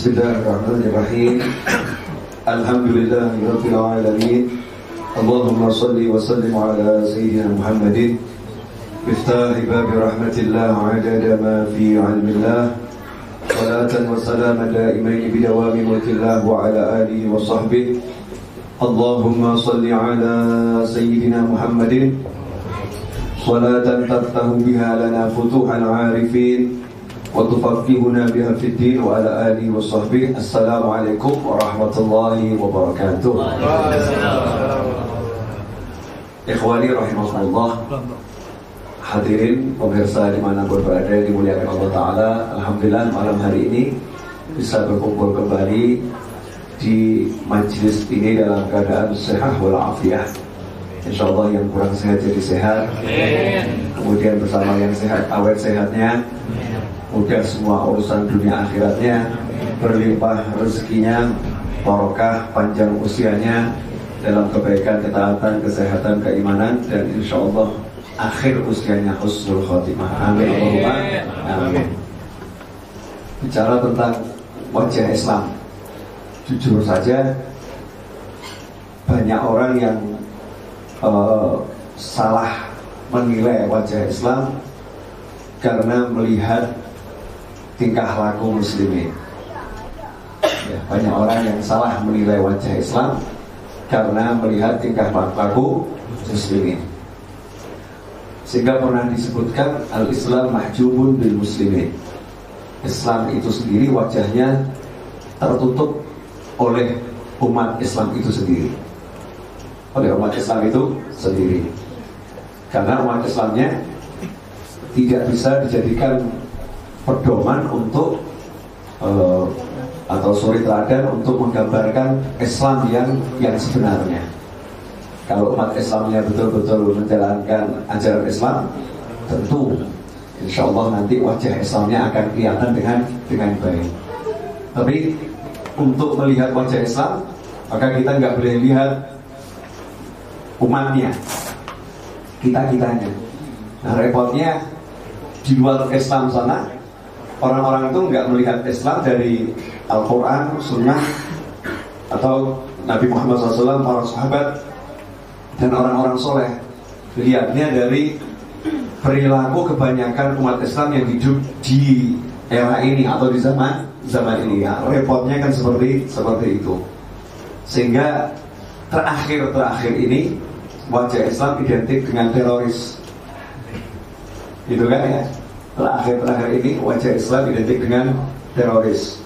بسم 0.00 0.16
الله 0.16 0.32
الرحمن 0.32 0.82
الرحيم. 0.88 1.34
الحمد 2.48 2.88
لله 2.88 3.30
رب 3.52 3.64
العالمين. 3.68 4.42
اللهم 5.20 5.60
صل 5.70 5.92
وسلم 5.92 6.54
على 6.56 7.04
سيدنا 7.04 7.60
محمد. 7.60 8.16
مفتاح 9.04 9.60
باب 9.60 9.88
رحمة 9.92 10.36
الله 10.40 10.72
عدد 10.88 11.24
ما 11.44 11.68
في 11.76 12.00
علم 12.00 12.26
الله. 12.32 12.62
صلاة 13.60 13.92
وسلاما 13.92 14.72
دائمين 14.72 15.36
بدوام 15.36 15.76
ملك 15.76 16.06
الله 16.08 16.48
وعلى 16.48 16.82
آله 17.04 17.20
وصحبه. 17.36 18.00
اللهم 18.80 19.42
صل 19.56 19.84
على 19.84 20.34
سيدنا 20.88 21.44
محمد. 21.44 22.16
صلاة 23.44 23.84
تفتح 24.08 24.46
بها 24.64 24.90
لنا 24.96 25.28
فتوح 25.36 25.68
العارفين. 25.76 26.79
وتفقهنا 27.35 28.25
بها 28.25 28.51
في 28.53 28.67
الدين 28.67 29.03
وعلى 29.03 29.29
آله 29.47 29.77
وصحبه 29.77 30.33
السلام 30.37 30.89
عليكم 30.89 31.33
ورحمة 31.45 31.95
الله 31.97 32.39
وبركاته 32.61 33.33
Ikhwani 36.45 36.93
rahimahullah 36.93 37.89
Hadirin 39.01 39.73
pemirsa 39.81 40.29
dimanapun 40.29 40.85
berada 40.85 41.25
dimuliakan 41.25 41.65
Allah 41.73 41.89
Ta'ala 41.89 42.29
Alhamdulillah 42.53 43.09
malam 43.09 43.37
hari 43.41 43.65
ini 43.65 43.83
bisa 44.53 44.85
berkumpul 44.85 45.33
kembali 45.33 46.05
di 46.77 47.25
majlis 47.49 48.05
ini 48.13 48.37
dalam 48.37 48.69
keadaan 48.69 49.09
sehat 49.17 49.57
walafiat 49.57 50.37
Insya 51.01 51.25
Allah 51.33 51.57
yang 51.57 51.65
kurang 51.73 51.97
sehat 51.97 52.21
jadi 52.21 52.41
sehat 52.41 52.85
Kemudian 53.97 54.37
bersama 54.37 54.77
yang 54.77 54.93
sehat 54.93 55.25
awet 55.33 55.57
sehatnya 55.57 56.21
Mudah 57.20 57.44
semua 57.44 57.84
urusan 57.84 58.32
dunia 58.32 58.64
akhiratnya 58.64 59.28
Berlimpah 59.84 60.40
rezekinya 60.56 61.28
Barokah 61.84 62.48
panjang 62.56 62.96
usianya 62.96 63.76
Dalam 64.24 64.48
kebaikan, 64.48 65.04
ketaatan, 65.04 65.60
kesehatan, 65.60 66.24
keimanan 66.24 66.80
Dan 66.88 67.12
insya 67.12 67.36
Allah 67.36 67.76
akhir 68.20 68.60
usianya 68.68 69.16
husnul 69.20 69.64
khotimah. 69.64 70.32
Amin. 70.32 70.84
Amin. 71.44 71.88
Bicara 73.40 73.80
tentang 73.80 74.12
wajah 74.76 75.08
Islam. 75.08 75.44
Jujur 76.44 76.84
saja 76.84 77.36
Banyak 79.08 79.40
orang 79.40 79.72
yang 79.76 79.98
uh, 81.04 81.64
salah 82.00 82.68
menilai 83.12 83.68
wajah 83.68 84.08
Islam 84.08 84.56
karena 85.60 86.08
melihat 86.08 86.79
tingkah 87.80 88.04
laku 88.12 88.60
muslimin. 88.60 89.08
Ya, 90.44 90.78
banyak 90.86 91.10
orang 91.10 91.40
yang 91.48 91.58
salah 91.64 91.96
menilai 92.04 92.36
wajah 92.44 92.76
Islam 92.76 93.16
karena 93.88 94.36
melihat 94.36 94.78
tingkah 94.84 95.08
laku 95.10 95.88
muslimin. 96.28 96.76
Sehingga 98.44 98.76
pernah 98.82 99.08
disebutkan 99.08 99.80
al-Islam 99.88 100.52
mahjubun 100.52 101.16
bil 101.16 101.40
muslimin. 101.40 101.88
Islam 102.84 103.32
itu 103.32 103.48
sendiri 103.48 103.88
wajahnya 103.88 104.60
tertutup 105.40 106.04
oleh 106.60 107.00
umat 107.40 107.80
Islam 107.80 108.12
itu 108.20 108.28
sendiri 108.28 108.68
oleh 109.94 110.14
umat 110.14 110.32
Islam 110.38 110.66
itu 110.66 110.82
sendiri. 111.14 111.66
Karena 112.70 113.02
umat 113.02 113.26
Islamnya 113.26 113.74
tidak 114.94 115.22
bisa 115.30 115.50
dijadikan 115.66 116.22
pedoman 117.18 117.66
untuk 117.72 118.22
uh, 119.02 119.48
atau 120.10 120.30
suri 120.34 120.62
teladan 120.62 121.10
untuk 121.10 121.38
menggambarkan 121.38 122.18
Islam 122.42 122.86
yang 122.90 123.08
yang 123.42 123.54
sebenarnya. 123.58 124.22
Kalau 125.30 125.54
umat 125.54 125.74
Islamnya 125.78 126.26
betul-betul 126.26 126.98
menjalankan 126.98 127.86
ajaran 127.86 128.26
Islam, 128.26 128.66
tentu 129.30 129.78
insya 130.42 130.66
Allah 130.66 130.98
nanti 130.98 131.22
wajah 131.22 131.54
Islamnya 131.62 132.10
akan 132.10 132.24
kelihatan 132.34 132.70
dengan 132.74 132.98
dengan 133.30 133.50
baik. 133.62 133.90
Tapi 134.74 134.96
untuk 135.78 136.18
melihat 136.18 136.50
wajah 136.50 136.82
Islam, 136.82 137.22
maka 137.70 137.86
kita 137.94 138.10
nggak 138.18 138.34
boleh 138.34 138.54
lihat 138.66 138.90
umatnya 140.60 141.10
kita 142.42 142.60
kitanya 142.68 143.10
nah 143.80 143.96
repotnya 143.96 144.60
di 145.40 145.56
luar 145.56 145.88
Islam 145.88 146.28
sana 146.28 146.68
orang-orang 147.40 147.90
itu 147.90 148.00
nggak 148.12 148.24
melihat 148.30 148.58
Islam 148.68 148.96
dari 149.04 149.50
Al-Quran, 149.88 150.60
Sunnah 150.60 151.02
atau 152.12 152.60
Nabi 152.84 153.06
Muhammad 153.08 153.40
SAW, 153.40 153.84
para 153.84 154.02
sahabat 154.08 154.46
dan 155.60 155.70
orang-orang 155.72 156.16
soleh 156.16 156.50
lihatnya 157.18 157.72
dari 157.74 158.16
perilaku 159.00 159.74
kebanyakan 159.74 160.38
umat 160.40 160.62
Islam 160.62 160.94
yang 160.96 161.06
hidup 161.08 161.36
di 161.64 162.14
era 162.52 162.80
ini 162.84 163.04
atau 163.04 163.32
di 163.32 163.40
zaman 163.40 163.88
zaman 164.08 164.42
ini 164.48 164.64
ya 164.64 164.80
repotnya 164.88 165.38
kan 165.38 165.52
seperti 165.52 166.08
seperti 166.08 166.60
itu 166.62 166.74
sehingga 167.68 168.32
terakhir 168.90 169.54
terakhir 169.54 169.92
ini 169.94 170.34
wajah 170.90 171.22
Islam 171.30 171.62
identik 171.62 172.02
dengan 172.04 172.34
teroris. 172.34 172.98
Gitu 174.66 174.84
kan 174.90 175.00
ya? 175.06 175.22
Terakhir-terakhir 175.78 176.50
ini 176.60 176.70
wajah 176.82 177.12
Islam 177.14 177.42
identik 177.54 177.78
dengan 177.82 178.04
teroris. 178.58 179.22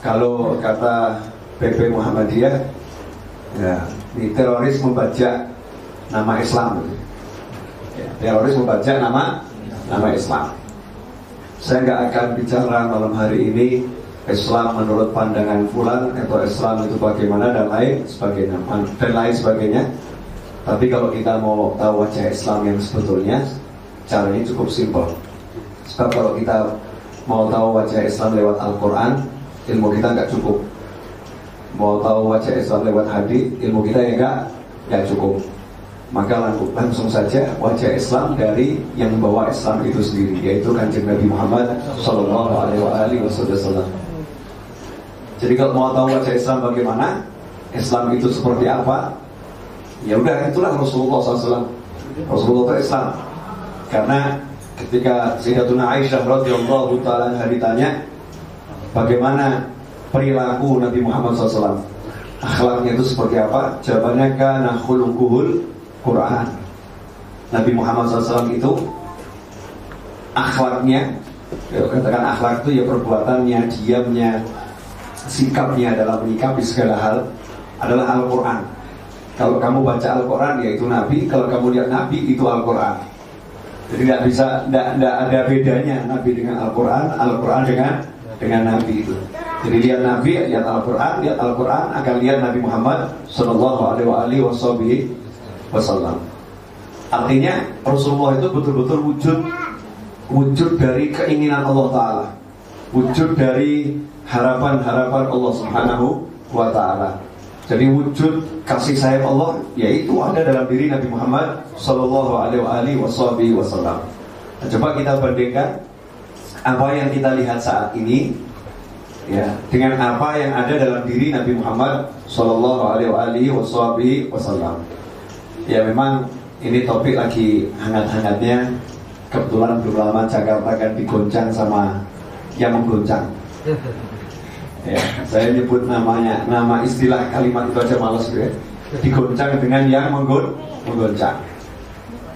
Kalau 0.00 0.54
kata 0.62 1.18
PP 1.58 1.90
Muhammadiyah, 1.90 2.54
ya, 3.58 3.74
ini 4.14 4.30
teroris 4.38 4.78
membaca 4.78 5.50
nama 6.14 6.32
Islam. 6.38 6.86
Ya, 7.98 8.08
teroris 8.22 8.54
membaca 8.54 8.92
nama 9.02 9.24
nama 9.90 10.08
Islam. 10.14 10.54
Saya 11.58 11.82
nggak 11.82 12.00
akan 12.12 12.26
bicara 12.38 12.78
malam 12.86 13.12
hari 13.16 13.50
ini 13.50 13.68
Islam 14.30 14.78
menurut 14.78 15.10
pandangan 15.10 15.66
fulan 15.74 16.14
atau 16.14 16.42
Islam 16.42 16.86
itu 16.86 16.98
bagaimana 16.98 17.50
dan 17.50 17.66
lain 17.70 18.06
sebagainya 18.06 18.58
dan 18.98 19.10
lain 19.14 19.34
sebagainya 19.34 19.82
tapi 20.66 20.90
kalau 20.90 21.14
kita 21.14 21.38
mau 21.38 21.78
tahu 21.78 22.02
wajah 22.02 22.26
Islam 22.26 22.66
yang 22.66 22.78
sebetulnya, 22.82 23.38
caranya 24.06 24.42
cukup 24.46 24.66
simpel. 24.70 25.06
Sebab 25.86 26.08
kalau 26.10 26.32
kita 26.38 26.74
mau 27.26 27.50
tahu 27.50 27.76
wajah 27.78 28.02
Islam 28.06 28.38
lewat 28.38 28.56
Al-Quran, 28.58 29.12
ilmu 29.70 29.86
kita 29.98 30.08
nggak 30.14 30.30
cukup. 30.30 30.58
Mau 31.76 32.00
tahu 32.00 32.32
wajah 32.32 32.54
Islam 32.56 32.80
lewat 32.88 33.06
hadis, 33.10 33.52
ilmu 33.60 33.84
kita 33.84 33.98
ya 34.00 34.12
nggak 34.16 34.36
nggak 34.88 35.04
cukup. 35.10 35.42
Maka 36.14 36.54
langsung 36.70 37.10
saja 37.10 37.50
wajah 37.58 37.90
Islam 37.98 38.38
dari 38.38 38.78
yang 38.94 39.10
membawa 39.18 39.50
Islam 39.50 39.82
itu 39.82 39.98
sendiri, 39.98 40.38
yaitu 40.38 40.70
kanjeng 40.70 41.02
Nabi 41.02 41.26
Muhammad 41.26 41.66
Shallallahu 41.98 42.54
Alaihi 42.62 43.26
Wasallam. 43.26 43.90
Jadi 45.36 45.54
kalau 45.58 45.74
mau 45.74 45.90
tahu 45.92 46.14
wajah 46.14 46.32
Islam 46.32 46.62
bagaimana, 46.62 47.26
Islam 47.74 48.14
itu 48.14 48.30
seperti 48.30 48.70
apa, 48.70 49.18
Ya 50.04 50.20
udah 50.20 50.52
itulah 50.52 50.76
Rasulullah 50.76 51.18
SAW. 51.18 51.66
Rasulullah 52.28 52.76
itu 52.76 52.84
Islam. 52.84 53.06
Karena 53.86 54.34
ketika 54.76 55.38
Sayyidatuna 55.40 55.84
Aisyah 55.96 56.26
radhiyallahu 56.26 57.00
taala 57.00 57.46
ditanya 57.48 58.02
bagaimana 58.92 59.64
perilaku 60.10 60.82
Nabi 60.82 61.00
Muhammad 61.00 61.36
SAW, 61.36 61.80
akhlaknya 62.42 62.96
itu 62.98 63.04
seperti 63.06 63.36
apa? 63.40 63.78
Jawabannya 63.80 64.36
kana 64.36 64.72
khuluquhul 64.84 65.64
Quran. 66.04 66.46
Nabi 67.54 67.70
Muhammad 67.72 68.10
SAW 68.10 68.50
itu 68.50 68.72
akhlaknya, 70.34 71.14
ya, 71.70 71.80
katakan 71.86 72.24
akhlak 72.36 72.66
itu 72.66 72.82
ya 72.82 72.84
perbuatannya, 72.84 73.60
diamnya, 73.70 74.42
sikapnya 75.30 75.94
dalam 75.94 76.26
menyikapi 76.26 76.62
segala 76.62 76.94
hal 76.98 77.16
adalah 77.80 78.18
Al-Quran. 78.18 78.60
Kalau 79.36 79.60
kamu 79.60 79.78
baca 79.84 80.08
Al-Quran 80.16 80.54
yaitu 80.64 80.84
Nabi, 80.88 81.28
kalau 81.28 81.46
kamu 81.46 81.76
lihat 81.76 81.88
Nabi 81.92 82.18
itu 82.24 82.44
Al-Quran. 82.44 83.15
Jadi 83.86 84.02
tidak 84.02 84.20
bisa, 84.26 84.46
tidak 84.66 85.14
ada 85.28 85.38
bedanya 85.46 85.96
Nabi 86.10 86.30
dengan 86.34 86.56
Al-Quran, 86.66 87.04
Al-Quran 87.14 87.62
dengan 87.62 87.92
dengan 88.36 88.62
Nabi 88.76 89.06
itu. 89.06 89.16
Jadi 89.64 89.76
lihat 89.82 90.00
Nabi, 90.04 90.32
lihat 90.52 90.66
Al-Quran, 90.66 91.12
lihat 91.24 91.38
Al-Quran 91.40 91.84
akan 91.94 92.14
lihat 92.20 92.38
Nabi 92.44 92.58
Muhammad 92.60 92.98
Shallallahu 93.30 93.96
Alaihi 93.96 94.42
Wasallam. 95.72 96.18
Artinya 97.10 97.62
Rasulullah 97.86 98.34
itu 98.36 98.50
betul-betul 98.50 98.98
wujud 99.14 99.38
wujud 100.26 100.70
dari 100.82 101.14
keinginan 101.14 101.62
Allah 101.62 101.86
Taala, 101.94 102.26
wujud 102.90 103.38
dari 103.38 103.94
harapan-harapan 104.26 105.24
Allah 105.30 105.52
Subhanahu 105.54 106.06
Wa 106.50 106.74
Taala. 106.74 107.25
Jadi 107.66 107.90
wujud 107.90 108.62
kasih 108.62 108.94
sayang 108.94 109.26
Allah 109.26 109.58
yaitu 109.74 110.14
ada 110.22 110.38
dalam 110.38 110.70
diri 110.70 110.86
Nabi 110.86 111.10
Muhammad 111.10 111.66
Shallallahu 111.74 112.38
Alaihi 112.38 112.94
Wasallam. 113.02 114.06
Nah, 114.62 114.66
coba 114.70 114.94
kita 114.94 115.18
bandingkan 115.18 115.82
apa 116.62 116.86
yang 116.94 117.10
kita 117.10 117.34
lihat 117.34 117.58
saat 117.58 117.90
ini 117.98 118.38
ya 119.26 119.50
dengan 119.66 119.98
apa 119.98 120.38
yang 120.38 120.54
ada 120.54 120.78
dalam 120.78 121.02
diri 121.10 121.34
Nabi 121.34 121.58
Muhammad 121.58 122.06
Shallallahu 122.30 123.02
Alaihi 123.02 123.50
Wasallam. 124.30 124.86
Ya 125.66 125.82
memang 125.82 126.30
ini 126.62 126.86
topik 126.86 127.18
lagi 127.18 127.66
hangat-hangatnya. 127.82 128.78
Kebetulan 129.26 129.82
belum 129.82 130.06
lama 130.06 130.22
Jakarta 130.30 130.70
kan 130.78 130.94
digoncang 130.94 131.50
sama 131.50 131.98
yang 132.54 132.78
menggoncang. 132.78 133.26
Ya, 134.86 135.02
saya 135.26 135.50
nyebut 135.50 135.90
namanya, 135.90 136.46
nama 136.46 136.86
istilah 136.86 137.26
kalimat 137.34 137.74
itu 137.74 137.78
aja 137.82 137.96
males 137.98 138.30
ya. 138.30 138.46
Digoncang 139.02 139.58
dengan 139.58 139.90
yang 139.90 140.14
menggoncang. 140.14 141.42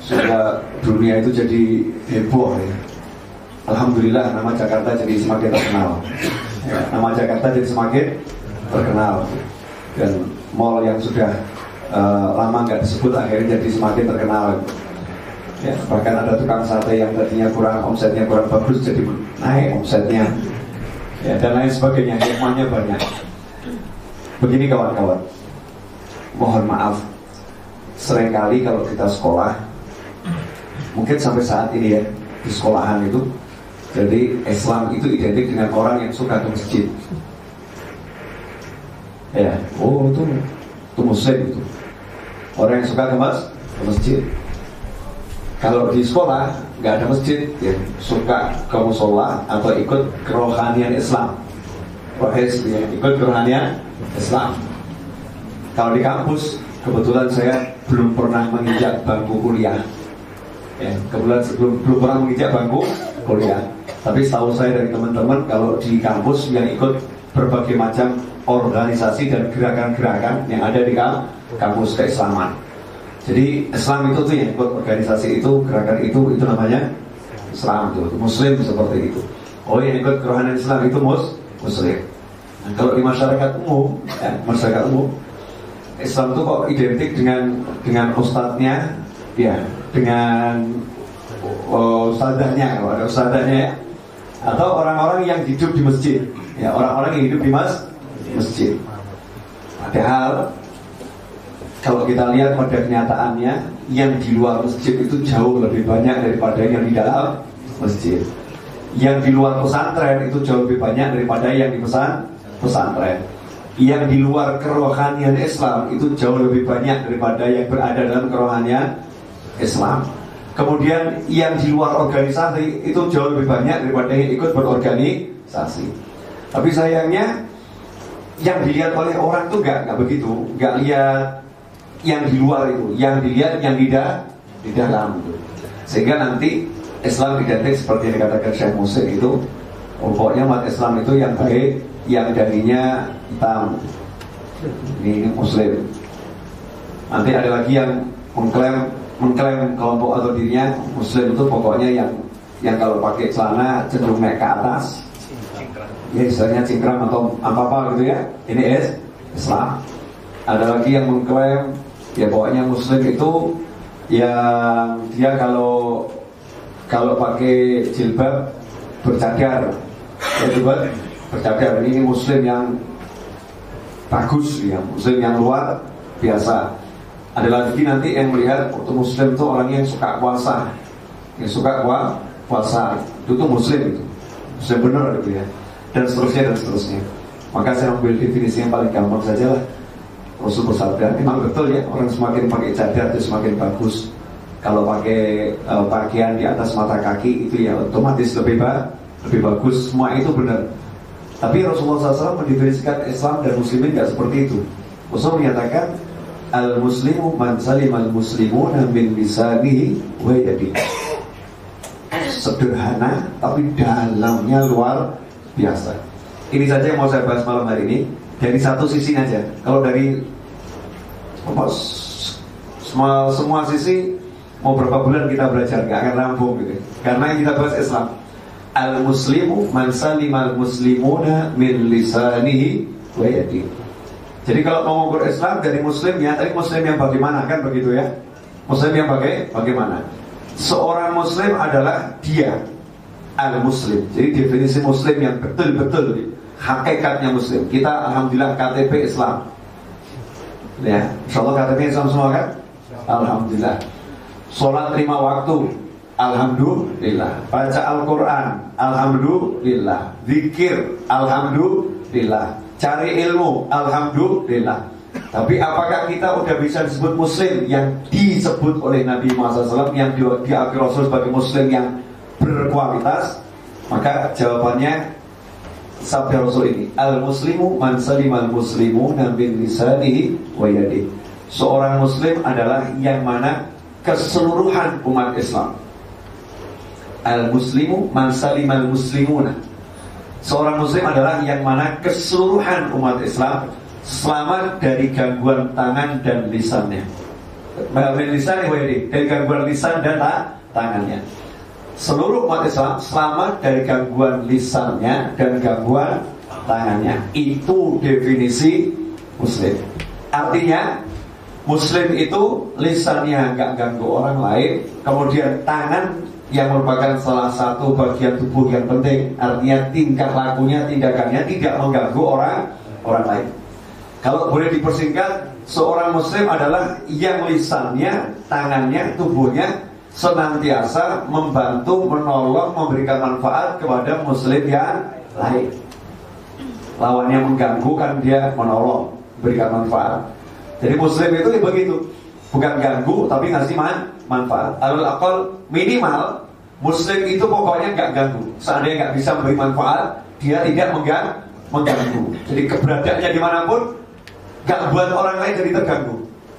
Sudah 0.02 0.67
dunia 0.82 1.23
itu 1.23 1.31
jadi 1.31 1.62
heboh 2.11 2.58
ya. 2.58 2.75
Alhamdulillah 3.70 4.35
nama 4.35 4.50
Jakarta 4.58 4.99
jadi 4.99 5.14
semakin 5.23 5.55
terkenal 5.55 6.02
ya, 6.67 6.81
nama 6.91 7.14
Jakarta 7.14 7.55
jadi 7.55 7.67
semakin 7.70 8.05
terkenal 8.67 9.14
dan 9.94 10.11
mall 10.58 10.82
yang 10.82 10.99
sudah 10.99 11.38
uh, 11.94 12.35
lama 12.35 12.67
nggak 12.67 12.82
disebut 12.82 13.14
akhirnya 13.14 13.58
jadi 13.58 13.69
semakin 13.70 14.05
terkenal 14.11 14.44
ya, 15.62 15.75
bahkan 15.87 16.14
ada 16.25 16.35
tukang 16.35 16.67
sate 16.67 16.99
yang 16.99 17.14
tadinya 17.14 17.47
kurang 17.55 17.85
omsetnya 17.85 18.26
kurang 18.26 18.50
bagus 18.50 18.82
jadi 18.82 19.06
naik 19.38 19.79
omsetnya 19.79 20.26
ya, 21.25 21.34
dan 21.38 21.52
lain 21.56 21.70
sebagainya 21.72 22.14
hikmahnya 22.20 22.64
banyak 22.69 23.00
begini 24.40 24.67
kawan-kawan 24.69 25.20
mohon 26.37 26.64
maaf 26.64 26.96
sering 28.00 28.32
kali 28.32 28.64
kalau 28.64 28.84
kita 28.88 29.05
sekolah 29.05 29.52
mungkin 30.96 31.17
sampai 31.20 31.44
saat 31.44 31.69
ini 31.76 32.00
ya 32.00 32.02
di 32.40 32.50
sekolahan 32.50 33.05
itu 33.05 33.20
jadi 33.90 34.38
Islam 34.46 34.94
itu 34.94 35.19
identik 35.19 35.50
dengan 35.50 35.69
orang 35.75 36.06
yang 36.06 36.12
suka 36.14 36.38
ke 36.38 36.46
masjid. 36.46 36.84
Ya, 39.34 39.58
oh 39.82 40.11
itu 40.11 40.23
itu 40.94 41.02
muslim 41.02 41.37
itu. 41.50 41.61
Orang 42.55 42.82
yang 42.82 42.87
suka 42.87 43.11
ke, 43.11 43.16
mas, 43.19 43.38
ke 43.50 43.82
masjid. 43.87 44.20
Kalau 45.58 45.90
di 45.90 46.06
sekolah 46.06 46.55
nggak 46.80 46.92
ada 46.96 47.04
masjid, 47.12 47.44
ya 47.60 47.76
suka 48.00 48.56
ke 48.72 48.76
musola 48.80 49.44
atau 49.46 49.76
ikut 49.76 50.08
kerohanian 50.24 50.96
Islam. 50.96 51.36
Rohes, 52.16 52.64
ya, 52.64 52.80
ikut 52.88 53.20
kerohanian 53.20 53.80
Islam. 54.16 54.56
Kalau 55.76 55.92
di 55.96 56.00
kampus, 56.00 56.56
kebetulan 56.84 57.28
saya 57.28 57.56
belum 57.88 58.16
pernah 58.16 58.48
menginjak 58.48 59.04
bangku 59.04 59.40
kuliah. 59.44 59.80
Ya, 60.80 60.96
kebetulan 61.12 61.40
belum, 61.60 61.72
belum 61.84 61.98
pernah 62.00 62.18
menginjak 62.24 62.50
bangku 62.52 62.80
kuliah. 63.28 63.60
Tapi 64.00 64.20
setahu 64.24 64.56
saya 64.56 64.80
dari 64.80 64.88
teman-teman 64.88 65.44
kalau 65.44 65.76
di 65.76 66.00
kampus 66.00 66.48
yang 66.48 66.64
ikut 66.64 66.96
berbagai 67.36 67.76
macam 67.76 68.16
organisasi 68.48 69.28
dan 69.28 69.52
gerakan-gerakan 69.52 70.48
yang 70.48 70.64
ada 70.64 70.80
di 70.80 70.96
kampus 71.60 71.94
keislaman. 72.00 72.56
Jadi 73.25 73.69
Islam 73.69 74.00
itu 74.12 74.20
tuh 74.25 74.34
yang 74.34 74.49
ikut 74.56 74.69
organisasi 74.81 75.26
itu, 75.40 75.50
gerakan 75.69 75.99
itu, 76.00 76.20
itu 76.32 76.44
namanya 76.44 76.81
Islam 77.52 77.93
itu, 77.93 78.17
Muslim 78.17 78.52
seperti 78.64 78.96
itu. 79.12 79.20
Oh 79.69 79.78
yang 79.78 80.00
ikut 80.00 80.25
kerohanian 80.25 80.56
Islam 80.56 80.88
itu 80.88 80.99
mus, 80.99 81.37
Muslim. 81.61 82.00
Nah, 82.64 82.72
kalau 82.76 82.93
di 82.96 83.02
masyarakat 83.05 83.50
umum, 83.64 84.00
ya, 84.20 84.32
masyarakat 84.49 84.82
umum, 84.88 85.08
Islam 86.00 86.26
itu 86.32 86.40
kok 86.40 86.62
identik 86.72 87.11
dengan 87.12 87.43
dengan 87.84 88.06
ustadznya, 88.17 88.96
ya, 89.37 89.56
dengan 89.93 90.64
oh, 91.69 92.16
ustadznya, 92.16 92.81
kalau 92.81 92.90
ada 92.96 93.05
ustadznya 93.05 93.56
ya, 93.69 93.70
atau 94.40 94.81
orang-orang 94.81 95.28
yang 95.28 95.40
hidup 95.44 95.76
di 95.76 95.82
masjid 95.84 96.20
ya 96.56 96.73
orang-orang 96.73 97.11
yang 97.16 97.25
hidup 97.32 97.40
di 97.44 97.50
mas 97.52 97.73
masjid 98.32 98.73
padahal 99.76 100.49
kalau 101.80 102.04
kita 102.04 102.28
lihat 102.36 102.60
pada 102.60 102.76
kenyataannya 102.76 103.52
yang 103.88 104.12
di 104.20 104.36
luar 104.36 104.60
masjid 104.60 105.00
itu 105.00 105.16
jauh 105.24 105.64
lebih 105.64 105.88
banyak 105.88 106.12
daripada 106.12 106.60
yang 106.60 106.84
di 106.84 106.92
dalam 106.92 107.40
masjid. 107.80 108.20
Yang 109.00 109.16
di 109.24 109.30
luar 109.32 109.64
pesantren 109.64 110.28
itu 110.28 110.44
jauh 110.44 110.68
lebih 110.68 110.76
banyak 110.76 111.16
daripada 111.16 111.48
yang 111.48 111.72
di 111.72 111.80
pesan 111.80 112.28
pesantren. 112.60 113.24
Yang 113.80 114.12
di 114.12 114.18
luar 114.20 114.60
kerohanian 114.60 115.40
Islam 115.40 115.88
itu 115.88 116.12
jauh 116.20 116.36
lebih 116.36 116.68
banyak 116.68 117.08
daripada 117.08 117.48
yang 117.48 117.64
berada 117.72 118.02
dalam 118.04 118.28
kerohanian 118.28 119.00
Islam. 119.56 120.04
Kemudian 120.52 121.24
yang 121.32 121.56
di 121.56 121.72
luar 121.72 121.96
organisasi 121.96 122.84
itu 122.84 123.00
jauh 123.08 123.32
lebih 123.32 123.48
banyak 123.48 123.88
daripada 123.88 124.12
yang 124.12 124.36
ikut 124.36 124.52
berorganisasi. 124.52 125.86
Tapi 126.52 126.68
sayangnya 126.68 127.40
yang 128.44 128.60
dilihat 128.68 128.92
oleh 128.92 129.16
orang 129.16 129.48
itu 129.48 129.64
nggak 129.64 129.78
nggak 129.88 129.98
begitu, 130.04 130.32
nggak 130.60 130.74
lihat 130.84 131.40
yang 132.06 132.25
di 132.29 132.37
luar 132.41 132.73
itu, 132.73 132.97
yang 132.97 133.20
dilihat 133.20 133.61
yang 133.61 133.76
tidak 133.76 134.25
di 134.64 134.70
dalam 134.73 135.20
itu. 135.20 135.35
Sehingga 135.85 136.14
nanti 136.17 136.64
Islam 137.05 137.41
identik 137.44 137.76
seperti 137.76 138.12
yang 138.12 138.14
dikatakan 138.20 138.52
Syekh 138.56 138.73
Musa 138.76 139.00
itu, 139.05 139.31
pokoknya 140.00 140.44
umat 140.49 140.64
Islam 140.69 141.00
itu 141.00 141.12
yang 141.17 141.32
baik, 141.37 141.70
yang 142.08 142.32
darinya 142.32 143.08
hitam. 143.29 143.76
Ini, 145.00 145.25
ini 145.25 145.29
Muslim. 145.32 145.73
Nanti 147.08 147.31
ada 147.32 147.49
lagi 147.61 147.73
yang 147.75 148.05
mengklaim 148.37 148.93
mengklaim 149.20 149.76
kelompok 149.76 150.11
atau 150.17 150.31
dirinya 150.32 150.73
muslim 150.97 151.37
itu 151.37 151.44
pokoknya 151.44 151.88
yang 151.93 152.11
yang 152.64 152.76
kalau 152.81 152.97
pakai 153.05 153.29
celana 153.29 153.85
cenderung 153.93 154.20
naik 154.20 154.41
ke 154.41 154.47
atas 154.49 155.05
ya 156.17 156.25
istilahnya 156.25 156.64
cingkram 156.64 157.05
atau 157.05 157.37
apa 157.44 157.61
apa 157.69 157.79
gitu 157.94 158.02
ya 158.11 158.19
ini 158.49 158.81
is 158.81 158.97
Islam 159.37 159.76
ada 160.49 160.64
lagi 160.76 160.91
yang 160.97 161.06
mengklaim 161.06 161.76
ya 162.18 162.26
pokoknya 162.26 162.66
muslim 162.66 163.00
itu 163.06 163.30
yang 164.10 164.98
dia 165.14 165.38
kalau 165.38 166.06
kalau 166.90 167.14
pakai 167.14 167.86
jilbab 167.94 168.50
bercadar. 169.06 169.70
Ya 170.42 170.46
juga 170.50 170.90
bercadar. 171.30 171.86
Ini 171.86 172.02
muslim 172.02 172.42
yang 172.42 172.74
bagus 174.10 174.58
ya 174.66 174.82
muslim 174.82 175.22
yang 175.22 175.38
luar 175.38 175.78
biasa. 176.18 176.74
Ada 177.38 177.46
lagi 177.46 177.86
nanti 177.86 178.18
yang 178.18 178.35
melihat 178.35 178.75
untuk 178.75 179.06
muslim 179.06 179.38
itu 179.38 179.44
orang 179.46 179.70
yang 179.70 179.87
suka 179.87 180.18
puasa. 180.18 180.66
Yang 181.38 181.62
suka 181.62 181.87
puasa. 182.50 182.99
Itu 183.23 183.38
tuh 183.38 183.46
muslim 183.46 183.94
itu. 183.94 184.02
Muslim 184.58 184.78
benar 184.90 185.14
gitu 185.23 185.38
ya. 185.38 185.44
Dan 185.94 186.11
seterusnya 186.11 186.50
dan 186.50 186.56
seterusnya. 186.58 187.00
Maka 187.54 187.70
saya 187.75 187.94
ambil 187.94 188.18
definisi 188.18 188.62
yang 188.62 188.70
paling 188.75 188.90
gampang 188.90 189.23
saja 189.23 189.54
lah 189.54 189.62
Rasul 190.40 190.73
bersabda 190.73 191.20
memang 191.20 191.44
betul 191.44 191.68
ya 191.68 191.85
orang 191.92 192.09
semakin 192.09 192.49
pakai 192.49 192.70
cadar 192.73 193.12
itu 193.12 193.28
semakin 193.28 193.52
bagus. 193.61 194.09
Kalau 194.61 194.85
pakai 194.85 195.52
uh, 195.64 195.85
pakaian 195.88 196.37
di 196.37 196.44
atas 196.44 196.76
mata 196.76 197.00
kaki 197.00 197.49
itu 197.49 197.68
ya 197.68 197.76
otomatis 197.76 198.32
lebih 198.37 198.61
ba 198.61 198.88
lebih 199.28 199.40
bagus. 199.44 199.92
Semua 199.92 200.16
itu 200.16 200.32
benar. 200.32 200.64
Tapi 201.40 201.64
Rasulullah 201.64 202.12
SAW 202.12 202.44
mendefinisikan 202.44 203.09
Islam 203.09 203.40
dan 203.40 203.56
Muslimin 203.56 203.97
tidak 203.97 204.12
seperti 204.12 204.37
itu. 204.49 204.59
Rasul 205.09 205.40
menyatakan 205.40 205.97
al 206.50 206.82
muslimu 206.82 207.38
man 207.38 207.56
salim 207.62 207.94
al 207.94 208.11
muslimuna 208.12 208.85
min 208.88 209.16
lisanihi 209.16 209.97
wa 210.20 210.37
yadihi. 210.37 210.76
Sederhana 212.28 213.28
tapi 213.40 213.64
dalamnya 213.76 214.64
luar 214.68 215.16
biasa. 215.56 215.97
Ini 216.50 216.64
saja 216.66 216.90
yang 216.90 216.99
mau 216.99 217.09
saya 217.09 217.23
bahas 217.28 217.44
malam 217.47 217.68
hari 217.68 217.87
ini 217.87 217.99
dari 218.40 218.59
satu 218.59 218.88
sisi 218.88 219.14
aja 219.14 219.44
kalau 219.62 219.85
dari 219.85 220.25
apa, 221.44 221.64
semua 222.80 223.28
semua 223.30 223.61
sisi 223.68 224.16
mau 224.64 224.76
berapa 224.76 225.04
bulan 225.04 225.28
kita 225.28 225.52
belajar 225.52 225.85
nggak 225.85 225.99
akan 226.00 226.14
rampung 226.16 226.52
gitu 226.64 226.80
karena 227.04 227.37
kita 227.37 227.52
bahas 227.56 227.76
Islam 227.76 228.06
al 228.73 229.04
muslimu 229.04 229.68
man 229.70 229.92
salim 229.92 230.32
al 230.32 230.56
muslimuna 230.56 231.52
min 231.54 231.92
lisanihi 231.92 232.88
wa 233.14 233.25
jadi 234.50 234.61
kalau 234.64 234.80
mau 234.82 234.94
mengukur 235.04 235.28
Islam 235.28 235.61
dari 235.61 235.85
Muslim 235.85 236.16
ya, 236.18 236.32
tapi 236.32 236.56
Muslim 236.56 236.82
yang 236.82 236.97
bagaimana 236.97 237.44
kan 237.44 237.61
begitu 237.61 237.92
ya? 237.92 238.09
Muslim 238.64 238.92
yang 238.97 239.09
bagai, 239.12 239.52
bagaimana? 239.52 240.02
Seorang 240.56 241.12
Muslim 241.12 241.54
adalah 241.54 242.16
dia 242.25 242.64
al-Muslim. 243.37 244.09
Jadi 244.16 244.28
definisi 244.32 244.78
Muslim 244.80 245.16
yang 245.20 245.37
betul-betul 245.38 246.35
hakikatnya 246.61 247.33
Muslim. 247.33 247.64
Kita 247.73 248.12
alhamdulillah 248.12 248.55
KTP 248.61 249.09
Islam. 249.09 249.49
Ya, 250.85 251.09
insyaallah 251.29 251.55
KTP 251.64 251.81
Islam 251.88 252.07
semua 252.12 252.29
kan? 252.33 252.47
Alhamdulillah. 253.09 253.76
Sholat 254.52 254.93
lima 254.95 255.17
waktu, 255.17 255.57
Alhamdulillah. 256.21 257.33
Baca 257.49 257.81
Al-Quran, 257.81 258.47
Alhamdulillah. 258.76 260.12
Zikir, 260.29 261.00
Alhamdulillah 261.09 262.61
cari 262.81 263.21
ilmu, 263.29 263.69
alhamdulillah. 263.69 264.88
Tapi 265.31 265.61
apakah 265.61 266.09
kita 266.09 266.43
udah 266.43 266.57
bisa 266.59 266.83
disebut 266.88 267.14
muslim 267.14 267.69
yang 267.69 267.93
disebut 268.09 268.81
oleh 268.81 269.05
Nabi 269.05 269.31
Muhammad 269.37 269.69
SAW 269.69 269.93
yang 269.93 270.17
di, 270.17 270.23
diakui 270.49 270.79
Rasul 270.81 271.07
sebagai 271.07 271.31
muslim 271.31 271.69
yang 271.69 271.87
berkualitas? 272.40 273.38
Maka 273.93 274.33
jawabannya 274.35 275.19
sabda 276.00 276.42
Rasul 276.45 276.73
ini 276.73 276.85
al 276.97 277.21
muslimu 277.21 277.76
man 277.76 278.00
salimal 278.00 278.49
muslimu 278.49 279.12
min 279.14 279.61
lisanihi 279.64 280.35
wa 280.57 280.66
yadihi 280.66 281.07
seorang 281.50 282.00
muslim 282.00 282.40
adalah 282.47 282.88
yang 283.02 283.26
mana 283.26 283.69
keseluruhan 284.00 285.04
umat 285.04 285.37
Islam. 285.37 285.76
Al 287.21 287.52
muslimu 287.52 288.09
man 288.16 288.33
salimal 288.33 288.88
muslimuna. 288.88 289.52
Seorang 290.40 290.80
muslim 290.80 291.04
adalah 291.04 291.45
yang 291.45 291.61
mana 291.61 292.00
keseluruhan 292.00 292.97
umat 292.97 293.21
Islam 293.21 293.69
selamat 294.00 294.80
dari 294.80 295.12
gangguan 295.12 295.69
tangan 295.76 296.25
dan 296.25 296.49
lisannya. 296.49 297.04
Yadihi 297.92 299.12
dari 299.12 299.25
gangguan 299.28 299.69
lisan 299.69 300.00
dan 300.00 300.16
tangannya 300.73 301.21
seluruh 302.00 302.49
umat 302.49 302.64
Islam 302.64 302.97
selamat 302.97 303.61
dari 303.61 303.85
gangguan 303.85 304.49
lisannya 304.49 305.37
dan 305.37 305.61
gangguan 305.61 306.25
tangannya. 306.64 307.21
Itu 307.37 308.00
definisi 308.00 308.88
Muslim. 309.37 309.76
Artinya 310.33 311.04
Muslim 311.69 312.16
itu 312.16 312.73
lisannya 312.80 313.52
nggak 313.52 313.76
ganggu 313.76 314.07
orang 314.09 314.40
lain, 314.40 314.73
kemudian 315.04 315.61
tangan 315.69 316.16
yang 316.50 316.73
merupakan 316.73 317.21
salah 317.21 317.52
satu 317.52 317.92
bagian 317.92 318.40
tubuh 318.40 318.73
yang 318.73 318.88
penting, 318.88 319.37
artinya 319.37 319.78
tingkah 319.92 320.30
lakunya, 320.33 320.83
tindakannya 320.88 321.47
tidak 321.47 321.78
mengganggu 321.78 322.23
orang 322.25 322.59
orang 323.04 323.25
lain. 323.28 323.47
Kalau 324.25 324.49
boleh 324.49 324.73
dipersingkat, 324.73 325.52
seorang 325.69 326.16
Muslim 326.16 326.49
adalah 326.49 326.97
yang 327.07 327.45
lisannya, 327.45 328.35
tangannya, 328.49 329.14
tubuhnya 329.14 329.89
senantiasa 330.14 331.26
membantu, 331.31 332.07
menolong, 332.07 332.75
memberikan 332.75 333.19
manfaat 333.23 333.79
kepada 333.79 334.23
muslim 334.26 334.62
yang 334.67 335.07
lain. 335.38 335.71
Lawannya 337.00 337.38
mengganggu 337.40 337.90
kan 337.97 338.21
dia 338.21 338.52
menolong, 338.59 339.14
berikan 339.40 339.73
manfaat. 339.73 340.21
Jadi 340.81 340.95
muslim 340.97 341.31
itu 341.33 341.49
begitu, 341.61 341.97
bukan 342.52 342.73
ganggu 342.81 343.29
tapi 343.31 343.52
ngasih 343.52 343.76
man, 343.79 344.11
manfaat. 344.29 344.76
Alul 344.83 345.07
akal 345.07 345.35
minimal 345.73 346.45
muslim 346.85 347.25
itu 347.25 347.45
pokoknya 347.45 347.97
nggak 347.97 348.11
ganggu. 348.12 348.45
Seandainya 348.61 348.97
nggak 349.00 349.14
bisa 349.17 349.31
memberi 349.38 349.57
manfaat, 349.57 350.21
dia 350.40 350.59
tidak 350.64 350.93
mengganggu. 350.93 351.33
mengganggu. 351.71 352.35
Jadi 352.50 352.62
keberadaannya 352.67 353.31
di 353.31 353.40
mana 353.40 353.59
pun, 353.62 353.95
nggak 354.67 354.81
buat 354.90 355.09
orang 355.14 355.38
lain 355.38 355.55
jadi 355.55 355.71
terganggu. 355.71 356.17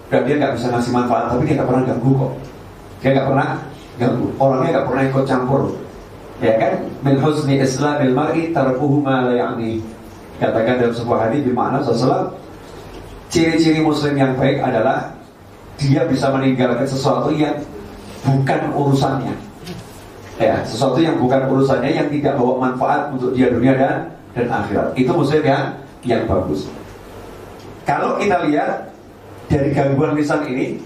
Dan 0.08 0.22
dia 0.24 0.36
nggak 0.40 0.54
bisa 0.56 0.66
ngasih 0.72 0.92
manfaat, 0.96 1.24
tapi 1.36 1.44
dia 1.44 1.54
nggak 1.60 1.68
pernah 1.68 1.84
ganggu 1.84 2.12
kok. 2.16 2.32
Dia 3.02 3.10
nggak 3.18 3.28
pernah 3.34 3.50
ganggu. 3.98 4.28
Orangnya 4.38 4.70
nggak 4.78 4.88
pernah 4.88 5.04
ikut 5.10 5.26
campur. 5.26 5.62
Ya 6.42 6.54
kan? 6.58 6.74
Min 7.06 7.16
husni 7.22 7.62
islamil 7.62 8.14
mar'i 8.14 8.54
tarkuhu 8.54 9.02
ma 9.02 9.30
la 9.30 9.34
ya'ni. 9.34 9.82
Katakan 10.42 10.82
dalam 10.82 10.94
sebuah 10.94 11.30
hadis 11.30 11.46
di 11.46 11.54
mana 11.54 11.82
sesuatu 11.86 12.34
ciri-ciri 13.30 13.80
muslim 13.82 14.18
yang 14.18 14.34
baik 14.36 14.60
adalah 14.60 15.14
dia 15.78 16.04
bisa 16.06 16.30
meninggalkan 16.34 16.86
sesuatu 16.86 17.30
yang 17.34 17.58
bukan 18.22 18.60
urusannya. 18.74 19.34
Ya, 20.42 20.62
sesuatu 20.66 20.98
yang 20.98 21.22
bukan 21.22 21.46
urusannya 21.46 21.94
yang 21.94 22.08
tidak 22.10 22.34
bawa 22.38 22.70
manfaat 22.70 23.14
untuk 23.14 23.38
dia 23.38 23.54
dunia 23.54 23.78
dan 23.78 24.10
dan 24.34 24.50
akhirat. 24.50 24.98
Itu 24.98 25.14
muslim 25.14 25.42
yang 25.46 25.78
yang 26.02 26.26
bagus. 26.26 26.68
Kalau 27.86 28.18
kita 28.18 28.46
lihat 28.50 28.90
dari 29.50 29.70
gangguan 29.74 30.18
lisan 30.18 30.42
ini, 30.50 30.82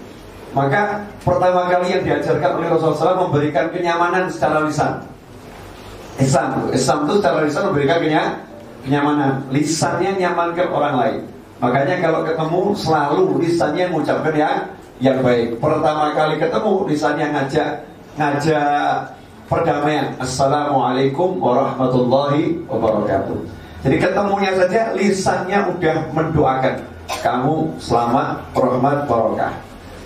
maka 0.54 1.02
pertama 1.24 1.66
kali 1.66 1.94
yang 1.94 2.02
diajarkan 2.06 2.50
oleh 2.62 2.68
Rasulullah 2.70 3.16
SAW 3.16 3.24
memberikan 3.28 3.66
kenyamanan 3.74 4.30
secara 4.30 4.62
lisan. 4.62 5.02
Islam, 6.16 6.72
Islam 6.72 6.98
itu 7.04 7.14
secara 7.20 7.38
lisan 7.44 7.64
memberikan 7.68 7.98
kenyamanan. 8.86 9.32
Lisannya 9.52 10.16
nyaman 10.16 10.56
ke 10.56 10.64
orang 10.70 10.94
lain. 10.96 11.20
Makanya 11.60 11.96
kalau 12.04 12.20
ketemu 12.24 12.62
selalu 12.76 13.22
lisannya 13.40 13.84
mengucapkan 13.88 14.34
yang 14.36 14.56
yang 15.00 15.18
baik. 15.20 15.60
Pertama 15.60 16.12
kali 16.16 16.40
ketemu 16.40 16.72
lisannya 16.88 17.26
ngajak 17.32 17.70
ngajak 18.16 18.96
perdamaian. 19.50 20.16
Assalamualaikum 20.20 21.36
warahmatullahi 21.36 22.64
wabarakatuh. 22.64 23.38
Jadi 23.84 23.96
ketemunya 24.00 24.52
saja 24.56 24.80
lisannya 24.96 25.58
udah 25.76 25.96
mendoakan 26.16 26.74
kamu 27.22 27.54
selamat, 27.78 28.42
rahmat, 28.56 28.98
barokah. 29.06 29.52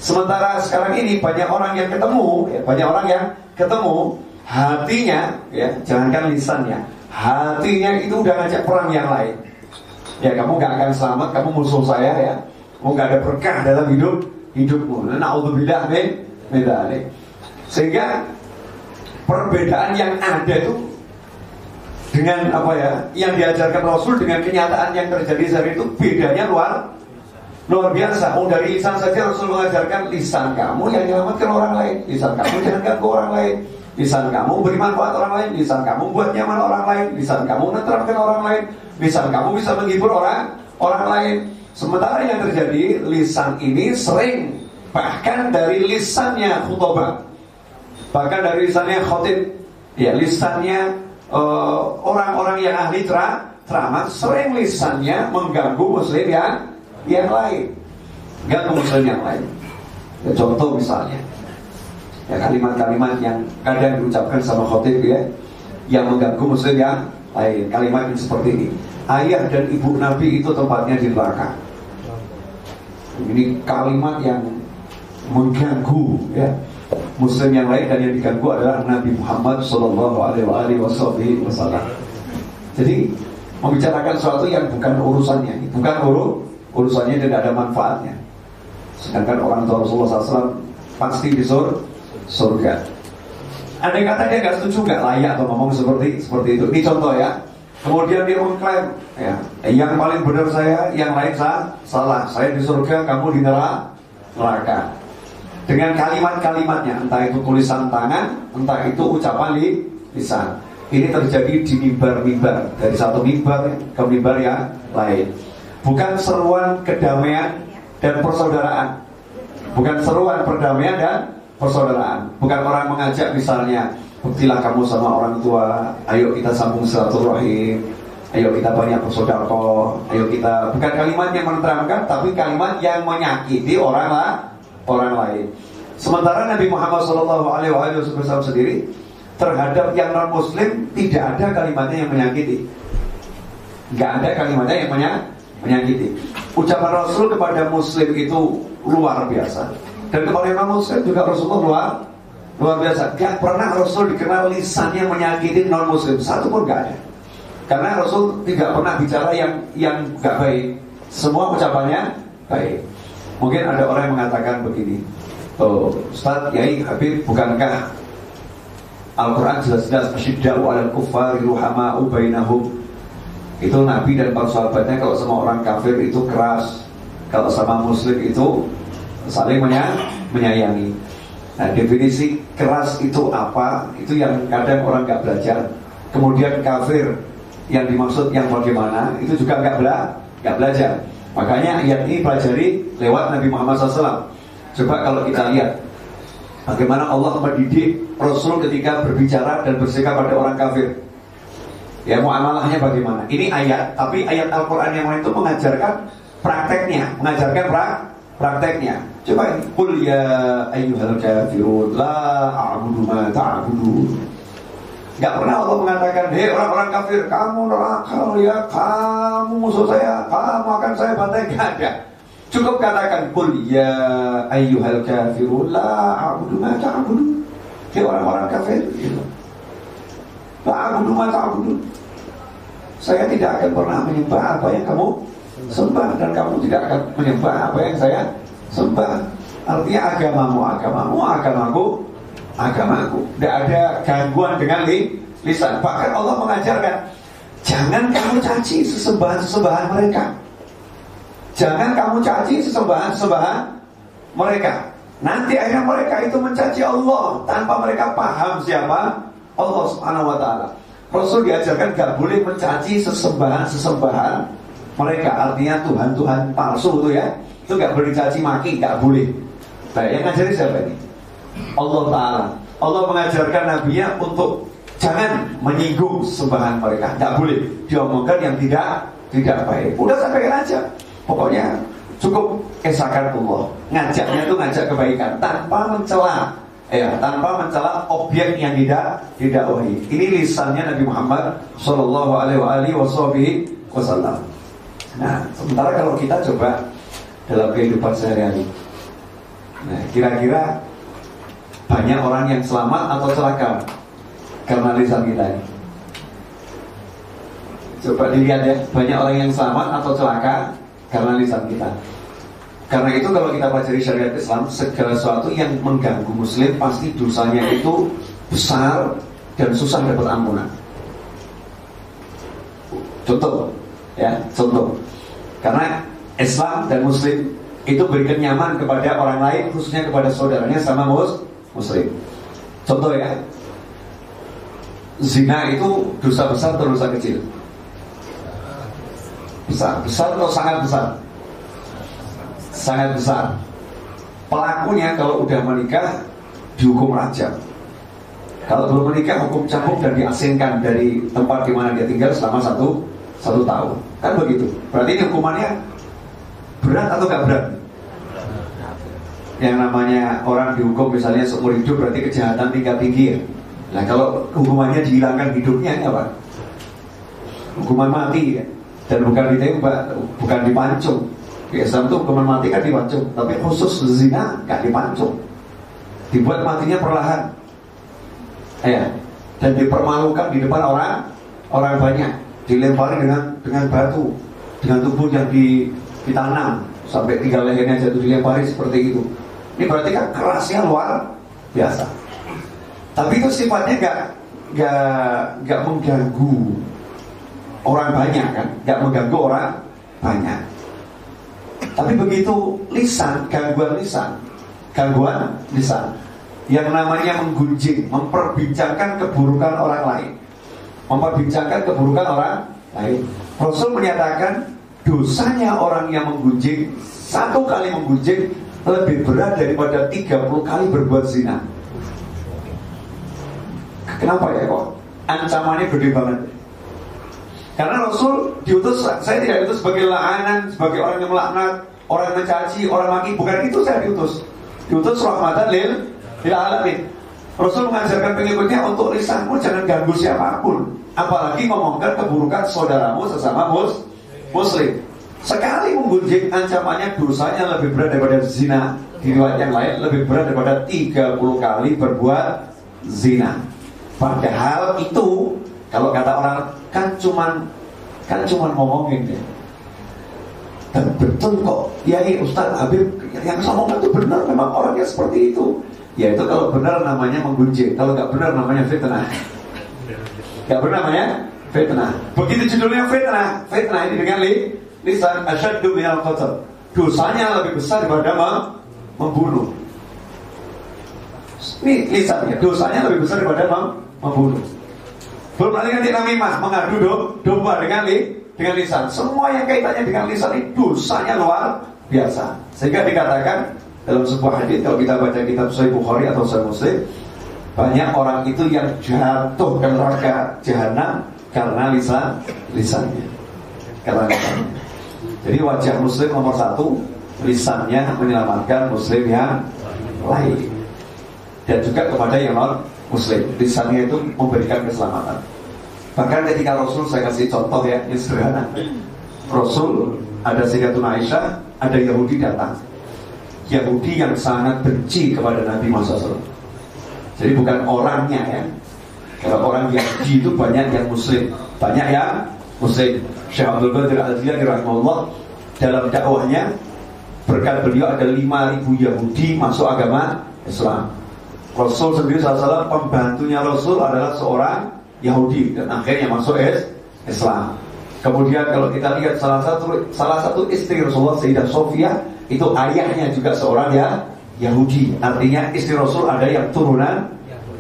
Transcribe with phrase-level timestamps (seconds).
[0.01, 4.17] Sementara sekarang ini banyak orang yang ketemu, ya, banyak orang yang ketemu
[4.49, 5.21] hatinya,
[5.53, 6.79] ya, jangankan lisannya,
[7.13, 9.37] hatinya itu udah ngajak perang yang lain.
[10.25, 12.35] Ya kamu gak akan selamat, kamu musuh saya ya,
[12.81, 14.25] kamu gak ada berkah dalam hidup
[14.57, 15.05] hidupmu.
[15.21, 16.07] Naudzubillah min
[16.49, 17.05] medali.
[17.69, 18.25] Sehingga
[19.29, 20.75] perbedaan yang ada itu
[22.11, 26.91] dengan apa ya yang diajarkan Rasul dengan kenyataan yang terjadi saat itu bedanya luar
[27.71, 31.97] Luar biasa, oh dari lisan saja Rasul mengajarkan lisan kamu yang menyelamatkan orang lain.
[32.11, 33.55] Lisan kamu jangan ganggu orang lain.
[33.95, 35.49] Lisan kamu beri manfaat orang lain.
[35.55, 37.07] Lisan kamu buat nyaman orang lain.
[37.15, 38.63] Lisan kamu menerapkan orang lain.
[38.99, 40.51] Lisan kamu bisa menghibur orang
[40.83, 41.37] orang lain.
[41.71, 44.61] Sementara yang terjadi Lisan ini sering
[44.91, 47.23] Bahkan dari lisannya khutbah.
[48.11, 49.39] Bahkan dari lisannya khotib.
[49.95, 50.91] Ya lisannya
[51.31, 56.67] eh, orang-orang uh, yang ahli ceramah Sering lisannya mengganggu muslim yang
[57.09, 57.73] yang lain.
[58.49, 59.45] Nggak kemudian yang lain.
[60.25, 61.21] Ya, contoh misalnya.
[62.31, 65.19] Ya kalimat-kalimat yang kadang diucapkan sama khotib ya
[65.91, 67.67] yang mengganggu muslim yang lain.
[67.69, 68.67] Kalimat yang seperti ini.
[69.11, 71.59] Ayah dan ibu nabi itu tempatnya di neraka.
[73.21, 74.47] Ini kalimat yang
[75.35, 76.05] mengganggu
[76.35, 76.49] ya.
[77.21, 81.87] Muslim yang lain dan yang diganggu adalah Nabi Muhammad Shallallahu Alaihi Wasallam.
[82.75, 83.15] Jadi
[83.63, 88.15] membicarakan sesuatu yang bukan urusannya, bukan urus urusannya tidak ada manfaatnya.
[89.01, 90.61] Sedangkan orang tua Rasulullah SAW
[91.01, 91.45] pasti di
[92.29, 92.75] surga.
[93.81, 96.65] Andai kata dia nggak setuju, nggak layak atau ngomong seperti seperti itu.
[96.69, 97.31] Ini contoh ya.
[97.81, 99.41] Kemudian dia mengklaim, ya,
[99.73, 102.29] yang paling benar saya, yang lain saya salah.
[102.29, 104.93] Saya di surga, kamu di neraka.
[105.65, 109.81] Dengan kalimat-kalimatnya, entah itu tulisan tangan, entah itu ucapan di
[110.13, 110.61] lisan.
[110.93, 115.33] Ini terjadi di mimbar-mimbar dari satu mimbar ke mimbar yang lain
[115.85, 117.57] bukan seruan kedamaian
[118.01, 118.89] dan persaudaraan.
[119.77, 121.17] Bukan seruan perdamaian dan
[121.61, 122.33] persaudaraan.
[122.43, 123.93] Bukan orang mengajak misalnya,
[124.25, 127.81] buktilah kamu sama orang tua, ayo kita sambung silaturahim,
[128.35, 129.47] ayo kita banyak bersaudara,
[130.11, 134.31] ayo kita bukan kalimat yang menenteramkan, tapi kalimat yang menyakiti orang lah,
[134.89, 135.47] orang lain.
[136.01, 138.89] Sementara Nabi Muhammad SAW sendiri
[139.37, 142.65] terhadap yang non Muslim tidak ada kalimatnya yang menyakiti.
[144.01, 146.17] Gak ada kalimatnya yang menyakiti menyakiti.
[146.57, 148.41] Ucapan Rasul kepada Muslim itu
[148.85, 149.71] luar biasa.
[150.11, 151.89] Dan kepada non Muslim juga Rasulullah luar
[152.61, 153.03] luar biasa.
[153.17, 156.97] Gak pernah Rasul dikenal lisannya menyakiti non Muslim satu pun gak ada.
[157.71, 160.75] Karena Rasul tidak pernah bicara yang yang gak baik.
[161.11, 162.19] Semua ucapannya
[162.51, 162.83] baik.
[163.41, 165.01] Mungkin ada orang yang mengatakan begini,
[165.57, 167.89] oh, Ustaz, Yai, Habib, bukankah
[169.17, 172.80] Al-Quran jelas-jelas asyidda'u alal kuffari ruhama'u bainahum
[173.61, 176.89] Itu Nabi dan para sahabatnya kalau sama orang kafir itu keras.
[177.29, 178.67] Kalau sama muslim itu
[179.29, 179.61] saling
[180.33, 180.91] menyayangi.
[181.61, 183.93] Nah definisi keras itu apa?
[184.01, 185.69] Itu yang kadang orang gak belajar.
[186.11, 187.15] Kemudian kafir
[187.71, 190.11] yang dimaksud yang bagaimana itu juga nggak bela
[190.43, 190.91] nggak belajar.
[191.39, 192.67] Makanya ayat ini pelajari
[192.99, 194.27] lewat Nabi Muhammad SAW
[194.75, 195.79] coba kalau kita lihat
[196.67, 200.99] bagaimana Allah mendidik Rasul ketika berbicara dan bersikap pada orang kafir
[202.09, 205.95] ya muamalahnya bagaimana ini ayat tapi ayat Al-Quran yang lain itu mengajarkan
[206.41, 207.87] prakteknya mengajarkan pra
[208.41, 208.95] prakteknya
[209.29, 210.25] coba ini kul ya
[210.73, 214.31] ayyuhal kafirun la a'budu ma ta'budun
[215.21, 220.93] Gak pernah Allah mengatakan, hei orang-orang kafir, kamu neraka ya, kamu musuh saya, kamu akan
[220.97, 221.45] saya bantai.
[221.53, 221.91] Gak ada.
[222.49, 223.93] Cukup katakan, Kul ya
[224.49, 227.37] ayyuhal kafirun, la a'budu ma ta'budu.
[227.93, 228.81] Hei orang-orang kafir.
[228.97, 229.21] Gitu.
[230.69, 231.75] La a'budu ma ta'budu.
[233.01, 235.07] Saya tidak akan pernah menyembah apa yang kamu
[235.73, 236.09] sembah.
[236.21, 238.21] Dan kamu tidak akan menyembah apa yang saya
[238.73, 239.13] sembah.
[239.65, 241.85] Artinya agamamu, agamamu, agamaku,
[242.61, 243.21] agamaku.
[243.37, 245.81] Tidak ada gangguan dengan li, lisan.
[245.81, 246.97] Bahkan Allah mengajarkan,
[247.65, 250.25] jangan kamu caci sesembahan-sesembahan mereka.
[251.57, 253.59] Jangan kamu caci sesembahan-sesembahan
[254.37, 254.73] mereka.
[255.21, 259.30] Nanti akhirnya mereka itu mencaci Allah tanpa mereka paham siapa
[259.61, 260.67] Allah Subhanahu wa taala.
[261.11, 264.35] Rasul diajarkan gak boleh mencaci sesembahan-sesembahan
[264.95, 265.31] mereka.
[265.51, 267.27] Artinya Tuhan-Tuhan palsu itu ya.
[267.67, 269.27] Itu gak boleh dicaci maki, gak boleh.
[269.91, 270.95] Baik, yang ngajari siapa ini?
[271.75, 272.45] Allah Ta'ala
[272.81, 274.71] Allah mengajarkan Nabi-Nya untuk
[275.01, 277.57] Jangan menyinggung sembahan mereka Tidak boleh
[277.89, 280.79] diomongkan yang tidak Tidak baik Udah sampaikan aja
[281.25, 281.73] Pokoknya
[282.21, 286.53] cukup esakan Allah Ngajaknya itu ngajak kebaikan Tanpa mencela
[286.91, 289.95] Ya, tanpa mencela objek yang tidak tidak wahyu.
[290.11, 292.99] Ini lisannya Nabi Muhammad Shallallahu Alaihi
[293.95, 294.43] Wasallam.
[295.15, 296.83] Nah, sementara kalau kita coba
[297.47, 298.67] dalam kehidupan sehari-hari,
[299.87, 300.83] nah kira-kira
[301.87, 303.71] banyak orang yang selamat atau celaka
[304.67, 305.65] karena lisan kita ini.
[308.03, 310.55] Coba dilihat ya, banyak orang yang selamat atau celaka
[311.11, 311.91] karena lisan kita.
[312.91, 318.11] Karena itu kalau kita pelajari syariat Islam, segala sesuatu yang mengganggu Muslim pasti dosanya itu
[318.51, 319.15] besar
[319.55, 320.67] dan susah dapat ampunan.
[323.23, 323.71] Contoh,
[324.19, 324.99] ya, contoh.
[325.63, 326.03] Karena
[326.35, 327.55] Islam dan Muslim
[327.87, 331.47] itu berikan nyaman kepada orang lain, khususnya kepada saudaranya sama mus
[331.79, 332.11] muslim.
[332.85, 333.39] Contoh ya,
[335.23, 337.39] zina itu dosa besar atau dosa kecil?
[339.71, 341.07] Besar, besar atau sangat besar?
[342.71, 343.59] Sangat besar.
[344.51, 346.27] Pelakunya kalau udah menikah
[346.75, 347.55] dihukum rajam.
[348.67, 353.03] Kalau belum menikah hukum cambuk dan diasingkan dari tempat di mana dia tinggal selama satu
[353.43, 353.99] satu tahun.
[354.23, 354.67] Kan begitu.
[354.95, 355.69] Berarti ini hukumannya
[356.83, 357.65] berat atau gak berat?
[359.61, 363.39] yang namanya orang dihukum misalnya seumur hidup berarti kejahatan tingkat tinggi ya.
[363.93, 366.33] Nah kalau hukumannya dihilangkan hidupnya ini apa?
[367.77, 368.65] Hukuman mati ya.
[369.13, 371.29] Dan bukan ditembak, bukan dipancung.
[371.71, 375.39] Islam itu hukuman mati kan dipancung, tapi khusus zina gak dipancung.
[376.35, 377.41] Dibuat matinya perlahan.
[378.83, 379.07] Ya.
[379.61, 381.31] Dan dipermalukan di depan orang
[381.71, 382.33] orang banyak,
[382.67, 384.35] dilempari dengan dengan batu,
[384.83, 385.93] dengan tubuh yang di,
[386.25, 389.23] ditanam sampai tiga lehernya jatuh dilempari seperti itu.
[389.77, 391.29] Ini berarti kan kerasnya luar
[391.77, 392.09] biasa.
[393.15, 394.19] Tapi itu sifatnya gak
[394.75, 395.03] gak
[395.69, 396.55] gak mengganggu
[397.85, 399.69] orang banyak kan, gak mengganggu orang
[400.25, 400.61] banyak.
[401.81, 404.37] Tapi begitu lisan, gangguan lisan,
[404.93, 406.13] gangguan lisan,
[406.71, 410.31] yang namanya menggunjing, memperbincangkan keburukan orang lain,
[411.11, 412.57] memperbincangkan keburukan orang
[412.95, 413.21] lain.
[413.59, 414.71] Rasul menyatakan
[415.03, 418.53] dosanya orang yang menggunjing satu kali menggunjing
[418.85, 421.61] lebih berat daripada 30 kali berbuat zina.
[424.19, 424.85] Kenapa ya kok?
[425.31, 426.41] Ancamannya gede banget.
[427.81, 431.75] Karena Rasul diutus, saya tidak diutus sebagai laanan, sebagai orang yang melaknat,
[432.13, 434.45] orang yang mencaci, orang maki, bukan itu saya diutus.
[434.93, 436.13] Diutus rahmatan lil
[436.45, 437.09] lil alamin.
[437.57, 444.05] Rasul mengajarkan pengikutnya untuk lisanmu jangan ganggu siapa pun, apalagi ngomongkan keburukan saudaramu sesama mus,
[444.53, 445.01] muslim.
[445.41, 450.85] Sekali menggunjing ancamannya dosanya lebih berat daripada zina Di riwayat yang lain lebih berat daripada
[450.85, 452.77] 30 kali berbuat
[453.09, 453.57] zina
[454.21, 455.57] Padahal itu
[455.89, 456.59] kalau kata orang
[456.91, 457.67] kan cuman
[458.27, 459.43] kan cuman ngomongin ya.
[460.91, 465.79] Dan betul kok ya Ustaz Habib yang ngomong itu benar memang orangnya seperti itu.
[466.19, 469.27] Ya itu kalau benar namanya menggunjing kalau nggak benar namanya fitnah.
[470.67, 471.25] Nggak benar namanya
[471.71, 472.11] fitnah.
[472.35, 474.55] Begitu judulnya fitnah fitnah ini dengan li
[475.07, 476.67] lisan asyaddu minal qatl.
[476.91, 478.75] Dosanya lebih besar daripada
[479.15, 479.71] membunuh.
[481.87, 484.80] Ini lisannya dosanya lebih besar daripada membunuh
[485.61, 489.13] belum lagi nanti namimah mengadu domba dengan li dengan lisan.
[489.13, 492.57] Semua yang kaitannya dengan lisan itu dosanya luar biasa.
[492.73, 493.69] Sehingga dikatakan
[494.09, 496.97] dalam sebuah hadis kalau kita baca kitab Sahih Bukhari atau Sahih Muslim
[497.77, 502.41] banyak orang itu yang jatuh ke neraka jahanam karena lisan
[502.73, 503.29] lisannya.
[504.01, 504.81] Karena lisannya.
[505.45, 507.05] Jadi wajah muslim nomor satu
[507.45, 509.61] lisannya menyelamatkan muslim yang
[510.25, 510.73] lain
[511.69, 512.81] dan juga kepada yang non
[513.13, 515.41] muslim lisannya itu memberikan keselamatan
[516.19, 518.67] Bahkan ketika Rasul saya kasih contoh ya, ini sederhana.
[519.51, 521.45] Rasul ada Sayyidatuna Aisyah,
[521.79, 522.75] ada Yahudi datang.
[523.71, 526.43] Yahudi yang sangat benci kepada Nabi Muhammad.
[527.39, 528.63] Jadi bukan orangnya ya.
[529.41, 531.49] Kalau orang Yahudi itu banyak yang Muslim,
[531.81, 532.45] banyak yang
[532.83, 533.25] Muslim.
[533.49, 535.19] Syekh Abdul Qadir Al-Jilani rahimahullah
[535.81, 536.77] dalam dakwahnya
[537.49, 541.09] berkat beliau ada 5000 Yahudi masuk agama Islam.
[541.73, 546.57] Rasul sendiri SAW pembantunya Rasul adalah seorang Yahudi dan akhirnya masuk
[547.29, 547.77] Islam.
[548.21, 552.13] Kemudian kalau kita lihat salah satu salah satu istri Rasulullah Sayyidah Sofia
[552.53, 554.21] itu ayahnya juga seorang ya
[554.61, 555.17] Yahudi.
[555.25, 557.25] Artinya istri Rasul ada yang turunan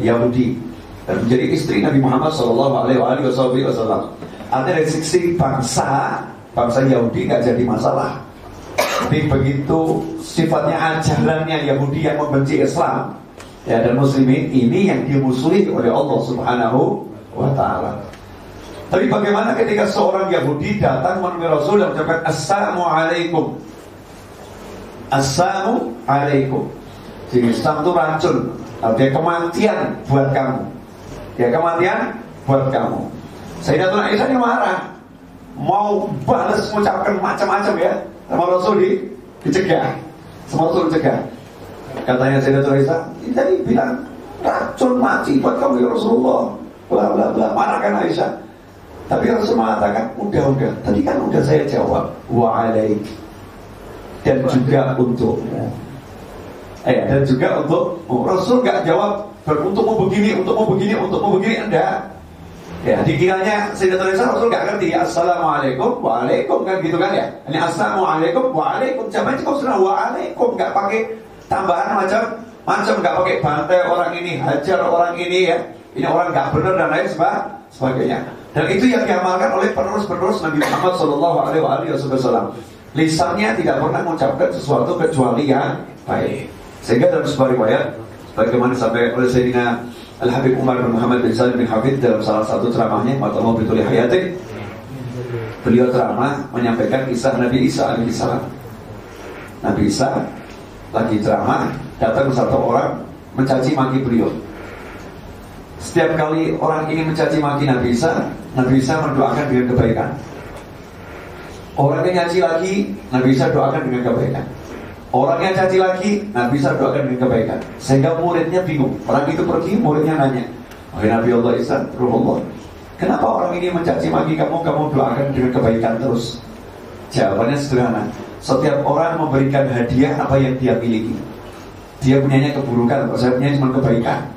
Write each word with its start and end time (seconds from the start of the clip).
Yahudi 0.00 0.57
dan 1.05 1.20
menjadi 1.26 1.44
istri 1.53 1.85
Nabi 1.85 2.00
Muhammad 2.00 2.33
Shallallahu 2.33 2.88
Alaihi 2.88 3.29
Wasallam. 3.29 4.09
Artinya 4.48 4.81
dari 4.81 4.88
sisi 4.88 5.37
bangsa 5.37 6.24
bangsa 6.57 6.88
Yahudi 6.88 7.29
nggak 7.29 7.44
jadi 7.44 7.62
masalah. 7.68 8.16
Tapi 8.81 9.29
begitu 9.29 10.00
sifatnya 10.24 10.76
ajarannya 10.76 11.68
Yahudi 11.68 12.00
yang 12.00 12.16
membenci 12.16 12.64
Islam 12.64 13.12
ya 13.68 13.85
dan 13.85 14.00
Muslimin 14.00 14.48
ini 14.48 14.88
yang 14.88 15.05
dimusuhi 15.05 15.68
oleh 15.68 15.92
Allah 15.92 16.18
Subhanahu 16.24 17.10
wa 17.40 17.50
ta'ala. 17.57 17.92
Tapi 18.90 19.07
bagaimana 19.07 19.55
ketika 19.55 19.87
seorang 19.87 20.26
Yahudi 20.35 20.83
datang 20.83 21.22
menemui 21.22 21.46
Rasul 21.46 21.79
dan 21.79 21.94
mengucapkan 21.94 22.26
Assalamualaikum 22.26 23.55
Assalamualaikum 25.14 26.66
Jadi 27.31 27.46
Islam 27.55 27.87
itu 27.87 27.90
racun. 27.94 28.37
Artinya 28.83 29.11
kematian 29.14 29.79
buat 30.11 30.35
kamu. 30.35 30.62
Ya 31.38 31.46
kematian 31.55 32.18
buat 32.42 32.66
kamu. 32.74 33.00
Sayyidatuna 33.62 34.11
Aisyah 34.11 34.26
ini 34.26 34.38
marah. 34.42 34.79
Mau 35.55 36.11
balas 36.26 36.66
mengucapkan 36.72 37.20
macam-macam 37.20 37.74
ya 37.79 37.92
Sama 38.26 38.44
Rasul 38.50 38.74
di, 38.83 38.90
dicegah. 39.46 39.94
Sama 40.50 40.66
Rasul 40.66 40.90
dicegah. 40.90 41.22
Katanya 42.03 42.42
Sayyidatuna 42.42 42.74
Aisyah 42.83 43.00
Jadi 43.22 43.55
bilang 43.62 44.03
racun 44.42 44.98
mati 44.98 45.38
buat 45.38 45.62
kamu 45.62 45.87
ya 45.87 45.88
Rasulullah 45.94 46.60
bla 46.90 47.14
bla 47.14 47.26
bla. 47.31 47.46
Marahkan 47.55 48.03
Aisyah? 48.03 48.31
Tapi 49.07 49.31
Rasul 49.31 49.55
mengatakan 49.55 50.11
udah 50.18 50.44
udah. 50.50 50.72
Tadi 50.83 51.00
kan 51.07 51.16
udah 51.22 51.42
saya 51.46 51.62
jawab 51.70 52.11
wa 52.26 52.66
alaik. 52.66 53.00
Dan 54.26 54.42
juga 54.50 54.92
untukmu. 54.98 55.70
Eh 56.85 57.07
dan 57.07 57.22
juga 57.24 57.62
untuk 57.62 58.03
oh, 58.11 58.26
Rasul 58.26 58.61
nggak 58.66 58.85
jawab 58.85 59.24
untukmu 59.46 60.07
begini 60.07 60.37
untukmu 60.42 60.74
begini 60.74 60.94
untukmu 60.98 61.38
begini. 61.38 61.57
Enggak. 61.70 61.96
Ya, 62.81 62.96
dikiranya 63.05 63.76
Sayyidatuna 63.76 64.11
Aisyah 64.16 64.26
Rasul 64.35 64.48
nggak 64.50 64.64
ngerti. 64.72 64.88
Assalamualaikum, 64.96 66.00
Waalaikum. 66.00 66.64
Kan 66.64 66.81
gitu 66.81 66.96
kan 66.96 67.12
ya? 67.12 67.29
Ini 67.44 67.59
Assalamualaikum, 67.61 68.57
Waalaikum. 68.57 69.05
Zaman 69.12 69.37
itu 69.37 69.53
sudah 69.61 69.76
Waalaikum. 69.76 70.57
Nggak 70.57 70.72
pakai 70.72 71.00
tambahan 71.50 71.98
macam 71.98 72.22
macam 72.64 72.94
nggak 73.03 73.14
pakai 73.20 73.37
bantai 73.42 73.81
orang 73.88 74.12
ini, 74.14 74.33
hajar 74.38 74.79
orang 74.85 75.18
ini 75.18 75.50
ya 75.50 75.59
ini 75.94 76.07
orang 76.07 76.31
nggak 76.31 76.48
benar 76.55 76.74
dan 76.79 76.88
lain 76.94 77.09
sebagainya. 77.74 78.18
Dan 78.50 78.66
itu 78.66 78.90
yang 78.90 79.07
diamalkan 79.07 79.50
oleh 79.55 79.70
penerus-penerus 79.74 80.42
Nabi 80.42 80.59
Muhammad 80.59 80.94
Shallallahu 80.98 81.37
Alaihi 81.46 81.92
Wasallam. 81.94 82.55
Lisannya 82.98 83.55
tidak 83.55 83.79
pernah 83.79 84.03
mengucapkan 84.03 84.50
sesuatu 84.50 84.98
kecuali 84.98 85.46
yang 85.46 85.79
baik. 86.03 86.50
Sehingga 86.83 87.07
dalam 87.14 87.22
sebuah 87.22 87.55
riwayat, 87.55 87.94
bagaimana 88.35 88.74
sampai 88.74 89.14
oleh 89.14 89.31
Sayyidina 89.31 89.79
Al 90.18 90.31
Habib 90.35 90.59
Umar 90.59 90.83
bin 90.83 90.98
Muhammad 90.98 91.22
bin 91.22 91.31
Salim 91.31 91.55
bin 91.55 91.70
Hafid 91.70 92.03
dalam 92.03 92.18
salah 92.18 92.42
satu 92.42 92.66
ceramahnya, 92.74 93.14
Matamu 93.22 93.55
Bituli 93.55 93.87
Hayati, 93.87 94.35
beliau 95.62 95.87
ceramah 95.94 96.50
menyampaikan 96.50 97.07
kisah 97.07 97.38
Nabi 97.38 97.70
Isa 97.70 97.94
alaihissalam. 97.94 98.42
Nabi 99.62 99.83
Isa 99.87 100.26
lagi 100.90 101.22
ceramah, 101.22 101.70
datang 102.03 102.35
satu 102.35 102.59
orang 102.59 102.98
mencaci 103.38 103.79
maki 103.79 104.03
beliau. 104.03 104.29
Setiap 105.81 106.12
kali 106.12 106.53
orang 106.61 106.93
ini 106.93 107.09
mencaci 107.09 107.40
maki 107.40 107.64
Nabi 107.64 107.97
Isa, 107.97 108.29
Nabi 108.53 108.85
Isa 108.85 109.01
mendoakan 109.01 109.49
dengan 109.49 109.73
kebaikan. 109.73 110.11
Orang 111.81 112.05
yang 112.05 112.14
nyaci 112.21 112.38
lagi, 112.45 112.75
Nabi 113.09 113.29
Isa 113.33 113.49
doakan 113.49 113.88
dengan 113.88 114.12
kebaikan. 114.12 114.45
Orang 115.11 115.40
yang 115.40 115.57
caci 115.57 115.81
lagi, 115.81 116.11
Nabi 116.37 116.61
Isa 116.61 116.77
doakan 116.77 117.09
dengan 117.09 117.21
kebaikan. 117.25 117.59
Sehingga 117.81 118.12
muridnya 118.21 118.61
bingung. 118.61 118.93
Orang 119.09 119.25
itu 119.33 119.40
pergi, 119.40 119.73
muridnya 119.81 120.21
nanya, 120.21 120.45
Wahai 120.93 121.09
Nabi 121.09 121.33
Allah 121.33 121.53
Isa, 121.57 121.77
Allah, 121.97 122.38
kenapa 123.01 123.25
orang 123.25 123.53
ini 123.57 123.73
mencaci 123.73 124.12
maki 124.12 124.37
kamu, 124.37 124.61
kamu 124.61 124.83
doakan 124.93 125.27
dengan 125.33 125.51
kebaikan 125.57 125.93
terus? 125.97 126.45
Jawabannya 127.09 127.57
sederhana. 127.57 128.05
Setiap 128.45 128.85
orang 128.85 129.16
memberikan 129.16 129.64
hadiah 129.73 130.12
apa 130.21 130.37
yang 130.37 130.61
dia 130.61 130.77
miliki. 130.77 131.16
Dia 132.05 132.21
punyanya 132.21 132.53
keburukan, 132.53 133.16
saya 133.16 133.33
punya 133.33 133.57
cuma 133.57 133.73
kebaikan 133.81 134.29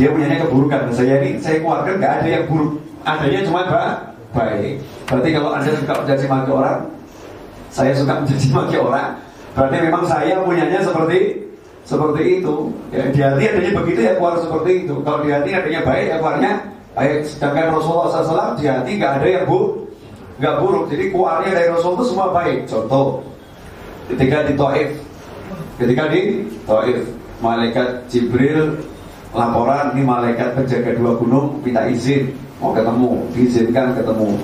dia 0.00 0.08
punya 0.08 0.40
keburukan. 0.40 0.88
Saya 0.96 1.20
ini 1.20 1.36
saya 1.36 1.60
keluarga 1.60 1.92
nggak 2.00 2.12
ada 2.24 2.28
yang 2.32 2.44
buruk. 2.48 2.80
Adanya 3.04 3.40
cuma 3.44 3.68
bah, 3.68 4.16
baik. 4.32 4.80
Berarti 5.04 5.28
kalau 5.36 5.50
anda 5.52 5.70
suka 5.76 5.92
mencaci 6.00 6.24
maki 6.24 6.50
orang 6.56 6.78
saya 7.68 7.92
suka 7.92 8.12
mencaci 8.24 8.48
maki 8.56 8.76
orang 8.80 9.20
berarti 9.52 9.76
memang 9.82 10.04
saya 10.08 10.40
punyanya 10.40 10.80
seperti 10.80 11.18
seperti 11.84 12.22
itu. 12.40 12.54
Ya, 12.88 13.12
di 13.12 13.20
hati 13.20 13.44
adanya 13.44 13.70
begitu 13.76 14.00
ya 14.00 14.12
keluar 14.16 14.40
seperti 14.40 14.88
itu. 14.88 14.94
Kalau 15.04 15.20
di 15.20 15.28
hati 15.28 15.50
adanya 15.52 15.80
baik 15.84 16.04
ya 16.08 16.16
keluarnya 16.16 16.52
baik. 16.96 17.18
Sedangkan 17.28 17.76
Rasulullah 17.76 18.08
SAW 18.08 18.56
di 18.56 18.64
hati 18.72 18.90
nggak 18.96 19.12
ada 19.20 19.28
yang 19.28 19.44
buruk 19.44 19.84
nggak 20.40 20.56
buruk. 20.64 20.84
Jadi 20.88 21.04
keluarnya 21.12 21.50
dari 21.52 21.68
Rasul 21.68 21.92
itu 22.00 22.04
semua 22.08 22.32
baik. 22.32 22.64
Contoh 22.64 23.20
ketika 24.08 24.48
di 24.48 24.56
Taif 24.56 24.90
ketika 25.76 26.02
di 26.08 26.20
Taif 26.64 26.98
malaikat 27.44 27.88
Jibril 28.08 28.80
laporan 29.30 29.94
ini 29.94 30.02
malaikat 30.02 30.58
penjaga 30.58 30.90
dua 30.98 31.14
gunung 31.14 31.62
minta 31.62 31.86
izin 31.86 32.34
mau 32.58 32.74
ketemu 32.74 33.10
diizinkan 33.32 33.94
ketemu. 33.94 34.36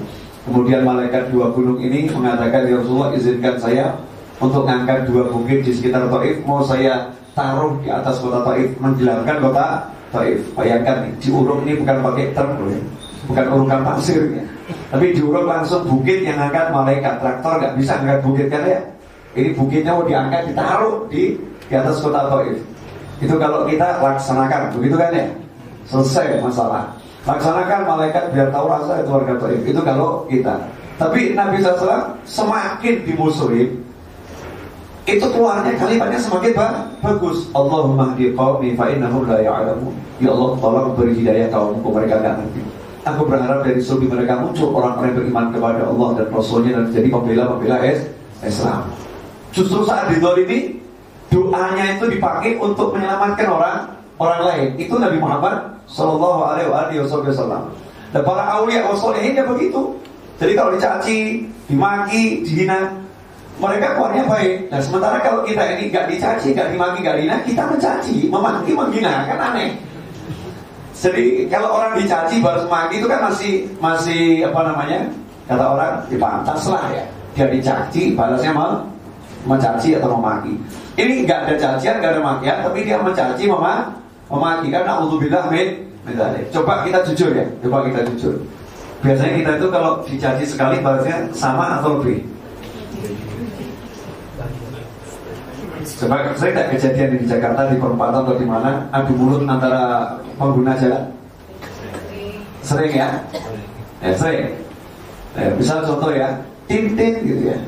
Kemudian 0.47 0.87
malaikat 0.87 1.35
dua 1.35 1.51
gunung 1.51 1.83
ini 1.83 2.07
mengatakan 2.07 2.71
ya 2.71 2.79
Rasulullah 2.79 3.11
izinkan 3.19 3.59
saya 3.59 3.99
untuk 4.39 4.63
mengangkat 4.63 5.11
dua 5.11 5.27
bukit 5.27 5.67
di 5.67 5.75
sekitar 5.75 6.07
Taif. 6.07 6.39
Mau 6.47 6.63
saya 6.63 7.11
taruh 7.35 7.77
di 7.83 7.91
atas 7.91 8.23
kota 8.23 8.47
Taif 8.47 8.71
menjelaskan 8.79 9.37
kota 9.43 9.91
Taif. 10.15 10.39
Bayangkan 10.55 11.03
nih 11.03 11.13
diuruk 11.19 11.67
ini 11.67 11.73
bukan 11.83 11.97
pakai 12.01 12.27
truk 12.31 12.51
ya. 12.71 12.81
bukan 13.27 13.47
urukan 13.59 13.81
pasir 13.83 14.23
ya. 14.39 14.45
tapi 14.95 15.11
diuruk 15.11 15.51
langsung 15.51 15.83
bukit 15.83 16.23
yang 16.23 16.39
angkat 16.39 16.71
malaikat. 16.71 17.19
Traktor 17.19 17.59
nggak 17.59 17.75
bisa 17.75 17.93
angkat 17.99 18.19
bukit 18.23 18.47
kan 18.47 18.63
ya? 18.63 18.81
Ini 19.35 19.51
bukitnya 19.53 19.99
mau 19.99 20.07
diangkat 20.07 20.55
ditaruh 20.55 21.11
di 21.11 21.35
di 21.67 21.75
atas 21.75 21.99
kota 21.99 22.31
Taif 22.31 22.76
itu 23.17 23.35
kalau 23.41 23.65
kita 23.65 24.03
laksanakan, 24.05 24.77
begitu 24.77 24.97
kan 25.01 25.11
ya? 25.13 25.27
Selesai 25.89 26.43
masalah. 26.45 26.93
Laksanakan 27.25 27.81
malaikat 27.89 28.31
biar 28.31 28.53
tahu 28.55 28.67
rasa 28.71 29.03
itu 29.03 29.11
warga 29.11 29.35
Taif. 29.41 29.61
Itu 29.67 29.81
kalau 29.83 30.29
kita. 30.31 30.55
Tapi 30.97 31.35
Nabi 31.37 31.61
SAW 31.61 32.15
semakin 32.25 32.95
dimusuhin, 33.05 33.69
itu 35.07 35.27
keluarnya 35.31 35.77
kalimatnya 35.79 36.19
semakin 36.19 36.53
bagus. 37.03 37.47
Allahumma 37.55 38.15
hdi 38.15 38.35
qaumi 38.35 38.75
fa 38.75 38.91
innahum 38.91 39.27
la 39.29 39.39
ya'lamun. 39.39 39.95
Ya 40.19 40.33
Allah, 40.33 40.51
tolong 40.59 40.97
beri 40.97 41.13
hidayah 41.19 41.49
kaumku 41.53 41.89
mereka 41.93 42.19
enggak 42.25 42.35
ngerti. 42.43 42.61
Aku 43.07 43.23
berharap 43.23 43.63
dari 43.63 43.79
sulbi 43.79 44.11
mereka 44.11 44.43
muncul 44.43 44.75
orang-orang 44.75 45.15
yang 45.15 45.19
beriman 45.23 45.47
kepada 45.55 45.83
Allah 45.87 46.09
dan 46.19 46.27
Rasulnya 46.35 46.73
dan 46.75 46.87
jadi 46.91 47.07
pembela-pembela 47.07 47.79
Islam. 48.43 48.83
Justru 49.55 49.87
saat 49.87 50.11
ini 50.11 50.83
doanya 51.31 51.99
itu 51.99 52.05
dipakai 52.11 52.59
untuk 52.59 52.95
menyelamatkan 52.95 53.47
orang 53.49 53.77
orang 54.17 54.41
lain. 54.47 54.69
Itu 54.81 54.97
Nabi 54.97 55.19
Muhammad 55.21 55.77
Sallallahu 55.91 56.41
Alaihi 56.43 57.01
Wasallam. 57.03 57.71
Dan 58.15 58.23
para 58.23 58.45
awliya 58.49 58.87
wasolehin 58.87 59.37
ya 59.37 59.45
begitu. 59.45 59.93
Jadi 60.37 60.53
kalau 60.53 60.71
dicaci, 60.73 61.43
dimaki, 61.69 62.45
dihina, 62.45 62.93
mereka 63.57 63.97
keluarnya 63.97 64.25
baik. 64.29 64.69
Nah 64.69 64.81
sementara 64.85 65.17
kalau 65.25 65.41
kita 65.43 65.65
ini 65.77 65.89
gak 65.89 66.13
dicaci, 66.13 66.53
gak 66.53 66.71
dimaki, 66.73 67.01
gak 67.01 67.17
dihina, 67.21 67.37
kita 67.45 67.63
mencaci, 67.67 68.29
memaki, 68.29 68.71
menghina, 68.77 69.25
kan 69.25 69.53
aneh. 69.53 69.73
Jadi 70.97 71.45
kalau 71.53 71.77
orang 71.77 72.01
dicaci 72.01 72.41
baru 72.41 72.65
maki 72.73 73.05
itu 73.05 73.09
kan 73.09 73.21
masih 73.29 73.69
masih 73.85 74.49
apa 74.49 74.61
namanya 74.65 74.99
kata 75.45 75.65
orang 75.77 75.93
dipantas 76.09 76.61
lah 76.73 76.89
ya. 76.89 77.05
Dia 77.37 77.53
dicaci, 77.53 78.17
balasnya 78.17 78.53
mau 78.57 78.81
mencaci 79.45 79.93
atau 79.93 80.17
memaki. 80.17 80.57
Ini 80.97 81.29
nggak 81.29 81.41
ada 81.45 81.55
cacian, 81.61 82.01
nggak 82.01 82.13
ada 82.17 82.23
makian, 82.25 82.57
tapi 82.65 82.89
dia 82.89 82.97
mencaci, 82.97 83.45
memaki 83.45 83.93
memaki 84.33 84.67
karena 84.73 84.97
bilang 85.21 85.47
min 85.53 85.69
misalnya. 86.09 86.41
Coba 86.49 86.89
kita 86.89 87.05
jujur 87.13 87.37
ya, 87.37 87.45
coba 87.61 87.85
kita 87.85 88.01
jujur. 88.13 88.35
Biasanya 89.05 89.33
kita 89.37 89.53
itu 89.61 89.67
kalau 89.69 89.93
dicaci 90.09 90.45
sekali 90.49 90.81
balasnya 90.81 91.29
sama 91.37 91.79
atau 91.79 92.01
lebih? 92.01 92.25
Coba 96.01 96.33
saya 96.33 96.51
tidak 96.57 96.69
kejadian 96.73 97.09
di 97.21 97.29
Jakarta 97.29 97.61
di 97.69 97.77
perempatan 97.77 98.25
atau 98.25 98.35
di 98.41 98.47
mana 98.49 98.89
adu 98.89 99.13
mulut 99.21 99.45
antara 99.45 100.17
pengguna 100.41 100.81
jalan. 100.81 101.13
Sering 102.65 102.93
ya? 102.97 103.21
Ya 104.01 104.17
sering. 104.17 104.49
Ya, 105.37 105.53
misal 105.53 105.85
contoh 105.85 106.17
ya, 106.17 106.33
tin 106.65 106.97
tin 106.97 107.21
gitu 107.21 107.53
ya, 107.53 107.59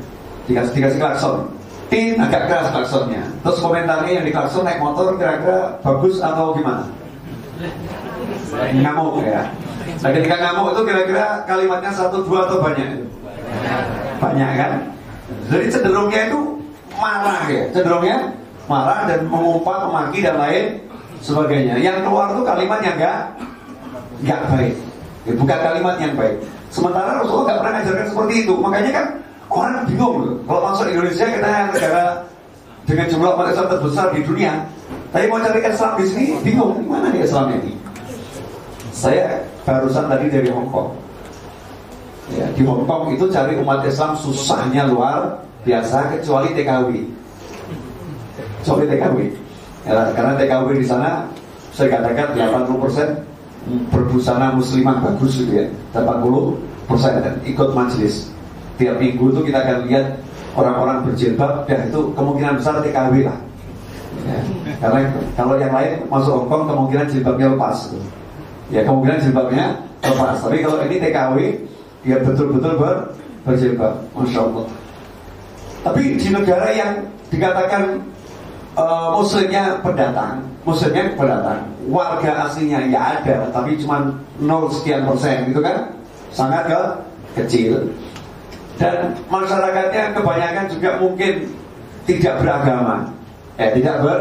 dikasih 0.49 0.73
dikasih 0.81 0.97
klakson 0.97 1.58
tin 1.89 2.21
agak 2.21 2.49
keras 2.49 2.69
klaksonnya. 2.73 3.25
Terus 3.45 3.59
komentarnya 3.61 4.13
yang 4.21 4.25
di 4.25 4.33
naik 4.33 4.81
motor 4.81 5.17
kira-kira 5.17 5.81
bagus 5.81 6.21
atau 6.21 6.53
gimana? 6.53 6.85
Ngamuk 8.55 9.25
ya. 9.25 9.49
Nah 9.99 10.11
ketika 10.13 10.37
ngamuk 10.37 10.77
itu 10.77 10.83
kira-kira 10.85 11.27
kalimatnya 11.49 11.91
satu 11.93 12.23
dua 12.23 12.47
atau 12.47 12.61
banyak? 12.61 13.09
Banyak 14.21 14.51
kan? 14.57 14.73
Jadi 15.49 15.65
cenderungnya 15.73 16.21
itu 16.29 16.41
marah 16.97 17.49
ya, 17.49 17.65
cenderungnya 17.73 18.33
marah 18.69 19.09
dan 19.09 19.25
mengumpat, 19.29 19.89
memaki 19.89 20.19
dan 20.21 20.37
lain 20.37 20.65
sebagainya. 21.25 21.81
Yang 21.81 22.05
keluar 22.05 22.33
itu 22.37 22.43
kalimat 22.45 22.79
yang 22.85 22.97
enggak 23.01 23.19
enggak 24.23 24.41
baik. 24.53 24.75
Ya, 25.27 25.33
bukan 25.37 25.59
kalimat 25.61 25.97
yang 26.01 26.15
baik. 26.17 26.37
Sementara 26.69 27.21
Rasulullah 27.21 27.45
nggak 27.49 27.59
pernah 27.65 27.73
ngajarkan 27.81 28.07
seperti 28.13 28.35
itu. 28.45 28.55
Makanya 28.61 28.91
kan 28.93 29.07
Orang 29.49 29.89
bingung 29.89 30.17
loh. 30.21 30.37
Kalau 30.45 30.61
masuk 30.69 30.87
Indonesia 30.93 31.25
kita 31.25 31.73
negara 31.73 32.05
dengan 32.85 33.07
jumlah 33.09 33.31
umat 33.33 33.49
Islam 33.53 33.69
terbesar 33.73 34.07
di 34.13 34.21
dunia. 34.25 34.53
Tapi 35.09 35.25
mau 35.33 35.41
cari 35.41 35.61
Islam 35.65 35.93
di 35.97 36.05
sini 36.05 36.25
bingung. 36.45 36.85
Mana 36.85 37.09
nih 37.09 37.25
Islam 37.25 37.57
ini? 37.57 37.73
Saya 38.93 39.41
barusan 39.65 40.09
tadi 40.09 40.29
dari 40.29 40.49
Hong 40.53 40.69
Kong. 40.69 40.93
Ya, 42.37 42.45
di 42.53 42.61
Hong 42.65 42.85
Kong 42.85 43.17
itu 43.17 43.25
cari 43.33 43.57
umat 43.57 43.81
Islam 43.89 44.13
susahnya 44.21 44.85
luar 44.85 45.41
biasa 45.65 46.13
kecuali 46.13 46.53
TKW. 46.53 46.89
Kecuali 48.61 48.85
TKW. 48.85 49.19
Ya, 49.89 50.13
karena 50.13 50.37
TKW 50.37 50.67
di 50.77 50.85
sana 50.85 51.25
saya 51.73 51.89
katakan 51.97 52.37
80 52.37 52.85
persen 52.85 53.09
berbusana 53.93 54.53
muslimah 54.57 54.99
bagus 55.01 55.41
gitu 55.41 55.53
ya, 55.63 55.67
80 55.95 56.57
persen 56.89 57.13
ikut 57.45 57.69
majelis 57.77 58.33
tiap 58.79 58.97
minggu 58.97 59.35
itu 59.35 59.41
kita 59.51 59.59
akan 59.67 59.79
lihat 59.91 60.07
orang-orang 60.55 61.05
berjilbab 61.05 61.67
dan 61.67 61.91
itu 61.91 62.01
kemungkinan 62.15 62.63
besar 62.63 62.81
TKW 62.81 63.27
lah. 63.27 63.39
Ya. 64.19 64.41
karena 64.83 65.15
kalau 65.39 65.55
yang 65.61 65.73
lain 65.73 66.05
masuk 66.11 66.47
Hongkong 66.47 66.65
kemungkinan 66.71 67.07
jilbabnya 67.11 67.47
lepas. 67.55 67.93
Ya 68.73 68.81
kemungkinan 68.87 69.19
jilbabnya 69.21 69.65
lepas. 70.01 70.37
Tapi 70.41 70.57
kalau 70.65 70.79
ini 70.87 70.97
TKW 71.03 71.37
dia 72.07 72.17
betul-betul 72.23 72.73
ber, 72.79 72.95
berjilbab. 73.45 73.95
Masya 74.17 74.41
Allah. 74.47 74.67
Tapi 75.85 76.03
di 76.19 76.29
negara 76.31 76.69
yang 76.73 76.93
dikatakan 77.29 78.03
uh, 78.79 79.09
muslimnya 79.19 79.83
pendatang 79.85 80.43
muslimnya 80.63 81.13
pendatang 81.19 81.61
warga 81.89 82.49
aslinya 82.49 82.85
ya 82.89 83.21
ada 83.21 83.49
tapi 83.51 83.77
cuma 83.81 84.13
0 84.41 84.69
sekian 84.73 85.05
persen 85.09 85.49
gitu 85.51 85.61
kan 85.61 85.93
sangat 86.33 86.69
ke 86.69 86.81
kecil 87.43 87.89
dan 88.79 89.11
masyarakatnya 89.27 90.15
kebanyakan 90.15 90.65
juga 90.71 90.91
mungkin 91.03 91.35
tidak 92.07 92.35
beragama. 92.41 93.11
Eh 93.59 93.75
tidak 93.75 94.01
ber, 94.01 94.19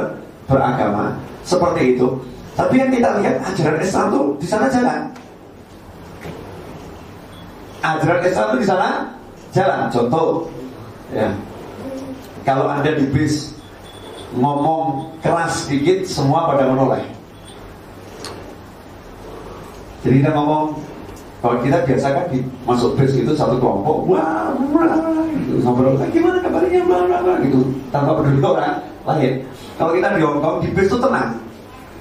beragama. 0.50 1.14
Seperti 1.46 1.96
itu. 1.96 2.08
Tapi 2.58 2.82
yang 2.82 2.90
kita 2.90 3.22
lihat 3.22 3.38
ajaran 3.46 3.78
Islam 3.80 4.06
itu 4.10 4.22
di 4.42 4.48
sana 4.50 4.66
jalan. 4.66 5.02
Ajaran 7.86 8.22
Islam 8.26 8.46
itu 8.50 8.58
di 8.66 8.68
sana 8.68 8.90
jalan. 9.54 9.80
Contoh 9.94 10.50
ya. 11.14 11.30
Kalau 12.42 12.66
anda 12.66 12.98
di 12.98 13.06
bis 13.14 13.54
ngomong 14.34 15.14
keras 15.22 15.70
sedikit 15.70 16.02
semua 16.10 16.50
pada 16.50 16.66
menoleh. 16.66 17.06
Jadi 20.02 20.24
kita 20.26 20.32
ngomong 20.34 20.87
kalau 21.38 21.62
kita 21.62 21.78
biasa 21.86 22.08
kan 22.18 22.26
di, 22.34 22.42
masuk 22.66 22.98
bus 22.98 23.14
itu 23.14 23.32
satu 23.38 23.62
kelompok, 23.62 24.10
wah, 24.10 24.50
wah, 24.74 25.22
gitu, 25.30 25.62
ngobrol, 25.62 25.94
nah, 25.94 26.10
gimana 26.10 26.42
kabarnya, 26.42 26.82
bla 26.82 27.06
bla 27.06 27.18
bla, 27.22 27.34
gitu, 27.46 27.62
tanpa 27.94 28.18
peduli 28.18 28.42
orang 28.42 28.82
lain. 29.06 29.34
Kalau 29.78 29.92
kita 29.94 30.08
di 30.18 30.22
Hongkong 30.26 30.58
di 30.66 30.70
bus 30.74 30.90
itu 30.90 30.98
tenang. 30.98 31.30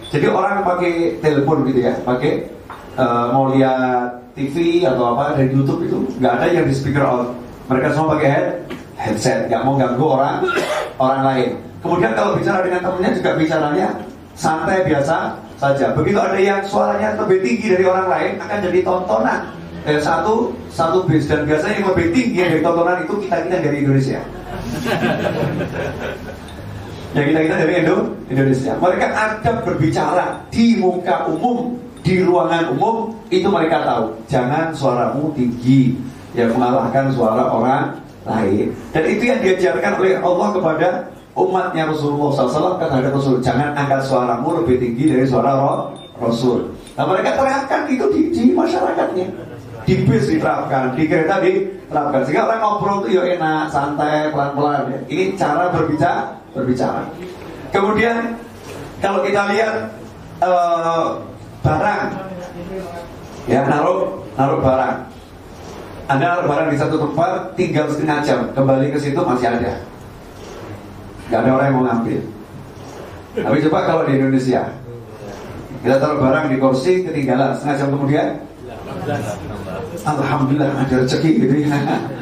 Jadi 0.07 0.27
orang 0.33 0.65
pakai 0.65 1.21
telepon 1.21 1.69
gitu 1.69 1.81
ya, 1.85 1.93
pakai 2.01 2.49
uh, 2.97 3.29
mau 3.37 3.53
lihat 3.53 4.25
TV 4.33 4.85
atau 4.85 5.13
apa 5.13 5.37
dari 5.37 5.53
YouTube 5.53 5.85
itu 5.85 5.99
nggak 6.17 6.33
ada 6.41 6.47
yang 6.49 6.65
di 6.65 6.73
speaker 6.73 7.05
on. 7.05 7.37
Mereka 7.69 7.93
semua 7.93 8.17
pakai 8.17 8.29
head, 8.31 8.47
headset, 8.97 9.53
nggak 9.53 9.63
mau 9.67 9.77
ganggu 9.77 10.07
orang 10.07 10.37
orang 10.97 11.23
lain. 11.27 11.51
Kemudian 11.85 12.13
kalau 12.17 12.39
bicara 12.39 12.65
dengan 12.65 12.81
temennya 12.81 13.13
juga 13.21 13.31
bicaranya 13.37 13.89
santai 14.33 14.85
biasa, 14.89 15.17
saja. 15.57 15.93
Begitu 15.97 16.19
ada 16.21 16.39
yang 16.39 16.61
suaranya 16.65 17.17
lebih 17.21 17.41
tinggi 17.45 17.67
dari 17.73 17.85
orang 17.85 18.09
lain 18.09 18.33
akan 18.41 18.59
jadi 18.61 18.79
tontonan. 18.85 19.41
Eh, 19.87 20.03
satu 20.03 20.51
satu 20.67 21.07
bis 21.07 21.31
dan 21.31 21.47
biasanya 21.47 21.79
yang 21.79 21.89
lebih 21.95 22.07
tinggi 22.11 22.43
dari 22.43 22.61
tontonan 22.61 23.07
itu 23.07 23.15
kita 23.23 23.37
kita 23.47 23.57
dari 23.63 23.77
Indonesia. 23.87 24.21
yang 27.17 27.27
kita 27.33 27.41
kita 27.49 27.57
dari 27.65 27.73
Indo 27.81 27.97
Indonesia. 28.29 28.73
Mereka 28.77 29.07
ada 29.09 29.53
berbicara 29.63 30.27
di 30.53 30.77
muka 30.77 31.31
umum, 31.31 31.79
di 32.03 32.21
ruangan 32.21 32.77
umum 32.77 33.15
itu 33.33 33.47
mereka 33.49 33.87
tahu. 33.87 34.13
Jangan 34.29 34.75
suaramu 34.75 35.33
tinggi 35.33 35.97
yang 36.37 36.53
mengalahkan 36.53 37.09
suara 37.15 37.49
orang 37.49 37.97
lain. 38.27 38.75
Dan 38.91 39.05
itu 39.07 39.23
yang 39.23 39.41
diajarkan 39.41 39.93
oleh 40.03 40.19
Allah 40.19 40.49
kepada 40.53 40.89
umatnya 41.37 41.93
Rasulullah 41.93 42.33
SAW 42.33 42.81
ada 42.81 43.13
Rasul 43.13 43.45
jangan 43.45 43.77
angkat 43.77 44.09
suaramu 44.09 44.65
lebih 44.65 44.81
tinggi 44.81 45.13
dari 45.13 45.29
suara 45.29 45.53
Rasul. 46.17 46.73
Nah 46.97 47.05
mereka 47.05 47.37
terangkan 47.37 47.85
itu 47.93 48.07
di, 48.09 48.21
di 48.33 48.43
masyarakatnya. 48.57 49.29
Di 49.87 50.03
bis 50.03 50.27
diterapkan, 50.27 50.99
di 50.99 51.07
kereta 51.07 51.39
diterapkan. 51.39 52.27
Sehingga 52.27 52.51
orang 52.51 52.59
ngobrol 52.59 53.07
itu 53.07 53.23
ya 53.23 53.39
enak, 53.39 53.71
santai, 53.71 54.35
pelan-pelan. 54.35 54.91
Ya. 54.91 54.99
ini 55.07 55.25
cara 55.39 55.71
berbicara 55.71 56.35
berbicara. 56.51 57.07
Kemudian 57.71 58.35
kalau 58.99 59.23
kita 59.23 59.47
lihat 59.55 59.95
uh, 60.43 61.23
barang. 61.63 62.03
Ya 63.47 63.63
naruh 63.63 64.27
naruh 64.35 64.59
barang. 64.59 64.97
Anda 66.11 66.25
naruh 66.35 66.47
barang 66.51 66.69
di 66.75 66.79
satu 66.81 66.97
tempat 66.99 67.55
tinggal 67.55 67.87
setengah 67.87 68.19
jam 68.27 68.41
kembali 68.57 68.91
ke 68.91 68.99
situ 68.99 69.21
masih 69.23 69.55
ada 69.55 69.87
Gak 71.27 71.41
ada 71.43 71.51
orang 71.59 71.67
yang 71.67 71.77
mau 71.77 71.85
ngambil. 71.91 72.21
Tapi 73.37 73.57
coba 73.69 73.79
kalau 73.85 74.03
di 74.09 74.13
Indonesia, 74.17 74.63
kita 75.83 75.97
taruh 76.01 76.19
barang 76.23 76.47
di 76.49 76.57
kursi 76.57 77.05
ketinggalan 77.05 77.53
setengah 77.53 77.77
jam 77.77 77.89
kemudian, 77.93 78.29
Alhamdulillah 80.07 80.71
ada 80.73 80.95
rezeki 81.05 81.31
gitu 81.43 81.55
ya. 81.67 81.77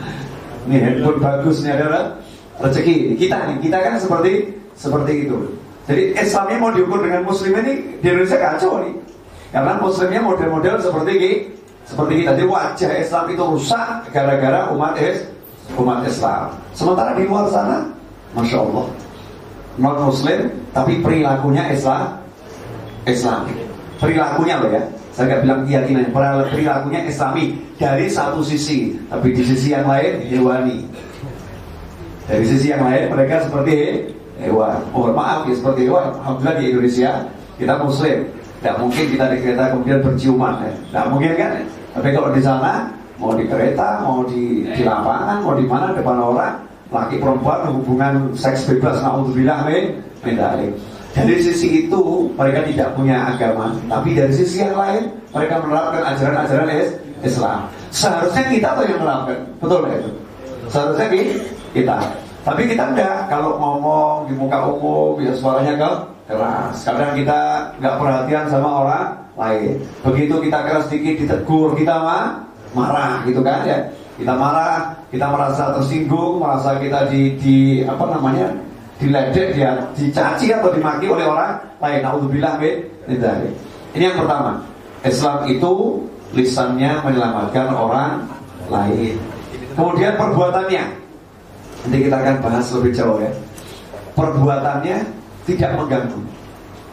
Nih 0.69 0.81
handphone 0.81 1.21
bagus 1.21 1.61
nih 1.61 1.77
ada 1.77 2.17
rezeki. 2.57 3.21
Kita 3.21 3.53
nih, 3.53 3.57
kita 3.61 3.79
kan 3.85 3.95
seperti 4.01 4.57
seperti 4.73 5.29
itu. 5.29 5.61
Jadi 5.85 6.17
Islamnya 6.17 6.57
mau 6.57 6.73
diukur 6.73 7.05
dengan 7.05 7.29
Muslim 7.29 7.53
ini 7.61 8.01
di 8.01 8.07
Indonesia 8.09 8.41
kacau 8.41 8.81
nih. 8.81 8.97
Karena 9.53 9.79
muslimnya 9.79 10.19
model-model 10.25 10.83
seperti 10.83 11.11
ini, 11.15 11.33
seperti 11.87 12.13
kita. 12.25 12.33
Jadi 12.35 12.49
wajah 12.49 12.91
Islam 12.97 13.25
itu 13.31 13.43
rusak 13.45 13.89
gara-gara 14.11 14.73
umat 14.73 14.99
Islam. 16.09 16.57
Sementara 16.73 17.15
di 17.15 17.29
luar 17.29 17.47
sana, 17.53 17.87
masya 18.35 18.59
Allah, 18.61 18.87
non 19.79 19.97
Muslim, 20.11 20.41
tapi 20.75 21.01
perilakunya 21.01 21.71
Islam, 21.71 22.19
Islam. 23.07 23.49
Perilakunya 24.03 24.55
loh 24.61 24.71
ya. 24.75 24.83
Saya 25.15 25.31
nggak 25.31 25.41
bilang 25.47 25.61
keyakinan, 25.63 26.11
perilakunya 26.51 27.01
Islami 27.07 27.55
dari 27.79 28.11
satu 28.11 28.43
sisi, 28.43 28.99
tapi 29.07 29.31
di 29.31 29.47
sisi 29.47 29.71
yang 29.71 29.87
lain 29.87 30.27
hewani. 30.27 30.91
Dari 32.27 32.43
sisi 32.43 32.75
yang 32.75 32.83
lain 32.83 33.15
mereka 33.15 33.47
seperti 33.47 34.11
hewan. 34.43 34.83
Mohon 34.91 35.13
maaf 35.15 35.41
ya 35.47 35.55
seperti 35.55 35.87
hewan. 35.87 36.19
Alhamdulillah 36.19 36.57
di 36.59 36.65
Indonesia 36.73 37.11
kita 37.55 37.75
Muslim 37.79 38.19
tidak 38.59 38.77
mungkin 38.81 39.05
kita 39.13 39.25
di 39.29 39.37
kereta 39.45 39.65
kemudian 39.77 40.01
berciuman 40.03 40.55
ya. 40.65 40.73
Tidak 40.73 41.07
mungkin 41.13 41.33
kan? 41.37 41.53
Tapi 41.95 42.09
kalau 42.11 42.29
di 42.35 42.43
sana 42.43 42.73
mau 43.21 43.33
di 43.37 43.45
kereta, 43.47 44.03
mau 44.03 44.27
di, 44.27 44.67
di 44.73 44.83
lapangan, 44.83 45.37
mau 45.45 45.55
di 45.55 45.67
mana 45.69 45.95
depan 45.95 46.19
orang, 46.19 46.55
laki 46.95 47.19
perempuan 47.19 47.75
hubungan 47.75 48.31
seks 48.39 48.71
bebas, 48.71 49.03
naudzubillah 49.03 49.67
min 49.67 50.39
Dari 51.15 51.37
sisi 51.43 51.87
itu 51.87 52.31
mereka 52.35 52.63
tidak 52.67 52.89
punya 52.95 53.35
agama, 53.35 53.75
tapi 53.91 54.15
dari 54.15 54.31
sisi 54.35 54.63
yang 54.63 54.79
lain 54.79 55.11
mereka 55.35 55.63
menerapkan 55.63 56.03
ajaran-ajaran 56.15 56.71
Islam. 57.23 57.67
Seharusnya 57.91 58.45
kita 58.51 58.69
tuh 58.79 58.85
yang 58.87 58.99
menerapkan, 59.03 59.39
betul 59.59 59.79
nggak 59.83 59.99
itu? 59.99 60.11
Seharusnya 60.71 61.07
kita. 61.75 61.99
Tapi 62.45 62.63
kita 62.69 62.85
enggak, 62.93 63.19
kalau 63.33 63.57
ngomong 63.57 64.29
di 64.29 64.35
muka 64.37 64.69
umum, 64.69 65.17
ya 65.23 65.33
suaranya 65.33 65.75
ke 65.81 65.91
keras. 66.29 66.77
Kadang 66.85 67.17
kita 67.17 67.41
nggak 67.81 67.95
perhatian 67.97 68.45
sama 68.53 68.69
orang 68.85 69.07
lain. 69.35 69.81
Begitu 70.05 70.35
kita 70.51 70.59
keras 70.67 70.85
sedikit 70.91 71.15
ditegur, 71.25 71.73
kita 71.79 71.95
mah 72.05 72.45
marah 72.77 73.23
gitu 73.25 73.41
kan 73.41 73.65
ya. 73.65 73.79
Kita 74.15 74.35
marah, 74.39 74.95
kita 75.11 75.27
merasa 75.27 75.75
tersinggung, 75.75 76.39
merasa 76.39 76.79
kita 76.79 77.11
di, 77.11 77.35
di 77.35 77.57
apa 77.83 78.07
namanya 78.15 78.47
diledek, 79.03 79.59
dia 79.59 79.75
dicaci 79.99 80.55
atau 80.55 80.71
dimaki 80.71 81.11
oleh 81.11 81.27
orang 81.27 81.59
lain. 81.83 82.01
Naudzubillah 82.03 82.55
min 82.63 82.75
Ini 83.95 84.03
yang 84.11 84.19
pertama. 84.23 84.63
Islam 85.05 85.45
itu 85.51 86.01
lisannya 86.33 87.03
menyelamatkan 87.03 87.69
orang 87.75 88.25
lain. 88.71 89.19
Kemudian 89.75 90.15
perbuatannya. 90.15 90.85
Nanti 91.85 91.99
kita 92.01 92.17
akan 92.17 92.37
bahas 92.41 92.67
lebih 92.73 92.93
jauh 92.95 93.19
ya. 93.21 93.33
Perbuatannya 94.15 94.99
tidak 95.45 95.71
mengganggu. 95.77 96.23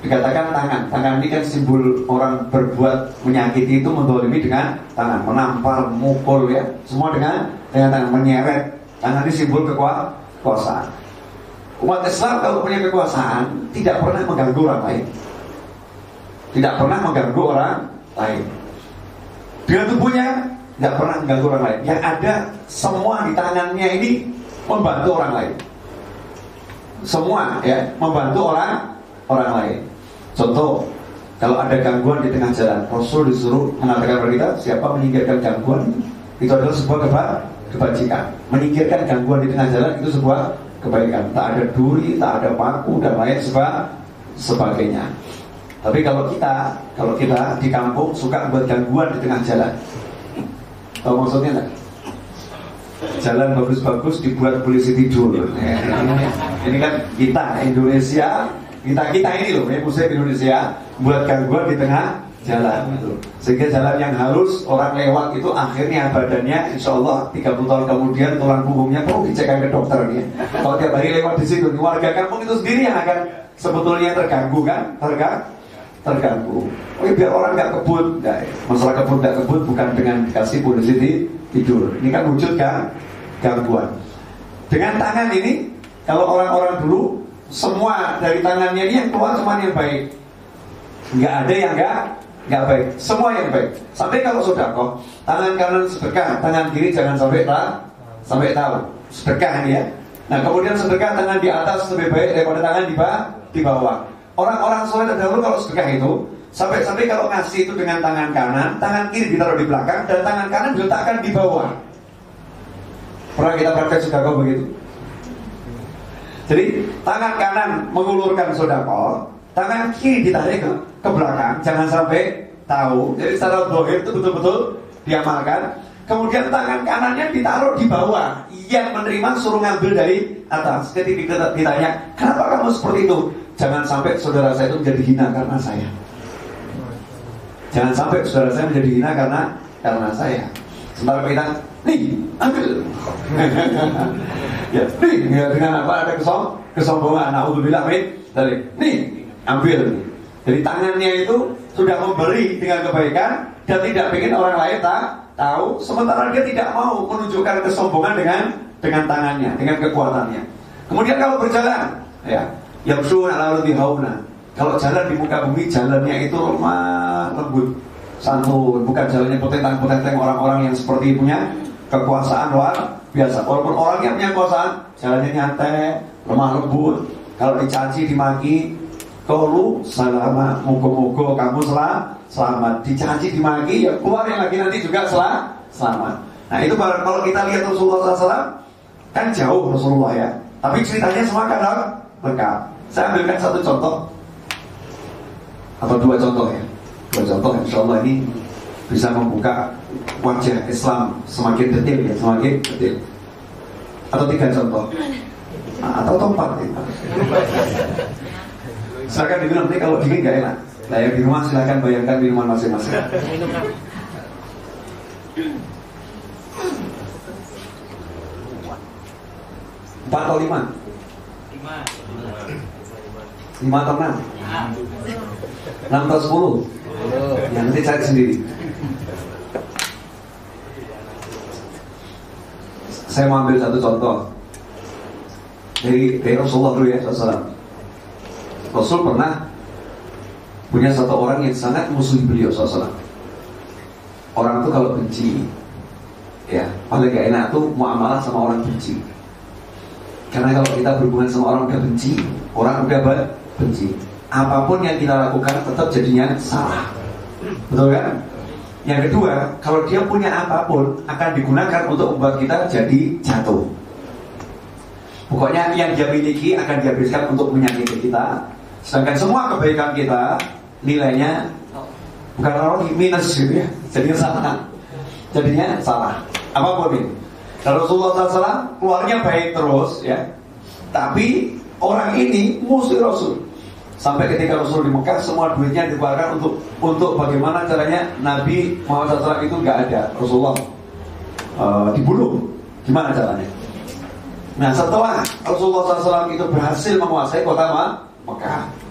Dikatakan 0.01 0.49
tangan, 0.49 0.81
tangan 0.89 1.13
ini 1.21 1.27
kan 1.29 1.43
simbol 1.45 1.81
orang 2.09 2.49
berbuat 2.49 3.21
menyakiti 3.21 3.85
itu 3.85 3.89
mendolimi 3.89 4.41
dengan 4.41 4.81
tangan, 4.97 5.21
menampar, 5.29 5.93
mukul 5.93 6.49
ya, 6.49 6.65
semua 6.89 7.13
dengan 7.13 7.53
dengan 7.69 7.89
tangan 7.93 8.09
menyeret. 8.09 8.63
Tangan 8.97 9.29
ini 9.29 9.33
simbol 9.33 9.61
kekuasaan. 9.69 10.89
Umat 11.81 12.05
Islam 12.05 12.41
kalau 12.41 12.65
punya 12.65 12.81
kekuasaan 12.81 13.73
tidak 13.73 14.01
pernah 14.01 14.21
mengganggu 14.25 14.61
orang 14.65 14.81
lain, 14.89 15.03
tidak 16.57 16.73
pernah 16.81 16.97
mengganggu 17.01 17.41
orang 17.41 17.75
lain. 18.17 18.43
Dengan 19.69 19.85
tubuhnya 19.85 20.27
tidak 20.77 20.93
pernah 20.97 21.15
mengganggu 21.21 21.45
orang 21.45 21.63
lain. 21.65 21.79
Yang 21.85 21.99
ada 22.01 22.33
semua 22.65 23.15
di 23.29 23.33
tangannya 23.37 23.87
ini 24.01 24.11
membantu 24.65 25.09
orang 25.21 25.33
lain 25.37 25.53
semua 27.01 27.61
ya 27.65 27.89
membantu 27.97 28.53
orang 28.53 28.93
orang 29.25 29.51
lain. 29.57 29.79
Contoh, 30.35 30.87
kalau 31.41 31.57
ada 31.57 31.75
gangguan 31.81 32.21
di 32.21 32.29
tengah 32.29 32.53
jalan, 32.53 32.85
Rasul 32.87 33.33
disuruh 33.33 33.73
mengatakan 33.81 34.21
kepada 34.21 34.31
kita 34.31 34.47
siapa 34.61 34.85
menyingkirkan 34.93 35.37
gangguan 35.41 35.81
itu 36.37 36.51
adalah 36.53 36.73
sebuah 36.73 36.99
keba 37.07 37.23
kebajikan. 37.73 38.23
Menyingkirkan 38.53 39.01
gangguan 39.09 39.39
di 39.45 39.47
tengah 39.49 39.67
jalan 39.73 39.91
itu 39.99 40.09
sebuah 40.21 40.39
kebaikan. 40.85 41.23
Tak 41.33 41.45
ada 41.55 41.63
duri, 41.73 42.17
tak 42.17 42.31
ada 42.41 42.49
paku 42.57 43.01
dan 43.01 43.13
lain 43.17 43.37
seba 43.41 43.89
sebagainya. 44.37 45.05
Tapi 45.81 46.05
kalau 46.05 46.29
kita, 46.29 46.77
kalau 46.93 47.13
kita 47.17 47.57
di 47.57 47.73
kampung 47.73 48.13
suka 48.13 48.53
buat 48.53 48.69
gangguan 48.69 49.17
di 49.17 49.25
tengah 49.25 49.41
jalan, 49.41 49.73
tahu 51.01 51.15
maksudnya 51.25 51.51
enggak? 51.57 51.69
jalan 53.21 53.57
bagus-bagus 53.57 54.21
dibuat 54.21 54.61
polisi 54.61 54.93
tidur. 54.93 55.33
ini 56.69 56.77
kan 56.77 56.93
kita 57.17 57.45
Indonesia, 57.65 58.49
kita 58.81 59.03
kita 59.13 59.29
ini 59.41 59.49
loh, 59.57 59.65
ya 59.69 59.79
muslim 59.81 60.09
Indonesia 60.09 60.57
buat 61.01 61.21
gangguan 61.29 61.65
di 61.69 61.75
tengah 61.77 62.05
jalan 62.41 62.79
gitu. 62.97 63.13
Sehingga 63.37 63.69
jalan 63.69 63.95
yang 64.01 64.13
halus 64.17 64.65
orang 64.65 64.97
lewat 64.97 65.37
itu 65.37 65.49
akhirnya 65.53 66.09
badannya 66.09 66.73
insya 66.73 66.97
Allah 66.97 67.29
30 67.29 67.69
tahun 67.69 67.83
kemudian 67.85 68.31
tulang 68.41 68.65
punggungnya 68.65 69.05
perlu 69.05 69.29
dicek 69.29 69.45
ke 69.45 69.69
dokter 69.69 70.09
nih. 70.09 70.25
Kalau 70.49 70.75
tiap 70.81 70.97
hari 70.97 71.21
lewat 71.21 71.37
di 71.37 71.45
situ, 71.45 71.69
warga 71.77 72.09
kampung 72.17 72.41
itu 72.41 72.57
sendiri 72.57 72.89
yang 72.89 72.97
akan 72.97 73.17
sebetulnya 73.53 74.17
terganggu 74.17 74.59
kan, 74.65 74.81
terganggu 74.97 75.61
terganggu. 76.01 76.65
Oke, 76.97 77.13
biar 77.13 77.29
orang 77.29 77.51
nggak 77.53 77.71
kebut, 77.81 78.05
nah, 78.25 78.41
masalah 78.65 78.93
kebut 79.01 79.17
nggak 79.21 79.35
kebut 79.41 79.61
bukan 79.69 79.87
dengan 79.93 80.15
dikasih 80.29 80.59
polisi 80.65 80.93
tidur. 81.53 81.93
Ini 82.01 82.09
kan 82.09 82.23
wujud 82.33 82.57
kan 82.57 82.89
gangguan. 83.41 83.89
Dengan 84.69 84.97
tangan 84.97 85.29
ini, 85.35 85.69
kalau 86.09 86.25
orang-orang 86.25 86.81
dulu 86.85 87.21
semua 87.51 88.17
dari 88.23 88.39
tangannya 88.39 88.87
yang 88.87 89.11
keluar 89.11 89.35
cuma 89.35 89.59
yang 89.59 89.75
baik. 89.75 90.15
Nggak 91.11 91.33
ada 91.45 91.53
yang 91.53 91.73
nggak 91.75 91.99
nggak 92.47 92.63
baik. 92.65 92.87
Semua 92.95 93.29
yang 93.35 93.51
baik. 93.51 93.69
Sampai 93.91 94.23
kalau 94.23 94.41
sudah 94.41 94.71
kok 94.71 95.03
tangan 95.27 95.53
kanan 95.59 95.83
sedekah, 95.85 96.39
tangan 96.39 96.65
kiri 96.71 96.89
jangan 96.95 97.19
sampai 97.19 97.43
tak 97.43 97.83
sampai 98.23 98.55
tahu 98.55 98.75
sedekah 99.11 99.67
ya. 99.67 99.83
Nah 100.31 100.39
kemudian 100.39 100.79
sedekah 100.79 101.11
tangan 101.13 101.37
di 101.43 101.49
atas 101.51 101.91
lebih 101.91 102.07
baik 102.15 102.29
daripada 102.39 102.59
tangan 102.63 102.85
di 102.87 102.95
bawah. 102.95 103.21
Di 103.51 103.61
bawah. 103.61 103.97
Orang-orang 104.39 104.87
soleh 104.87 105.11
dahulu 105.19 105.43
kalau 105.43 105.59
sedekah 105.59 105.87
itu 105.91 106.11
Sampai-sampai 106.51 107.07
kalau 107.07 107.31
ngasih 107.31 107.63
itu 107.63 107.73
dengan 107.79 108.03
tangan 108.03 108.35
kanan, 108.35 108.75
tangan 108.75 109.07
kiri 109.15 109.39
ditaruh 109.39 109.55
di 109.55 109.63
belakang, 109.63 110.03
dan 110.03 110.19
tangan 110.19 110.47
kanan 110.51 110.71
diletakkan 110.75 111.17
di 111.23 111.31
bawah. 111.31 111.71
Pernah 113.39 113.55
kita 113.55 113.71
praktek 113.71 113.99
sodako 114.03 114.43
begitu? 114.43 114.67
Jadi 116.51 116.83
tangan 117.07 117.39
kanan 117.39 117.69
mengulurkan 117.95 118.51
sodako, 118.51 119.23
tangan 119.55 119.87
kiri 119.95 120.27
ditarik 120.27 120.59
ke, 120.59 120.71
ke 120.99 121.07
belakang, 121.07 121.63
jangan 121.63 121.87
sampai 121.87 122.43
tahu. 122.67 123.15
Jadi 123.15 123.39
secara 123.39 123.71
bohir 123.71 124.03
itu 124.03 124.11
betul-betul 124.19 124.75
diamalkan. 125.07 125.79
Kemudian 126.11 126.51
tangan 126.51 126.83
kanannya 126.83 127.31
ditaruh 127.31 127.79
di 127.79 127.87
bawah. 127.87 128.43
Yang 128.67 128.87
menerima 128.91 129.29
suruh 129.39 129.63
ngambil 129.63 129.91
dari 129.95 130.17
atas. 130.51 130.91
Jadi 130.91 131.23
ditanya, 131.23 131.95
kenapa 132.19 132.59
kamu 132.59 132.67
seperti 132.75 132.99
itu? 133.07 133.19
Jangan 133.55 133.83
sampai 133.87 134.19
saudara 134.19 134.51
saya 134.51 134.75
itu 134.75 134.77
menjadi 134.83 135.01
hina 135.07 135.25
karena 135.31 135.55
saya. 135.55 135.87
Jangan 137.71 137.93
sampai 137.95 138.19
saudara 138.27 138.51
saya 138.51 138.65
menjadi 138.67 138.89
hina 138.91 139.11
karena 139.15 139.41
karena 139.79 140.09
saya. 140.11 140.43
Sementara 140.99 141.31
kita, 141.31 141.45
nih, 141.87 142.01
ambil. 142.37 142.67
ya, 144.75 144.83
nih, 144.87 145.15
dengan 145.27 145.71
apa 145.85 145.93
ada 146.07 146.13
kesom, 146.17 146.57
kesombongan. 146.77 147.33
Alhamdulillah, 147.33 147.83
min, 147.89 148.03
dari, 148.33 148.61
nih, 148.77 148.95
ambil. 149.45 150.01
Jadi 150.41 150.59
tangannya 150.65 151.11
itu 151.25 151.35
sudah 151.77 151.95
memberi 152.01 152.57
dengan 152.57 152.89
kebaikan 152.89 153.31
dan 153.69 153.79
tidak 153.85 154.09
ingin 154.17 154.33
orang 154.33 154.57
lain 154.57 154.77
tak 154.81 155.29
tahu. 155.37 155.77
Sementara 155.77 156.33
dia 156.33 156.43
tidak 156.45 156.73
mau 156.73 157.05
menunjukkan 157.05 157.61
kesombongan 157.65 158.13
dengan 158.17 158.41
dengan 158.81 159.03
tangannya, 159.05 159.51
dengan 159.61 159.77
kekuatannya. 159.77 160.41
Kemudian 160.89 161.17
kalau 161.21 161.37
berjalan, 161.37 161.93
ya, 162.25 162.41
yang 162.83 162.99
sunnah 163.05 163.37
lalu 163.37 163.71
dihauna 163.71 164.31
kalau 164.51 164.75
jalan 164.75 165.07
di 165.07 165.15
muka 165.15 165.47
bumi, 165.47 165.71
jalannya 165.71 166.27
itu 166.27 166.35
lemah, 166.35 167.31
lembut, 167.39 167.71
santun, 168.19 168.83
bukan 168.83 169.05
jalannya 169.07 169.39
potentang-potentang 169.39 170.15
orang-orang 170.19 170.67
yang 170.67 170.75
seperti 170.75 171.15
punya 171.15 171.55
kekuasaan 171.91 172.55
luar 172.55 172.75
biasa. 173.11 173.43
Walaupun 173.43 173.75
orang 173.75 173.99
yang 174.01 174.13
punya 174.15 174.29
kekuasaan, 174.31 174.71
jalannya 174.95 175.29
nyantai, 175.35 175.99
lemah 176.25 176.49
lembut. 176.57 177.11
Kalau 177.35 177.59
dicaci, 177.59 178.07
dimaki, 178.07 178.79
kalau 179.27 179.83
selama 179.83 180.63
mogo-mogo 180.63 181.35
kamu 181.35 181.59
selam, 181.67 182.15
selamat. 182.31 182.73
Dicaci, 182.87 183.35
dimaki, 183.35 183.85
ya 183.85 183.93
keluar 183.99 184.23
yang 184.25 184.47
lagi 184.47 184.55
nanti 184.55 184.77
juga 184.79 185.03
selam, 185.05 185.51
selamat. 185.75 186.15
Nah 186.47 186.59
itu 186.63 186.75
kalau 186.79 187.19
kita 187.27 187.41
lihat 187.51 187.67
Rasulullah 187.67 188.15
SAW, 188.15 188.47
kan 189.11 189.27
jauh 189.35 189.75
Rasulullah 189.75 190.11
ya. 190.15 190.29
Tapi 190.63 190.79
ceritanya 190.87 191.21
semua 191.27 191.51
kan 191.51 191.59
lengkap. 192.23 192.57
Saya 192.91 193.11
ambilkan 193.11 193.39
satu 193.39 193.59
contoh 193.63 194.11
atau 195.81 195.97
dua 195.97 196.15
contoh 196.15 196.53
ya 196.53 196.61
dua 197.09 197.23
contoh 197.25 197.51
insya 197.65 197.77
Allah 197.81 197.97
ini 198.05 198.21
bisa 198.85 199.09
membuka 199.09 199.73
wajah 200.21 200.57
Islam 200.69 201.19
semakin 201.25 201.67
detail 201.79 201.99
ya 202.05 202.13
semakin 202.17 202.53
detail 202.63 202.95
atau 204.11 204.25
tiga 204.27 204.47
contoh 204.51 204.85
nah, 205.79 206.03
atau 206.03 206.15
empat 206.19 206.49
ya. 206.59 206.67
Silakan 209.11 209.43
dibilang 209.43 209.65
nanti 209.67 209.79
kalau 209.79 209.99
dingin 209.99 210.23
gak 210.23 210.39
enak 210.39 210.55
Nah 210.91 210.99
yang 210.99 211.15
di 211.15 211.23
rumah 211.23 211.47
silahkan 211.47 211.79
bayangkan 211.79 212.19
minuman 212.19 212.51
masing-masing. 212.51 212.91
Empat 220.11 220.21
atau 220.27 220.37
lima? 220.43 220.59
Lima. 221.55 221.75
Lima 223.63 223.77
atau 223.87 223.95
enam? 223.95 224.13
Enam 225.87 226.01
atau 226.11 226.19
sepuluh? 226.19 226.53
Ya 227.55 227.59
nanti 227.63 227.79
cari 227.87 228.03
sendiri. 228.03 228.35
Saya 233.11 233.27
mau 233.27 233.43
ambil 233.43 233.59
satu 233.59 233.75
contoh 233.83 234.31
dari, 235.83 236.23
dari 236.23 236.35
Rasulullah 236.39 236.79
dulu 236.79 236.87
ya, 236.87 237.03
Rasulullah. 237.03 237.43
Rasul 238.71 239.03
pernah 239.03 239.51
punya 240.71 240.95
satu 240.95 241.11
orang 241.19 241.43
yang 241.43 241.51
sangat 241.51 241.91
musuhi 241.91 242.23
beliau 242.23 242.47
SAW. 242.47 242.87
Orang 244.31 244.63
itu 244.63 244.69
kalau 244.71 244.95
benci, 244.95 245.43
ya 246.47 246.63
paling 246.87 247.11
gak 247.11 247.35
enak 247.35 247.45
tuh 247.51 247.67
muamalah 247.75 248.23
sama 248.23 248.47
orang 248.47 248.63
benci. 248.63 249.03
Karena 250.31 250.55
kalau 250.55 250.71
kita 250.71 250.91
berhubungan 251.03 251.27
sama 251.27 251.45
orang 251.51 251.61
udah 251.67 251.79
benci, 251.83 252.15
orang 252.55 252.87
udah 252.87 252.99
benci, 253.59 253.91
apa 254.31 254.63
pun 254.63 254.79
yang 254.87 254.95
kita 254.95 255.11
lakukan 255.27 255.67
tetap 255.67 255.87
jadinya 255.91 256.31
salah. 256.39 256.87
Betul 257.67 257.91
kan? 257.91 258.23
Yang 258.81 259.09
kedua, 259.09 259.61
kalau 259.61 259.85
dia 259.85 260.01
punya 260.01 260.33
apa 260.33 260.65
pun 260.65 260.97
akan 261.05 261.29
digunakan 261.37 261.85
untuk 261.85 262.17
membuat 262.17 262.41
kita 262.41 262.65
jadi 262.65 262.99
jatuh. 263.21 263.61
Pokoknya 265.29 265.71
yang 265.77 265.93
dia 265.93 266.09
miliki 266.09 266.57
akan 266.57 266.81
dihabiskan 266.81 267.29
untuk 267.31 267.53
menyakiti 267.53 268.09
kita. 268.09 268.41
Sedangkan 268.81 269.15
semua 269.15 269.53
kebaikan 269.53 269.93
kita 269.93 270.35
nilainya 270.81 271.45
bukan 272.35 272.53
orang 272.57 272.89
minus 272.97 273.37
gitu 273.37 273.61
ya. 273.61 273.67
Jadinya 273.93 274.17
salah. 274.17 274.57
Jadinya 275.31 275.67
salah. 275.79 276.13
Apa 276.57 276.69
pun 276.81 276.97
ini. 276.97 277.11
Kalau 277.61 277.85
Rasulullah 277.85 278.11
SAW 278.27 278.81
keluarnya 278.81 279.21
baik 279.21 279.53
terus 279.53 280.01
ya. 280.01 280.17
Tapi 280.89 281.53
orang 281.77 282.17
ini 282.17 282.57
musuh 282.65 282.97
Rasul 282.97 283.50
sampai 284.01 284.33
ketika 284.33 284.65
Rasul 284.65 284.89
di 284.89 284.91
Mekah 284.91 285.21
semua 285.21 285.53
duitnya 285.53 285.85
dikeluarkan 285.93 286.41
untuk 286.41 286.57
untuk 286.81 287.21
bagaimana 287.21 287.69
caranya 287.69 288.09
Nabi 288.17 288.81
Muhammad 288.89 289.21
SAW 289.21 289.45
itu 289.45 289.55
nggak 289.61 289.77
ada 289.87 290.09
Rasulullah 290.17 290.57
uh, 291.61 291.93
dibunuh 291.93 292.41
gimana 292.89 293.13
caranya 293.13 293.45
nah 294.57 294.73
setelah 294.73 295.21
Rasulullah 295.45 296.01
SAW 296.01 296.33
itu 296.33 296.45
berhasil 296.49 296.97
menguasai 296.97 297.45
kota 297.45 297.69
Mekah 298.25 298.81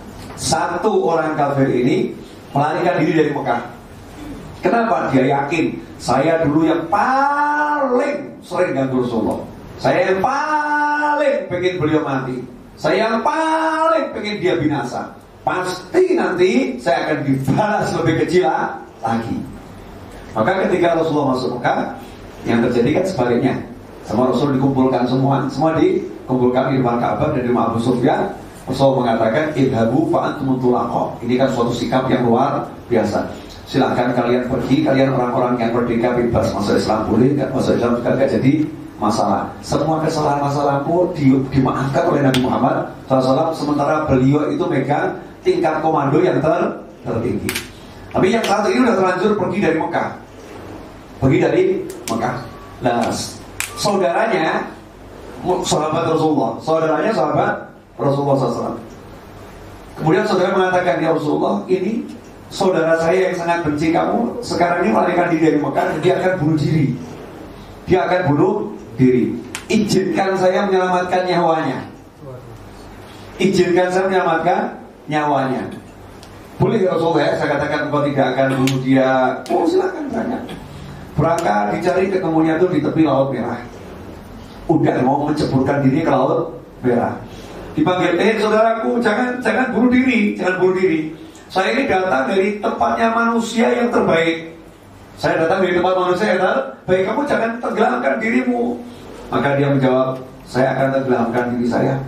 satu 0.40 1.04
orang 1.04 1.36
kafir 1.36 1.68
ini 1.68 2.16
melarikan 2.56 2.96
diri 3.04 3.12
dari 3.12 3.30
Mekah. 3.36 3.60
Kenapa? 4.64 5.12
Dia 5.12 5.24
yakin 5.36 5.76
saya 6.00 6.40
dulu 6.44 6.64
yang 6.64 6.88
paling 6.88 8.40
sering 8.40 8.72
ganggu 8.72 9.04
Rasulullah. 9.04 9.44
Saya 9.76 10.12
yang 10.12 10.20
paling 10.24 11.36
pengen 11.52 11.74
beliau 11.76 12.00
mati. 12.04 12.40
Saya 12.80 13.12
yang 13.12 13.20
paling 13.20 14.08
pengen 14.16 14.40
dia 14.40 14.56
binasa. 14.56 15.12
Pasti 15.44 16.16
nanti 16.16 16.80
saya 16.80 17.12
akan 17.12 17.18
dibalas 17.28 17.92
lebih 17.92 18.24
kecil 18.24 18.48
lagi. 19.04 19.36
Maka 20.32 20.64
ketika 20.64 20.96
Rasulullah 20.96 21.36
masuk 21.36 21.60
Mekah, 21.60 21.92
yang 22.48 22.64
terjadi 22.64 23.00
kan 23.00 23.04
sebaliknya. 23.04 23.54
Sama 24.08 24.32
Rasul 24.32 24.56
dikumpulkan 24.56 25.04
semua, 25.04 25.44
semua 25.52 25.76
dikumpulkan 25.76 26.72
di 26.72 26.80
depan 26.80 26.96
Ka'bah 26.96 27.36
dan 27.36 27.44
di 27.44 27.52
rumah 27.52 27.68
Abu 27.68 27.84
Sufyan 27.84 28.32
Rasul 28.64 28.96
mengatakan 28.96 29.52
idhabu 29.52 30.08
fa'antum. 30.08 30.56
Ini 31.20 31.34
kan 31.36 31.48
suatu 31.52 31.76
sikap 31.76 32.08
yang 32.08 32.24
luar 32.24 32.64
biasa. 32.88 33.28
Silahkan 33.68 34.16
kalian 34.16 34.48
pergi, 34.48 34.82
kalian 34.82 35.14
orang-orang 35.14 35.60
yang 35.60 35.70
merdeka 35.76 36.16
bebas 36.16 36.48
masuk 36.56 36.80
Islam 36.80 37.06
boleh, 37.06 37.28
nggak 37.38 37.50
masuk 37.54 37.76
Islam 37.76 37.92
juga 38.00 38.10
nggak 38.16 38.30
jadi 38.40 38.52
masalah. 39.00 39.48
Semua 39.64 40.04
kesalahan 40.04 40.44
masalahmu 40.44 41.16
di, 41.16 41.32
dimaafkan 41.48 42.04
oleh 42.04 42.20
Nabi 42.20 42.40
Muhammad 42.44 42.84
SAW. 43.08 43.56
Sementara 43.56 44.04
beliau 44.04 44.52
itu 44.52 44.60
megang 44.68 45.16
tingkat 45.40 45.80
komando 45.80 46.20
yang 46.20 46.36
ter, 46.38 46.60
tertinggi. 47.02 47.48
Tapi 48.12 48.36
yang 48.36 48.44
satu 48.44 48.68
ini 48.68 48.84
sudah 48.84 48.96
terlanjur 49.00 49.32
pergi 49.40 49.58
dari 49.64 49.76
Mekah. 49.80 50.08
Pergi 51.16 51.38
dari 51.40 51.62
Mekah. 52.12 52.34
Nah, 52.84 53.08
saudaranya 53.80 54.68
sahabat 55.64 56.04
Rasulullah, 56.04 56.52
saudaranya 56.60 57.12
sahabat 57.16 57.54
Rasulullah 57.96 58.36
SAW. 58.36 58.76
Kemudian 59.96 60.24
saudara 60.28 60.56
mengatakan, 60.56 61.00
ya 61.00 61.12
Rasulullah, 61.12 61.64
ini 61.68 62.04
saudara 62.52 62.96
saya 63.00 63.32
yang 63.32 63.36
sangat 63.36 63.64
benci 63.64 63.92
kamu, 63.92 64.40
sekarang 64.44 64.84
ini 64.84 64.90
melarikan 64.92 65.28
diri 65.32 65.42
dari 65.52 65.58
Mekah, 65.60 65.86
dia 66.04 66.12
akan 66.20 66.32
bunuh 66.40 66.56
diri. 66.56 66.86
Dia 67.84 68.08
akan 68.08 68.20
bunuh 68.32 68.79
diri. 69.00 69.24
Izinkan 69.72 70.36
saya 70.36 70.68
menyelamatkan 70.68 71.24
nyawanya. 71.24 71.88
Izinkan 73.40 73.88
saya 73.88 74.04
menyelamatkan 74.12 74.60
nyawanya. 75.08 75.64
Boleh 76.60 76.84
ya 76.84 76.92
Rasulullah 76.92 77.32
ya, 77.32 77.32
saya 77.40 77.56
katakan 77.56 77.88
engkau 77.88 78.04
tidak 78.04 78.36
akan 78.36 78.60
bunuh 78.60 78.80
dia. 78.84 79.40
Oh 79.48 79.64
silakan 79.64 80.12
tanya. 80.12 80.44
Berangkat 81.16 81.80
dicari 81.80 82.12
ketemunya 82.12 82.60
itu 82.60 82.68
di 82.68 82.84
tepi 82.84 83.02
laut 83.08 83.32
merah. 83.32 83.64
Udah 84.68 85.00
mau 85.00 85.24
menceburkan 85.24 85.80
diri 85.80 86.04
ke 86.04 86.12
laut 86.12 86.60
merah 86.84 87.16
dipanggil, 87.74 88.18
eh 88.18 88.36
saudaraku 88.38 88.98
jangan 88.98 89.38
jangan 89.38 89.70
bunuh 89.70 89.90
diri, 89.90 90.34
jangan 90.34 90.56
bunuh 90.58 90.76
diri. 90.78 91.00
Saya 91.50 91.74
ini 91.74 91.90
datang 91.90 92.30
dari 92.30 92.62
tempatnya 92.62 93.08
manusia 93.10 93.66
yang 93.74 93.90
terbaik. 93.90 94.49
Saya 95.20 95.44
datang 95.44 95.60
dari 95.60 95.76
tempat 95.76 95.94
manusia 96.00 96.32
yang 96.32 96.40
terbaik. 96.40 97.04
Kamu 97.04 97.20
jangan 97.28 97.50
tenggelamkan 97.60 98.14
dirimu. 98.24 98.80
Maka 99.28 99.52
dia 99.60 99.68
menjawab, 99.68 100.16
saya 100.48 100.72
akan 100.72 100.96
tenggelamkan 100.96 101.44
diri 101.52 101.68
saya. 101.68 102.00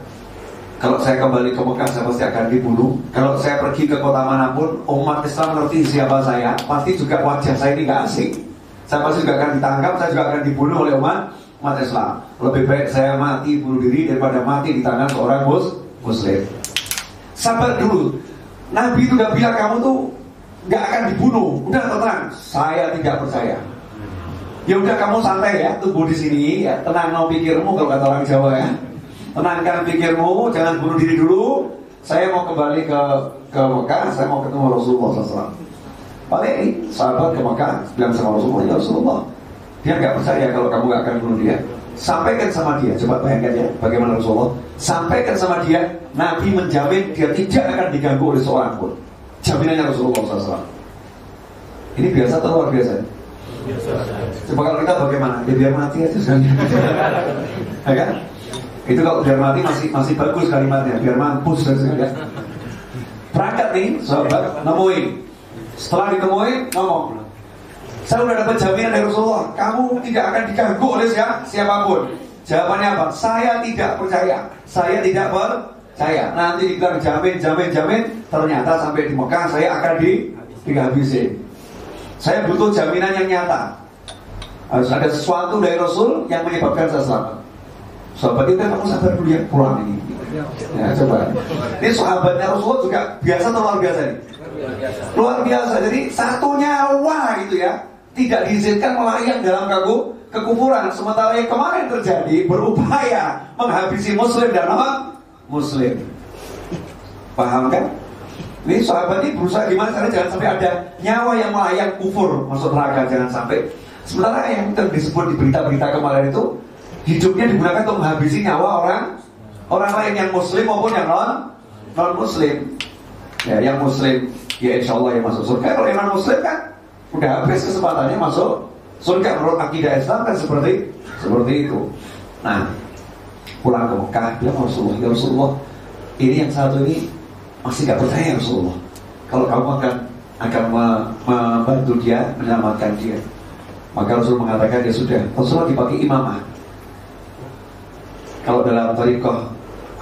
Kalau 0.80 0.96
saya 0.96 1.20
kembali 1.20 1.52
ke 1.52 1.60
Mekah, 1.60 1.88
saya 1.92 2.08
pasti 2.08 2.24
akan 2.24 2.44
dibunuh. 2.48 2.96
Kalau 3.12 3.36
saya 3.36 3.60
pergi 3.60 3.84
ke 3.84 4.00
kota 4.00 4.24
mana 4.24 4.56
pun, 4.56 4.80
umat 4.88 5.22
Islam 5.28 5.60
ngerti 5.60 5.92
siapa 5.92 6.24
saya, 6.24 6.56
pasti 6.64 6.96
juga 6.96 7.20
wajah 7.20 7.54
saya 7.54 7.76
ini 7.76 7.84
gak 7.84 8.00
asing. 8.08 8.32
Saya 8.88 9.04
pasti 9.04 9.22
juga 9.22 9.34
akan 9.38 9.50
ditangkap, 9.60 9.92
saya 10.00 10.08
juga 10.10 10.24
akan 10.32 10.40
dibunuh 10.48 10.76
oleh 10.88 10.94
umat 10.96 11.18
umat 11.62 11.76
Islam. 11.78 12.18
Lebih 12.42 12.64
baik 12.66 12.86
saya 12.90 13.14
mati 13.14 13.62
bunuh 13.62 13.78
diri 13.78 14.10
daripada 14.10 14.42
mati 14.42 14.74
di 14.74 14.82
tangan 14.82 15.06
seorang 15.12 15.46
mus 15.46 15.78
muslim. 16.02 16.42
Sabar 17.38 17.78
dulu. 17.78 18.18
Nabi 18.74 19.06
itu 19.06 19.14
udah 19.14 19.30
bilang 19.30 19.54
kamu 19.54 19.76
tuh 19.84 20.10
nggak 20.68 20.82
akan 20.82 21.02
dibunuh. 21.14 21.50
Udah 21.66 21.82
tenang. 21.86 22.20
Saya 22.34 22.94
tidak 22.94 23.22
percaya. 23.26 23.56
Ya 24.62 24.78
udah 24.78 24.94
kamu 24.94 25.18
santai 25.26 25.58
ya, 25.58 25.74
tunggu 25.82 26.06
di 26.06 26.14
sini 26.14 26.42
ya. 26.70 26.78
Tenang 26.86 27.10
mau 27.10 27.26
pikirmu 27.26 27.74
kalau 27.74 27.90
kata 27.90 28.04
orang 28.06 28.24
Jawa 28.26 28.50
ya. 28.54 28.70
Tenangkan 29.32 29.82
pikirmu, 29.88 30.52
jangan 30.54 30.74
bunuh 30.78 30.96
diri 31.00 31.14
dulu. 31.18 31.66
Saya 32.02 32.30
mau 32.30 32.46
kembali 32.46 32.86
ke 32.86 33.00
ke 33.52 33.62
Mekah, 33.62 34.10
saya 34.14 34.26
mau 34.26 34.42
ketemu 34.42 34.74
Rasulullah 34.74 35.10
SAW. 35.22 35.50
Paling 36.30 36.88
sahabat 36.88 37.36
ke 37.36 37.40
Mekah 37.44 37.72
bilang 37.94 38.12
sama 38.16 38.38
Rasulullah, 38.38 38.64
ya 38.64 38.74
Rasulullah, 38.80 39.18
dia 39.84 39.94
nggak 39.98 40.14
percaya 40.16 40.46
kalau 40.50 40.68
kamu 40.72 40.84
nggak 40.88 41.02
akan 41.04 41.14
bunuh 41.20 41.38
dia. 41.42 41.56
Sampaikan 41.92 42.48
sama 42.48 42.80
dia, 42.80 42.96
coba 42.96 43.20
bayangkan 43.20 43.52
ya, 43.52 43.66
bagaimana 43.84 44.16
Rasulullah. 44.16 44.50
Sampaikan 44.80 45.36
sama 45.36 45.60
dia, 45.68 45.80
Nabi 46.16 46.48
menjamin 46.56 47.12
dia 47.12 47.28
tidak 47.36 47.64
akan 47.76 47.86
diganggu 47.92 48.24
oleh 48.32 48.42
seorang 48.42 48.72
pun. 48.80 48.96
Jaminannya 49.43 49.90
Rasulullah 49.90 50.22
SAW. 50.38 50.64
Ini 51.99 52.09
biasa 52.14 52.34
atau 52.40 52.51
luar 52.57 52.68
biasa? 52.72 52.93
Biasa. 53.66 53.90
Coba 54.49 54.61
kalau 54.70 54.78
kita 54.80 54.95
bagaimana? 54.97 55.36
Ya 55.45 55.55
biar 55.59 55.72
mati 55.76 55.99
aja 56.07 56.18
ya 57.86 57.95
kan? 57.99 58.09
Itu 58.86 59.01
kalau 59.03 59.20
biar 59.22 59.38
mati 59.38 59.61
masih 59.62 59.86
masih 59.90 60.14
bagus 60.14 60.47
kalimatnya, 60.49 60.99
biar 61.03 61.16
mampus 61.18 61.66
dan 61.66 61.76
sebagainya. 61.78 62.11
Berangkat 63.34 63.68
nih, 63.74 63.88
sahabat, 64.03 64.62
nemuin. 64.62 65.05
Setelah 65.76 66.07
ditemuin, 66.14 66.59
ngomong, 66.76 67.22
saya 68.05 68.20
udah 68.28 68.36
dapat 68.45 68.57
jaminan 68.61 68.93
dari 68.93 69.05
Rasulullah, 69.09 69.47
kamu 69.57 69.84
tidak 70.05 70.24
akan 70.30 70.43
diganggu 70.53 70.86
oleh 70.86 71.07
siapa, 71.09 71.34
siapa 71.49 71.74
pun. 71.88 72.01
Jawabannya 72.43 72.88
apa? 72.99 73.07
Saya 73.14 73.62
tidak 73.62 73.90
percaya. 74.03 74.38
Saya 74.66 74.99
tidak 75.01 75.30
percaya. 75.30 75.82
Nanti 76.01 76.62
dibilang 76.72 76.97
jamin, 76.99 77.36
jamin, 77.36 77.68
jamin. 77.68 78.03
Ternyata 78.32 78.80
sampai 78.80 79.12
di 79.12 79.14
Mekah 79.14 79.45
saya 79.53 79.68
akan 79.76 79.93
di 80.01 80.32
dihabisin. 80.64 81.36
Saya 82.16 82.47
butuh 82.49 82.72
jaminan 82.72 83.12
yang 83.18 83.28
nyata. 83.28 83.76
Harus 84.72 84.88
ada 84.88 85.09
sesuatu 85.12 85.61
dari 85.61 85.76
Rasul 85.76 86.24
yang 86.32 86.49
menyebabkan 86.49 86.88
saya 86.88 87.05
selamat. 87.05 87.34
Sahabat 88.16 88.45
itu 88.49 88.61
kamu 88.61 88.86
sabar 88.88 89.12
dulu 89.18 89.28
ya 89.28 89.40
pulang 89.53 89.76
ini. 89.84 89.97
Ya 90.80 90.97
coba. 90.97 91.28
Ini 91.82 91.90
sahabatnya 91.93 92.47
Rasulullah 92.57 92.80
juga 92.80 93.01
biasa 93.20 93.47
atau 93.53 93.61
luar 93.61 93.78
biasa 93.84 94.01
nih? 94.01 94.18
Luar 95.12 95.38
biasa. 95.45 95.74
Jadi 95.90 96.01
satu 96.09 96.49
nyawa 96.57 97.18
gitu 97.45 97.55
ya 97.61 97.72
tidak 98.16 98.40
diizinkan 98.49 98.97
melayang 98.97 99.40
dalam 99.45 99.68
kagu 99.68 99.97
kekufuran. 100.32 100.88
Sementara 100.93 101.36
yang 101.36 101.49
kemarin 101.53 101.84
terjadi 101.93 102.36
berupaya 102.49 103.45
menghabisi 103.61 104.16
muslim 104.16 104.49
dan 104.57 104.72
non 104.72 105.11
muslim. 105.49 105.97
Paham 107.38 107.72
kan? 107.72 107.84
Ini 108.62 108.78
sahabat 108.86 109.26
ini 109.26 109.34
berusaha 109.34 109.66
gimana 109.66 109.90
caranya 109.90 110.14
jangan 110.14 110.30
sampai 110.38 110.49
ada 110.55 110.70
nyawa 111.03 111.32
yang 111.34 111.51
melayang 111.51 111.93
kufur 111.99 112.47
masuk 112.47 112.70
neraka 112.70 113.11
jangan 113.11 113.30
sampai. 113.30 113.59
Sementara 114.07 114.47
yang 114.51 114.70
disebut 114.74 115.24
di 115.30 115.34
berita-berita 115.38 115.86
kemarin 115.99 116.30
itu 116.30 116.45
hidupnya 117.07 117.51
digunakan 117.51 117.82
untuk 117.82 117.99
menghabisi 117.99 118.38
nyawa 118.47 118.68
orang 118.86 119.03
orang 119.66 119.93
lain 119.99 120.14
yang 120.14 120.30
muslim 120.30 120.64
maupun 120.66 120.95
yang 120.95 121.11
non 121.11 121.51
non 121.99 122.12
muslim. 122.14 122.57
Ya, 123.43 123.59
yang 123.59 123.82
muslim 123.82 124.30
ya 124.62 124.78
insya 124.78 124.95
Allah 124.95 125.18
yang 125.18 125.26
masuk 125.26 125.43
surga. 125.43 125.66
Kalau 125.74 125.88
yang 125.90 125.99
non 125.99 126.11
muslim 126.14 126.38
kan 126.38 126.59
udah 127.12 127.30
habis 127.43 127.66
kesempatannya 127.66 128.16
masuk 128.16 128.51
surga 129.03 129.43
menurut 129.43 129.59
akidah 129.59 129.99
Islam 129.99 130.22
kan 130.22 130.34
seperti 130.38 130.72
seperti 131.18 131.53
itu. 131.66 131.78
Nah, 132.47 132.70
pulang 133.62 133.88
ke 133.88 133.94
Mekah 133.94 134.28
bilang 134.42 134.58
Rasulullah, 134.66 134.96
ya 134.98 135.08
Rasulullah, 135.08 135.50
ini 136.18 136.34
yang 136.44 136.50
satu 136.52 136.82
ini 136.84 137.08
masih 137.62 137.86
gak 137.88 138.02
percaya 138.02 138.36
Rasulullah. 138.36 138.76
Kalau 139.30 139.46
kamu 139.48 139.68
akan 139.78 139.94
akan 140.42 140.64
membantu 141.22 141.92
dia, 142.02 142.34
menyelamatkan 142.36 142.98
dia. 142.98 143.16
Maka 143.94 144.18
Rasul 144.18 144.40
mengatakan 144.40 144.82
ya 144.82 144.92
sudah, 144.92 145.22
Rasulullah 145.38 145.70
dipakai 145.70 145.96
imamah. 146.02 146.40
Kalau 148.42 148.66
dalam 148.66 148.98
tarikoh 148.98 149.46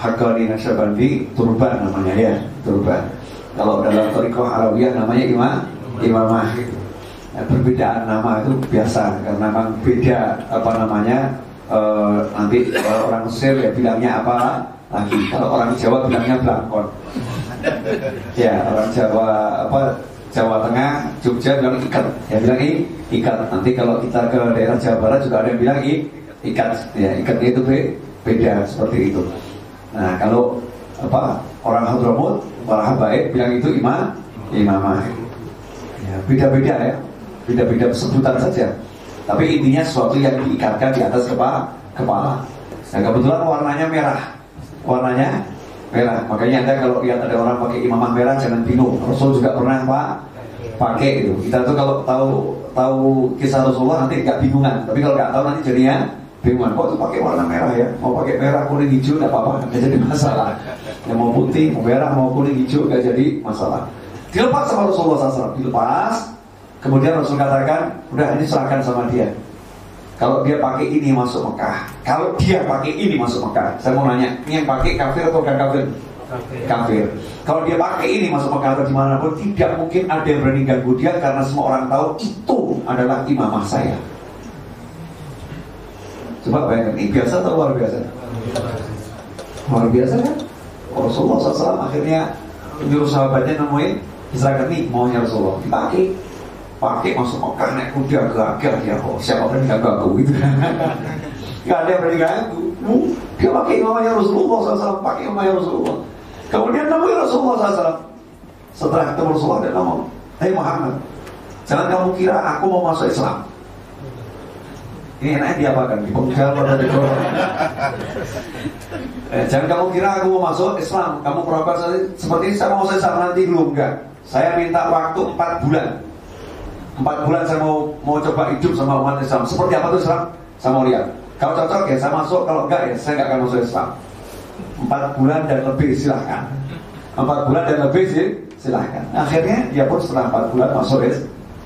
Hakani 0.00 0.48
Nasyabandi, 0.48 1.28
turban 1.36 1.84
namanya 1.84 2.14
ya, 2.16 2.34
turban. 2.64 3.04
Kalau 3.52 3.84
dalam 3.84 4.08
tarikoh 4.16 4.48
Arabiyah 4.48 4.96
namanya 4.96 5.24
imam, 5.28 5.56
imamah. 6.00 6.48
Perbedaan 7.30 8.10
nama 8.10 8.42
itu 8.42 8.52
biasa 8.68 9.22
karena 9.22 9.48
memang 9.48 9.70
beda 9.86 10.34
apa 10.50 10.70
namanya 10.82 11.30
uh, 11.70 12.26
nanti 12.34 12.74
uh, 12.74 13.00
orang 13.08 13.22
Mesir 13.30 13.54
ya 13.56 13.70
bilangnya 13.70 14.10
apa 14.20 14.66
lagi? 14.90 15.18
Kalau 15.30 15.48
orang 15.54 15.70
Jawa 15.78 15.98
bilangnya 16.04 16.36
belangkon 16.42 16.86
ya 18.36 18.54
orang 18.72 18.88
Jawa 18.92 19.28
apa 19.68 19.80
Jawa 20.30 20.62
Tengah 20.70 20.92
Jogja 21.26 21.58
bilang 21.58 21.76
ikat. 21.82 22.06
Ya 22.30 22.38
bilang 22.38 22.60
ikat. 23.10 23.36
Nanti 23.50 23.70
kalau 23.74 23.98
kita 23.98 24.30
ke 24.30 24.38
daerah 24.54 24.76
Jawa 24.78 24.96
Barat 25.02 25.20
juga 25.26 25.36
ada 25.42 25.48
yang 25.50 25.60
bilang 25.60 25.78
ikat. 26.46 26.70
Ya 26.94 27.10
ikatnya 27.18 27.48
itu 27.50 27.60
beda 28.22 28.54
seperti 28.64 29.10
itu. 29.10 29.22
Nah 29.90 30.14
kalau 30.22 30.62
apa 31.02 31.42
orang 31.66 31.84
Hadramut 31.88 32.44
orang 32.68 32.94
baik 33.00 33.34
bilang 33.34 33.50
itu 33.58 33.68
imam 33.74 34.14
imamah. 34.54 35.02
Ya 36.06 36.16
beda-beda 36.30 36.74
ya. 36.94 36.96
Beda-beda 37.50 37.90
sebutan 37.90 38.38
saja 38.38 38.70
tapi 39.28 39.44
intinya 39.60 39.82
sesuatu 39.84 40.16
yang 40.16 40.36
diikatkan 40.44 40.90
di 40.92 41.00
atas 41.04 41.28
kepala 41.28 41.68
kepala 41.96 42.44
nah 42.90 43.00
kebetulan 43.00 43.40
warnanya 43.46 43.86
merah 43.86 44.20
warnanya 44.84 45.28
merah. 45.90 46.22
Makanya 46.30 46.56
anda 46.64 46.74
kalau 46.78 47.02
lihat 47.02 47.18
ada 47.26 47.34
orang 47.34 47.56
pakai 47.58 47.78
imamah 47.84 48.10
merah 48.14 48.34
jangan 48.38 48.62
bingung. 48.62 48.98
Rasul 49.04 49.36
juga 49.36 49.54
pernah 49.58 49.82
pak 49.84 50.08
pakai 50.78 51.26
itu. 51.26 51.32
Kita 51.46 51.66
tuh 51.66 51.74
kalau 51.76 51.94
tahu 52.06 52.28
tahu 52.72 53.34
kisah 53.36 53.66
Rasulullah 53.66 54.06
nanti 54.06 54.22
nggak 54.22 54.38
bingungan. 54.40 54.86
Tapi 54.86 54.98
kalau 55.02 55.14
nggak 55.18 55.30
tahu 55.34 55.42
nanti 55.50 55.60
jadinya 55.66 55.96
bingungan. 56.40 56.72
Kok 56.78 56.86
tuh 56.94 56.98
pakai 56.98 57.18
warna 57.20 57.44
merah 57.44 57.72
ya? 57.74 57.86
Mau 57.98 58.16
pakai 58.22 58.34
merah, 58.38 58.62
kuning, 58.70 58.90
hijau 58.96 59.18
nggak 59.18 59.30
apa-apa, 59.30 59.52
nggak 59.68 59.80
jadi 59.82 59.96
masalah. 60.00 60.50
Yang 61.04 61.18
mau 61.18 61.30
putih, 61.34 61.66
mau 61.74 61.82
merah, 61.84 62.10
mau 62.14 62.28
kuning, 62.32 62.56
hijau 62.64 62.86
nggak 62.86 63.02
jadi 63.02 63.26
masalah. 63.44 63.90
Dilepas 64.30 64.70
sama 64.70 64.86
Rasulullah 64.88 65.26
SAW, 65.26 65.58
dilepas. 65.58 66.38
Kemudian 66.80 67.12
Rasul 67.20 67.36
katakan, 67.36 67.92
udah 68.08 68.40
ini 68.40 68.44
serahkan 68.48 68.80
sama 68.80 69.04
dia. 69.12 69.28
Kalau 70.16 70.44
dia 70.44 70.60
pakai 70.60 70.84
ini 70.84 71.12
masuk 71.12 71.48
Mekah. 71.48 71.88
Kalau 72.04 72.36
dia 72.36 72.60
pakai 72.64 72.92
ini 72.92 73.16
masuk 73.16 73.40
Mekah. 73.48 73.76
Saya 73.80 73.96
mau 73.96 74.04
nanya, 74.08 74.32
ini 74.44 74.60
yang 74.60 74.68
pakai 74.68 74.96
kafir 74.96 75.28
atau 75.28 75.40
bukan 75.40 75.56
kafir? 75.56 75.84
Kafir. 76.28 76.60
kafir. 76.68 77.04
Kalau 77.44 77.64
dia 77.64 77.76
pakai 77.76 78.08
ini 78.08 78.26
masuk 78.28 78.52
Mekah 78.52 78.70
atau 78.76 78.84
di 78.84 78.94
mana 78.96 79.16
pun, 79.20 79.32
tidak 79.36 79.70
mungkin 79.76 80.02
ada 80.08 80.24
yang 80.28 80.40
berani 80.44 80.62
ganggu 80.64 80.92
dia 80.96 81.12
karena 81.20 81.42
semua 81.44 81.64
orang 81.72 81.84
tahu 81.88 82.06
itu 82.20 82.58
adalah 82.84 83.18
imamah 83.28 83.64
saya. 83.64 83.96
Coba 86.40 86.68
bayangkan, 86.68 86.96
ini 86.96 87.12
biasa 87.12 87.34
atau 87.44 87.52
luar 87.56 87.70
biasa? 87.76 87.98
Luar 89.68 89.86
biasa 89.92 90.14
kan? 90.20 90.36
Rasulullah 90.96 91.38
SAW 91.38 91.86
akhirnya 91.86 92.20
menyuruh 92.80 93.06
sahabatnya 93.06 93.60
nemuin 93.60 93.92
Israel 94.34 94.66
nih 94.66 94.88
maunya 94.88 95.22
Rasulullah 95.22 95.60
dipakai 95.62 96.10
pakai 96.80 97.12
masuk 97.12 97.38
Mekah 97.44 97.68
naik 97.76 97.92
kuda 97.92 98.20
gagah 98.32 98.76
ya 98.88 98.96
kok 98.96 99.20
siapa 99.20 99.44
berani 99.52 99.68
ganggu 99.68 99.88
aku 100.00 100.08
gitu? 100.24 100.32
Gak 101.68 101.78
ada 101.84 101.90
yang 101.92 102.00
berani 102.00 102.18
ganggu 102.18 102.62
dia 103.36 103.50
pakai 103.52 103.74
imamnya 103.84 104.16
Rasulullah 104.16 104.58
SAW 104.72 105.04
pakai 105.04 105.28
imamnya 105.28 105.60
Rasulullah. 105.60 105.96
Kemudian 106.48 106.88
namanya 106.88 107.16
Rasulullah 107.28 107.56
SAW 107.68 108.00
setelah 108.72 109.04
ketemu 109.12 109.28
Rasulullah 109.36 109.60
dia 109.60 109.72
ngomong 109.76 110.00
Hei 110.40 110.52
Muhammad 110.56 110.96
jangan 111.68 111.86
kamu 111.92 112.08
kira 112.16 112.36
aku 112.40 112.64
mau 112.72 112.82
masuk 112.90 113.06
Islam. 113.12 113.44
Ini 115.20 115.36
enaknya 115.36 115.68
diapakan 115.68 115.98
di 116.00 116.10
penggal 116.16 116.48
atau 116.56 116.76
di 116.80 116.86
eh, 119.36 119.44
jangan 119.52 119.68
kamu 119.68 119.86
kira 119.92 120.08
aku 120.16 120.26
mau 120.32 120.48
masuk 120.48 120.80
Islam. 120.80 121.20
Kamu 121.20 121.44
pura 121.44 121.60
seperti 122.16 122.56
saya 122.56 122.72
mau 122.72 122.88
masuk 122.88 122.96
Islam 122.96 123.14
nanti 123.20 123.44
belum 123.44 123.76
enggak. 123.76 123.94
Saya 124.24 124.56
minta 124.56 124.88
waktu 124.88 125.20
4 125.36 125.64
bulan 125.68 126.09
Empat 127.00 127.24
bulan 127.24 127.48
saya 127.48 127.64
mau 127.64 127.88
mau 128.04 128.20
coba 128.20 128.52
hidup 128.52 128.76
sama 128.76 129.00
umat 129.00 129.24
Islam. 129.24 129.48
Seperti 129.48 129.72
apa 129.72 129.88
tuh 129.96 130.00
Islam? 130.04 130.22
Saya 130.60 130.70
mau 130.76 130.84
lihat. 130.84 131.08
Kalau 131.40 131.56
cocok 131.56 131.88
ya 131.88 131.96
saya 131.96 132.12
masuk, 132.12 132.44
kalau 132.44 132.68
enggak 132.68 132.92
ya 132.92 132.94
saya 133.00 133.12
enggak 133.16 133.28
akan 133.32 133.38
masuk 133.48 133.60
Islam. 133.64 133.88
Empat 134.84 135.02
bulan 135.16 135.40
dan 135.48 135.60
lebih 135.64 135.88
silahkan. 135.96 136.42
Empat 137.16 137.38
bulan 137.48 137.62
dan 137.64 137.78
lebih 137.88 138.04
sih 138.12 138.28
silahkan. 138.60 139.04
Akhirnya 139.16 139.64
dia 139.72 139.88
pun 139.88 139.96
setelah 139.96 140.28
empat 140.28 140.44
bulan 140.52 140.68
masuk 140.76 141.00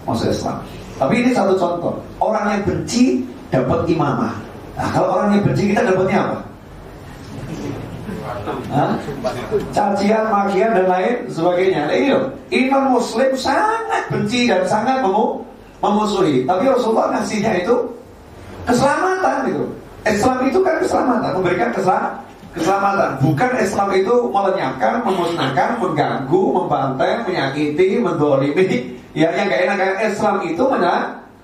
masuk 0.06 0.30
Islam. 0.30 0.56
Tapi 1.02 1.14
ini 1.26 1.30
satu 1.34 1.58
contoh. 1.58 1.98
Orang 2.22 2.54
yang 2.54 2.62
benci 2.62 3.26
dapat 3.50 3.82
imamah. 3.90 4.38
Nah, 4.78 4.88
kalau 4.94 5.18
orang 5.18 5.34
yang 5.34 5.42
benci 5.42 5.74
kita 5.74 5.82
dapatnya 5.82 6.18
apa? 6.30 6.38
Cacian, 9.70 10.24
makian 10.30 10.70
dan 10.74 10.86
lain 10.86 11.14
sebagainya. 11.30 11.88
Nah, 11.88 11.94
ini 11.94 12.08
loh, 12.10 12.24
non 12.70 12.84
Muslim 12.98 13.30
sangat 13.38 14.10
benci 14.10 14.50
dan 14.50 14.64
sangat 14.66 15.02
memu 15.02 15.44
memusuhi. 15.84 16.48
Tapi 16.48 16.64
Rasulullah 16.64 17.12
ngasihnya 17.18 17.60
itu 17.64 17.76
keselamatan 18.64 19.52
itu. 19.52 19.64
Islam 20.04 20.38
itu 20.48 20.58
kan 20.60 20.76
keselamatan, 20.80 21.30
memberikan 21.40 21.70
keselamatan. 21.72 23.10
Bukan 23.24 23.50
Islam 23.56 23.88
itu 23.96 24.14
melenyapkan, 24.28 25.00
memusnahkan, 25.00 25.80
mengganggu, 25.80 26.42
membantai, 26.52 27.24
menyakiti, 27.24 28.00
mendolimi. 28.00 28.66
Ya 29.14 29.30
yang 29.30 29.46
gak 29.46 29.62
enak 29.62 29.76
kayak 29.78 29.98
Islam 30.10 30.42
itu 30.42 30.62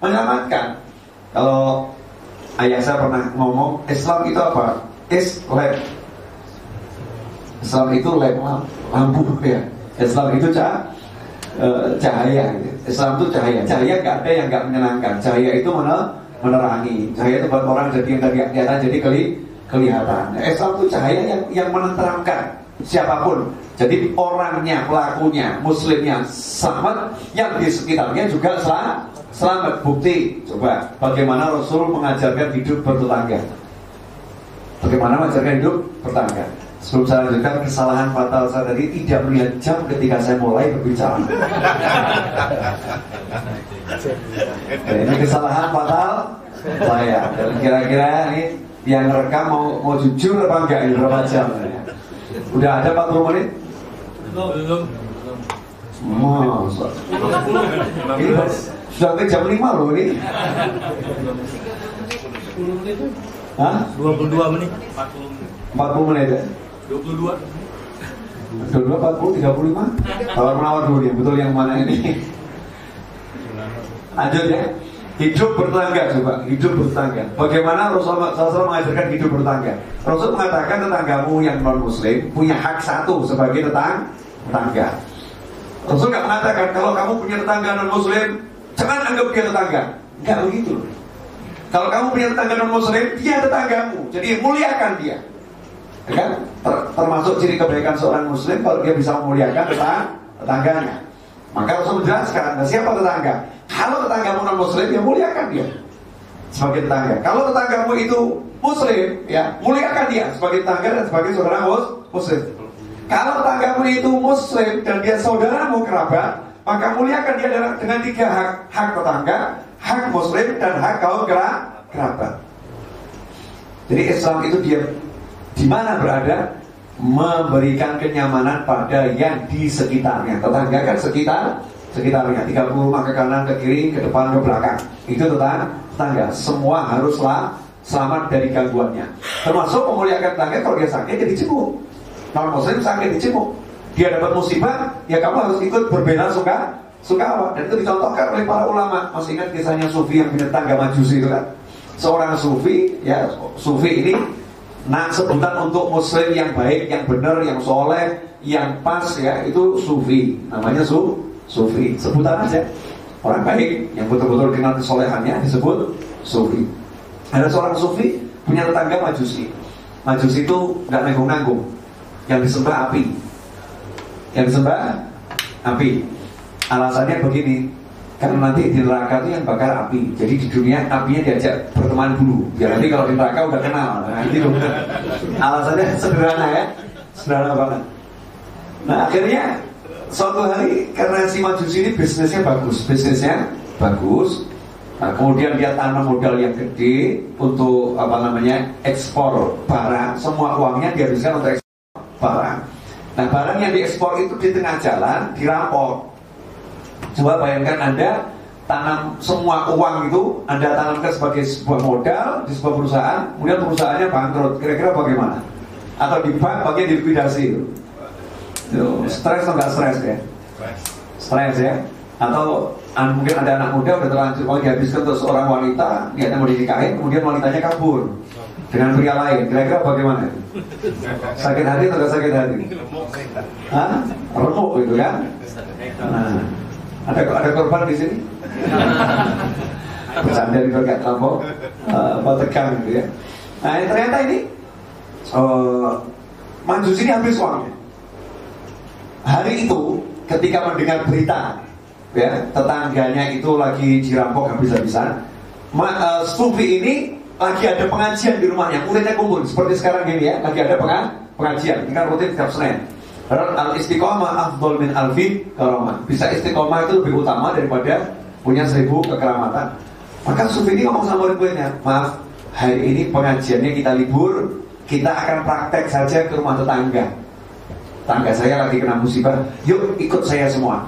menyelamatkan. 0.02 0.74
Kalau 1.30 1.86
ayah 2.58 2.82
saya 2.82 2.98
pernah 2.98 3.30
ngomong, 3.38 3.78
Islam 3.86 4.26
itu 4.26 4.42
apa? 4.42 4.82
Islam 5.06 5.78
Islam 7.60 7.86
itu 7.92 8.10
lampu 8.90 9.20
ya. 9.44 9.60
Islam 10.00 10.32
itu 10.36 10.48
cah, 10.52 10.80
cahaya. 12.00 12.56
Islam 12.88 13.20
itu 13.20 13.26
cahaya. 13.36 13.60
Cahaya 13.68 13.94
nggak 14.00 14.16
ada 14.24 14.30
yang 14.32 14.46
nggak 14.48 14.64
menyenangkan. 14.72 15.14
Cahaya 15.20 15.50
itu 15.60 15.68
mana 15.68 16.08
menerangi. 16.40 17.12
Cahaya 17.12 17.36
itu 17.44 17.46
buat 17.52 17.64
orang 17.68 17.92
jadi 17.92 18.08
yang 18.16 18.22
tadi 18.24 18.36
kelihatan 18.48 18.78
jadi 18.88 18.98
keli, 19.04 19.22
kelihatan. 19.68 20.24
Islam 20.40 20.70
itu 20.80 20.84
cahaya 20.88 21.20
yang 21.28 21.42
yang 21.52 21.68
menenteramkan 21.68 22.40
siapa 22.80 23.20
pun. 23.20 23.52
Jadi 23.80 24.12
orangnya, 24.12 24.84
pelakunya, 24.84 25.56
muslimnya 25.64 26.20
selamat, 26.28 27.16
yang 27.32 27.56
di 27.56 27.68
sekitarnya 27.68 28.28
juga 28.28 28.60
selamat. 28.60 28.98
Selamat 29.32 29.80
bukti. 29.80 30.36
Coba 30.44 30.84
bagaimana 31.00 31.48
Rasul 31.48 31.88
mengajarkan 31.88 32.52
hidup 32.56 32.84
bertetangga. 32.84 33.40
Bagaimana 34.84 35.12
mengajarkan 35.16 35.54
hidup 35.60 35.76
bertetangga. 36.04 36.44
Sebelum 36.80 37.04
saya 37.04 37.28
lanjutkan 37.28 37.60
kesalahan 37.60 38.08
fatal 38.16 38.48
saya 38.48 38.64
tadi 38.72 38.84
tidak 39.04 39.20
melihat 39.28 39.52
jam 39.60 39.78
ketika 39.84 40.16
saya 40.16 40.36
mulai 40.40 40.72
berbicara. 40.72 41.20
ya, 44.88 44.94
ini 44.96 45.16
kesalahan 45.20 45.68
fatal 45.76 46.12
saya. 46.80 47.20
Dan 47.36 47.50
kira-kira 47.60 48.32
ini 48.32 48.44
yang 48.88 49.12
rekam 49.12 49.44
mau 49.52 49.64
mau 49.84 49.94
jujur 50.00 50.48
apa 50.48 50.56
enggak 50.64 50.80
ini 50.88 50.92
berapa 50.96 51.20
jam? 51.28 51.52
Udah 52.56 52.80
ada 52.80 52.88
40 52.96 53.28
menit? 53.28 53.46
Belum. 54.32 54.82
Masa. 56.00 56.88
Ini 58.16 58.30
sudah 58.96 59.24
jam 59.28 59.44
5 59.44 59.76
loh 59.76 59.92
ini. 59.92 60.16
Hah? 63.60 63.84
22 64.00 64.54
menit. 64.56 64.70
40 65.76 66.08
menit 66.08 66.28
ya? 66.32 66.40
22 66.90 67.38
22, 68.74 68.82
40, 68.98 69.38
35 69.38 70.34
Tawar 70.34 70.54
menawar 70.58 70.82
dulu 70.90 70.98
nih, 71.06 71.12
betul 71.14 71.34
yang 71.38 71.54
mana 71.54 71.78
ini 71.86 72.18
Lanjut 74.18 74.44
ya 74.50 74.62
Hidup 75.20 75.52
bertangga 75.54 76.10
coba, 76.18 76.32
hidup 76.50 76.72
bertangga 76.74 77.22
Bagaimana 77.38 77.94
Rasulullah 77.94 78.34
SAW 78.34 78.66
mengajarkan 78.66 79.06
hidup 79.14 79.30
bertangga 79.38 79.72
Rasul 80.02 80.34
mengatakan 80.34 80.90
tetanggamu 80.90 81.34
yang 81.46 81.62
non 81.62 81.78
muslim 81.78 82.26
Punya 82.34 82.58
hak 82.58 82.82
satu 82.82 83.22
sebagai 83.22 83.70
tetang, 83.70 84.10
tetangga 84.50 84.98
Rasul 85.86 86.12
nggak 86.12 86.24
mengatakan 86.26 86.66
kalau 86.76 86.90
kamu 86.92 87.12
punya 87.24 87.36
tetangga 87.40 87.70
non 87.78 87.88
muslim 87.88 88.28
jangan 88.76 89.00
anggap 89.08 89.26
dia 89.32 89.44
tetangga. 89.48 89.82
Enggak 90.20 90.38
begitu. 90.44 90.74
Kalau 91.70 91.88
kamu 91.88 92.06
punya 92.12 92.26
tetangga 92.34 92.54
non 92.60 92.70
muslim 92.70 93.04
dia 93.16 93.36
tetanggamu. 93.40 94.00
Jadi 94.12 94.28
muliakan 94.44 94.92
dia. 95.00 95.16
Kan? 96.12 96.30
Ter 96.60 96.74
termasuk 96.92 97.34
ciri 97.40 97.56
kebaikan 97.56 97.96
seorang 97.96 98.28
muslim 98.28 98.60
kalau 98.60 98.84
dia 98.84 98.92
bisa 98.92 99.16
memuliakan 99.16 99.64
tetang 99.70 100.04
tetangganya. 100.40 100.94
Maka 101.50 101.82
Rasul 101.82 101.94
menjelaskan, 102.04 102.62
nah, 102.62 102.66
siapa 102.66 102.90
tetangga? 102.94 103.34
Kalau 103.66 103.96
tetanggamu 104.06 104.40
non 104.46 104.58
muslim 104.60 104.86
ya 104.86 105.00
muliakan 105.02 105.46
dia 105.50 105.66
sebagai 106.54 106.80
tetangga. 106.86 107.14
Kalau 107.26 107.42
tetanggamu 107.50 107.92
itu 107.98 108.20
muslim, 108.60 109.06
ya 109.26 109.42
muliakan 109.64 110.06
dia 110.10 110.24
sebagai 110.36 110.62
tetangga 110.62 110.88
dan 110.94 111.04
sebagai 111.10 111.30
saudara 111.34 111.58
muslim. 112.12 112.40
Kalau 113.10 113.32
tetanggamu 113.42 113.82
itu 113.90 114.10
muslim 114.14 114.74
dan 114.86 114.96
dia 115.02 115.16
saudaramu 115.18 115.82
kerabat, 115.82 116.38
maka 116.62 116.86
muliakan 116.94 117.34
dia 117.40 117.48
dengan 117.50 117.98
tiga 118.04 118.26
hak: 118.30 118.50
hak 118.70 118.88
tetangga, 118.94 119.38
hak 119.82 120.02
muslim 120.14 120.46
dan 120.62 120.72
hak 120.78 120.94
kaum 121.02 121.26
kerabat. 121.26 122.32
Jadi 123.90 124.02
Islam 124.06 124.36
itu 124.46 124.58
dia 124.62 124.80
di 125.54 125.66
mana 125.66 125.98
berada 125.98 126.60
memberikan 127.00 127.96
kenyamanan 127.96 128.68
pada 128.68 129.08
yang 129.16 129.48
di 129.48 129.66
sekitarnya. 129.66 130.38
Tetangga 130.38 130.78
kan 130.84 130.96
sekitar 131.00 131.42
sekitarnya 131.96 132.44
30 132.46 132.76
rumah 132.76 133.02
ke 133.02 133.12
kanan, 133.16 133.48
ke 133.48 133.54
kiri, 133.64 133.90
ke 133.90 134.04
depan, 134.04 134.36
ke 134.36 134.38
belakang. 134.44 134.78
Itu 135.08 135.24
tetangga 135.26 135.66
tetangga. 135.96 136.26
Semua 136.32 136.84
haruslah 136.86 137.56
selamat 137.84 138.32
dari 138.32 138.48
gangguannya. 138.52 139.06
Termasuk 139.44 139.82
memuliakan 139.84 140.30
tetangga 140.36 140.58
kalau 140.64 140.76
dia 140.80 140.88
sakit 140.88 141.16
jadi 141.16 141.34
cemuk. 141.44 141.68
Non 142.30 142.48
muslim 142.54 142.78
sakit 142.78 143.08
dicemuk. 143.18 143.58
Dia 143.98 144.14
dapat 144.14 144.38
musibah, 144.38 144.94
ya 145.10 145.18
kamu 145.18 145.36
harus 145.50 145.58
ikut 145.66 145.90
berbela 145.90 146.30
suka 146.30 146.78
suka 147.02 147.26
Dan 147.58 147.66
itu 147.66 147.82
dicontohkan 147.82 148.38
oleh 148.38 148.44
para 148.46 148.64
ulama. 148.70 149.10
Masih 149.10 149.34
ingat 149.34 149.50
kisahnya 149.50 149.90
Sufi 149.90 150.22
yang 150.22 150.30
punya 150.30 150.46
tetangga 150.46 150.78
majusi 150.78 151.18
itu 151.18 151.28
kan? 151.28 151.44
Seorang 151.98 152.32
Sufi, 152.38 152.96
ya 153.02 153.28
Sufi 153.58 154.04
ini 154.04 154.14
Nah 154.88 155.12
sebutan 155.12 155.68
untuk 155.68 155.92
muslim 155.92 156.32
yang 156.32 156.56
baik, 156.56 156.88
yang 156.88 157.04
benar, 157.04 157.44
yang 157.44 157.60
soleh, 157.60 158.16
yang 158.40 158.80
pas 158.80 159.04
ya 159.20 159.44
itu 159.44 159.76
sufi. 159.84 160.40
Namanya 160.48 160.80
su, 160.86 161.20
sufi. 161.44 161.98
Sebutan 162.00 162.48
aja. 162.48 162.64
Orang 163.20 163.44
baik 163.44 163.92
yang 163.92 164.08
betul-betul 164.08 164.56
kenal 164.56 164.80
kesolehannya 164.80 165.44
disebut 165.44 165.92
sufi. 166.24 166.64
Ada 167.28 167.52
seorang 167.52 167.76
sufi 167.76 168.16
punya 168.48 168.64
tetangga 168.64 168.96
majusi. 169.04 169.52
Majusi 170.08 170.48
itu 170.48 170.58
nggak 170.88 171.02
nanggung-nanggung. 171.04 171.60
Yang 172.32 172.48
disembah 172.48 172.88
api. 172.88 173.04
Yang 174.32 174.44
disembah 174.54 175.04
api. 175.66 176.08
Alasannya 176.70 177.20
begini, 177.20 177.68
karena 178.20 178.36
nanti 178.52 178.68
di 178.68 178.84
neraka 178.84 179.24
itu 179.24 179.28
yang 179.32 179.44
bakar 179.48 179.88
api. 179.88 180.12
Jadi 180.20 180.34
di 180.44 180.46
dunia 180.52 180.84
apinya 180.92 181.20
diajak 181.24 181.72
berteman 181.72 182.20
dulu. 182.20 182.44
Biar 182.60 182.76
nanti 182.76 182.86
kalau 182.92 183.04
di 183.08 183.14
neraka 183.16 183.40
udah 183.48 183.60
kenal. 183.64 183.90
Nah, 184.04 184.20
itu 184.28 184.48
alasannya 185.40 185.84
sederhana 185.96 186.46
ya, 186.52 186.64
sederhana 187.16 187.52
banget. 187.56 187.82
Nah 188.84 188.98
akhirnya 189.08 189.42
suatu 190.12 190.44
hari 190.44 190.92
karena 190.92 191.24
si 191.32 191.40
majusi 191.40 191.76
ini 191.80 191.90
bisnisnya 191.96 192.44
bagus, 192.44 192.84
bisnisnya 192.84 193.48
bagus. 193.80 194.44
Nah, 195.00 195.16
kemudian 195.16 195.56
dia 195.56 195.72
tanam 195.80 196.12
modal 196.12 196.36
yang 196.36 196.52
gede 196.52 197.24
untuk 197.40 197.96
apa 197.96 198.20
namanya 198.20 198.68
ekspor 198.84 199.56
barang. 199.64 200.20
Semua 200.20 200.60
uangnya 200.60 200.92
dihabiskan 200.92 201.40
untuk 201.40 201.56
ekspor 201.56 202.04
barang. 202.20 202.58
Nah 203.16 203.26
barang 203.26 203.58
yang 203.64 203.72
diekspor 203.74 204.20
itu 204.20 204.36
di 204.38 204.48
tengah 204.54 204.76
jalan 204.78 205.32
dirampok. 205.34 206.09
Coba 207.16 207.42
bayangkan 207.42 207.78
Anda 207.80 208.10
tanam 208.70 209.18
semua 209.18 209.74
uang 209.74 210.06
itu 210.08 210.22
Anda 210.46 210.78
tanamkan 210.78 211.10
sebagai 211.10 211.42
sebuah 211.42 211.80
modal 211.82 212.28
di 212.46 212.52
sebuah 212.54 212.74
perusahaan, 212.78 213.22
kemudian 213.34 213.58
perusahaannya 213.66 214.08
bangkrut. 214.08 214.54
Kira-kira 214.62 214.90
bagaimana? 214.94 215.38
Atau 216.00 216.22
di 216.24 216.32
bank 216.38 216.64
bagian 216.64 216.88
likuidasi 216.96 217.42
itu. 217.50 217.62
Stres 219.10 219.42
atau 219.44 219.58
nggak 219.58 219.70
stres 219.74 219.98
ya? 220.06 220.16
Stres 221.18 221.56
ya? 221.58 221.74
Atau 222.22 222.78
mungkin 222.94 223.34
ada 223.42 223.58
anak 223.58 223.70
muda 223.74 223.96
udah 223.96 224.08
terlanjur 224.12 224.44
mau 224.46 224.60
dihabiskan 224.60 225.02
untuk 225.08 225.18
seorang 225.18 225.46
wanita, 225.50 226.14
niatnya 226.14 226.36
mau 226.38 226.46
dinikahin, 226.46 227.00
kemudian 227.00 227.24
wanitanya 227.26 227.60
kabur 227.64 228.12
dengan 228.70 228.94
pria 228.94 229.14
lain. 229.18 229.50
Kira-kira 229.50 229.78
bagaimana? 229.82 230.30
Sakit 231.34 231.64
hati 231.66 231.84
atau 231.90 232.06
sakit 232.06 232.32
hati? 232.32 232.56
Hah? 233.74 234.06
Remuk 234.36 234.70
gitu 234.84 234.94
kan? 234.94 235.26
Nah, 236.06 236.44
ada 237.10 237.22
ada 237.26 237.50
korban 237.54 237.88
di 237.90 237.96
sini? 237.98 238.16
Bercanda 240.24 240.58
di 240.58 240.70
berkat 240.74 240.98
terlampau 241.02 241.38
uh, 241.90 242.34
tegang 242.42 242.82
gitu 242.82 242.98
ya. 242.98 243.04
Nah 243.62 243.72
ternyata 243.86 244.16
ini 244.26 244.38
uh, 245.30 246.02
Manjus 246.66 246.98
ini 247.00 247.10
habis 247.10 247.38
uangnya. 247.38 247.72
Hari 249.24 249.68
itu 249.68 250.02
ketika 250.26 250.70
mendengar 250.70 251.04
berita 251.06 251.60
ya 252.14 252.42
tetangganya 252.50 253.30
itu 253.30 253.50
lagi 253.54 254.02
dirampok 254.02 254.50
habis-habisan, 254.56 255.22
uh, 255.78 256.22
Sufi 256.26 256.82
ini 256.82 256.94
lagi 257.40 257.64
ada 257.64 257.88
pengajian 257.88 258.36
di 258.42 258.46
rumahnya, 258.50 258.84
muridnya 258.84 259.16
kumpul 259.16 259.40
seperti 259.46 259.80
sekarang 259.80 260.04
gini 260.04 260.28
ya, 260.28 260.44
lagi 260.44 260.60
ada 260.60 260.76
pengajian, 261.40 261.88
ini 261.88 261.92
kan 261.96 262.04
rutin 262.12 262.36
setiap 262.36 262.50
Senin. 262.52 262.76
Al 263.30 263.78
istiqomah 263.78 264.50
afdol 264.50 264.82
min 264.82 264.90
alfi 264.90 265.38
karamah. 265.54 266.02
Bisa 266.10 266.34
istiqomah 266.34 266.90
itu 266.90 266.98
lebih 266.98 267.22
utama 267.22 267.54
daripada 267.54 268.10
punya 268.42 268.66
seribu 268.66 268.98
kekeramatan. 269.06 269.70
Maka 270.26 270.50
Sufi 270.50 270.74
ini 270.74 270.82
ngomong 270.84 271.06
sama 271.06 271.30
murid-muridnya, 271.30 271.70
maaf, 271.86 272.18
hari 272.52 272.82
ini 272.82 273.02
pengajiannya 273.08 273.70
kita 273.72 273.92
libur, 273.96 274.50
kita 274.90 275.14
akan 275.14 275.38
praktek 275.46 275.86
saja 275.86 276.26
ke 276.26 276.34
rumah 276.34 276.58
tetangga. 276.58 277.06
Tangga 278.04 278.32
saya 278.34 278.66
lagi 278.66 278.82
kena 278.82 278.98
musibah, 278.98 279.38
yuk 279.62 279.94
ikut 280.02 280.26
saya 280.26 280.50
semua. 280.50 280.82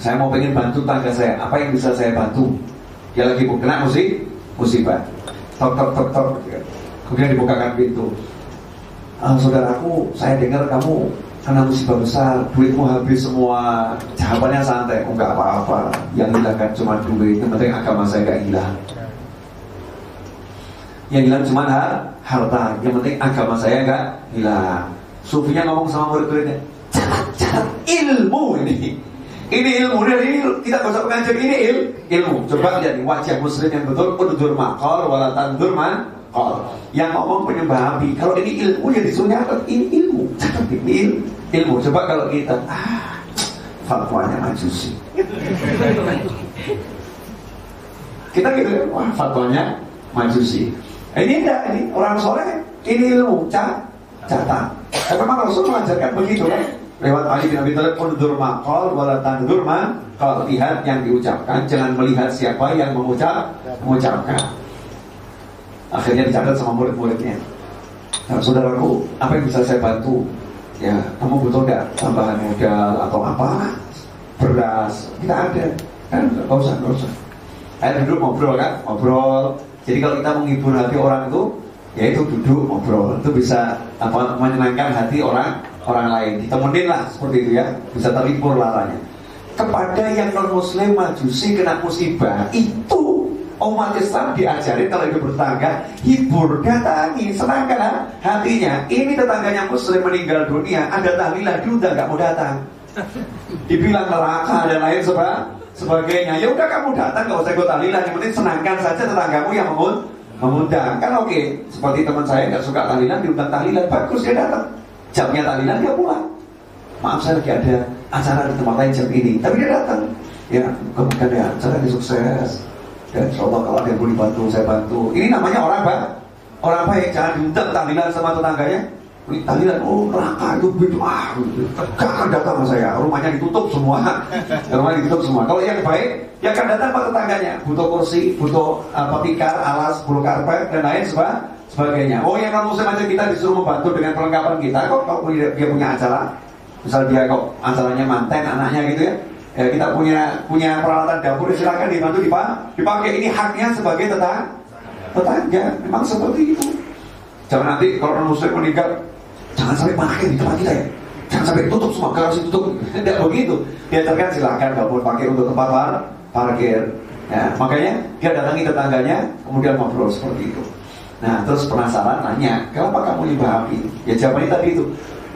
Saya 0.00 0.16
mau 0.16 0.32
pengen 0.32 0.56
bantu 0.56 0.80
tangga 0.88 1.12
saya, 1.12 1.36
apa 1.36 1.54
yang 1.60 1.70
bisa 1.76 1.92
saya 1.92 2.16
bantu? 2.16 2.48
Dia 3.12 3.28
lagi 3.28 3.44
kena 3.44 3.84
musik, 3.84 4.24
musibah. 4.56 4.98
Tok 5.60 5.76
tok 5.76 5.90
tok 5.94 6.08
tok. 6.10 6.28
Kemudian 7.06 7.36
dibukakan 7.36 7.76
pintu. 7.76 8.08
Ah, 9.20 9.36
saudaraku, 9.38 10.08
saya 10.18 10.34
dengar 10.40 10.66
kamu 10.66 11.12
karena 11.44 11.60
musibah 11.68 12.00
besar, 12.00 12.40
duitmu 12.56 12.88
habis 12.88 13.28
semua. 13.28 13.92
Jawabannya 14.16 14.64
santai, 14.64 15.04
enggak 15.04 15.36
apa-apa. 15.36 15.92
Yang 16.16 16.40
hilang 16.40 16.56
kan 16.56 16.70
cuma 16.72 16.94
duit, 17.04 17.36
yang 17.36 17.52
penting 17.52 17.68
agama 17.68 18.02
saya 18.08 18.20
enggak 18.24 18.40
hilang. 18.48 18.72
Yang 21.12 21.22
hilang 21.28 21.44
cuma 21.44 21.62
harta, 22.24 22.64
yang 22.80 22.92
penting 22.96 23.14
agama 23.20 23.54
saya 23.60 23.76
enggak 23.84 24.04
hilang. 24.32 24.88
Sufinya 25.20 25.68
ngomong 25.68 25.88
sama 25.92 26.16
murid-muridnya, 26.16 26.56
jangan 27.36 27.68
ilmu 27.84 28.64
ini. 28.64 28.96
Ini 29.52 29.70
ilmu, 29.84 30.08
ini 30.08 30.40
kita 30.64 30.80
gak 30.80 31.04
usah 31.04 31.30
ini 31.36 31.56
il, 31.68 31.78
ilmu. 32.08 32.48
Coba 32.48 32.80
lihat 32.80 32.96
wajah 33.04 33.36
muslim 33.44 33.68
yang 33.68 33.84
betul, 33.84 34.16
udur 34.16 34.56
makor, 34.56 35.04
walatan 35.04 35.60
durman, 35.60 36.08
yang 36.96 37.10
ngomong 37.14 37.46
penyembah 37.46 37.98
api. 37.98 38.16
Kalau 38.18 38.34
ini 38.40 38.58
ilmu 38.64 38.90
yang 38.90 39.04
disuruh 39.06 39.28
nyatet, 39.30 39.60
ini 39.70 39.84
ilmu. 40.02 40.22
Catat 40.40 40.66
ini 40.74 40.92
ilmu. 41.06 41.33
Coba 41.62 42.00
kalau 42.10 42.26
kita, 42.32 42.56
ah, 42.66 43.22
fatwanya 43.86 44.50
majusi. 44.50 44.90
kita 48.34 48.48
gitu, 48.58 48.90
wah 48.90 49.06
fatwanya 49.14 49.78
majusi. 50.10 50.74
Ini 51.14 51.46
enggak, 51.46 51.60
ini 51.70 51.82
orang 51.94 52.18
soleh, 52.18 52.66
ini 52.82 53.14
ilmu, 53.14 53.46
catat. 53.46 53.86
catat. 54.26 54.66
Tapi 54.90 55.20
memang 55.20 55.46
Rasul 55.46 55.68
mengajarkan 55.70 56.10
begitu 56.18 56.48
kan? 56.50 56.62
Lewat 57.02 57.24
Ali 57.28 57.50
bin 57.50 57.58
Abi 57.60 57.72
Thalib 57.76 57.98
undur 57.98 58.38
maqal 58.38 58.94
wala 58.94 59.20
tandur 59.20 59.60
ma 59.66 59.92
kalau 60.16 60.46
lihat 60.46 60.86
yang 60.86 61.02
diucapkan 61.02 61.66
jangan 61.66 61.92
melihat 61.98 62.30
siapa 62.30 62.72
yang 62.78 62.94
mengucap 62.94 63.50
mengucapkan 63.82 64.38
akhirnya 65.90 66.30
dicatat 66.30 66.54
sama 66.54 66.72
murid-muridnya 66.78 67.34
nah, 68.30 68.38
saudaraku 68.38 69.02
apa 69.18 69.36
yang 69.36 69.44
bisa 69.50 69.60
saya 69.66 69.82
bantu 69.82 70.22
ya 70.84 70.96
kamu 71.16 71.48
butuh 71.48 71.60
nggak 71.64 71.82
tambahan 71.96 72.36
modal 72.44 72.92
atau 73.08 73.20
apa? 73.24 73.48
Beras 74.36 75.08
kita 75.24 75.34
ada. 75.48 75.66
Kan 76.12 76.22
nggak 76.28 76.52
usah 76.52 76.74
nggak 76.84 76.92
usah. 76.92 77.12
Ayo 77.80 78.04
duduk 78.04 78.18
ngobrol 78.20 78.54
kan? 78.60 78.84
Ngobrol. 78.84 79.44
Jadi 79.88 79.98
kalau 80.00 80.14
kita 80.20 80.30
menghibur 80.36 80.72
hati 80.76 80.96
orang 81.00 81.22
itu 81.32 81.42
ya 81.96 82.04
itu 82.12 82.20
duduk 82.28 82.60
ngobrol. 82.68 83.16
Itu 83.24 83.30
bisa 83.32 83.80
apa 83.96 84.36
menyenangkan 84.36 84.92
hati 84.92 85.24
orang 85.24 85.64
orang 85.88 86.06
lain. 86.12 86.32
Ditemenin 86.44 86.86
lah 86.92 87.08
seperti 87.08 87.36
itu 87.48 87.50
ya. 87.56 87.66
Bisa 87.96 88.12
terhibur 88.12 88.60
laranya. 88.60 89.00
Kepada 89.54 90.04
yang 90.12 90.34
non 90.36 90.50
muslim 90.52 90.98
majusi 90.98 91.54
kena 91.56 91.78
musibah 91.80 92.50
itu 92.50 93.23
umat 93.60 93.94
Islam 93.98 94.34
diajari 94.34 94.90
kalau 94.90 95.04
hidup 95.06 95.22
bertangga 95.30 95.70
hibur 96.02 96.62
datangi 96.62 97.34
senangkan 97.34 98.08
hatinya 98.22 98.86
ini 98.90 99.14
tetangganya 99.14 99.66
muslim 99.68 100.02
meninggal 100.02 100.46
dunia 100.50 100.86
ada 100.90 101.14
tahlilan 101.14 101.56
dia 101.62 101.72
udah 101.72 101.90
nggak 101.94 102.08
mau 102.10 102.18
datang. 102.18 102.54
Dibilang 103.66 104.06
neraka 104.06 104.70
dan 104.70 104.78
lain 104.78 105.02
sebagainya. 105.74 106.38
Ya 106.38 106.46
udah 106.46 106.66
kamu 106.70 106.94
datang 106.94 107.26
nggak 107.26 107.42
usah 107.42 107.52
ikut 107.58 107.66
tahlilan, 107.66 108.00
yang 108.06 108.14
penting 108.14 108.34
senangkan 108.34 108.76
saja 108.78 109.02
tetanggamu 109.02 109.50
yang 109.50 109.68
mengundang 109.74 110.06
mengundang. 110.42 110.98
Kan 110.98 111.12
oke 111.18 111.40
seperti 111.70 112.00
teman 112.06 112.26
saya 112.26 112.50
nggak 112.50 112.62
suka 112.62 112.80
tahlilan 112.86 113.18
diundang 113.22 113.50
tahlilan 113.50 113.84
bagus 113.90 114.20
dia 114.22 114.34
datang. 114.34 114.64
Jamnya 115.14 115.42
tahlilan 115.46 115.76
dia 115.82 115.92
pulang. 115.94 116.24
Maaf 117.02 117.20
saya 117.20 117.38
lagi 117.38 117.50
ada 117.52 117.76
acara 118.10 118.48
di 118.48 118.54
tempat 118.56 118.74
lain 118.80 118.92
jam 118.94 119.08
ini 119.10 119.32
tapi 119.38 119.54
dia 119.62 119.70
datang. 119.74 120.00
Ya 120.52 120.64
kemudian 120.94 121.28
ya 121.32 121.44
acara 121.50 121.74
ini 121.80 121.88
sukses 121.90 122.50
dan 123.14 123.30
insya 123.30 123.46
Allah 123.46 123.60
kalau 123.62 123.78
ada 123.78 123.88
yang 123.94 124.00
boleh 124.02 124.16
bantu 124.18 124.42
saya 124.50 124.64
bantu. 124.66 125.00
Ini 125.14 125.26
namanya 125.30 125.58
orang 125.62 125.82
baik 125.86 126.02
orang 126.66 126.84
baik 126.90 127.06
jangan 127.14 127.32
diundang 127.38 127.68
tahlilan 127.70 128.08
sama 128.10 128.30
tetangganya. 128.34 128.80
Tahlilan 129.24 129.78
oh 129.80 130.04
neraka 130.12 130.48
itu 130.60 130.66
begitu. 130.76 130.96
Ah 130.98 131.32
akan 131.96 132.28
datang 132.28 132.54
sama 132.58 132.66
saya. 132.66 132.88
Rumahnya 132.98 133.30
ditutup 133.38 133.70
semua. 133.70 133.98
Rumahnya 134.74 134.98
ditutup 135.00 135.22
semua. 135.22 135.42
Kalau 135.46 135.62
yang 135.62 135.78
baik 135.86 136.08
ya 136.42 136.50
akan 136.50 136.66
datang 136.74 136.90
sama 136.90 137.00
tetangganya. 137.08 137.52
Butuh 137.62 137.86
kursi 137.86 138.20
butuh 138.34 138.82
apa 138.90 139.22
tikar 139.22 139.54
alas 139.62 140.02
bulu 140.04 140.20
karpet 140.20 140.74
dan 140.74 140.82
lain 140.82 141.06
sebagainya. 141.70 142.18
Oh 142.26 142.34
yang 142.34 142.50
non 142.50 142.74
muslim 142.74 142.90
aja 142.90 143.06
kita 143.06 143.30
disuruh 143.30 143.62
membantu 143.62 143.94
dengan 143.94 144.12
perlengkapan 144.18 144.58
kita 144.58 144.80
kok. 144.90 145.02
Kalau 145.06 145.30
dia 145.30 145.66
punya 145.70 145.94
acara. 145.94 146.22
Misal 146.84 147.08
dia 147.08 147.24
kok 147.24 147.56
acaranya 147.64 148.04
manten 148.04 148.44
anaknya 148.44 148.80
gitu 148.92 149.02
ya 149.08 149.14
ya 149.54 149.70
kita 149.70 149.86
punya 149.94 150.20
punya 150.50 150.82
peralatan 150.82 151.22
dapur 151.22 151.48
silakan 151.54 151.88
dibantu 151.90 152.18
dipakai 152.74 153.10
ini 153.22 153.28
haknya 153.30 153.70
sebagai 153.70 154.10
tetangga 154.10 154.50
tetangga 155.14 155.64
memang 155.86 156.02
seperti 156.02 156.58
itu 156.58 156.66
jangan 157.46 157.78
nanti 157.78 158.02
kalau 158.02 158.18
non 158.18 158.34
muslim 158.34 158.50
meninggal 158.50 158.98
Jangan 159.54 159.74
sampai 159.74 159.94
parkir 159.94 160.28
di 160.34 160.36
tempat 160.38 160.56
kita 160.60 160.72
ya. 160.74 160.84
Jangan 161.30 161.44
sampai 161.50 161.64
tutup 161.70 161.90
semua, 161.94 162.10
garasi 162.12 162.38
tutup. 162.46 162.62
Tidak 162.94 163.16
begitu. 163.26 163.54
Diajarkan 163.88 164.28
silakan 164.34 164.70
pun 164.90 165.00
pakai 165.02 165.24
untuk 165.30 165.46
tempat 165.50 165.68
par 165.70 165.94
parkir. 166.34 166.82
Ya, 167.32 167.56
makanya 167.56 167.92
dia 168.20 168.30
datangi 168.36 168.68
tetangganya, 168.68 169.16
kemudian 169.48 169.80
ngobrol 169.80 170.12
seperti 170.12 170.52
itu. 170.52 170.62
Nah, 171.24 171.40
terus 171.48 171.64
penasaran 171.64 172.20
nanya, 172.20 172.68
kenapa 172.76 173.00
kamu 173.00 173.32
nyembah 173.32 173.64
api? 173.64 173.80
Ya 174.04 174.12
jawabannya 174.12 174.52
tadi 174.52 174.66
itu. 174.76 174.84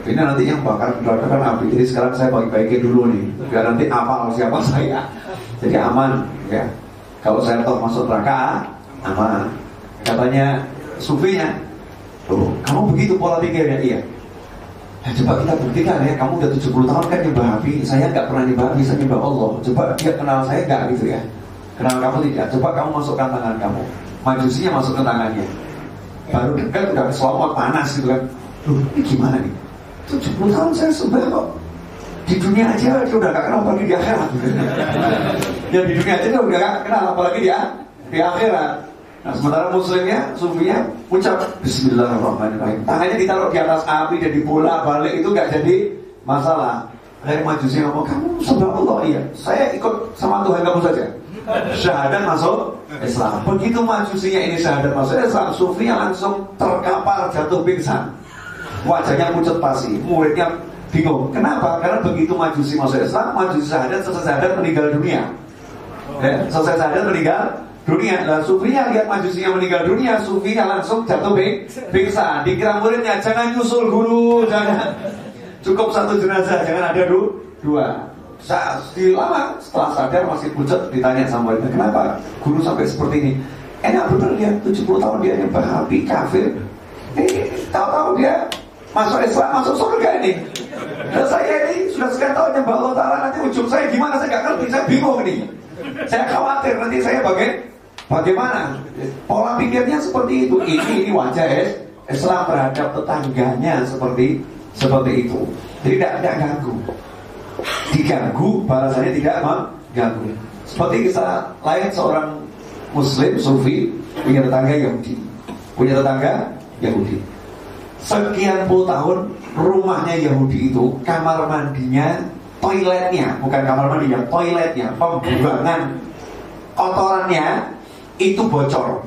Ini 0.08 0.16
nanti 0.16 0.48
yang 0.48 0.64
neraka 0.64 0.96
kan 1.04 1.40
api. 1.44 1.68
Jadi 1.68 1.84
sekarang 1.84 2.16
saya 2.16 2.32
bagi-bagi 2.32 2.80
dulu 2.80 3.12
nih, 3.12 3.24
biar 3.52 3.68
nanti 3.68 3.84
apa 3.92 4.32
siapa 4.32 4.58
saya. 4.64 5.04
Jadi 5.60 5.76
aman, 5.76 6.24
ya. 6.48 6.64
Kalau 7.20 7.44
saya 7.44 7.60
toh 7.60 7.76
masuk 7.76 8.08
neraka, 8.08 8.64
aman. 9.04 9.52
Katanya 10.00 10.64
sufinya, 10.96 11.52
Loh, 12.28 12.52
kamu 12.60 12.92
begitu 12.92 13.16
pola 13.16 13.40
pikirnya? 13.40 13.80
Iya. 13.80 14.00
Ya, 15.00 15.10
coba 15.22 15.40
kita 15.40 15.54
buktikan 15.56 16.04
ya, 16.04 16.12
kamu 16.20 16.32
udah 16.36 16.50
70 16.52 16.84
tahun 16.84 17.06
kan 17.08 17.20
nyembah 17.24 17.48
api, 17.56 17.72
saya 17.80 18.12
nggak 18.12 18.28
pernah 18.28 18.44
nyembah 18.44 18.66
api, 18.76 18.80
saya 18.84 18.96
nyembah 19.00 19.20
Allah. 19.24 19.50
Coba 19.64 19.82
dia 19.96 20.12
kenal 20.12 20.38
saya 20.44 20.60
nggak 20.68 20.82
gitu 20.92 21.04
ya? 21.08 21.20
Kenal 21.80 21.96
kamu 21.96 22.16
tidak? 22.28 22.46
Coba 22.52 22.68
kamu 22.76 22.88
masukkan 23.00 23.28
tangan 23.32 23.56
kamu, 23.56 23.82
majusinya 24.26 24.70
masuk 24.76 24.92
ke 25.00 25.02
tangannya. 25.06 25.46
Baru 26.28 26.50
dekat 26.52 26.84
udah 26.92 27.08
selawat 27.08 27.50
panas 27.56 27.88
gitu 27.96 28.06
kan. 28.12 28.22
Loh, 28.68 28.76
ini 28.92 29.00
gimana 29.00 29.36
nih? 29.40 29.54
70 30.08 30.56
tahun 30.56 30.72
saya 30.72 30.92
sembah. 30.92 31.44
Di 32.28 32.36
dunia 32.36 32.76
aja 32.76 33.00
dia 33.08 33.16
udah 33.16 33.30
gak 33.32 33.44
kenal 33.48 33.60
apalagi 33.64 33.84
di 33.88 33.94
akhirat. 33.96 34.30
ya 35.72 35.80
di 35.80 35.92
dunia 35.96 36.14
aja 36.20 36.26
udah 36.28 36.60
gak 36.60 36.76
kenal 36.84 37.02
apalagi 37.16 37.38
di, 37.40 37.50
di 38.12 38.18
akhirat. 38.20 38.72
Nah, 39.18 39.34
sementara 39.34 39.66
muslimnya, 39.74 40.30
sufinya 40.38 40.78
ucap 41.10 41.36
Bismillahirrahmanirrahim. 41.60 42.80
Tangannya 42.86 43.16
ditaruh 43.18 43.50
di 43.50 43.58
atas 43.58 43.82
api 43.84 44.16
dan 44.22 44.30
dibola 44.30 44.86
balik 44.86 45.20
itu 45.20 45.28
nggak 45.28 45.48
jadi 45.52 45.76
masalah. 46.22 46.86
Dari 47.26 47.42
majusi 47.42 47.82
ngomong, 47.82 48.06
kamu 48.06 48.28
sembah 48.46 48.70
Allah 48.78 48.98
iya. 49.10 49.22
Saya 49.34 49.74
ikut 49.74 50.14
sama 50.14 50.46
Tuhan 50.46 50.62
kamu 50.62 50.80
saja. 50.86 51.04
Syahadat 51.74 52.22
masuk 52.30 52.78
Islam. 53.02 53.42
Begitu 53.42 53.80
majusinya 53.82 54.40
ini 54.48 54.56
syahadat 54.62 54.92
masuk 54.94 55.18
Islam, 55.18 55.46
sufinya 55.50 55.94
langsung 56.08 56.46
terkapar 56.54 57.28
jatuh 57.34 57.60
pingsan. 57.66 58.14
Wajahnya 58.86 59.34
pucat 59.34 59.56
pasi, 59.58 59.98
muridnya 60.02 60.54
bingung. 60.94 61.34
Kenapa? 61.34 61.82
Karena 61.82 61.98
begitu 62.04 62.32
majusi 62.36 62.78
masuk 62.78 63.02
Islam, 63.02 63.34
majusi 63.34 63.66
syahadat, 63.66 64.00
selesai 64.06 64.24
syahadat 64.24 64.52
meninggal 64.60 64.86
dunia. 64.94 65.22
Ya, 66.22 66.34
selesai 66.48 66.74
syahadat 66.78 67.04
meninggal 67.10 67.42
dunia. 67.88 68.16
Lah 68.28 68.40
sufinya 68.44 68.92
lihat 68.92 69.06
majusinya 69.08 69.50
meninggal 69.56 69.82
dunia, 69.88 70.12
sufinya 70.22 70.64
langsung 70.78 71.08
jatuh 71.08 71.32
pingsan. 71.90 72.44
Dikira 72.44 72.78
muridnya 72.78 73.16
jangan 73.18 73.56
nyusul 73.56 73.88
guru, 73.88 74.44
jangan 74.46 74.92
cukup 75.64 75.88
satu 75.90 76.20
jenazah, 76.20 76.62
jangan 76.68 76.92
ada 76.92 77.02
du 77.08 77.40
dua. 77.64 78.12
Saat 78.38 78.94
lama 78.94 79.58
setelah 79.58 79.90
sadar 79.98 80.22
masih 80.30 80.54
pucat 80.54 80.94
ditanya 80.94 81.26
sama 81.26 81.50
muridnya 81.50 81.74
kenapa 81.74 82.22
guru 82.44 82.62
sampai 82.62 82.86
seperti 82.86 83.16
ini. 83.18 83.32
Enak 83.78 84.10
bener 84.10 84.30
dia 84.34 84.50
70 84.66 84.98
tahun 84.98 85.18
dia 85.22 85.34
nyembah 85.38 85.86
api 85.86 86.02
kafir. 86.02 86.50
Ini 87.14 87.46
tahu-tahu 87.70 88.18
dia 88.18 88.46
masuk 88.98 89.20
Islam 89.22 89.50
masuk 89.62 89.74
surga 89.78 90.08
ini. 90.18 90.32
Dan 91.14 91.24
saya 91.30 91.70
ini 91.70 91.94
sudah 91.94 92.10
sekian 92.10 92.34
tahun 92.34 92.50
nyembah 92.58 92.74
Allah 92.82 92.92
Taala 92.98 93.16
nanti 93.30 93.38
ujung 93.46 93.68
saya 93.70 93.86
gimana 93.86 94.18
saya 94.18 94.28
gak 94.34 94.42
ngerti 94.50 94.66
saya 94.74 94.84
bingung 94.90 95.18
ini. 95.22 95.34
Saya 96.10 96.24
khawatir 96.26 96.74
nanti 96.74 96.98
saya 96.98 97.22
bagai 97.22 97.68
Bagaimana? 98.08 98.80
Pola 99.28 99.60
pikirnya 99.60 100.00
seperti 100.00 100.48
itu. 100.48 100.56
Ini 100.64 101.04
ini 101.04 101.12
wajah 101.12 101.44
es 101.44 101.76
Islam 102.08 102.48
terhadap 102.48 102.96
tetangganya 102.96 103.84
seperti 103.84 104.40
seperti 104.72 105.28
itu. 105.28 105.44
Jadi 105.84 106.00
tidak 106.00 106.12
tidak 106.18 106.34
ganggu. 106.40 106.74
Diganggu, 107.92 108.48
balasannya 108.64 109.12
tidak 109.12 109.36
mengganggu. 109.44 110.32
Seperti 110.64 110.96
kisah 111.04 111.52
lain 111.60 111.88
seorang 111.92 112.28
Muslim 112.96 113.36
Sufi 113.36 113.92
punya 114.24 114.40
tetangga 114.40 114.72
Yahudi, 114.72 115.14
punya 115.76 116.00
tetangga 116.00 116.48
Yahudi. 116.80 117.20
Sekian 117.98 118.70
puluh 118.70 118.86
tahun 118.86 119.26
rumahnya 119.58 120.14
Yahudi 120.16 120.70
itu 120.70 120.96
kamar 121.02 121.50
mandinya, 121.50 122.22
toiletnya, 122.62 123.36
bukan 123.42 123.62
kamar 123.66 123.86
mandinya, 123.90 124.22
toiletnya, 124.30 124.94
pembuangan 124.96 125.98
kotorannya 126.78 127.74
itu 128.22 128.42
bocor. 128.46 129.02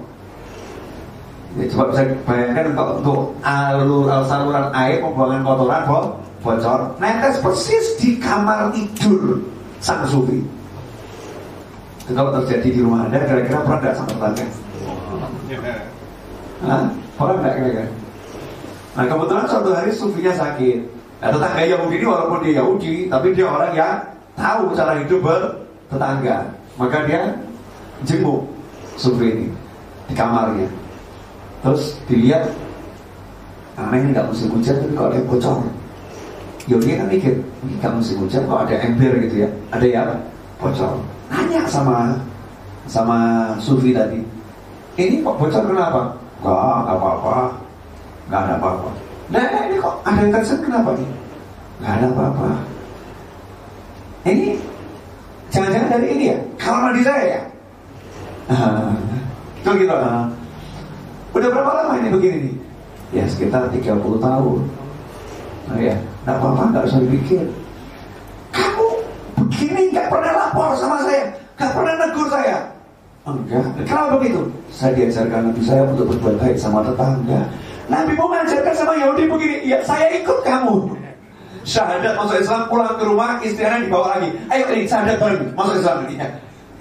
Ya, 1.60 1.68
coba 1.68 1.92
bisa 1.92 2.04
bayangkan 2.24 2.72
untuk, 2.72 2.88
untuk 3.04 3.20
alur 3.44 4.08
saluran 4.24 4.72
air 4.72 5.04
pembuangan 5.04 5.44
kotoran 5.44 5.82
bo, 5.88 6.00
bocor, 6.44 6.80
netes 7.00 7.39
persis 7.39 7.86
di 8.00 8.20
kamar 8.20 8.72
tidur 8.76 9.39
sang 9.80 10.04
sufi. 10.08 10.44
Itu 12.06 12.12
kalau 12.12 12.36
terjadi 12.44 12.68
di 12.76 12.80
rumah 12.84 13.08
anda, 13.08 13.24
kira-kira 13.24 13.64
pernah 13.64 13.80
nggak 13.84 13.96
sama 13.96 14.10
tetangga? 14.16 14.46
Hah? 16.68 16.84
Pernah 17.16 17.36
nggak 17.39 17.54
kira-kira? 17.56 17.88
Nah 18.92 19.08
kebetulan 19.08 19.46
suatu 19.48 19.70
hari 19.72 19.92
sufinya 19.96 20.34
sakit. 20.36 20.80
Nah, 21.22 21.30
tetangga 21.30 21.64
Yahudi 21.64 22.02
ini 22.02 22.06
walaupun 22.10 22.42
dia 22.42 22.54
Yahudi, 22.60 23.06
tapi 23.06 23.28
dia 23.38 23.46
orang 23.46 23.72
yang 23.78 23.94
tahu 24.34 24.74
cara 24.74 24.98
hidup 24.98 25.22
bertetangga. 25.22 26.50
Maka 26.82 26.98
dia 27.06 27.38
jenguk 28.04 28.50
survei 28.98 29.38
ini 29.38 29.48
di 30.10 30.14
kamarnya. 30.18 30.66
Terus 31.62 32.02
dilihat 32.10 32.50
aneh 33.78 34.12
nggak 34.12 34.28
musim 34.28 34.50
hujan 34.50 34.82
tapi 34.82 34.98
kok 34.98 35.08
ada 35.14 35.18
yang 35.22 35.30
bocor. 35.30 35.58
Ya 36.70 36.78
dia 36.78 36.94
kan 37.00 37.08
mikir 37.10 37.34
ini 37.38 37.74
nggak 37.78 37.94
musim 37.94 38.16
hujan 38.26 38.42
kok 38.50 38.62
ada 38.66 38.76
ember 38.82 39.14
gitu 39.24 39.36
ya? 39.46 39.50
Ada 39.70 39.86
ya 39.86 40.02
bocor. 40.58 41.00
Nanya 41.30 41.62
sama 41.70 42.18
sama 42.89 43.18
Sufi 43.62 43.94
tadi 43.94 44.26
ini 44.98 45.22
kok 45.22 45.38
bocor 45.38 45.64
kenapa? 45.70 46.18
Enggak, 46.42 46.76
enggak 46.82 46.98
apa-apa 46.98 47.61
Enggak 48.28 48.41
ada 48.45 48.53
apa-apa 48.59 48.89
Nah 49.32 49.63
ini 49.69 49.76
kok 49.80 49.95
ada 50.03 50.19
yang 50.19 50.32
tersen 50.36 50.59
kenapa 50.61 50.89
nih 50.97 51.09
Enggak 51.80 51.93
ada 51.97 52.05
apa-apa 52.11 52.49
Ini 54.28 54.47
Jangan-jangan 55.51 55.89
dari 55.93 56.07
ini 56.15 56.24
ya 56.32 56.38
Kalau 56.59 56.80
mandi 56.86 57.01
saya 57.05 57.24
ya 57.26 57.41
itu 59.61 59.69
gitu. 59.86 59.93
Uh, 59.93 60.26
udah 61.38 61.49
berapa 61.53 61.72
lama 61.72 61.93
ini 62.01 62.09
begini 62.09 62.38
nih? 62.49 62.55
Ya 63.22 63.24
sekitar 63.28 63.69
30 63.69 64.01
tahun. 64.01 64.59
Nah 65.69 65.78
ya, 65.80 65.95
nggak 66.26 66.36
apa-apa, 66.39 66.63
nggak 66.74 66.84
usah 66.89 66.99
dipikir. 67.03 67.45
Kamu 68.51 68.88
begini 69.45 69.93
nggak 69.93 70.07
pernah 70.09 70.32
lapor 70.36 70.74
sama 70.76 70.97
saya, 71.05 71.30
nggak 71.59 71.72
pernah 71.76 71.93
negur 71.99 72.28
saya. 72.32 72.57
Enggak. 73.22 73.65
Kenapa 73.86 74.17
begitu? 74.17 74.41
Saya 74.74 74.91
diajarkan 74.97 75.53
Nabi 75.53 75.61
saya 75.61 75.82
untuk 75.86 76.09
berbuat 76.15 76.36
baik 76.41 76.57
sama 76.57 76.82
tetangga. 76.82 77.41
Nabi 77.90 78.12
mau 78.14 78.30
mengajarkan 78.30 78.74
sama 78.76 78.94
Yahudi 79.00 79.26
begini, 79.26 79.58
ya 79.66 79.82
saya 79.82 80.12
ikut 80.22 80.46
kamu. 80.46 80.94
Syahadat 81.62 82.18
masuk 82.18 82.38
Islam, 82.42 82.66
pulang 82.70 82.98
ke 82.98 83.06
rumah, 83.06 83.38
istrinya 83.46 83.78
dibawa 83.78 84.18
lagi. 84.18 84.34
Ayo 84.50 84.66
ini 84.74 84.90
syahadat 84.90 85.18
bareng, 85.22 85.54
masuk 85.54 85.76
Islam. 85.78 85.98
Ya. 86.10 86.28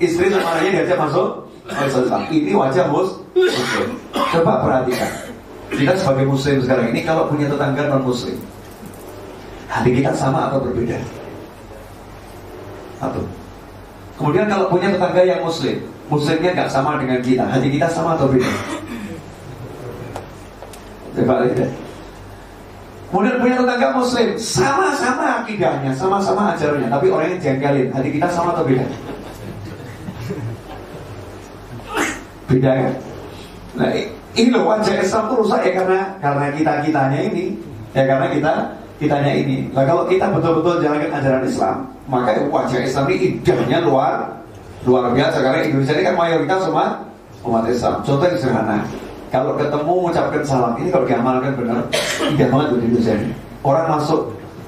Istri 0.01 0.33
sama 0.33 0.57
anaknya 0.57 0.71
diajak 0.81 0.97
masuk 0.97 1.29
ini 2.33 2.53
wajah 2.57 2.87
muslim. 2.89 3.21
Coba 4.13 4.65
perhatikan. 4.65 5.11
Kita 5.71 5.93
sebagai 5.95 6.27
muslim 6.27 6.57
sekarang 6.65 6.91
ini 6.91 7.07
kalau 7.07 7.31
punya 7.31 7.47
tetangga 7.47 7.87
non 7.87 8.03
muslim, 8.03 8.35
hati 9.71 9.91
kita 9.95 10.11
sama 10.19 10.51
atau 10.51 10.59
berbeda? 10.67 10.99
Satu. 12.99 13.23
Kemudian 14.19 14.51
kalau 14.51 14.67
punya 14.67 14.91
tetangga 14.91 15.23
yang 15.23 15.41
muslim, 15.47 15.79
muslimnya 16.11 16.51
nggak 16.59 16.71
sama 16.75 16.99
dengan 16.99 17.23
kita, 17.23 17.47
hati 17.47 17.69
kita 17.71 17.87
sama 17.87 18.19
atau 18.19 18.27
beda? 18.27 18.51
Kemudian 23.11 23.43
punya 23.43 23.57
tetangga 23.59 23.89
muslim, 23.99 24.29
sama-sama 24.39 25.43
akidahnya, 25.43 25.91
sama-sama 25.99 26.55
ajarannya, 26.55 26.87
tapi 26.87 27.11
orang 27.11 27.35
yang 27.35 27.41
jengkelin, 27.43 27.91
hati 27.91 28.09
kita 28.15 28.31
sama 28.31 28.55
atau 28.55 28.63
beda? 28.63 28.87
Beda 32.47 32.71
ya? 32.71 32.91
Nah, 33.75 33.91
ini 34.39 34.49
loh 34.55 34.63
wajah 34.71 34.95
Islam 35.03 35.27
itu 35.27 35.35
rusak 35.43 35.61
ya 35.67 35.73
karena 35.83 36.01
karena 36.23 36.47
kita 36.55 36.73
kitanya 36.87 37.19
ini, 37.19 37.45
ya 37.91 38.03
karena 38.07 38.27
kita 38.31 38.53
kitanya 39.01 39.33
ini. 39.33 39.57
Nah 39.73 39.83
kalau 39.89 40.05
kita 40.07 40.29
betul-betul 40.31 40.85
jalankan 40.85 41.11
ajaran 41.19 41.43
Islam, 41.49 41.77
maka 42.07 42.37
wajah 42.47 42.81
Islam 42.85 43.05
ini 43.11 43.17
indahnya 43.41 43.79
luar 43.83 44.39
luar 44.85 45.11
biasa 45.17 45.41
karena 45.41 45.67
Indonesia 45.67 45.95
ini 45.97 46.05
kan 46.05 46.15
mayoritas 46.15 46.61
semua 46.63 46.87
umat 47.43 47.65
Islam. 47.67 47.95
Contoh 48.05 48.27
yang 48.29 48.39
sederhana, 48.39 48.79
kalau 49.31 49.55
ketemu 49.55 49.93
mengucapkan 49.95 50.43
salam 50.43 50.75
ini 50.83 50.91
kalau 50.91 51.07
diamalkan 51.07 51.55
benar, 51.55 51.87
indah 52.27 52.49
banget 52.51 52.67
di 52.67 52.77
Indonesia 52.83 53.15
ini. 53.15 53.35
Orang 53.63 53.87
masuk 53.87 54.21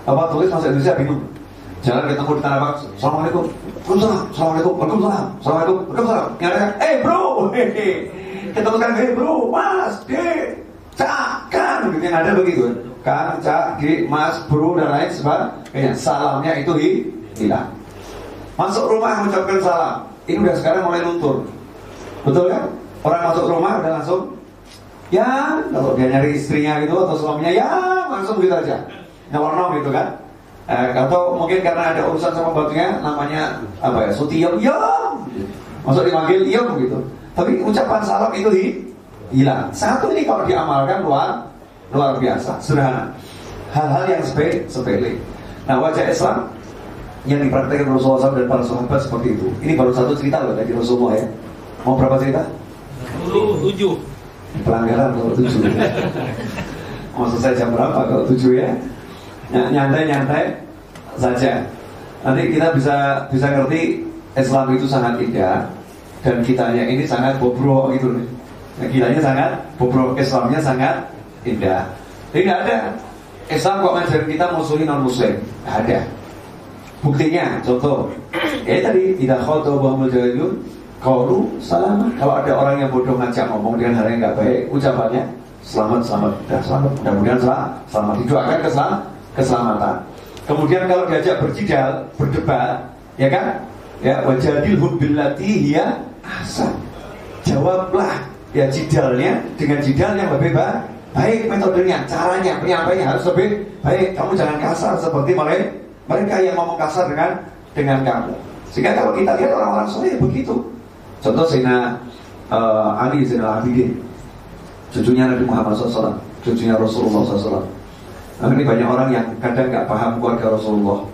apa 0.07 0.23
tulis 0.31 0.49
masuk 0.55 0.71
Indonesia 0.71 0.95
bingung. 0.95 1.23
Jalan 1.83 2.15
ketemu 2.15 2.31
di 2.39 2.43
tanah 2.47 2.59
abang, 2.63 2.75
Assalamualaikum, 2.95 3.45
Waalaikumsalam, 3.51 4.23
Assalamualaikum, 4.31 4.73
Waalaikumsalam, 4.79 5.27
Assalamualaikum, 5.43 5.77
Waalaikumsalam. 5.83 6.27
Ada, 6.39 6.63
eh 6.79 6.95
bro, 7.03 7.23
hehe. 7.51 7.89
Ketemu 8.55 8.77
kan, 8.79 8.91
eh 9.03 9.09
bro, 9.19 9.35
mas, 9.51 9.95
dek, 10.07 10.47
cak, 10.95 11.51
gitu 11.51 12.07
yang 12.07 12.15
ada 12.23 12.31
begitu. 12.39 12.71
Kan, 13.03 13.35
cak, 13.43 13.83
di, 13.83 14.07
mas, 14.07 14.39
bro, 14.47 14.79
dan 14.79 14.95
lain 14.95 15.11
sebagainya. 15.11 15.91
Salamnya 15.99 16.55
itu 16.63 16.73
hilang. 17.35 17.67
Masuk 18.55 18.87
rumah 18.87 19.19
mengucapkan 19.19 19.59
salam. 19.59 19.95
Ini 20.31 20.39
udah 20.39 20.55
sekarang 20.63 20.87
mulai 20.87 21.03
luntur. 21.03 21.43
Betul 22.23 22.47
kan? 22.47 22.71
Orang 23.03 23.23
masuk 23.27 23.45
rumah 23.51 23.83
udah 23.83 23.91
langsung 23.99 24.23
ya 25.13 25.61
kalau 25.69 25.93
dia 25.93 26.09
nyari 26.09 26.41
istrinya 26.41 26.81
gitu 26.81 26.97
atau 26.97 27.15
suaminya 27.15 27.53
ya 27.53 27.69
langsung 28.09 28.41
gitu 28.41 28.57
aja. 28.57 28.81
Nyolong 29.29 29.79
gitu 29.79 29.93
kan. 29.93 30.17
Eh, 30.73 30.95
atau 30.97 31.37
mungkin 31.37 31.61
karena 31.61 31.93
ada 31.93 32.09
urusan 32.09 32.33
sama 32.33 32.55
batunya 32.55 32.97
namanya 33.05 33.61
apa 33.83 34.09
ya 34.09 34.13
sutiyom 34.15 34.57
ya 34.63 34.79
masuk 35.85 36.09
dipanggil 36.09 36.41
iya 36.49 36.65
gitu. 36.81 36.99
Tapi 37.37 37.61
ucapan 37.61 38.01
salam 38.05 38.33
itu 38.33 38.49
hi, 38.53 38.67
hilang. 39.35 39.69
Satu 39.75 40.09
ini 40.17 40.25
kalau 40.25 40.49
diamalkan 40.49 41.05
luar 41.05 41.45
luar 41.93 42.17
biasa 42.17 42.57
sederhana. 42.65 43.13
Hal-hal 43.73 44.05
yang 44.09 44.23
sepele 44.25 44.65
sepele. 44.69 45.21
Nah 45.69 45.77
wajah 45.81 46.09
Islam 46.09 46.49
yang 47.29 47.41
dipraktekkan 47.43 47.87
Rasulullah 47.93 48.31
SAW 48.31 48.37
dan 48.39 48.47
para 48.49 48.63
sahabat 48.65 49.01
seperti 49.03 49.29
itu. 49.39 49.49
Ini 49.63 49.73
baru 49.77 49.93
satu 49.95 50.13
cerita 50.17 50.43
loh 50.43 50.55
dari 50.57 50.73
Rasulullah 50.73 51.15
ya. 51.21 51.27
Mau 51.83 51.99
berapa 51.99 52.17
cerita? 52.23 52.43
Tujuh 53.27 54.12
pelanggaran 54.61 55.17
kalau 55.17 55.33
tujuh 55.33 55.61
mau 57.17 57.29
selesai 57.29 57.57
jam 57.57 57.73
berapa 57.73 58.09
kalau 58.09 58.25
tujuh 58.29 58.61
ya 58.61 58.69
nyantai-nyantai 59.53 60.61
saja. 61.17 61.65
Nanti 62.23 62.55
kita 62.55 62.73
bisa 62.77 63.27
bisa 63.29 63.47
ngerti 63.51 64.07
Islam 64.39 64.67
itu 64.73 64.87
sangat 64.87 65.19
indah 65.21 65.67
dan 66.23 66.41
kitanya 66.41 66.87
ini 66.87 67.05
sangat 67.05 67.37
bobrok 67.43 67.93
gitu 67.99 68.15
nih. 68.15 68.27
Nah, 68.81 68.89
kitanya 68.89 69.21
sangat 69.21 69.51
bobrok, 69.77 70.17
Islamnya 70.17 70.61
sangat 70.63 71.05
indah. 71.45 71.85
Tidak 72.33 72.57
ada 72.65 72.97
Islam 73.53 73.85
kok 73.85 73.95
ngajarin 74.01 74.29
kita 74.31 74.47
musuhin 74.57 74.89
non 74.89 75.05
muslim. 75.05 75.37
Ada. 75.69 76.01
Buktinya, 77.03 77.59
contoh, 77.67 78.15
ya 78.63 78.79
tadi 78.79 79.19
tidak 79.19 79.43
bahwa 79.43 80.07
jahilun 80.07 80.55
Kaulu 81.03 81.51
salam. 81.59 82.15
Kalau 82.15 82.39
ada 82.39 82.55
orang 82.55 82.87
yang 82.87 82.91
bodoh 82.95 83.19
ngajak 83.19 83.51
ngomong 83.51 83.75
dengan 83.75 83.99
hal 83.99 84.07
yang 84.07 84.23
nggak 84.23 84.37
baik, 84.39 84.61
ucapannya 84.71 85.23
selamat, 85.67 86.01
selamat, 86.07 86.33
sudah 86.47 86.61
selamat. 86.63 86.93
Mudah-mudahan 87.03 87.41
selamat, 87.43 87.71
selamat. 87.91 88.15
Didoakan 88.23 88.59
keselamatan 88.63 89.13
keselamatan. 89.37 89.97
Kemudian 90.43 90.83
kalau 90.91 91.05
diajak 91.07 91.37
berjidal, 91.43 91.91
berdebat, 92.19 92.77
ya 93.19 93.29
kan? 93.31 93.47
Ya, 94.03 94.19
wajadil 94.27 94.79
hubillati 94.79 95.71
hiya 95.71 96.03
asal. 96.23 96.71
Jawablah 97.47 98.23
ya 98.51 98.67
jidalnya 98.71 99.43
dengan 99.59 99.79
jidal 99.83 100.15
yang 100.19 100.31
lebih 100.39 100.55
baik. 100.55 100.79
Baik 101.13 101.41
metodenya, 101.45 102.09
caranya, 102.09 102.57
penyampaiannya 102.63 103.05
harus 103.05 103.25
lebih 103.29 103.69
baik. 103.85 104.17
Kamu 104.17 104.33
jangan 104.33 104.57
kasar 104.59 104.97
seperti 104.97 105.37
mereka 105.37 105.67
mereka 106.09 106.35
yang 106.41 106.57
ngomong 106.57 106.81
kasar 106.81 107.05
dengan 107.07 107.31
dengan 107.77 107.99
kamu. 108.01 108.33
Sehingga 108.73 108.97
kalau 108.97 109.13
kita 109.13 109.37
lihat 109.37 109.51
orang-orang 109.53 109.89
soleh 109.91 110.17
begitu. 110.17 110.57
Contoh 111.23 111.47
Sina 111.47 112.03
uh, 112.51 112.99
Ali 112.99 113.23
Zainal 113.23 113.63
Abidin, 113.63 114.03
cucunya 114.91 115.31
Nabi 115.31 115.47
Muhammad 115.47 115.79
SAW, 115.79 116.19
cucunya 116.43 116.75
Rasulullah 116.75 117.23
SAW. 117.23 117.63
Nah, 118.43 118.51
ini 118.51 118.67
banyak 118.67 118.89
orang 118.91 119.09
yang 119.15 119.27
kadang 119.39 119.71
nggak 119.71 119.87
paham 119.87 120.19
keluarga 120.19 120.59
Rasulullah. 120.59 121.07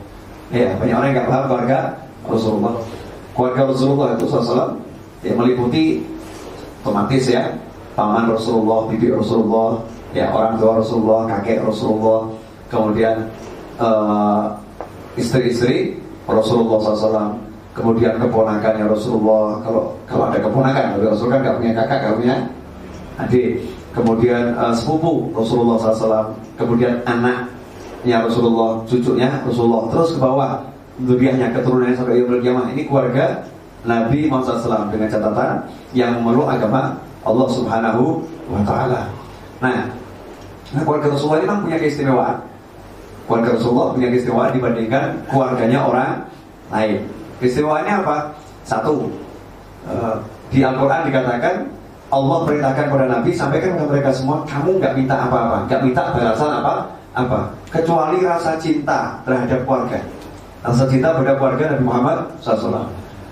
Ya, 0.49 0.73
banyak 0.81 0.97
orang 0.97 1.07
yang 1.13 1.17
nggak 1.21 1.29
paham 1.29 1.45
keluarga 1.45 1.79
Rasulullah. 2.25 2.75
Keluarga 3.37 3.63
Rasulullah 3.69 4.09
itu 4.17 4.25
SAW 4.27 4.73
ya 5.21 5.33
meliputi 5.37 5.85
otomatis 6.81 7.29
ya 7.29 7.53
paman 7.99 8.31
Rasulullah, 8.31 8.87
bibi 8.89 9.11
Rasulullah, 9.11 9.83
ya 10.15 10.31
orang 10.31 10.57
tua 10.57 10.79
Rasulullah, 10.79 11.21
kakek 11.37 11.67
Rasulullah, 11.67 12.31
kemudian 12.71 13.27
uh, 13.83 14.55
istri-istri 15.19 15.99
Rasulullah 16.25 16.79
SAW, 16.79 17.48
kemudian 17.79 18.19
keponakannya 18.19 18.91
Rasulullah. 18.91 19.63
Kalau 19.63 19.95
kalau 20.11 20.25
ada 20.27 20.39
keponakan, 20.43 20.85
tapi 20.99 21.05
Rasul 21.07 21.31
kan 21.31 21.39
nggak 21.47 21.57
punya 21.63 21.73
kakak, 21.79 21.99
nggak 22.03 22.17
punya 22.19 22.37
adik. 23.23 23.51
Kemudian 23.95 24.45
uh, 24.59 24.75
sepupu 24.75 25.31
Rasulullah 25.33 25.79
SAW, 25.81 26.35
kemudian 26.59 27.03
anaknya 27.07 28.27
Rasulullah, 28.27 28.83
cucunya 28.85 29.31
Rasulullah, 29.43 29.91
terus 29.91 30.15
ke 30.15 30.21
bawah 30.21 30.51
zuriyahnya 31.03 31.55
keturunannya 31.55 31.95
sampai 31.95 32.19
yaumul 32.21 32.43
kiamah. 32.43 32.67
Ini 32.75 32.83
keluarga 32.91 33.47
Nabi 33.87 34.27
Muhammad 34.27 34.59
SAW 34.59 34.91
dengan 34.91 35.09
catatan 35.09 35.51
yang 35.95 36.19
memeluk 36.19 36.51
agama 36.51 36.99
Allah 37.23 37.49
Subhanahu 37.51 38.23
wa 38.51 38.61
taala. 38.67 39.11
Nah, 39.59 39.91
nah 40.75 40.83
keluarga 40.83 41.15
Rasulullah 41.15 41.43
ini 41.43 41.47
memang 41.47 41.63
punya 41.67 41.79
keistimewaan. 41.79 42.37
Keluarga 43.27 43.49
Rasulullah 43.59 43.89
punya 43.95 44.09
keistimewaan 44.11 44.51
dibandingkan 44.55 45.05
keluarganya 45.27 45.79
orang 45.85 46.11
lain. 46.71 47.18
Keistimewaannya 47.39 47.95
apa? 48.05 48.17
Satu, 48.67 49.09
uh, 49.89 50.17
di 50.53 50.61
Al-Quran 50.61 51.09
dikatakan 51.09 51.55
Allah 52.09 52.39
perintahkan 52.49 52.85
kepada 52.89 53.07
Nabi 53.09 53.31
sampaikan 53.37 53.77
kepada 53.77 53.89
mereka 53.93 54.11
semua 54.13 54.41
kamu 54.49 54.81
nggak 54.81 54.95
minta 54.97 55.17
apa-apa 55.29 55.69
nggak 55.69 55.81
minta 55.85 56.03
balasan 56.09 56.51
apa 56.65 56.75
apa 57.13 57.41
kecuali 57.69 58.25
rasa 58.25 58.57
cinta 58.57 59.21
terhadap 59.29 59.69
keluarga 59.69 60.01
rasa 60.65 60.89
cinta 60.89 61.13
pada 61.13 61.37
keluarga 61.37 61.77
Nabi 61.77 61.85
Muhammad 61.85 62.19
SAW 62.41 62.89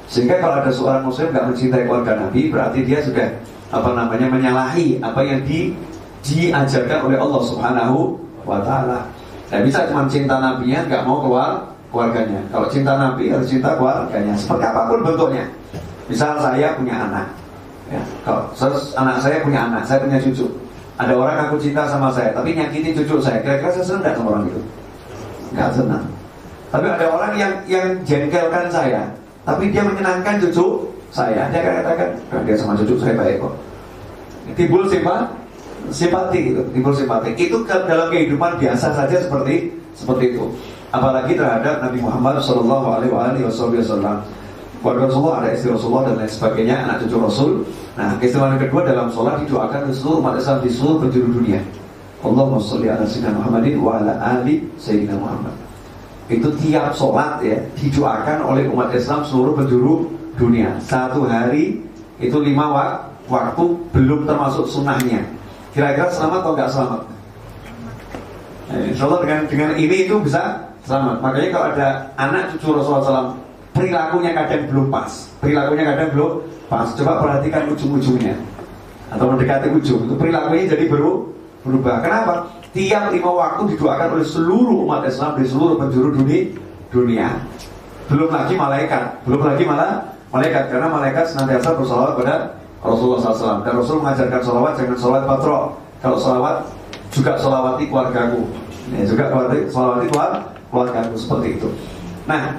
sehingga 0.06 0.38
kalau 0.38 0.62
ada 0.62 0.70
seorang 0.70 1.02
muslim 1.08 1.32
nggak 1.34 1.46
mencintai 1.50 1.82
keluarga 1.88 2.12
Nabi 2.20 2.40
berarti 2.52 2.78
dia 2.84 3.00
sudah 3.00 3.28
apa 3.74 3.90
namanya 3.98 4.30
menyalahi 4.30 5.02
apa 5.02 5.20
yang 5.26 5.42
di, 5.42 5.74
diajarkan 6.22 7.10
oleh 7.10 7.18
Allah 7.18 7.42
Subhanahu 7.42 8.14
wa 8.46 8.62
taala. 8.62 9.10
Tidak 9.46 9.62
bisa 9.66 9.90
cuma 9.90 10.06
cinta 10.06 10.38
Nabi 10.38 10.70
nya 10.70 10.86
nggak 10.86 11.02
mau 11.02 11.22
keluar 11.22 11.74
keluarganya. 11.90 12.40
Kalau 12.50 12.66
cinta 12.70 12.92
Nabi 12.96 13.32
harus 13.32 13.48
cinta 13.48 13.74
keluarganya. 13.78 14.34
Seperti 14.34 14.64
apa 14.66 14.80
pun 14.90 15.00
bentuknya. 15.06 15.44
Misal 16.06 16.38
saya 16.38 16.78
punya 16.78 16.94
anak, 17.10 17.26
Ya, 17.86 18.02
kalau 18.26 18.50
anak 18.98 19.16
saya 19.22 19.46
punya 19.46 19.70
anak, 19.70 19.86
saya 19.86 20.02
punya 20.02 20.18
cucu. 20.18 20.46
Ada 20.98 21.14
orang 21.14 21.38
aku 21.46 21.54
cinta 21.60 21.86
sama 21.86 22.10
saya, 22.10 22.34
tapi 22.34 22.58
nyakitin 22.58 22.98
cucu 22.98 23.22
saya. 23.22 23.38
Kira-kira 23.38 23.70
saya 23.70 23.86
senang 23.86 24.14
sama 24.16 24.28
orang 24.34 24.50
itu? 24.50 24.60
Nggak 25.54 25.70
senang. 25.70 26.04
Tapi 26.74 26.86
ada 26.90 27.06
orang 27.14 27.32
yang 27.38 27.52
yang 27.70 27.86
jengkelkan 28.02 28.66
saya, 28.74 29.06
tapi 29.46 29.70
dia 29.70 29.86
menyenangkan 29.86 30.42
cucu 30.42 30.90
saya. 31.14 31.46
Dia 31.54 31.62
katakan, 31.62 32.10
dia 32.42 32.56
sama 32.58 32.74
cucu 32.74 32.98
saya 32.98 33.14
baik 33.14 33.38
kok. 33.38 33.54
Timbul 34.58 34.82
simpati, 34.90 35.26
simpati 35.94 36.38
gitu, 36.50 36.62
simpati. 36.90 37.28
Itu 37.38 37.62
dalam 37.62 38.10
kehidupan 38.10 38.58
biasa 38.58 38.98
saja 38.98 39.16
seperti 39.22 39.70
seperti 39.94 40.34
itu. 40.34 40.44
Apalagi 40.94 41.34
terhadap 41.34 41.82
Nabi 41.82 41.98
Muhammad 41.98 42.38
Shallallahu 42.40 42.86
Alaihi 43.00 43.42
Wasallam 43.42 44.22
keluarga 44.86 45.10
Rasulullah, 45.10 45.36
ada 45.42 45.48
istri 45.50 45.68
Rasulullah 45.74 46.04
dan 46.06 46.14
lain 46.22 46.30
sebagainya, 46.30 46.76
anak 46.86 46.96
cucu 47.02 47.16
Rasul. 47.18 47.50
Nah, 47.98 48.14
keistimewaan 48.22 48.60
kedua 48.60 48.86
dalam 48.86 49.10
sholat 49.10 49.42
didoakan 49.42 49.90
seluruh 49.90 50.22
umat 50.22 50.38
Islam 50.38 50.58
di 50.62 50.70
seluruh 50.70 50.96
penjuru 51.02 51.28
dunia. 51.42 51.60
Allahumma 52.22 52.62
sholli 52.62 52.86
ala 52.86 53.02
sayyidina 53.02 53.34
Muhammadin 53.34 53.74
wa 53.82 53.98
ala 53.98 54.14
ali 54.20 54.62
sayyidina 54.78 55.18
Muhammad. 55.18 55.54
Itu 56.30 56.54
tiap 56.62 56.94
sholat 56.94 57.42
ya 57.42 57.58
didoakan 57.74 58.46
oleh 58.46 58.70
umat 58.70 58.94
Islam 58.94 59.26
seluruh 59.26 59.58
penjuru 59.58 60.12
dunia. 60.38 60.78
Satu 60.78 61.26
hari 61.26 61.82
itu 62.22 62.36
lima 62.38 62.70
wak 62.70 62.92
waktu 63.26 63.64
belum 63.90 64.26
termasuk 64.28 64.70
sunnahnya. 64.70 65.24
Kira-kira 65.74 66.08
selamat 66.14 66.40
atau 66.46 66.52
enggak 66.54 66.70
selamat? 66.70 67.02
Nah, 68.66 68.80
insya 68.86 69.02
Allah 69.06 69.20
dengan 69.22 69.40
dengan 69.46 69.70
ini 69.78 69.96
itu 70.10 70.14
bisa 70.18 70.65
selamat. 70.86 71.16
Makanya 71.18 71.48
kalau 71.50 71.66
ada 71.74 71.88
anak 72.14 72.54
cucu 72.54 72.66
Rasulullah 72.70 73.02
SAW 73.02 73.34
perilakunya 73.74 74.30
kadang 74.32 74.62
belum 74.70 74.86
pas, 74.88 75.10
perilakunya 75.42 75.84
kadang 75.84 76.08
belum 76.14 76.30
pas. 76.70 76.88
Coba 76.94 77.12
perhatikan 77.20 77.66
ujung-ujungnya 77.74 78.38
atau 79.06 79.30
mendekati 79.30 79.70
ujung 79.70 80.06
itu 80.06 80.14
perilakunya 80.18 80.70
jadi 80.70 80.86
baru 80.86 81.30
berubah. 81.66 82.02
Kenapa? 82.02 82.34
Tiap 82.70 83.10
lima 83.10 83.30
waktu 83.32 83.74
didoakan 83.74 84.08
oleh 84.18 84.26
seluruh 84.26 84.84
umat 84.86 85.02
Islam 85.08 85.34
di 85.40 85.44
seluruh 85.48 85.76
penjuru 85.80 86.12
dunia, 86.14 86.54
dunia. 86.92 87.28
Belum 88.06 88.30
lagi 88.30 88.54
malaikat, 88.54 89.26
belum 89.26 89.42
lagi 89.42 89.64
malah 89.66 90.14
malaikat 90.30 90.70
karena 90.70 90.86
malaikat 90.86 91.24
senantiasa 91.26 91.74
bersolawat 91.74 92.14
pada 92.20 92.34
Rasulullah 92.84 93.18
SAW 93.18 93.64
dan 93.66 93.72
Rasul 93.74 93.98
mengajarkan 94.04 94.40
solawat 94.44 94.72
jangan 94.78 94.98
solawat 95.00 95.24
patro. 95.26 95.58
Kalau 96.04 96.18
solawat 96.20 96.56
juga 97.10 97.32
solawati 97.40 97.88
keluargaku, 97.88 98.42
ya, 98.92 99.02
juga 99.08 99.24
solawati 99.72 100.06
keluarga, 100.12 100.55
keluargaku 100.70 101.16
seperti 101.16 101.48
itu. 101.60 101.68
Nah, 102.26 102.58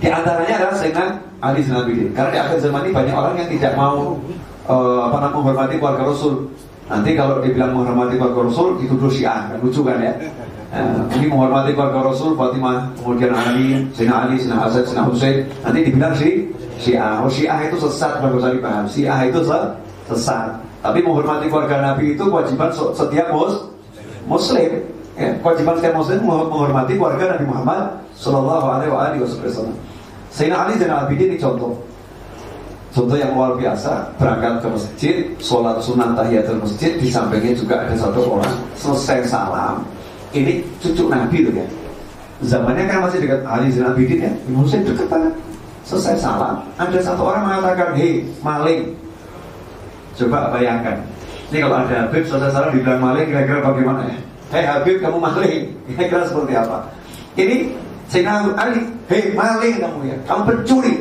di 0.00 0.08
antaranya 0.08 0.54
adalah 0.60 0.76
Sayyidina 0.76 1.06
Ali 1.40 1.60
Zainal 1.64 1.84
Karena 2.16 2.30
di 2.32 2.38
akhir 2.40 2.58
zaman 2.64 2.80
ini 2.88 2.92
banyak 2.96 3.14
orang 3.16 3.34
yang 3.36 3.50
tidak 3.52 3.72
mau 3.76 4.16
uh, 4.68 4.98
apa 5.08 5.16
namanya 5.20 5.36
menghormati 5.36 5.74
keluarga 5.76 6.04
Rasul. 6.08 6.48
Nanti 6.86 7.10
kalau 7.18 7.42
dibilang 7.42 7.76
menghormati 7.76 8.14
keluarga 8.16 8.40
Rasul 8.48 8.68
dituduh 8.80 9.10
Syiah 9.12 9.52
kan 9.52 9.58
lucu 9.60 9.80
kan 9.84 10.00
ya. 10.00 10.12
Uh, 10.72 11.04
ini 11.16 11.28
menghormati 11.28 11.72
keluarga 11.72 12.12
Rasul 12.12 12.36
Fatimah, 12.36 12.90
kemudian 13.00 13.32
Ali, 13.32 13.86
Sina 13.92 14.26
Ali, 14.26 14.36
Sina 14.40 14.56
Hasan, 14.60 14.84
Sina 14.84 15.02
Hussein. 15.04 15.44
Nanti 15.64 15.78
dibilang 15.84 16.12
si 16.16 16.48
Syiah. 16.80 17.20
Oh 17.20 17.30
Syiah 17.30 17.68
itu 17.68 17.76
sesat 17.80 18.20
bagus 18.20 18.40
saya 18.44 18.56
paham. 18.60 18.84
Syiah 18.88 19.18
itu 19.28 19.40
sesat. 20.08 20.56
Tapi 20.80 20.98
menghormati 21.04 21.48
keluarga 21.48 21.80
Nabi 21.80 22.16
itu 22.16 22.24
kewajiban 22.24 22.72
setiap 22.72 23.28
mus 23.32 23.68
Muslim. 24.26 24.95
Ya, 25.16 25.32
kewajiban 25.40 25.80
setiap 25.80 25.96
Muslim 25.96 26.28
menghormati 26.28 26.92
keluarga 27.00 27.36
Nabi 27.36 27.44
Muhammad 27.48 27.82
Sallallahu 28.20 28.66
Alaihi 28.68 29.20
Wasallam. 29.24 29.72
Sayyidina 30.28 30.68
Ali 30.68 30.76
Zainal 30.76 31.08
Abidin 31.08 31.32
ini 31.32 31.40
contoh. 31.40 31.72
Contoh 32.92 33.16
yang 33.16 33.32
luar 33.32 33.56
biasa, 33.56 34.12
berangkat 34.20 34.60
ke 34.60 34.68
masjid, 34.72 35.16
sholat 35.40 35.80
sunnah 35.80 36.16
tahiyatul 36.16 36.60
masjid, 36.60 36.96
di 37.00 37.08
sampingnya 37.08 37.56
juga 37.56 37.84
ada 37.84 37.96
satu 37.96 38.24
orang, 38.24 38.56
selesai 38.76 39.24
salam. 39.28 39.84
Ini 40.36 40.64
cucu 40.80 41.08
Nabi 41.08 41.48
tuh 41.48 41.52
ya. 41.52 41.66
Zamannya 42.44 42.84
kan 42.84 43.08
masih 43.08 43.24
dekat 43.24 43.40
Ali 43.48 43.72
Zainal 43.72 43.96
Abidin 43.96 44.20
ya, 44.20 44.32
Hussein 44.52 44.84
dekat 44.84 45.08
banget. 45.08 45.32
Selesai 45.88 46.20
salam, 46.20 46.60
ada 46.76 46.98
satu 47.00 47.24
orang 47.24 47.48
mengatakan, 47.48 47.96
hei 47.96 48.24
maling. 48.44 48.92
Coba 50.16 50.48
bayangkan, 50.52 51.00
ini 51.52 51.60
kalau 51.60 51.76
ada 51.84 52.08
Habib 52.08 52.24
selesai 52.24 52.52
salam 52.52 52.72
dibilang 52.72 53.00
maling, 53.00 53.28
kira-kira 53.28 53.60
bagaimana 53.64 54.08
ya? 54.08 54.16
Hei 54.46 54.62
Habib 54.62 55.02
kamu 55.02 55.18
maling, 55.18 55.74
kira-kira 55.90 56.22
seperti 56.22 56.54
apa? 56.54 56.86
Ini 57.34 57.66
Sayyidina 58.06 58.54
Ali, 58.54 58.86
hei 59.10 59.34
maling 59.34 59.76
kamu 59.82 59.98
ya, 60.06 60.16
kamu 60.22 60.40
pencuri. 60.46 60.94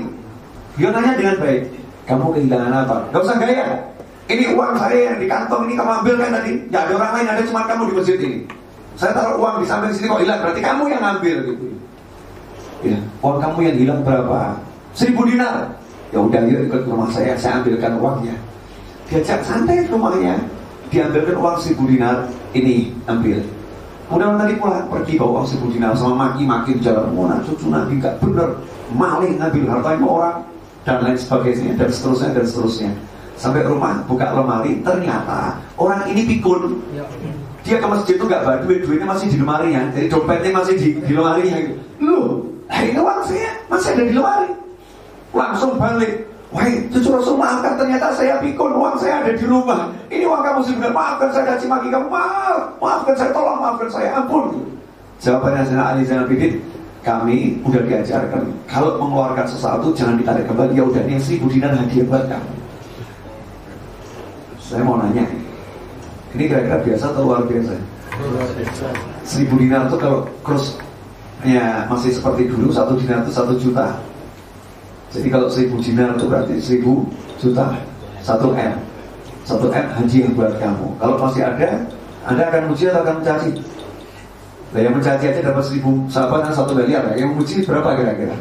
Dia 0.76 0.90
nanya 0.90 1.14
dengan 1.14 1.38
baik, 1.38 1.64
kamu 2.10 2.26
kehilangan 2.34 2.74
apa? 2.74 2.96
Gak 3.14 3.22
usah 3.22 3.38
gaya. 3.38 3.78
Ini 4.26 4.58
uang 4.58 4.74
saya 4.82 5.14
yang 5.14 5.18
di 5.22 5.30
kantong 5.30 5.70
ini 5.70 5.78
kamu 5.78 5.92
ambil 6.02 6.16
kan 6.18 6.30
tadi? 6.42 6.54
Ya 6.74 6.82
ada 6.82 6.94
orang 6.98 7.12
lain 7.14 7.28
ada 7.30 7.42
cuma 7.46 7.62
kamu 7.70 7.82
di 7.86 7.94
masjid 7.94 8.18
ini. 8.18 8.40
Saya 8.98 9.14
taruh 9.14 9.38
uang 9.38 9.62
di 9.62 9.66
samping 9.70 9.94
sini 9.94 10.10
kok 10.10 10.22
hilang. 10.26 10.40
Berarti 10.42 10.62
kamu 10.66 10.84
yang 10.90 11.04
ambil 11.06 11.38
gitu. 11.46 11.66
Ya, 12.82 13.00
uang 13.22 13.38
kamu 13.38 13.58
yang 13.70 13.78
hilang 13.78 14.00
berapa? 14.02 14.58
Seribu 14.98 15.30
dinar. 15.30 15.70
Ya 16.10 16.18
udah 16.18 16.42
yuk 16.50 16.66
ikut 16.66 16.82
rumah 16.90 17.10
saya, 17.14 17.38
saya 17.38 17.62
ambilkan 17.62 18.02
uangnya. 18.02 18.34
Diajak 19.06 19.46
santai 19.46 19.86
rumahnya, 19.86 20.34
diambilkan 20.96 21.36
uang 21.36 21.58
seribu 21.60 21.84
dinar. 21.92 22.32
Ini 22.56 22.96
ambil. 23.12 23.44
Kemudian 24.08 24.38
tadi 24.40 24.54
pulang 24.56 24.88
pergi 24.88 25.14
bawa 25.20 25.30
uang 25.42 25.46
seribu 25.52 25.68
dinar 25.76 25.92
sama 26.00 26.32
maki-maki 26.32 26.80
jalan. 26.80 27.12
Oh, 27.12 27.28
nah, 27.28 27.44
cucu 27.44 27.68
nabi 27.68 28.00
gak 28.00 28.24
bener, 28.24 28.56
maling 28.96 29.36
ngambil 29.36 29.64
hartanya 29.76 30.06
orang 30.08 30.38
dan 30.86 31.02
lain 31.02 31.18
sebagainya 31.18 31.74
dan 31.76 31.90
seterusnya 31.90 32.30
dan 32.32 32.46
seterusnya. 32.46 32.92
Sampai 33.36 33.68
rumah 33.68 34.00
buka 34.08 34.32
lemari 34.32 34.80
ternyata 34.80 35.60
orang 35.76 36.08
ini 36.08 36.24
pikun 36.24 36.80
dia 37.68 37.82
ke 37.82 37.88
masjid 37.90 38.16
itu 38.16 38.24
nggak 38.30 38.46
bawa 38.46 38.64
duit 38.64 38.86
duitnya 38.86 39.10
masih 39.10 39.28
di 39.28 39.38
lemari 39.42 39.76
ya. 39.76 39.84
Jadi 39.92 40.08
dompetnya 40.08 40.52
masih 40.56 40.74
di, 40.80 40.88
di 41.02 41.12
lemari 41.12 41.44
ya. 41.52 41.58
Lu 42.00 42.48
ini 42.70 42.96
uang 42.96 43.20
saya 43.28 43.52
masih 43.68 43.90
ada 43.98 44.04
di 44.08 44.14
lemari. 44.14 44.50
Langsung 45.36 45.76
balik 45.76 46.30
Wah, 46.56 46.64
cucu 46.88 47.10
Rasul 47.12 47.36
maafkan. 47.36 47.76
Ternyata 47.76 48.16
saya 48.16 48.40
pikun 48.40 48.72
uang 48.80 48.96
saya 48.96 49.20
ada 49.20 49.36
di 49.36 49.44
rumah. 49.44 49.92
Ini 50.08 50.24
uang 50.24 50.40
kamu 50.40 50.60
sudah 50.64 50.92
maafkan 50.96 51.28
saya 51.36 51.44
caci 51.52 51.68
maki 51.68 51.92
kamu 51.92 52.08
maaf, 52.08 52.72
maafkan 52.80 53.16
saya 53.20 53.36
tolong 53.36 53.60
maafkan 53.60 53.92
saya. 53.92 54.16
Ampun. 54.16 54.64
Jawabannya 55.20 55.68
Zainal 55.68 55.88
Ali 55.92 56.08
Zainal 56.08 56.32
Bidin, 56.32 56.64
kami 57.04 57.60
udah 57.68 57.84
diajarkan 57.84 58.48
kalau 58.72 58.96
mengeluarkan 59.04 59.44
sesuatu 59.52 59.92
jangan 59.92 60.16
ditarik 60.16 60.48
kembali. 60.48 60.80
Ya 60.80 60.84
udah 60.88 61.04
ini 61.04 61.20
seribu 61.20 61.52
dinar 61.52 61.76
hadiah 61.76 62.08
buat 62.08 62.24
kamu. 62.32 62.52
Saya 64.64 64.82
mau 64.88 64.96
nanya 64.96 65.28
ini 66.36 66.48
kira-kira 66.48 66.80
biasa 66.84 67.12
atau 67.12 67.28
luar 67.28 67.44
biasa? 67.48 67.76
Seribu 69.28 69.60
dinar 69.60 69.92
itu 69.92 70.00
kalau 70.00 70.24
cross 70.40 70.80
ya 71.44 71.84
masih 71.92 72.16
seperti 72.16 72.48
dulu 72.48 72.72
satu 72.72 72.96
dinar 72.96 73.28
itu 73.28 73.32
satu 73.36 73.60
juta 73.60 74.00
jadi 75.16 75.28
kalau 75.32 75.48
seribu 75.48 75.80
dinar 75.80 76.20
itu 76.20 76.26
berarti 76.28 76.54
seribu 76.60 77.08
juta 77.40 77.80
satu 78.20 78.52
m 78.52 78.76
satu 79.48 79.72
m 79.72 79.88
haji 79.96 80.18
yang 80.28 80.34
buat 80.36 80.60
kamu 80.60 80.88
kalau 81.00 81.16
masih 81.16 81.48
ada 81.48 81.88
anda 82.26 82.44
akan 82.52 82.74
uji 82.74 82.90
atau 82.92 83.06
akan 83.06 83.24
mencaci 83.24 83.52
Nah, 84.76 84.84
yang 84.84 84.92
mencaci 84.92 85.32
aja 85.32 85.40
dapat 85.40 85.64
seribu 85.64 86.04
sahabat 86.12 86.52
dan 86.52 86.52
satu 86.52 86.76
miliar 86.76 87.08
ya. 87.16 87.24
Yang 87.24 87.30
memuji 87.32 87.56
berapa 87.64 87.96
kira-kira? 87.96 88.36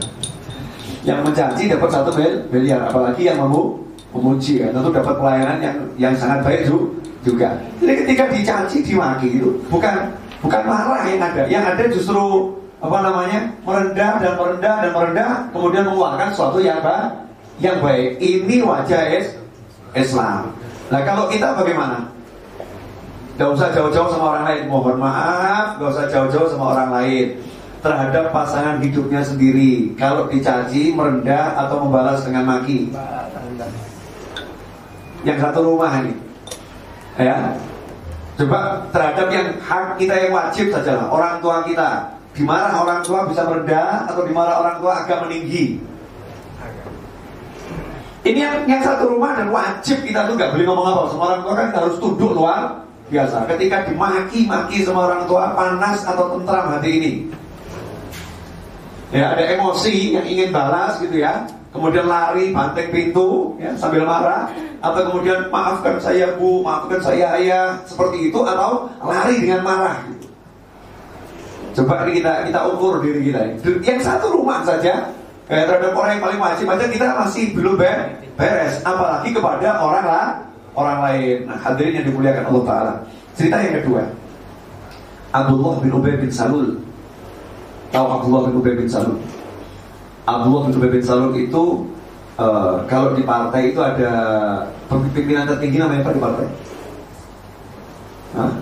Yang 1.06 1.18
mencaci 1.30 1.62
dapat 1.70 1.88
satu 1.94 2.10
miliar, 2.50 2.90
apalagi 2.90 3.22
yang 3.30 3.38
mau 3.38 3.78
memuji 4.10 4.58
kan 4.58 4.74
tentu 4.74 4.90
dapat 4.90 5.14
pelayanan 5.14 5.58
yang 5.62 5.76
yang 5.94 6.14
sangat 6.18 6.42
baik 6.42 6.66
juga. 7.22 7.54
Jadi 7.78 7.92
ketika 8.02 8.24
dicaci, 8.34 8.82
dimaki 8.82 9.38
itu 9.38 9.62
bukan 9.70 10.10
bukan 10.42 10.62
marah 10.66 11.06
yang 11.06 11.22
ada, 11.22 11.42
yang 11.46 11.62
ada 11.62 11.86
justru 11.86 12.50
apa 12.84 12.98
namanya? 13.00 13.40
Merendah 13.64 14.12
dan 14.20 14.32
merendah 14.36 14.74
dan 14.84 14.90
merendah, 14.92 15.30
kemudian 15.56 15.84
mengeluarkan 15.88 16.28
sesuatu 16.36 16.60
yang 16.60 16.84
baik. 16.84 17.10
Yang 17.56 17.78
baik. 17.80 18.10
Ini 18.20 18.56
wajah 18.60 19.02
Islam. 19.96 20.52
Nah 20.92 21.00
kalau 21.00 21.24
kita 21.32 21.56
bagaimana? 21.56 22.12
Gak 23.34 23.50
usah 23.50 23.72
jauh-jauh 23.74 24.10
sama 24.12 24.36
orang 24.36 24.44
lain. 24.46 24.62
Mohon 24.70 24.96
maaf, 25.00 25.80
gak 25.80 25.90
usah 25.90 26.06
jauh-jauh 26.06 26.48
sama 26.52 26.76
orang 26.76 26.90
lain. 26.92 27.26
Terhadap 27.82 28.30
pasangan 28.30 28.78
hidupnya 28.80 29.20
sendiri. 29.24 29.92
Kalau 29.98 30.30
dicaci, 30.30 30.94
merendah 30.94 31.56
atau 31.66 31.84
membalas 31.84 32.22
dengan 32.22 32.46
maki. 32.46 32.94
Yang 35.24 35.38
satu 35.40 35.60
rumah 35.66 35.92
ini. 36.04 36.14
Ya. 37.18 37.58
Coba 38.34 38.82
terhadap 38.90 39.30
yang 39.30 39.46
hak 39.62 39.94
kita 39.94 40.10
yang 40.26 40.34
wajib 40.34 40.66
saja 40.74 41.06
Orang 41.06 41.38
tua 41.38 41.62
kita 41.62 42.13
Dimarah 42.34 42.74
orang 42.82 43.00
tua 43.06 43.30
bisa 43.30 43.46
merendah 43.46 44.10
Atau 44.10 44.26
dimarah 44.26 44.58
orang 44.58 44.76
tua 44.82 44.92
agak 45.06 45.26
meninggi 45.26 45.94
ini 48.24 48.40
yang, 48.40 48.64
yang 48.64 48.80
satu 48.80 49.04
rumah 49.12 49.36
dan 49.36 49.52
wajib 49.52 50.00
kita 50.00 50.24
tuh 50.24 50.32
gak 50.40 50.56
boleh 50.56 50.64
ngomong 50.64 50.86
apa 50.88 51.02
Semua 51.12 51.24
orang 51.28 51.42
tua 51.44 51.54
kan 51.60 51.68
harus 51.76 51.94
tunduk 52.00 52.32
luar 52.32 52.84
biasa. 53.12 53.44
Ketika 53.48 53.84
dimaki-maki 53.88 54.84
sama 54.84 55.08
orang 55.08 55.28
tua 55.28 55.52
panas 55.52 56.00
atau 56.04 56.36
tentram 56.36 56.72
hati 56.72 56.90
ini. 57.00 57.12
Ya, 59.12 59.30
ada 59.36 59.44
emosi 59.46 60.18
yang 60.18 60.26
ingin 60.26 60.50
balas 60.50 60.98
gitu 60.98 61.20
ya. 61.20 61.44
Kemudian 61.70 62.06
lari, 62.06 62.54
banting 62.54 62.94
pintu 62.94 63.58
ya, 63.58 63.74
sambil 63.74 64.06
marah 64.06 64.46
atau 64.78 65.10
kemudian 65.10 65.50
maafkan 65.50 65.98
saya 65.98 66.30
Bu, 66.38 66.62
maafkan 66.62 67.02
saya 67.02 67.34
Ayah, 67.34 67.82
seperti 67.82 68.30
itu 68.30 68.40
atau 68.46 68.86
lari 69.02 69.42
dengan 69.42 69.66
marah. 69.66 69.98
Coba 71.74 72.06
ini 72.06 72.22
kita 72.22 72.46
kita 72.46 72.60
ukur 72.70 73.02
diri 73.02 73.20
kita. 73.28 73.40
Yang 73.82 74.06
satu 74.06 74.30
rumah 74.30 74.62
saja 74.62 75.10
kayak 75.50 75.64
terhadap 75.68 75.92
orang 75.92 76.10
yang 76.16 76.22
paling 76.22 76.40
wajib 76.40 76.66
aja 76.70 76.84
kita 76.86 77.06
masih 77.18 77.52
belum 77.52 77.74
beres, 78.38 78.80
apalagi 78.86 79.34
kepada 79.34 79.82
orang 79.82 80.06
lah 80.06 80.26
orang 80.78 80.98
lain. 81.10 81.36
Nah, 81.50 81.58
hadirin 81.58 82.02
yang 82.02 82.06
dimuliakan 82.06 82.44
Allah 82.50 82.64
Ta'ala. 82.66 82.92
Cerita 83.34 83.58
yang 83.58 83.82
kedua. 83.82 84.02
Abdullah 85.34 85.82
bin 85.82 85.90
Ubay 85.90 86.14
bin 86.18 86.30
Salul. 86.30 86.78
Tahu 87.90 88.06
Abdullah 88.06 88.42
bin 88.50 88.54
Ubay 88.62 88.74
bin 88.78 88.86
Salul? 88.86 89.18
Abdullah 90.26 90.70
bin 90.70 90.72
Ubay 90.78 90.90
bin 90.94 91.02
Salul 91.02 91.34
itu 91.34 91.62
uh, 92.38 92.86
kalau 92.86 93.18
di 93.18 93.26
partai 93.26 93.74
itu 93.74 93.82
ada 93.82 94.12
pimpinan 94.90 95.50
tertinggi 95.50 95.78
namanya 95.82 96.06
apa 96.06 96.10
di 96.14 96.22
partai? 96.22 96.46
Hah? 98.34 98.52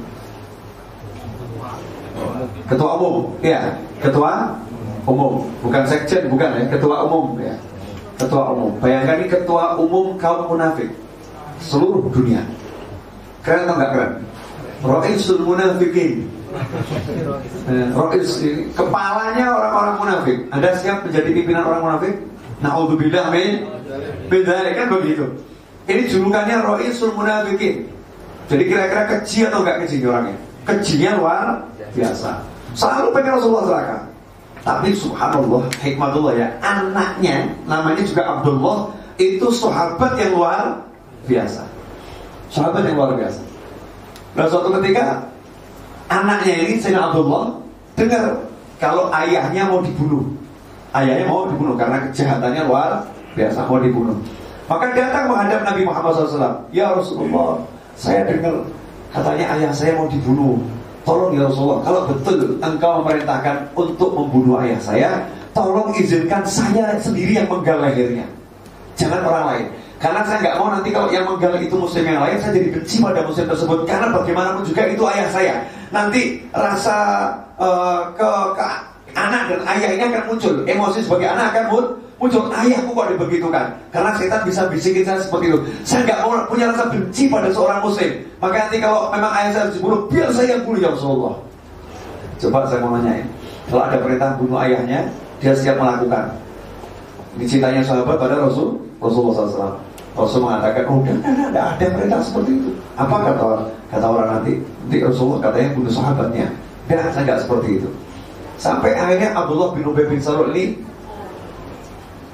Ketua 2.73 2.97
umum, 2.97 3.37
ya, 3.45 3.77
ketua 4.01 4.57
umum, 5.05 5.45
bukan 5.61 5.85
sekjen, 5.85 6.33
bukan 6.33 6.57
ya, 6.57 6.65
ketua 6.73 7.05
umum 7.05 7.37
ya, 7.37 7.53
ketua 8.17 8.49
umum. 8.49 8.73
Bayangkan 8.81 9.21
ini 9.21 9.27
ketua 9.29 9.77
umum 9.77 10.17
kaum 10.17 10.49
munafik 10.49 10.89
seluruh 11.61 12.09
dunia. 12.09 12.41
Keren 13.45 13.69
atau 13.69 13.77
nggak 13.77 13.91
keren? 13.93 14.13
Ra'isul 14.81 15.45
munafikin. 15.45 16.33
Eh, 17.69 17.87
Ra'is 17.93 18.41
kepalanya 18.73 19.47
orang-orang 19.53 19.97
munafik. 20.01 20.39
Anda 20.49 20.73
siap 20.81 21.05
menjadi 21.05 21.29
pimpinan 21.29 21.65
orang 21.69 21.83
munafik? 21.85 22.15
Naudzubillah 22.63 23.29
min 23.35 23.69
beda 24.31 24.65
kan 24.73 24.87
begitu. 24.97 25.27
Ini 25.83 26.07
julukannya 26.07 26.63
Roisul 26.63 27.11
Munafikin. 27.11 27.91
Jadi 28.47 28.63
kira-kira 28.71 29.03
keji 29.11 29.51
atau 29.51 29.67
enggak 29.67 29.83
keji 29.83 30.07
orangnya? 30.07 30.39
Kejinya 30.63 31.11
luar 31.19 31.47
biasa. 31.91 32.52
Selalu 32.73 33.09
pengen 33.13 33.33
Rasulullah 33.39 33.67
celaka. 33.69 33.99
Tapi 34.63 34.95
subhanallah, 34.95 35.67
hikmatullah 35.83 36.39
ya, 36.39 36.47
anaknya 36.63 37.51
namanya 37.67 38.03
juga 38.07 38.23
Abdullah 38.23 38.95
itu 39.19 39.47
sahabat 39.51 40.15
yang 40.15 40.39
luar 40.39 40.79
biasa. 41.27 41.67
Sahabat 42.47 42.87
yang 42.87 42.95
luar 42.95 43.19
biasa. 43.19 43.43
Nah 44.39 44.47
suatu 44.47 44.71
ketika 44.79 45.27
anaknya 46.07 46.55
ini 46.63 46.75
Sayyidina 46.79 47.11
Abdullah 47.11 47.59
dengar 47.99 48.39
kalau 48.79 49.11
ayahnya 49.11 49.67
mau 49.67 49.83
dibunuh. 49.83 50.23
Ayahnya 50.95 51.27
mau 51.27 51.51
dibunuh 51.51 51.75
karena 51.75 52.09
kejahatannya 52.09 52.63
luar 52.71 53.03
biasa 53.35 53.67
mau 53.67 53.83
dibunuh. 53.83 54.17
Maka 54.71 54.95
datang 54.95 55.27
menghadap 55.27 55.67
Nabi 55.67 55.83
Muhammad 55.85 56.13
SAW. 56.15 56.71
Ya 56.71 56.95
Rasulullah, 56.95 57.61
saya 57.99 58.25
dengar 58.25 58.63
katanya 59.11 59.59
ayah 59.59 59.73
saya 59.75 59.99
mau 59.99 60.07
dibunuh. 60.07 60.63
Tolong 61.03 61.35
ya 61.35 61.51
Rasulullah, 61.51 61.83
kalau 61.83 62.01
betul 62.07 62.39
engkau 62.63 63.03
memerintahkan 63.03 63.57
untuk 63.75 64.11
membunuh 64.15 64.63
ayah 64.63 64.79
saya, 64.79 65.11
tolong 65.51 65.91
izinkan 65.99 66.47
saya 66.47 66.95
sendiri 67.03 67.43
yang 67.43 67.51
menggal 67.51 67.83
lehernya. 67.83 68.23
Jangan 68.95 69.27
orang 69.27 69.45
lain. 69.51 69.67
Karena 69.99 70.23
saya 70.27 70.39
nggak 70.43 70.57
mau 70.59 70.69
nanti 70.71 70.91
kalau 70.91 71.09
yang 71.11 71.27
menggal 71.27 71.59
itu 71.59 71.75
muslim 71.75 72.07
yang 72.07 72.23
lain, 72.23 72.39
saya 72.39 72.55
jadi 72.55 72.69
benci 72.75 73.03
pada 73.03 73.23
muslim 73.27 73.47
tersebut. 73.51 73.79
Karena 73.87 74.07
bagaimanapun 74.15 74.63
juga 74.67 74.83
itu 74.87 75.03
ayah 75.11 75.29
saya. 75.31 75.55
Nanti 75.91 76.43
rasa 76.55 76.99
uh, 77.59 78.11
ke, 78.15 78.31
ke 78.59 78.67
anak 79.15 79.43
dan 79.51 79.61
ayah 79.75 79.91
ini 79.95 80.03
akan 80.07 80.23
muncul. 80.31 80.55
Emosi 80.67 81.03
sebagai 81.03 81.31
anak 81.31 81.55
akan 81.55 81.65
muncul 81.71 82.02
muncul 82.23 82.47
ayahku 82.55 82.95
kok 82.95 83.07
dibegitukan? 83.11 83.67
Karena 83.91 84.15
setan 84.15 84.47
bisa 84.47 84.63
bisikin 84.71 85.03
saya 85.03 85.19
seperti 85.19 85.51
itu. 85.51 85.59
Saya 85.83 86.07
nggak 86.07 86.47
punya 86.47 86.71
rasa 86.71 86.87
benci 86.87 87.27
pada 87.27 87.51
seorang 87.51 87.83
muslim. 87.83 88.15
Maka 88.39 88.55
nanti 88.63 88.79
kalau 88.79 89.11
memang 89.11 89.35
ayah 89.35 89.51
saya 89.51 89.67
dibunuh 89.75 90.07
biar 90.07 90.31
saya 90.31 90.55
yang 90.55 90.63
bunuh 90.63 90.79
ya 90.79 90.91
Rasulullah. 90.95 91.35
Coba 92.39 92.63
saya 92.71 92.79
mau 92.79 92.95
nanyain 92.95 93.27
kalau 93.71 93.83
ada 93.89 93.99
perintah 93.99 94.35
bunuh 94.39 94.59
ayahnya 94.63 95.01
dia 95.43 95.53
siap 95.57 95.79
melakukan. 95.79 96.31
Ini 97.39 97.45
cintanya 97.49 97.83
sahabat 97.83 98.21
pada 98.21 98.39
Rasul 98.39 98.77
Rasulullah 99.01 99.49
SAW 99.49 99.75
Rasul 100.13 100.45
mengatakan 100.45 100.85
oh 100.93 101.01
tidak 101.01 101.49
ada, 101.49 101.73
ada 101.73 101.87
perintah 101.89 102.21
seperti 102.21 102.51
itu. 102.61 102.71
Apa 103.01 103.17
kata 103.33 103.65
kata 103.89 104.07
orang 104.07 104.29
nanti 104.39 104.61
nanti 104.85 104.99
Rasulullah 105.01 105.41
katanya 105.49 105.69
bunuh 105.73 105.93
sahabatnya. 105.93 106.47
Tidak 106.87 107.09
saya 107.11 107.23
nggak 107.25 107.41
seperti 107.43 107.69
itu. 107.81 107.89
Sampai 108.61 108.93
akhirnya 108.95 109.33
Abdullah 109.33 109.73
bin 109.73 109.89
Ubay 109.89 110.05
bin 110.07 110.21
Salul 110.21 110.53
ini 110.53 110.77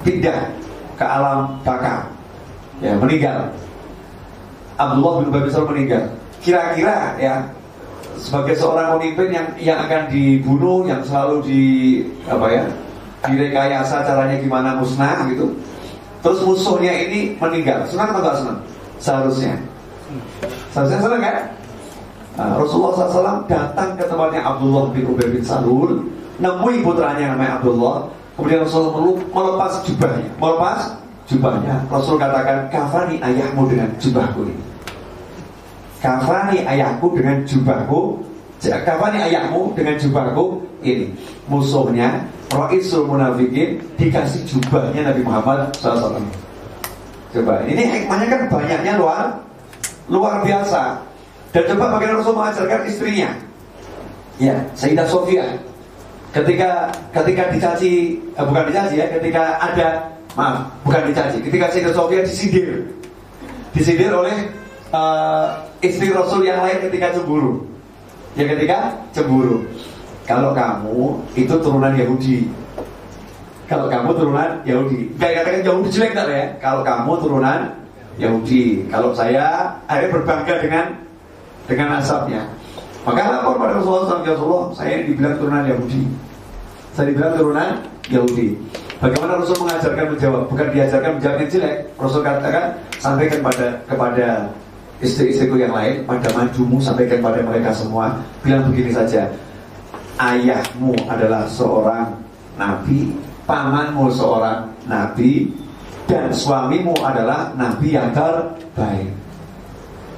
pindah 0.03 0.51
ke 0.95 1.05
alam 1.05 1.59
baka 1.63 2.07
ya 2.83 2.95
meninggal. 2.95 3.51
Abdullah 4.79 5.13
bin 5.19 5.25
Ubay 5.31 5.41
bin 5.47 5.53
meninggal. 5.75 6.03
Kira-kira 6.39 7.19
ya 7.19 7.43
sebagai 8.19 8.55
seorang 8.55 8.99
pemimpin 8.99 9.31
yang 9.31 9.47
yang 9.59 9.79
akan 9.83 10.07
dibunuh 10.11 10.87
yang 10.87 11.03
selalu 11.03 11.43
di 11.43 11.63
apa 12.27 12.47
ya 12.47 12.63
direkayasa 13.27 14.07
caranya 14.07 14.39
gimana 14.39 14.79
musnah 14.79 15.27
gitu. 15.27 15.51
Terus 16.19 16.39
musuhnya 16.43 16.91
ini 17.07 17.35
meninggal. 17.39 17.87
Senang 17.87 18.11
atau 18.15 18.35
senang? 18.35 18.59
Seharusnya. 18.99 19.55
Seharusnya 20.71 20.99
senang 20.99 21.21
kan? 21.23 21.35
Nah, 22.39 22.55
Rasulullah 22.55 22.95
SAW 22.95 23.43
datang 23.51 23.99
ke 23.99 24.03
tempatnya 24.07 24.39
Abdullah 24.47 24.95
bin 24.95 25.11
Ubay 25.11 25.27
bin 25.27 25.43
Salul 25.43 26.07
nemui 26.39 26.79
putranya 26.79 27.35
namanya 27.35 27.59
Abdullah 27.59 28.07
Kemudian 28.39 28.63
Rasul 28.63 28.95
melepas 29.35 29.83
jubahnya. 29.83 30.31
Melepas 30.39 30.95
jubahnya. 31.27 31.75
Rasul 31.91 32.15
katakan, 32.15 32.71
kafani 32.71 33.19
ayahmu 33.19 33.67
dengan 33.67 33.91
jubahku 33.99 34.47
ini. 34.47 34.63
Kafani 35.99 36.63
ayahku 36.63 37.11
dengan 37.11 37.43
jubahku. 37.43 38.23
Kafani 38.63 39.19
ayahmu 39.27 39.75
dengan 39.75 39.99
jubahku 39.99 40.63
ini. 40.87 41.11
Musuhnya, 41.51 42.23
Ra'isul 42.47 43.11
Munafikin 43.11 43.83
dikasih 43.99 44.47
jubahnya 44.47 45.11
Nabi 45.11 45.21
Muhammad 45.27 45.75
SAW. 45.75 46.23
Coba, 47.35 47.61
ini 47.67 47.83
hikmahnya 47.91 48.27
kan 48.31 48.41
banyaknya 48.47 48.93
luar 48.95 49.35
luar 50.07 50.47
biasa. 50.47 50.95
Dan 51.51 51.75
coba 51.75 51.99
bagaimana 51.99 52.23
Rasul 52.23 52.39
mengajarkan 52.39 52.81
istrinya. 52.87 53.29
Ya, 54.39 54.55
Sayyidah 54.79 55.03
Sofia 55.11 55.43
ketika 56.29 56.93
ketika 57.09 57.43
dicaci 57.49 58.21
eh, 58.21 58.43
bukan 58.45 58.63
dicaci 58.69 58.95
ya 59.01 59.07
ketika 59.09 59.57
ada 59.57 60.13
maaf 60.37 60.69
bukan 60.85 61.09
dicaci 61.09 61.41
ketika 61.41 61.73
Sayyidah 61.73 61.93
Sofia 61.93 62.21
disindir. 62.21 62.85
Disindir 63.69 64.09
oleh 64.09 64.49
uh, 64.89 65.61
istri 65.77 66.09
Rasul 66.09 66.41
yang 66.41 66.65
lain 66.65 66.81
ketika 66.89 67.13
cemburu. 67.13 67.65
Ya 68.33 68.49
ketika 68.49 68.97
cemburu. 69.13 69.61
Kalau 70.25 70.53
kamu 70.53 71.21
itu 71.37 71.53
turunan 71.61 71.93
Yahudi. 71.93 72.49
Kalau 73.69 73.85
kamu 73.85 74.09
turunan 74.17 74.49
Yahudi. 74.65 75.13
Kayak 75.21 75.45
katakan 75.45 75.61
Yahudi 75.65 75.89
jelek 75.93 76.13
tak 76.17 76.27
ya? 76.33 76.45
Kalau 76.57 76.81
kamu 76.81 77.11
turunan 77.21 77.59
Yahudi. 78.17 78.89
Kalau 78.89 79.13
saya 79.13 79.77
akhirnya 79.85 80.13
berbangga 80.17 80.55
dengan 80.61 80.85
dengan 81.69 82.01
asapnya 82.01 82.49
maka 83.07 83.21
lapor 83.31 83.55
pada 83.55 83.79
Rasulullah 83.79 84.03
SAW, 84.07 84.23
ya 84.27 84.31
Rasulullah, 84.35 84.65
saya 84.75 84.95
dibilang 85.07 85.35
turunan 85.39 85.63
Yahudi. 85.63 86.03
Saya 86.91 87.05
dibilang 87.11 87.33
turunan 87.37 87.69
Yahudi. 88.11 88.47
Bagaimana 88.99 89.39
Rasul 89.39 89.63
mengajarkan 89.63 90.05
menjawab? 90.11 90.43
Bukan 90.51 90.67
diajarkan 90.75 91.11
menjawab 91.15 91.37
yang 91.39 91.51
jelek. 91.55 91.75
Rasul 91.95 92.19
katakan, 92.19 92.65
sampaikan 92.99 93.39
pada 93.39 93.67
kepada 93.87 94.27
istri-istriku 94.99 95.55
yang 95.55 95.71
lain, 95.71 96.03
pada 96.03 96.27
majumu, 96.35 96.83
sampaikan 96.83 97.23
pada 97.23 97.39
mereka 97.39 97.71
semua. 97.71 98.19
Bilang 98.43 98.67
begini 98.67 98.91
saja, 98.91 99.31
ayahmu 100.19 100.91
adalah 101.07 101.47
seorang 101.47 102.11
nabi, 102.59 103.15
pamanmu 103.47 104.11
seorang 104.11 104.67
nabi, 104.83 105.47
dan 106.03 106.35
suamimu 106.35 106.99
adalah 106.99 107.55
nabi 107.55 107.95
yang 107.95 108.11
terbaik. 108.11 109.18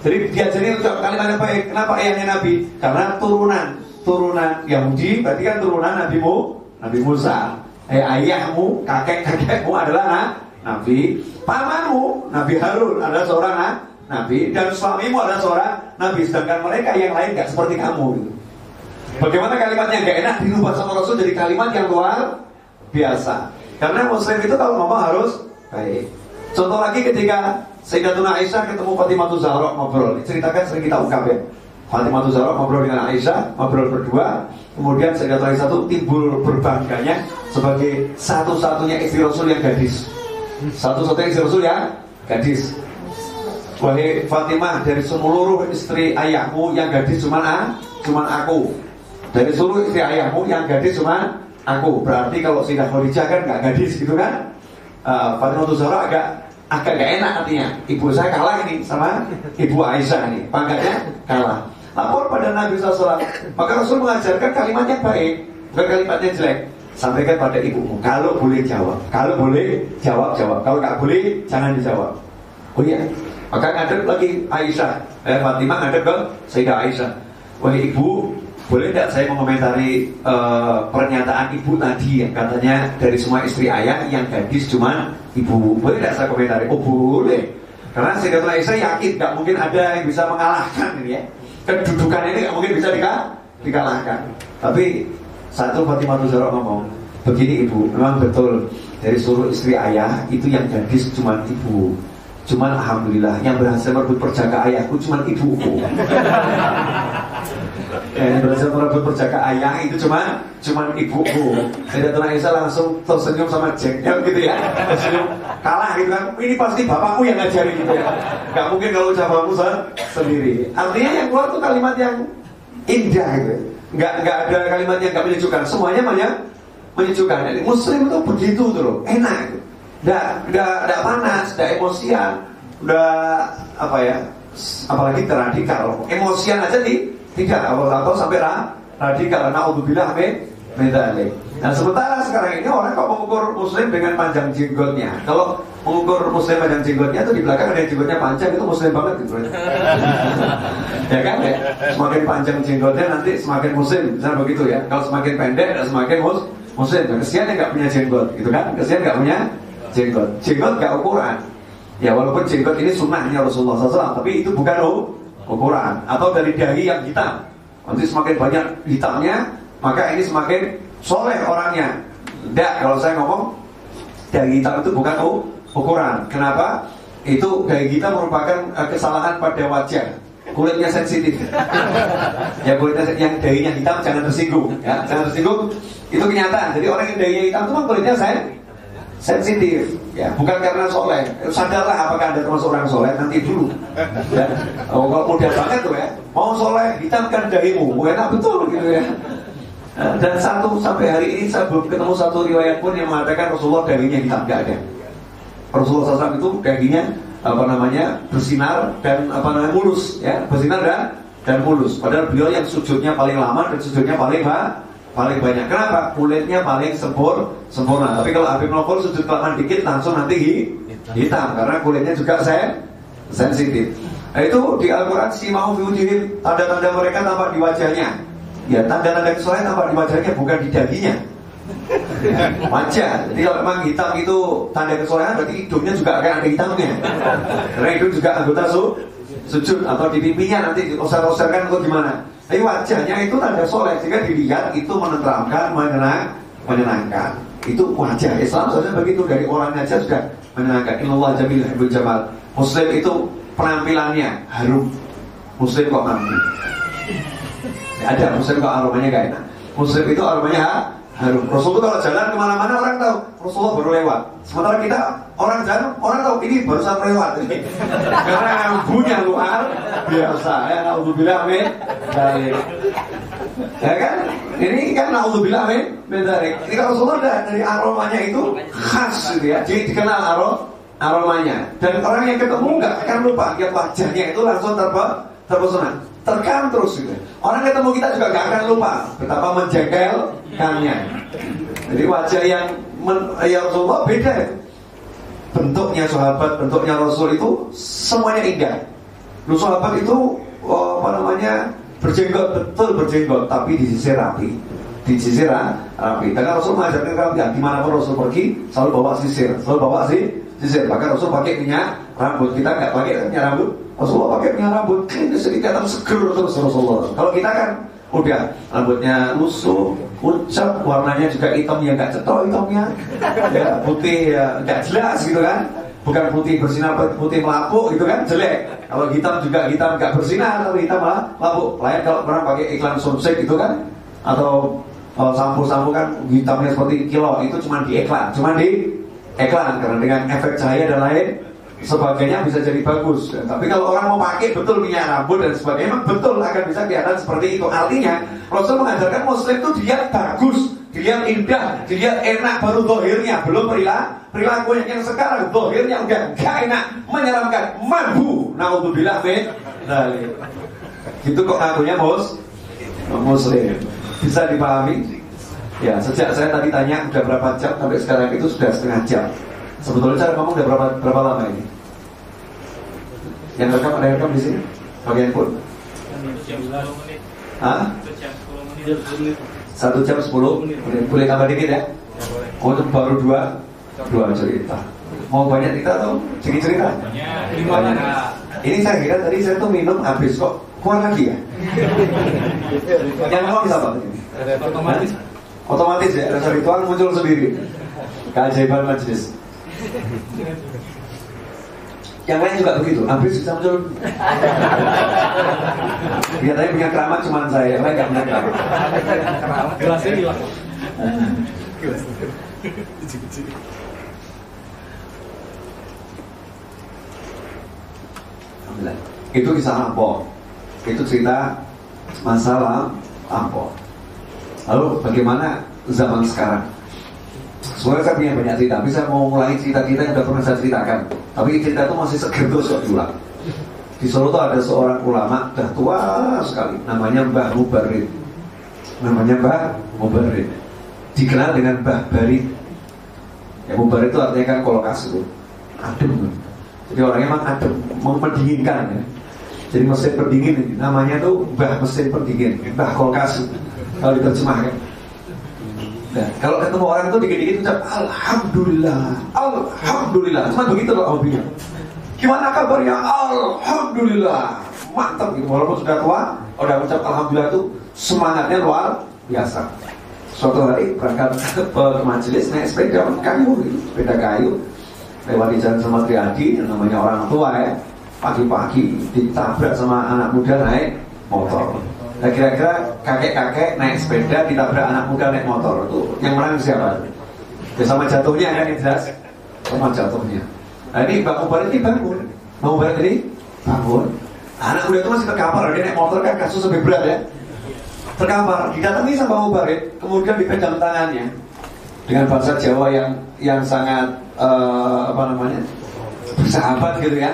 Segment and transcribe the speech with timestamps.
[0.02, 1.61] Jadi diajari ucap kalimat yang baik.
[1.69, 2.53] Kenapa ayahnya Nabi?
[2.82, 3.65] Karena turunan
[4.02, 6.36] turunan Yahudi berarti kan turunan Nabi Mu,
[6.82, 7.61] Nabi Musa.
[7.91, 10.28] Eh, ayahmu, kakek kakekmu adalah nah,
[10.64, 11.19] Nabi.
[11.44, 13.73] Pamanmu, Nabi Harun adalah seorang nah,
[14.07, 16.22] Nabi dan suamimu adalah seorang Nabi.
[16.26, 18.32] Sedangkan mereka yang lain gak seperti kamu.
[19.19, 22.41] Bagaimana kalimatnya gak enak dirubah sama Rasul jadi kalimat yang luar
[22.95, 23.53] biasa.
[23.78, 25.32] Karena Muslim itu kalau ngomong harus
[25.69, 26.20] baik.
[26.52, 30.19] Contoh lagi ketika Sayyidatuna Aisyah ketemu Fatimah Zahra ngobrol.
[30.28, 31.38] Ceritakan sering kita ungkap ya.
[31.88, 34.45] Fatimah Zahra ngobrol dengan Aisyah, ngobrol berdua.
[34.76, 37.15] Kemudian Sayyidatuna Aisyah itu timbul berbangganya
[37.49, 40.07] sebagai satu-satunya istri Rasul yang gadis.
[40.76, 41.82] Satu-satunya istri Rasul yang
[42.28, 42.61] gadis.
[43.82, 47.65] Wahai Fatimah dari seluruh istri ayahmu yang gadis cuma ah,
[48.06, 48.69] cuma aku.
[49.34, 52.06] Dari seluruh istri ayahmu yang gadis cuma aku.
[52.06, 54.53] Berarti kalau Sayyidah Khadijah kan nggak gadis gitu kan?
[55.02, 56.26] Uh, Fatimah Zahra agak
[56.72, 57.68] agak gak enak artinya.
[57.84, 59.27] Ibu saya kalah ini sama
[59.60, 60.48] ibu Aisyah ini.
[60.48, 61.68] Pangkatnya kalah.
[61.91, 63.19] Lapor pada Nabi SAW
[63.60, 65.34] maka Rasul mengajarkan kalimat yang baik
[65.76, 66.57] bukan kalimatnya jelek.
[66.95, 67.99] Sampaikan pada ibumu.
[67.99, 68.99] Kalau boleh jawab.
[69.11, 70.64] Kalau boleh jawab jawab.
[70.64, 72.11] Kalau nggak boleh jangan dijawab.
[72.80, 73.03] Oh iya.
[73.52, 74.91] Maka ngadep lagi Aisyah.
[75.27, 76.15] Eh, Fatimah ngadep ke
[76.48, 77.11] Sayyidah Aisyah.
[77.60, 78.31] Wahai ibu
[78.72, 84.23] boleh tidak saya mengomentari uh, pernyataan ibu tadi yang katanya dari semua istri ayah yang
[84.31, 85.76] gadis cuma ibu?
[85.76, 86.72] Boleh tidak saya komentari?
[86.72, 87.52] Oh boleh.
[87.91, 91.22] Karena Sayyidatuna Aisyah yakin nggak mungkin ada yang bisa mengalahkan ini ya.
[91.68, 93.14] Kedudukan ini nggak mungkin bisa dika
[93.68, 94.19] dikalahkan.
[94.64, 95.03] Tapi
[95.52, 96.88] satu Fatimah Zahra ngomong
[97.27, 98.72] begini ibu, memang betul.
[99.03, 101.91] Dari seluruh istri ayah itu yang gadis cuma ibu.
[102.48, 105.84] Cuman alhamdulillah yang berhasil merebut perjaka ayahku cuma ibuku.
[108.11, 111.71] yang berhasil merebut perjaka ayah itu cuma cuma ibuku.
[111.88, 114.55] Sayyidatuna Aisyah langsung tersenyum sama jengkel gitu ya.
[114.91, 115.31] Tersenyum
[115.63, 116.23] kalah gitu kan.
[116.35, 118.11] Ini pasti bapakku yang ngajarin gitu ya.
[118.51, 119.53] Gak mungkin kalau ucapanmu
[120.11, 120.67] sendiri.
[120.75, 122.15] Artinya yang keluar tuh kalimat yang
[122.91, 123.53] indah gitu.
[123.95, 125.61] Nggak nggak ada kalimat yang gak menyejukkan.
[125.63, 126.31] Semuanya banyak
[126.99, 127.39] menyejukkan.
[127.47, 129.39] Jadi Muslim itu begitu tuh loh, enak.
[129.47, 129.59] Gitu.
[130.01, 132.31] Nggak nggak nggak panas, nggak emosian,
[132.83, 133.07] udah
[133.79, 134.17] apa ya?
[134.91, 136.03] Apalagi teradikal.
[136.11, 137.07] Emosian aja nih
[137.38, 138.40] tidak atau sampai
[139.02, 139.41] radikal.
[139.52, 141.28] Naudzubillah min medali.
[141.62, 145.14] Nah sementara sekarang ini orang kok mengukur muslim dengan panjang jenggotnya.
[145.30, 149.34] Kalau mengukur muslim panjang jenggotnya itu di belakang ada jenggotnya panjang itu muslim banget gitu.
[151.14, 151.56] ya kan ya?
[151.94, 154.80] Semakin panjang jenggotnya nanti semakin muslim, misalnya begitu ya.
[154.90, 156.40] Kalau semakin pendek semakin mus
[156.74, 157.03] muslim.
[157.22, 158.66] Kesian yang nggak punya jenggot, gitu kan?
[158.74, 159.38] Kesian nggak punya
[159.94, 160.30] jenggot.
[160.41, 161.38] Jenggot nggak ukuran.
[162.02, 164.74] Ya walaupun jenggot ini sunnahnya Rasulullah SAW, tapi itu bukan
[165.45, 166.01] ukuran.
[166.05, 167.41] Atau dari dahi yang hitam.
[167.88, 169.35] Nanti semakin banyak hitamnya,
[169.81, 170.61] maka ini semakin
[171.01, 171.97] soleh orangnya.
[172.51, 173.41] Tidak, kalau saya ngomong
[174.30, 175.15] dahi hitam itu bukan
[175.73, 176.15] ukuran.
[176.30, 176.85] Kenapa?
[177.26, 180.05] Itu dahi hitam merupakan uh, kesalahan pada wajah
[180.51, 181.38] kulitnya sensitif.
[182.68, 185.72] ya kulitnya yang dahinya hitam jangan tersinggung, ya jangan tersinggung.
[186.11, 186.76] Itu kenyataan.
[186.76, 188.38] Jadi orang yang dahinya hitam itu kan kulitnya sen
[189.22, 191.22] sensitif, ya bukan karena soleh.
[191.53, 193.69] Sadarlah apakah anda termasuk orang soleh nanti dulu.
[194.34, 194.49] Ya.
[194.89, 199.06] Oh, kalau mudah banget tuh ya, mau soleh hitamkan dahimu, enak betul gitu ya.
[199.93, 204.19] Dan satu sampai hari ini saya belum ketemu satu riwayat pun yang mengatakan Rasulullah dahinya
[204.26, 204.76] hitam, gak ada.
[205.72, 207.03] Rasulullah SAW itu dahinya
[207.41, 210.99] apa namanya bersinar dan apa namanya mulus ya bersinar dan
[211.41, 214.77] dan mulus padahal beliau yang sujudnya paling lama dan sujudnya paling ha,
[215.11, 215.65] paling banyak.
[215.67, 216.15] Kenapa?
[216.15, 218.19] Kulitnya paling sempur sempurna.
[218.19, 220.71] Tapi kalau Habib Nopol sujud kelamaan dikit langsung nanti
[221.15, 221.55] hitam.
[221.57, 222.83] karena kulitnya juga sen
[223.31, 223.95] sensitif.
[224.31, 228.09] Nah, itu di Al-Quran si mau fiwujihim tanda-tanda mereka tampak di wajahnya.
[228.71, 231.15] Ya tanda-tanda kesolehan tampak di wajahnya bukan di daginya
[232.73, 233.11] Wajah.
[233.31, 234.38] Jadi kalau memang hitam itu
[234.71, 236.91] tanda kesolehan berarti hidungnya juga akan ada hitamnya.
[237.75, 238.83] Karena hidung juga anggota su
[239.51, 242.23] sujud atau di pipinya nanti oser-oserkan atau gimana.
[242.52, 246.36] Tapi wajahnya itu tanda soleh jika dilihat itu menenteramkan, menyenang,
[246.68, 247.40] menyenangkan.
[247.64, 250.19] Itu wajah Islam saja begitu dari orangnya aja sudah
[250.60, 250.99] menyenangkan.
[250.99, 252.28] Inallah jamil habibul jamal.
[252.60, 254.91] Muslim itu penampilannya harum.
[255.64, 256.38] Muslim kok mandi.
[258.03, 259.44] Ada Muslim kok aromanya gak enak.
[259.80, 260.64] Muslim itu aromanya
[261.17, 261.45] harum.
[261.51, 264.21] Rasulullah kalau jalan ke mana-mana orang tahu Rasulullah baru lewat.
[264.47, 264.99] Sementara kita
[265.35, 267.31] orang jalan orang tahu ini barusan lewat.
[268.27, 268.53] Karena
[268.88, 269.59] bunya luar
[270.07, 270.53] biasa.
[270.71, 271.65] Ya naudzubillah min
[272.11, 272.47] dari
[273.81, 274.15] Ya kan?
[274.61, 276.49] Ini kan naudzubillah min dari.
[276.69, 279.59] Ini kalau Rasulullah dari aromanya itu khas gitu ya.
[279.67, 280.55] Jadi dikenal arom
[281.01, 281.65] aromanya.
[281.81, 284.77] Dan orang yang ketemu nggak akan lupa lihat wajahnya itu langsung
[285.49, 287.14] terpesona terkam terus gitu.
[287.41, 290.95] Orang ketemu kita juga gak akan lupa betapa menjengkelkannya.
[291.91, 292.65] Jadi wajah yang
[293.02, 294.49] men, ya Rasulullah beda ya.
[295.52, 298.76] Bentuknya sahabat, bentuknya Rasul itu semuanya indah.
[299.49, 301.53] Lu sahabat itu oh, apa namanya
[301.99, 304.56] berjenggot betul berjenggot, tapi di sisi rapi,
[305.03, 306.31] di sisi rapi.
[306.31, 310.22] Dan Rasul mengajarkan kalian di mana pun Rasul pergi selalu bawa sisir, selalu bawa sih
[310.64, 310.88] sisir.
[310.88, 314.99] Bahkan Rasul pakai minyak rambut kita nggak pakai minyak rambut Rasulullah pakai minyak rambut.
[315.09, 317.11] Ini sedikit atau seger terus Rasulullah.
[317.15, 317.69] Kalau kita kan
[318.11, 318.41] udah
[318.76, 322.85] rambutnya lusuh ucap warnanya juga hitam ya nggak cetok hitamnya.
[323.55, 325.68] Ya putih ya nggak jelas gitu kan.
[326.01, 328.69] Bukan putih bersinar putih melapuk gitu kan jelek.
[328.89, 331.80] Kalau hitam juga hitam nggak bersinar tapi hitam malah melapuk.
[331.81, 333.85] Lain kalau pernah pakai iklan sunset gitu kan
[334.22, 334.81] atau
[335.18, 338.85] oh, sampo-sampo kan hitamnya seperti kilo itu cuma di iklan cuma di
[339.39, 341.27] iklan karena dengan efek cahaya dan lain
[341.82, 343.34] sebagainya bisa jadi bagus.
[343.34, 347.16] Tapi kalau orang mau pakai betul minyak rambut dan sebagainya, memang betul akan bisa kelihatan
[347.18, 347.66] seperti itu.
[347.68, 348.14] Artinya
[348.53, 350.60] Rasul mengajarkan Muslim itu dilihat bagus,
[350.94, 356.84] dilihat indah, dilihat enak baru dohirnya, belum perilaku perilakunya yang sekarang dohirnya udah gak enak,
[357.10, 358.53] menyeramkan, mampu.
[358.56, 359.49] Naudzubillah min
[361.26, 362.38] Gitu kok ngakunya mus
[363.10, 363.74] Muslim.
[364.22, 365.22] Bisa dipahami?
[365.82, 369.26] Ya, sejak saya tadi tanya udah berapa jam sampai sekarang itu sudah setengah jam.
[369.82, 371.66] Sebetulnya cara kamu udah berapa berapa lama ini?
[373.61, 374.59] Yang rekam ada rekam di sini?
[375.05, 375.47] Bagian pun?
[377.61, 377.93] Hah?
[379.77, 380.81] Satu jam sepuluh menit.
[381.13, 381.81] Boleh tambah dikit ya?
[382.57, 383.61] Oh, itu baru dua
[384.09, 384.81] dua cerita.
[385.29, 386.89] Mau banyak cerita atau sedikit cerita?
[387.69, 387.95] Banyak.
[388.65, 391.38] Ini saya kira tadi saya tuh minum habis kok kuat lagi ya?
[393.29, 393.89] Yang mau bisa apa?
[394.57, 395.11] Otomatis.
[395.69, 397.53] Otomatis ya, rasa ritual muncul sendiri.
[398.33, 399.29] Keajaiban majelis.
[402.30, 403.89] Yang lain juga begitu, habis bisa muncul.
[406.38, 408.53] Biasanya punya keramat cuma saya, yang lain gak punya keramat.
[409.81, 410.39] Gelasnya hilang.
[418.61, 418.98] Alhamdulillah.
[419.34, 420.30] Itu kisah lampau.
[420.85, 421.57] Itu cerita
[422.22, 422.93] masalah
[423.34, 423.73] lampau.
[424.69, 426.69] Lalu bagaimana zaman sekarang?
[427.61, 430.99] Sebenarnya saya punya banyak cerita, tapi saya mau mulai cerita-cerita yang sudah pernah saya ceritakan.
[431.38, 433.13] Tapi cerita itu masih seger terus kok diulang.
[434.01, 435.99] Di Solo itu ada seorang ulama, sudah tua
[436.41, 438.09] sekali, namanya Mbah Mubarid.
[439.05, 439.61] Namanya Mbah
[440.01, 440.49] Mubarid.
[441.13, 442.43] Dikenal dengan Mbah Barid.
[443.69, 445.21] Ya Mubarid itu artinya kan kolokas itu.
[445.77, 446.33] Adem.
[446.89, 449.03] Jadi orangnya memang adem, mendinginkan ya.
[449.71, 453.45] Jadi mesin pendingin ini, namanya tuh Mbah mesin pendingin, Mbah kulkas
[454.01, 454.73] kalau diterjemahkan.
[456.11, 459.01] Nah, kalau ketemu orang itu dikit-dikit ucap Alhamdulillah,
[459.31, 460.43] Alhamdulillah.
[460.51, 461.41] Cuma begitu loh hobinya.
[462.19, 462.95] Gimana kabarnya?
[462.99, 464.59] Alhamdulillah.
[464.91, 465.47] Mantap gitu.
[465.47, 466.21] Walaupun sudah tua,
[466.59, 467.61] udah ucap Alhamdulillah itu
[467.95, 468.88] semangatnya luar
[469.31, 469.71] biasa.
[470.35, 471.63] Suatu hari berangkat ke
[472.03, 473.77] majelis naik sepeda kayu, gitu.
[473.93, 474.49] sepeda kayu
[475.29, 477.71] lewat di jalan sama Triadi yang namanya orang tua ya
[478.21, 480.97] pagi-pagi ditabrak sama anak muda naik
[481.29, 481.77] motor
[482.21, 487.02] Nah kira-kira kakek-kakek naik sepeda ditabrak anak muda naik motor itu yang menang siapa?
[487.80, 489.03] Ya sama jatuhnya kan yang jelas
[489.65, 490.41] sama jatuhnya.
[490.91, 492.19] Nah ini Mbak Mubarak ini bangun,
[492.60, 493.14] Mbak Mubarak ini
[493.64, 494.06] bangun.
[494.61, 497.18] Anak muda itu masih terkapar, dia naik motor kan kasus lebih berat ya.
[498.19, 501.26] Terkapar, didatangi sama Mbak Mubarak, kemudian dipegang tangannya
[502.06, 503.10] dengan bahasa Jawa yang
[503.41, 505.61] yang sangat uh, apa namanya
[506.38, 507.34] bersahabat gitu ya.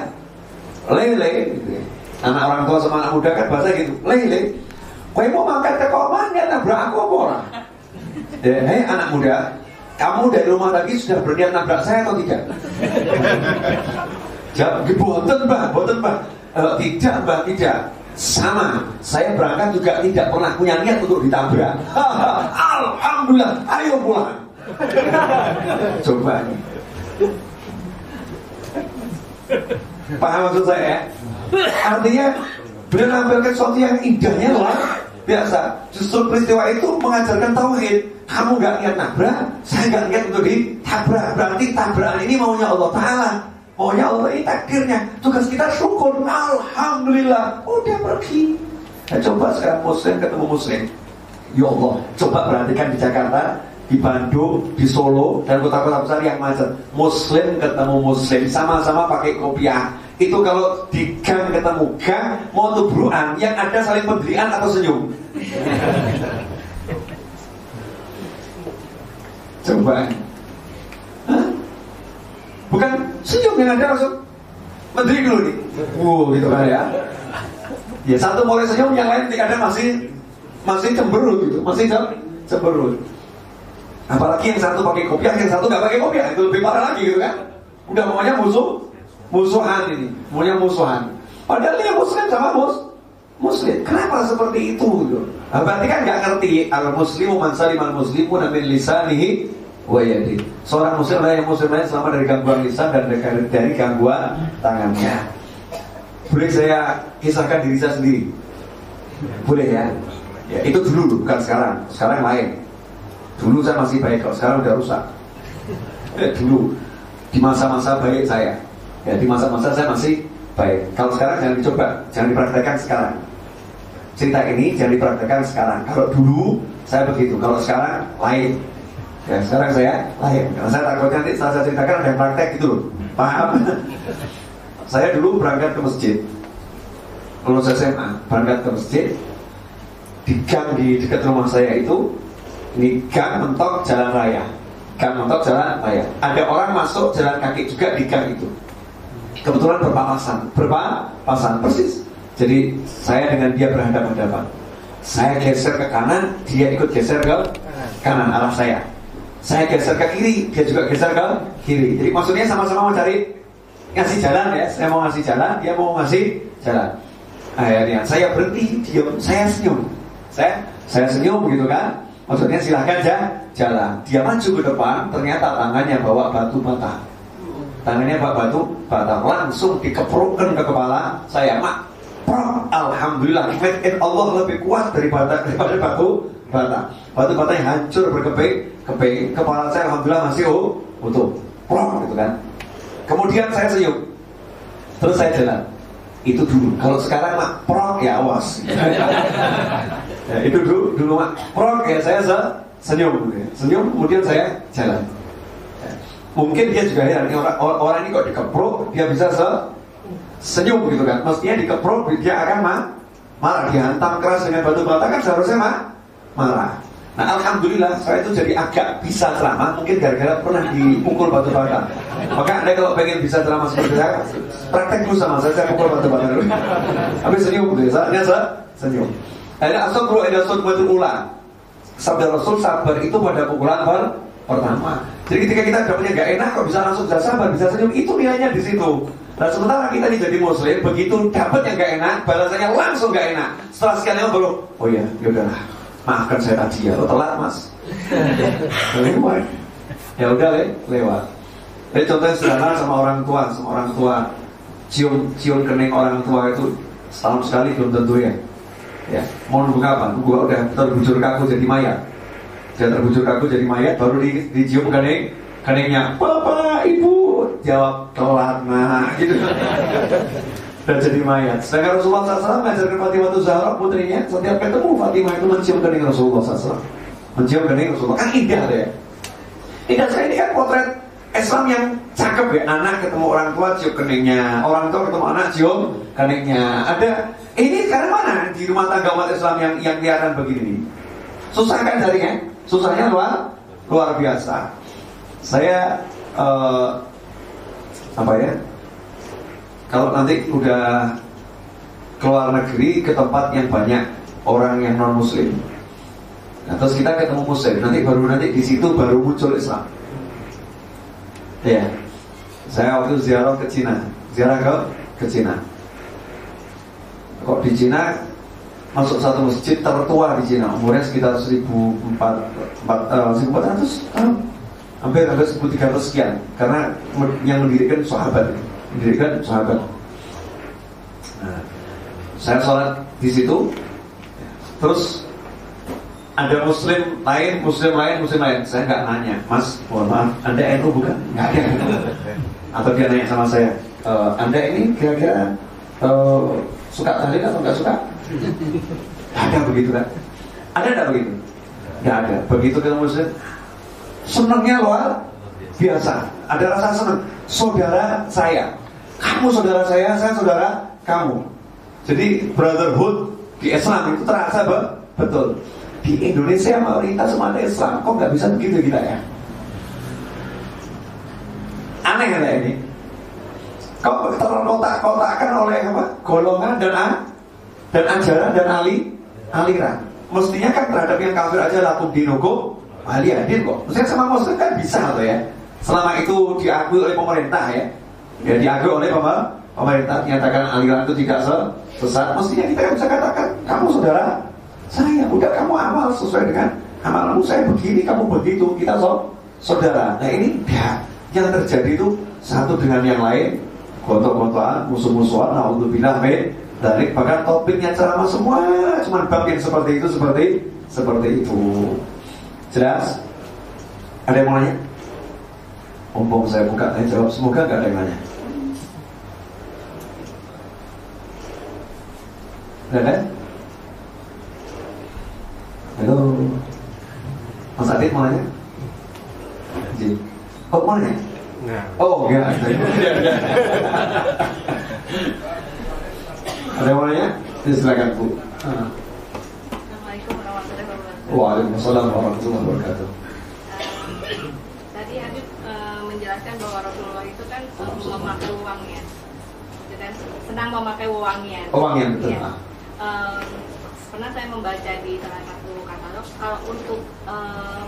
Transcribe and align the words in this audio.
Lele, 0.88 1.58
gitu 1.60 1.70
ya. 1.76 1.84
Anak 2.24 2.44
orang 2.48 2.64
tua 2.64 2.78
sama 2.80 2.96
anak 3.04 3.12
muda 3.20 3.30
kan 3.36 3.46
bahasa 3.52 3.76
gitu, 3.76 3.94
lele. 4.08 4.56
Makan 5.18 5.74
ke 5.82 5.88
koman 5.90 6.30
ya 6.38 6.46
nabrak 6.46 6.80
aku 6.90 6.98
apa 7.02 7.16
orang? 7.18 7.46
Ya, 8.46 8.62
hei 8.70 8.86
anak 8.86 9.10
muda, 9.10 9.50
kamu 9.98 10.30
dari 10.30 10.48
rumah 10.54 10.70
lagi 10.70 10.94
sudah 11.02 11.18
berniat 11.26 11.50
nabrak 11.50 11.82
saya 11.82 12.06
atau 12.06 12.22
tidak? 12.22 12.46
Jawab, 14.58 14.86
boten 14.94 15.40
mbak, 15.50 15.64
boten 15.74 15.98
mbak. 15.98 16.18
E, 16.54 16.62
tidak 16.78 17.16
mbak, 17.26 17.40
tidak. 17.50 17.78
Sama, 18.18 18.82
saya 19.02 19.34
berangkat 19.38 19.78
juga 19.78 20.02
tidak 20.02 20.34
pernah 20.34 20.52
punya 20.58 20.76
niat 20.82 20.98
untuk 21.02 21.22
ditabrak. 21.26 21.74
Alhamdulillah, 22.78 23.54
ayo 23.66 23.94
pulang. 24.02 24.38
Coba. 26.06 26.46
Paham 30.18 30.40
maksud 30.50 30.64
saya 30.66 30.82
ya? 30.86 31.00
Artinya 31.86 32.26
beliau 32.90 33.08
menampilkan 33.10 33.54
sesuatu 33.54 33.78
yang 33.78 33.98
indahnya 34.02 34.50
luar 34.54 35.07
biasa. 35.28 35.76
Justru 35.92 36.32
peristiwa 36.32 36.64
itu 36.72 36.88
mengajarkan 36.98 37.52
tauhid. 37.52 37.98
Kamu 38.28 38.60
gak 38.60 38.84
niat 38.84 38.96
nabrak, 39.00 39.40
saya 39.64 39.86
gak 39.88 40.06
niat 40.12 40.24
untuk 40.32 40.44
ditabrak. 40.48 41.26
Berarti 41.36 41.66
tabrakan 41.76 42.24
ini 42.24 42.36
maunya 42.40 42.68
Allah 42.72 42.90
Taala. 42.96 43.32
Maunya 43.78 44.06
Allah 44.10 44.28
ini 44.34 44.42
takdirnya. 44.42 45.00
Tugas 45.22 45.46
kita 45.52 45.68
syukur. 45.76 46.12
Alhamdulillah. 46.26 47.62
Udah 47.68 47.98
pergi. 48.02 48.58
Nah, 49.08 49.20
coba 49.24 49.56
sekarang 49.56 49.80
muslim 49.86 50.16
ketemu 50.20 50.46
muslim. 50.50 50.82
Ya 51.56 51.64
Allah, 51.64 51.94
coba 52.20 52.40
perhatikan 52.52 52.88
di 52.92 52.98
Jakarta, 53.00 53.42
di 53.88 53.96
Bandung, 53.96 54.68
di 54.76 54.84
Solo, 54.84 55.48
dan 55.48 55.64
kota-kota 55.64 56.04
besar 56.04 56.20
yang 56.20 56.36
macet. 56.44 56.68
Muslim 56.92 57.56
ketemu 57.64 57.96
muslim, 58.04 58.42
sama-sama 58.52 59.08
pakai 59.08 59.40
kopiah. 59.40 59.88
Itu 60.18 60.42
kalau 60.42 60.82
di 60.90 61.14
gang 61.22 61.54
ketemu 61.54 61.86
gang, 62.02 62.42
mau 62.50 62.74
tubruan, 62.74 63.38
yang 63.38 63.54
ada 63.54 63.86
saling 63.86 64.02
pendirian 64.02 64.50
atau 64.50 64.66
senyum. 64.66 65.14
Coba. 69.62 70.10
Hah? 71.30 71.46
Bukan 72.74 72.92
senyum 73.22 73.56
yang 73.62 73.78
ada 73.78 73.94
langsung 73.94 74.14
menteri 74.98 75.22
dulu 75.22 75.40
nih. 75.46 75.56
Wow, 76.02 76.34
gitu 76.34 76.48
kan 76.50 76.66
ya. 76.66 76.82
Ya 78.10 78.18
satu 78.18 78.42
mulai 78.42 78.66
senyum, 78.66 78.98
yang 78.98 79.14
lain 79.14 79.30
kadang 79.30 79.62
masih 79.70 80.10
masih 80.66 80.98
cemberut 80.98 81.46
gitu, 81.46 81.62
masih 81.62 81.86
cemberut. 82.50 82.98
Apalagi 84.08 84.56
yang 84.56 84.60
satu 84.64 84.82
pakai 84.82 85.06
kopiah, 85.06 85.36
yang 85.36 85.52
satu 85.52 85.70
nggak 85.70 85.84
pakai 85.84 86.00
kopiah, 86.02 86.32
itu 86.34 86.42
lebih 86.48 86.64
parah 86.66 86.90
lagi 86.90 87.06
gitu 87.06 87.20
kan. 87.22 87.38
Udah 87.92 88.04
maunya 88.08 88.34
musuh, 88.40 88.87
musuhan 89.32 89.92
ini, 89.92 90.08
maunya 90.32 90.56
musuhan. 90.56 91.12
Padahal 91.48 91.80
dia 91.80 91.96
muslim 91.96 92.26
sama 92.28 92.50
mus, 92.56 92.76
muslim. 93.40 93.78
Kenapa 93.88 94.28
seperti 94.28 94.76
itu? 94.76 94.88
Gitu? 95.08 95.20
Nah, 95.48 95.64
berarti 95.64 95.86
kan 95.88 96.00
nggak 96.04 96.20
ngerti 96.28 96.52
al 96.68 96.92
muslimu 96.92 97.36
man 97.40 97.56
salim 97.56 97.80
al 97.80 97.96
muslimu 97.96 98.36
min 98.52 98.64
lisanihi 98.68 99.48
wa 99.88 100.04
yadi. 100.04 100.36
Seorang 100.68 101.00
muslim 101.00 101.24
adalah 101.24 101.36
yang 101.40 101.48
muslim 101.48 101.70
lain 101.72 101.88
selama 101.88 102.08
dari 102.12 102.26
gangguan 102.28 102.60
lisan 102.68 102.88
dan 102.92 103.04
dari, 103.08 103.48
dari 103.48 103.72
gangguan 103.80 104.36
tangannya. 104.60 105.16
Boleh 106.28 106.52
saya 106.52 107.00
kisahkan 107.24 107.64
diri 107.64 107.80
saya 107.80 107.96
sendiri? 107.96 108.28
Boleh 109.48 109.72
ya? 109.72 109.86
Ya 110.52 110.60
itu 110.68 110.84
dulu 110.84 111.24
bukan 111.24 111.40
sekarang. 111.40 111.76
Sekarang 111.88 112.20
lain. 112.24 112.48
Dulu 113.40 113.64
saya 113.64 113.80
masih 113.80 114.02
baik, 114.04 114.26
kalau 114.26 114.36
sekarang 114.36 114.58
udah 114.66 114.74
rusak. 114.76 115.02
Eh, 116.18 116.34
dulu 116.36 116.74
di 117.30 117.38
masa-masa 117.38 118.02
baik 118.02 118.26
saya, 118.26 118.58
ya 119.08 119.16
di 119.16 119.26
masa-masa 119.26 119.72
saya 119.72 119.88
masih 119.88 120.28
baik. 120.60 120.92
Kalau 121.00 121.12
sekarang 121.16 121.38
jangan 121.40 121.56
dicoba, 121.64 121.88
jangan 122.12 122.30
dipraktekkan 122.36 122.76
sekarang. 122.76 123.16
Cerita 124.18 124.40
ini 124.52 124.66
jangan 124.76 124.92
dipraktekkan 125.00 125.42
sekarang. 125.48 125.80
Kalau 125.88 126.06
dulu 126.12 126.44
saya 126.84 127.08
begitu, 127.08 127.40
kalau 127.40 127.58
sekarang 127.64 128.04
lain. 128.20 128.52
Ya 129.28 129.38
sekarang 129.44 129.70
saya 129.72 129.94
lain. 130.20 130.46
Karena 130.56 130.70
saya 130.72 130.84
takut 130.92 131.10
nanti 131.12 131.32
setelah 131.36 131.52
saya 131.56 131.64
ceritakan 131.68 131.96
ada 132.00 132.08
yang 132.08 132.20
praktek 132.20 132.48
gitu 132.60 132.66
loh. 132.68 132.82
Paham? 133.16 133.48
saya 134.92 135.08
dulu 135.16 135.30
berangkat 135.40 135.72
ke 135.76 135.82
masjid. 135.84 136.16
Lulus 137.48 137.72
SMA, 137.72 138.08
berangkat 138.28 138.58
ke 138.64 138.70
masjid. 138.76 139.06
Di 140.28 140.34
gang 140.44 140.76
di 140.76 141.00
dekat 141.00 141.24
rumah 141.24 141.48
saya 141.48 141.80
itu 141.80 142.12
ini 142.76 143.00
gang 143.08 143.40
mentok 143.40 143.88
jalan 143.88 144.12
raya. 144.12 144.44
Gang 145.00 145.16
mentok 145.16 145.40
jalan 145.44 145.80
raya. 145.80 146.04
Ada 146.20 146.44
orang 146.44 146.72
masuk 146.76 147.16
jalan 147.16 147.40
kaki 147.40 147.72
juga 147.72 147.96
di 147.96 148.04
gang 148.08 148.36
itu. 148.36 148.48
Kebetulan 149.48 149.80
berpapasan, 149.80 150.38
berpapasan 150.52 151.64
persis. 151.64 152.04
Jadi 152.36 152.76
saya 152.84 153.32
dengan 153.32 153.56
dia 153.56 153.72
berhadapan-hadapan. 153.72 154.44
Saya 155.00 155.40
geser 155.40 155.80
ke 155.80 155.88
kanan, 155.88 156.36
dia 156.44 156.76
ikut 156.76 156.92
geser 156.92 157.24
ke 157.24 157.56
kanan 158.04 158.28
arah 158.28 158.52
saya. 158.52 158.84
Saya 159.40 159.64
geser 159.72 159.96
ke 159.96 160.04
kiri, 160.20 160.52
dia 160.52 160.68
juga 160.68 160.92
geser 160.92 161.16
ke 161.16 161.26
kiri. 161.64 161.96
Jadi 161.96 162.10
maksudnya 162.12 162.44
sama-sama 162.44 162.92
mau 162.92 162.94
cari 162.94 163.24
ngasih 163.96 164.20
jalan 164.20 164.52
ya. 164.52 164.68
Saya 164.68 164.88
mau 164.92 165.00
ngasih 165.08 165.24
jalan, 165.24 165.52
dia 165.64 165.72
mau 165.80 165.96
ngasih 165.96 166.24
jalan. 166.60 166.90
Akhirnya 167.56 168.00
saya 168.04 168.36
berhenti, 168.36 168.84
diam, 168.84 169.16
saya 169.16 169.48
senyum. 169.48 169.80
Saya 170.28 170.60
saya 170.92 171.08
senyum 171.08 171.48
begitu 171.48 171.72
kan. 171.72 171.96
Maksudnya 172.28 172.60
silahkan 172.60 173.00
jalan. 173.56 173.96
Dia 174.04 174.20
maju 174.28 174.50
ke 174.60 174.62
depan, 174.62 175.08
ternyata 175.08 175.56
tangannya 175.56 176.04
bawa 176.04 176.36
batu 176.36 176.60
bata. 176.60 177.07
Tangannya 177.86 178.16
bawa 178.18 178.34
batu 178.48 178.62
bata. 178.88 179.22
Langsung 179.22 179.82
dikeprukkan 179.84 180.56
ke 180.56 180.64
kepala 180.64 181.22
saya. 181.28 181.60
Mak, 181.62 181.88
Alhamdulillah, 182.72 183.56
in 183.84 183.96
Allah 184.04 184.26
lebih 184.44 184.68
kuat 184.68 184.92
daripada 184.92 185.48
daripada 185.48 185.76
batu 185.80 186.28
bata. 186.52 186.80
Batu 187.16 187.34
bata 187.34 187.52
yang 187.56 187.68
hancur 187.68 188.06
berkeping, 188.12 188.56
keping. 188.84 189.32
Kepala 189.32 189.72
saya 189.72 189.88
alhamdulillah 189.88 190.24
masih 190.32 190.46
oh, 190.48 190.84
utuh. 191.04 191.32
Plong 191.68 192.08
gitu 192.08 192.16
kan. 192.16 192.32
Kemudian 193.08 193.48
saya 193.52 193.68
senyum. 193.72 193.96
Terus 195.00 195.16
saya 195.20 195.32
jalan. 195.36 195.62
Itu 196.28 196.44
dulu. 196.44 196.76
Kalau 196.80 197.00
sekarang 197.00 197.40
mak 197.40 197.52
prok 197.64 198.04
ya 198.04 198.20
awas. 198.20 198.60
ya, 200.32 200.38
itu 200.44 200.60
dulu 200.64 200.96
dulu 201.00 201.14
mak 201.24 201.32
prok 201.56 201.88
ya 201.88 202.00
saya 202.04 202.20
se 202.24 202.38
senyum. 202.84 203.32
Senyum 203.56 203.92
kemudian 203.96 204.24
saya 204.24 204.60
jalan. 204.76 205.04
Ya. 206.38 206.44
Mungkin 206.46 206.66
dia 206.70 206.84
juga 206.86 207.02
heran 207.10 207.34
orang, 207.34 207.58
orang 207.58 207.98
ini 208.06 208.14
kok 208.14 208.26
dikeprok 208.30 208.76
dia 208.94 209.10
bisa 209.10 209.26
se 209.34 209.48
senyum 210.38 210.86
gitu 210.94 211.02
kan. 211.02 211.26
Mestinya 211.26 211.56
dikeprok 211.58 212.14
dia 212.22 212.38
akan 212.46 212.58
mah 212.62 212.80
marah 213.42 213.66
dihantam 213.74 214.22
keras 214.22 214.46
dengan 214.46 214.62
batu 214.70 214.86
bata 214.86 215.06
kan 215.10 215.20
seharusnya 215.26 215.58
mah 215.58 215.76
marah. 216.38 216.72
Nah 217.18 217.26
Alhamdulillah 217.42 217.98
saya 218.06 218.22
itu 218.22 218.30
jadi 218.30 218.54
agak 218.54 219.02
bisa 219.02 219.34
ceramah 219.42 219.74
Mungkin 219.82 219.98
gara-gara 219.98 220.38
pernah 220.38 220.70
dipukul 220.70 221.34
batu 221.34 221.50
bata 221.50 221.90
Maka 222.30 222.62
anda 222.62 222.78
kalau 222.78 222.94
pengen 222.94 223.26
bisa 223.26 223.42
ceramah 223.42 223.66
seperti 223.74 223.98
saya 223.98 224.22
Praktek 224.70 225.10
dulu 225.10 225.18
sama 225.18 225.42
saya, 225.42 225.58
saya 225.58 225.66
pukul 225.74 225.90
batu 225.98 226.14
bata 226.14 226.30
dulu 226.30 226.46
Habis 227.26 227.42
senyum 227.42 227.74
gitu 227.74 227.90
ya, 227.90 228.22
saya 228.22 228.42
senyum 228.78 229.10
Ada 229.58 229.90
asal 229.90 230.06
ada 230.14 230.38
asal 230.46 230.62
ulang 230.62 231.26
Sabda 231.98 232.30
Rasul 232.30 232.62
sabar 232.62 232.94
itu 233.02 233.18
pada 233.18 233.50
pukulan 233.50 233.82
per 233.82 234.02
pertama 234.46 235.02
Jadi 235.28 235.40
ketika 235.44 235.62
kita 235.68 235.80
dapatnya 235.92 236.12
gak 236.16 236.30
enak 236.40 236.50
kok 236.56 236.66
bisa 236.72 236.80
langsung 236.88 237.06
bisa 237.08 237.20
sabar, 237.20 237.48
bisa 237.52 237.66
senyum 237.76 237.92
Itu 237.92 238.12
nilainya 238.16 238.50
di 238.56 238.62
situ 238.64 238.90
Nah 239.38 239.52
sementara 239.52 239.92
kita 239.92 240.08
ini 240.08 240.18
jadi 240.18 240.38
muslim 240.40 240.76
Begitu 240.80 241.16
dapat 241.36 241.62
yang 241.68 241.76
gak 241.76 241.92
enak 242.00 242.16
Balasannya 242.24 242.70
langsung 242.72 243.12
gak 243.12 243.36
enak 243.36 243.50
Setelah 243.76 243.96
sekian 244.00 244.16
lama 244.24 244.30
baru 244.32 244.50
Oh 244.80 244.88
iya, 244.88 245.04
yaudahlah 245.20 245.78
maafkan 246.08 246.40
saya 246.40 246.56
tadi 246.64 246.88
ya, 246.88 246.96
lo 246.96 247.04
telat 247.04 247.36
mas. 247.36 247.68
lewat. 249.04 249.44
Ya 250.16 250.32
udah 250.32 250.50
le, 250.56 250.64
lewat. 250.88 251.24
Jadi 251.92 252.04
contohnya 252.08 252.36
sederhana 252.40 252.74
sama 252.80 252.94
orang 253.04 253.20
tua, 253.28 253.42
sama 253.52 253.68
orang 253.76 253.90
tua 253.94 254.16
cium 254.88 255.28
cium 255.36 255.68
kening 255.68 255.92
orang 255.92 256.24
tua 256.24 256.56
itu 256.56 256.72
setahun 257.12 257.52
sekali 257.52 257.76
belum 257.76 257.92
tentu 257.92 258.16
ya. 258.24 258.34
Ya, 259.08 259.24
mau 259.52 259.64
nunggu 259.64 259.80
kapan? 259.80 260.20
Nunggu 260.20 260.48
udah 260.48 260.62
terbujur 260.76 261.16
kaku 261.20 261.44
jadi 261.48 261.66
mayat. 261.68 262.00
Dia 262.78 262.94
terbujur 262.94 263.26
kaku 263.26 263.50
jadi 263.50 263.66
mayat, 263.66 263.98
baru 263.98 264.22
di, 264.22 264.54
dicium 264.54 264.94
kening, 264.94 265.34
keningnya, 265.66 266.14
Bapak, 266.22 266.86
Ibu, 266.86 267.16
jawab 267.66 268.14
telat, 268.14 268.62
nah 268.70 269.10
gitu 269.18 269.34
dan 270.88 271.04
jadi 271.04 271.20
mayat. 271.20 271.60
Sedangkan 271.60 272.00
Rasulullah 272.00 272.40
SAW 272.40 272.64
mengajarkan 272.64 272.98
Fatimah 273.04 273.30
itu 273.36 273.40
Zahra 273.44 273.72
putrinya 273.76 274.20
setiap 274.32 274.56
ketemu 274.56 274.90
Fatimah 274.96 275.34
itu 275.36 275.46
mencium 275.52 275.78
kening 275.84 276.04
Rasulullah 276.08 276.42
SAW. 276.48 276.80
Mencium 277.36 277.64
kening 277.68 277.88
Rasulullah. 277.92 278.20
Kan 278.24 278.30
indah 278.32 278.62
deh. 278.72 278.88
Indah 279.92 280.08
saya 280.08 280.24
ini 280.32 280.36
kan 280.40 280.50
potret 280.56 280.88
Islam 281.36 281.64
yang 281.68 281.84
cakep 282.16 282.48
ya. 282.56 282.64
Anak 282.72 282.96
ketemu 283.04 283.26
orang 283.28 283.50
tua 283.52 283.70
cium 283.76 283.94
keningnya, 284.00 284.64
orang 284.64 284.88
tua 284.88 285.02
ketemu 285.12 285.26
anak 285.28 285.48
cium 285.52 285.80
keningnya. 286.16 286.64
Ada 286.88 287.10
ini 287.60 287.78
sekarang 287.92 288.12
mana 288.16 288.36
di 288.56 288.64
rumah 288.64 288.88
tangga 288.88 289.12
umat 289.12 289.30
Islam 289.36 289.56
yang 289.60 289.74
yang 289.84 289.96
kelihatan 290.00 290.40
begini? 290.40 290.76
Susah 291.52 291.84
kan 291.84 292.00
carinya? 292.00 292.32
Susahnya 292.68 293.10
luar 293.10 293.56
luar 293.88 294.20
biasa. 294.20 294.76
Saya 295.42 296.04
uh, 296.36 297.00
apa 298.20 298.34
ya? 298.38 298.54
kalau 299.88 300.12
nanti 300.12 300.44
udah 300.52 301.16
keluar 302.20 302.52
negeri 302.52 303.00
ke 303.04 303.16
tempat 303.16 303.56
yang 303.56 303.72
banyak 303.72 304.04
orang 304.44 304.84
yang 304.84 305.00
non 305.00 305.16
muslim 305.20 305.56
nah, 306.68 306.76
terus 306.76 307.00
kita 307.00 307.16
ketemu 307.16 307.44
muslim. 307.48 307.76
Nanti 307.80 308.04
baru 308.04 308.22
nanti 308.28 308.52
di 308.52 308.60
situ 308.64 308.88
baru 308.92 309.24
muncul 309.24 309.56
Islam. 309.56 309.88
Ya 311.64 311.88
saya 312.68 313.00
waktu 313.00 313.16
ziarah 313.24 313.56
ke 313.56 313.68
Cina. 313.72 314.04
Ziarah 314.36 314.60
ke 314.60 314.74
ke 315.24 315.26
Cina. 315.32 315.64
Kok 317.48 317.64
di 317.64 317.72
Cina 317.72 318.27
masuk 318.98 319.22
satu 319.22 319.46
masjid 319.46 319.78
tertua 319.78 320.42
di 320.42 320.44
Cina 320.50 320.74
umurnya 320.74 321.06
sekitar 321.06 321.38
1400 321.38 322.18
tahun 324.10 324.34
hampir 324.98 325.30
hampir 325.30 325.46
1300 325.46 326.02
sekian 326.02 326.42
karena 326.58 326.98
yang 327.46 327.62
mendirikan 327.62 328.02
sahabat 328.02 328.58
mendirikan 328.98 329.32
sahabat. 329.44 329.80
Nah, 331.44 331.62
saya 332.42 332.60
sholat 332.66 332.92
di 333.20 333.30
situ, 333.30 333.70
terus 334.80 335.26
ada 336.38 336.66
muslim 336.66 337.22
lain, 337.26 337.54
muslim 337.66 337.94
lain, 337.98 338.16
muslim 338.26 338.42
lain. 338.42 338.60
Saya 338.64 338.90
nggak 338.90 339.02
nanya, 339.06 339.36
Mas, 339.50 339.82
mohon 339.90 340.10
maaf, 340.10 340.30
Anda 340.46 340.82
NU 340.82 340.90
bukan? 340.94 341.18
Nggak 341.34 341.48
ada. 341.54 341.62
Atau 342.74 342.92
dia 342.94 343.06
nanya 343.10 343.26
sama 343.26 343.46
saya, 343.50 343.74
e, 344.06 344.12
Anda 344.38 344.60
ini 344.70 344.94
kira-kira 344.98 345.58
uh, 346.04 346.62
suka 346.94 347.26
tahlil 347.26 347.42
atau 347.42 347.60
nggak 347.62 347.78
suka? 347.78 347.94
Ada 349.38 349.58
begitu 349.68 349.90
kan? 349.96 350.06
Ada 350.76 350.88
nggak 350.94 351.08
begitu? 351.14 351.32
Nggak 352.04 352.16
ada. 352.24 352.36
Begitu 352.52 352.78
kita 352.84 352.96
muslim, 353.00 353.28
senangnya 354.28 354.76
luar 354.84 355.10
biasa. 355.80 356.14
Ada 356.52 356.66
rasa 356.76 356.88
senang. 356.94 357.22
Saudara 357.48 358.28
saya, 358.28 358.76
kamu 359.24 359.48
saudara 359.56 359.82
saya, 359.88 360.20
saya 360.20 360.34
saudara 360.36 360.68
kamu. 361.08 361.40
Jadi 362.04 362.52
brotherhood 362.52 363.32
di 363.64 363.72
Islam 363.72 364.16
itu 364.16 364.24
terasa 364.28 364.68
betul. 365.16 365.56
Di 366.04 366.16
Indonesia 366.20 366.80
mayoritas 366.80 367.36
umat 367.36 367.56
Islam 367.60 368.00
kok 368.04 368.14
nggak 368.16 368.32
bisa 368.36 368.46
begitu 368.56 368.80
kita 368.92 369.00
ya? 369.00 369.18
Aneh 372.08 372.28
ya 372.32 372.52
ini. 372.64 372.74
Kok 374.00 374.40
terkotak-kotakan 374.40 375.52
oleh 375.68 375.80
apa? 375.84 376.04
Golongan 376.24 376.80
dan 376.80 376.94
a, 376.96 377.08
dan 377.92 378.04
ajaran 378.08 378.52
dan 378.52 378.68
ali 378.68 378.96
aliran. 379.52 379.98
Mestinya 380.28 380.70
kan 380.76 380.86
terhadap 380.92 381.18
yang 381.24 381.34
kafir 381.36 381.60
aja 381.64 381.80
laku 381.80 382.12
dinukum 382.12 382.76
waliadin 383.08 383.64
kok. 383.64 383.80
Mestinya 383.88 384.08
sama 384.12 384.24
muslim 384.36 384.56
kan 384.60 384.76
bisa 384.76 385.00
tuh 385.16 385.24
ya. 385.24 385.38
Selama 385.80 386.20
itu 386.20 386.36
diakui 386.60 387.00
oleh 387.00 387.16
pemerintah 387.16 387.64
ya. 387.72 387.84
Ya 388.44 388.56
diakui 388.60 388.92
oleh 388.92 389.10
pemerintah. 389.76 390.18
Menyatakan 390.28 390.64
aliran 390.68 391.08
itu 391.08 391.14
tidak 391.24 391.40
sesat. 391.96 392.36
Mestinya 392.36 392.66
kita 392.76 392.82
bisa 392.92 393.08
katakan 393.08 393.48
kamu 393.64 393.86
saudara 393.96 394.26
saya 394.88 395.28
udah 395.28 395.52
kamu 395.52 395.74
amal 395.76 396.08
sesuai 396.16 396.52
dengan 396.52 396.68
amalmu. 397.04 397.44
Saya 397.44 397.68
begini 397.68 398.04
kamu 398.04 398.28
begitu. 398.40 398.76
Kita 398.76 399.00
so, 399.00 399.32
saudara. 399.64 400.20
Nah 400.20 400.28
ini 400.28 400.60
ya, 400.68 401.00
yang 401.36 401.52
terjadi 401.52 401.96
itu 401.96 402.16
satu 402.44 402.76
dengan 402.76 403.04
yang 403.04 403.24
lain. 403.24 403.60
Gontok-gontokan 404.08 404.88
musuh-musuhan 404.88 405.52
naudzubillah 405.52 406.24
min 406.24 406.56
dari 406.78 407.10
bahkan 407.14 407.42
topiknya 407.42 407.90
ceramah 407.98 408.30
semua 408.30 408.62
cuma 409.02 409.26
bab 409.26 409.50
yang 409.50 409.58
seperti 409.58 409.98
itu 409.98 410.08
seperti 410.14 410.46
seperti 410.88 411.28
itu 411.42 411.60
jelas 412.70 413.18
ada 414.30 414.38
yang 414.38 414.50
mau 414.50 414.62
nanya 414.62 414.78
Mumpung 416.18 416.50
saya 416.50 416.66
buka, 416.66 416.98
saya 416.98 417.06
jawab 417.14 417.30
semoga 417.30 417.70
gak 417.70 417.78
ada 417.78 417.94
yang 417.94 418.02
nanya. 418.02 418.18
Gak 422.90 423.06
ada? 423.06 423.22
Halo 426.02 426.34
Mas 427.78 427.94
Adit 427.94 428.10
mau 428.10 428.26
nanya? 428.26 428.42
Ji. 430.02 430.18
Oh 430.74 430.82
mau 430.82 430.98
nanya? 430.98 431.22
Nah. 431.70 431.86
Oh 432.02 432.26
enggak 432.26 432.50
Ada 436.78 436.94
yang 436.94 436.98
mau 437.02 437.10
nanya? 437.10 437.28
Silakan 437.66 438.10
Bu 438.14 438.26
Assalamualaikum 438.38 440.34
warahmatullahi 440.38 440.86
wabarakatuh 440.86 441.34
Waalaikumsalam 441.34 442.06
warahmatullahi 442.14 442.64
wabarakatuh 442.70 443.08
Tadi 444.94 445.16
Habib 445.18 445.46
uh, 445.66 446.00
menjelaskan 446.06 446.54
bahwa 446.62 446.80
Rasulullah 446.86 447.26
itu 447.26 447.44
kan 447.50 447.62
memakai 447.82 448.50
uangnya 448.54 449.02
dan 449.98 450.14
senang 450.46 450.70
memakai 450.70 451.10
uangnya. 451.10 451.62
Uangnya 451.74 452.06
betul. 452.14 452.30
Ya 452.38 452.54
um, 453.02 453.42
pernah 454.14 454.30
saya 454.34 454.48
membaca 454.50 454.92
di 455.02 455.14
salah 455.22 455.42
satu 455.46 455.74
katalog 455.86 456.28
kalau 456.38 456.60
untuk 456.70 457.02
um, 457.26 457.88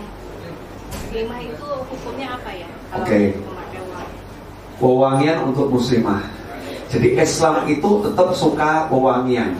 muslimah 0.90 1.40
itu 1.42 1.68
hukumnya 1.86 2.26
apa 2.38 2.50
ya 2.54 2.68
kalau 2.90 3.06
okay. 3.06 3.38
memakai 3.38 3.80
uang 3.82 4.08
wewangian 4.80 5.38
untuk 5.46 5.66
muslimah 5.70 6.39
jadi 6.90 7.22
Islam 7.22 7.64
itu 7.70 8.02
tetap 8.04 8.34
suka 8.34 8.90
wewangian 8.90 9.54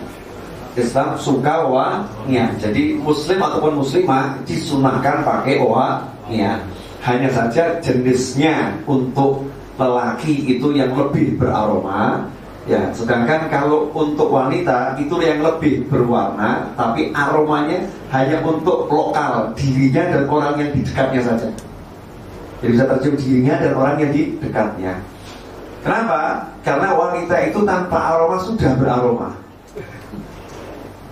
Islam 0.75 1.15
suka 1.17 1.65
wewangian 1.67 2.59
jadi 2.59 2.99
muslim 2.99 3.39
ataupun 3.41 3.81
muslimah 3.81 4.43
disunahkan 4.45 5.23
pakai 5.23 5.63
wewangian 5.63 6.61
hanya 7.01 7.31
saja 7.33 7.81
jenisnya 7.81 8.77
untuk 8.85 9.49
lelaki 9.81 10.59
itu 10.59 10.77
yang 10.77 10.93
lebih 10.93 11.41
beraroma 11.41 12.29
Ya, 12.69 12.93
sedangkan 12.93 13.49
kalau 13.49 13.89
untuk 13.97 14.29
wanita 14.29 14.95
itu 15.01 15.17
yang 15.19 15.41
lebih 15.41 15.89
berwarna, 15.89 16.71
tapi 16.77 17.09
aromanya 17.17 17.83
hanya 18.13 18.45
untuk 18.45 18.85
lokal 18.87 19.57
dirinya 19.57 20.13
dan 20.13 20.23
orang 20.29 20.55
yang 20.61 20.71
di 20.77 20.85
dekatnya 20.85 21.25
saja. 21.25 21.49
Jadi 22.61 22.71
bisa 22.77 22.85
tercium 22.85 23.17
dirinya 23.17 23.55
dan 23.65 23.73
orang 23.73 23.97
yang 24.05 24.11
di 24.13 24.23
dekatnya. 24.39 24.95
Kenapa? 25.81 26.45
Karena 26.61 26.93
wanita 26.93 27.37
itu 27.49 27.61
tanpa 27.65 27.99
aroma 28.13 28.37
sudah 28.45 28.73
beraroma. 28.77 29.31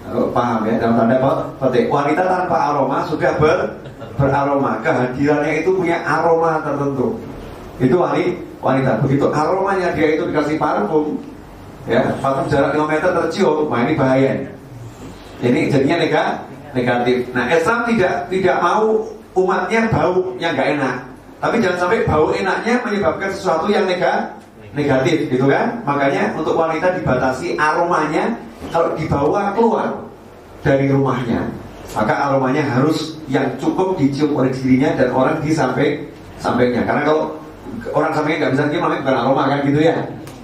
Oh, 0.09 0.33
paham 0.33 0.65
ya 0.65 0.81
dalam 0.81 1.05
tanda 1.05 1.17
petik? 1.61 1.93
Wanita 1.93 2.25
tanpa 2.25 2.57
aroma 2.73 3.05
sudah 3.09 3.33
ber, 3.37 3.77
beraroma. 4.17 4.81
Kehadirannya 4.81 5.65
itu 5.65 5.71
punya 5.73 6.01
aroma 6.05 6.61
tertentu. 6.65 7.17
Itu 7.81 7.97
wanita 8.01 8.49
wanita. 8.61 9.05
Begitu 9.05 9.27
aromanya 9.31 9.89
dia 9.95 10.19
itu 10.19 10.25
dikasih 10.29 10.57
parfum 10.59 11.19
ya 11.89 12.05
parfum 12.21 12.45
jarak 12.53 12.77
5 12.77 12.85
meter 12.85 13.11
tercium 13.15 13.71
nah 13.71 13.81
ini 13.87 13.93
bahaya. 13.97 14.33
Ini 15.39 15.61
jadinya 15.71 15.97
negatif. 16.75 17.31
Nah 17.31 17.47
Islam 17.47 17.87
tidak 17.87 18.27
tidak 18.27 18.57
mau 18.59 19.07
umatnya 19.39 19.87
bau 19.87 20.35
yang 20.43 20.53
gak 20.59 20.77
enak. 20.77 20.97
Tapi 21.39 21.63
jangan 21.63 21.79
sampai 21.87 22.03
bau 22.03 22.35
enaknya 22.35 22.83
menyebabkan 22.83 23.31
sesuatu 23.31 23.71
yang 23.71 23.87
negatif 23.87 24.38
negatif 24.79 25.27
gitu 25.27 25.51
kan? 25.51 25.83
Makanya 25.83 26.39
untuk 26.39 26.55
wanita 26.55 26.95
dibatasi 26.95 27.59
aromanya 27.59 28.39
kalau 28.71 28.95
dibawa 28.95 29.51
keluar 29.59 30.07
dari 30.63 30.87
rumahnya 30.91 31.51
maka 31.97 32.15
aromanya 32.29 32.61
harus 32.61 33.17
yang 33.33 33.57
cukup 33.57 33.97
dicium 33.97 34.37
oleh 34.37 34.53
dirinya 34.53 34.93
dan 34.93 35.09
orang 35.13 35.41
di 35.41 35.57
samping 35.57 36.05
sampingnya. 36.37 36.85
Karena 36.85 37.09
kalau 37.09 37.41
orang 37.97 38.13
sampingnya 38.13 38.39
nggak 38.45 38.53
bisa 38.57 38.65
cium 38.69 38.83
namanya 38.85 39.01
bukan 39.05 39.17
aroma 39.17 39.43
kan 39.49 39.59
gitu 39.65 39.81
ya? 39.81 39.97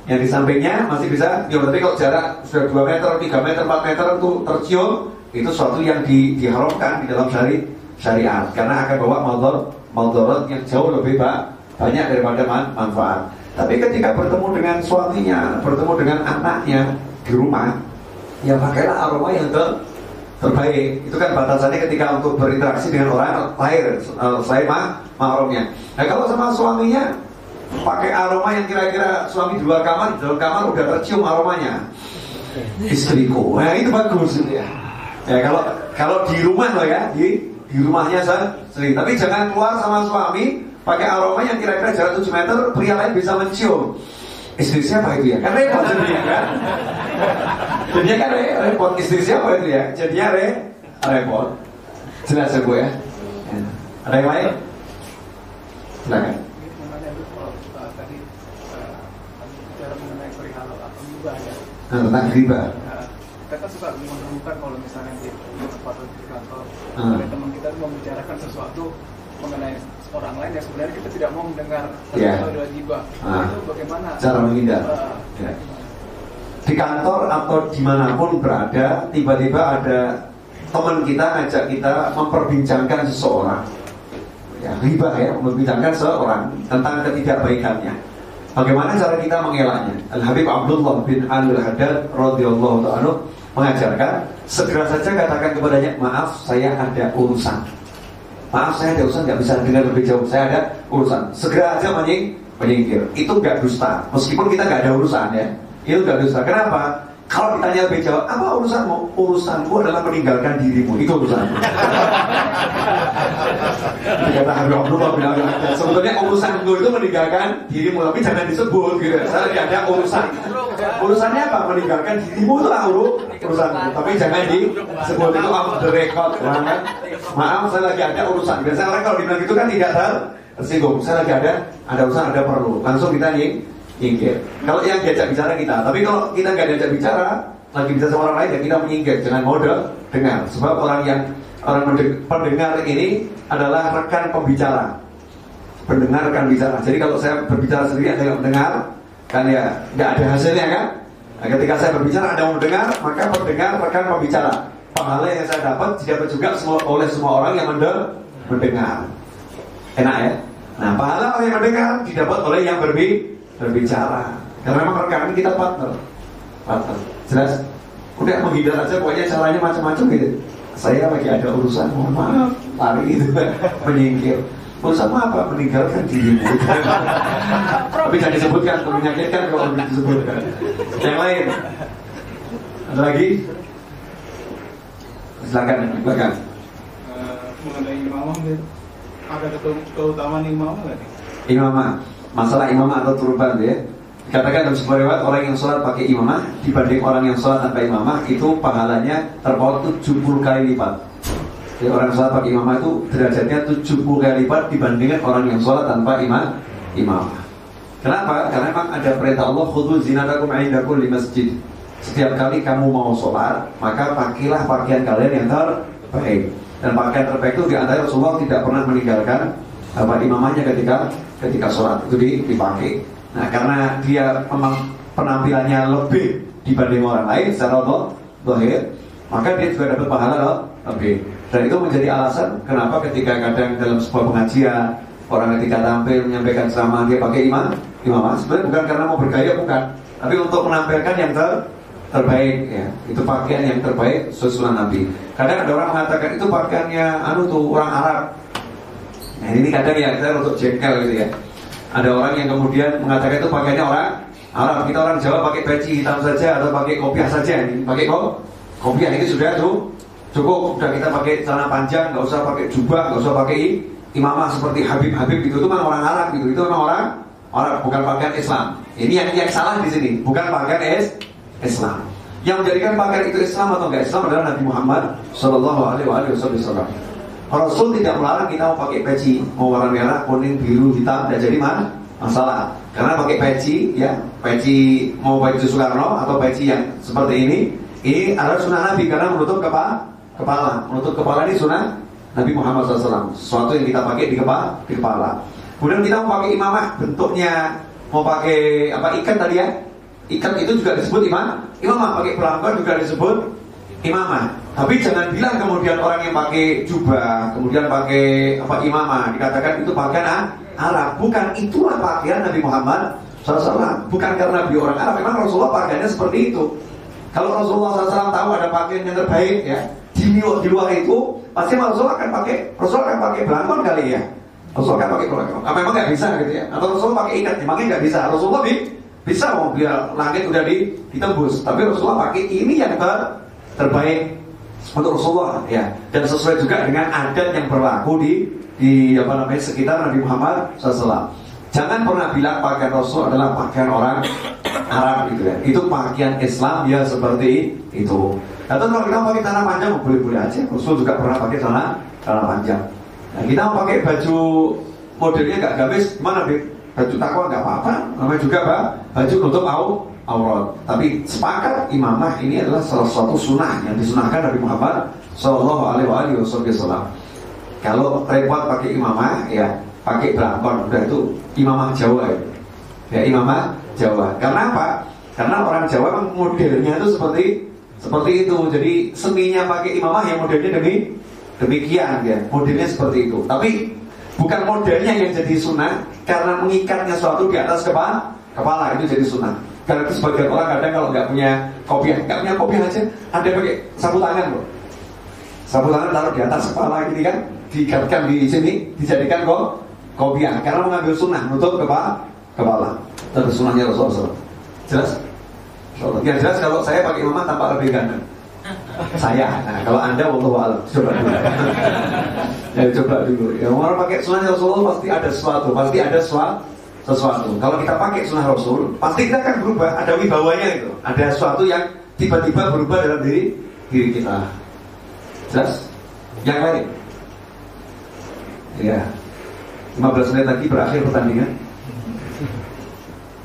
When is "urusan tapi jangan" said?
122.89-124.43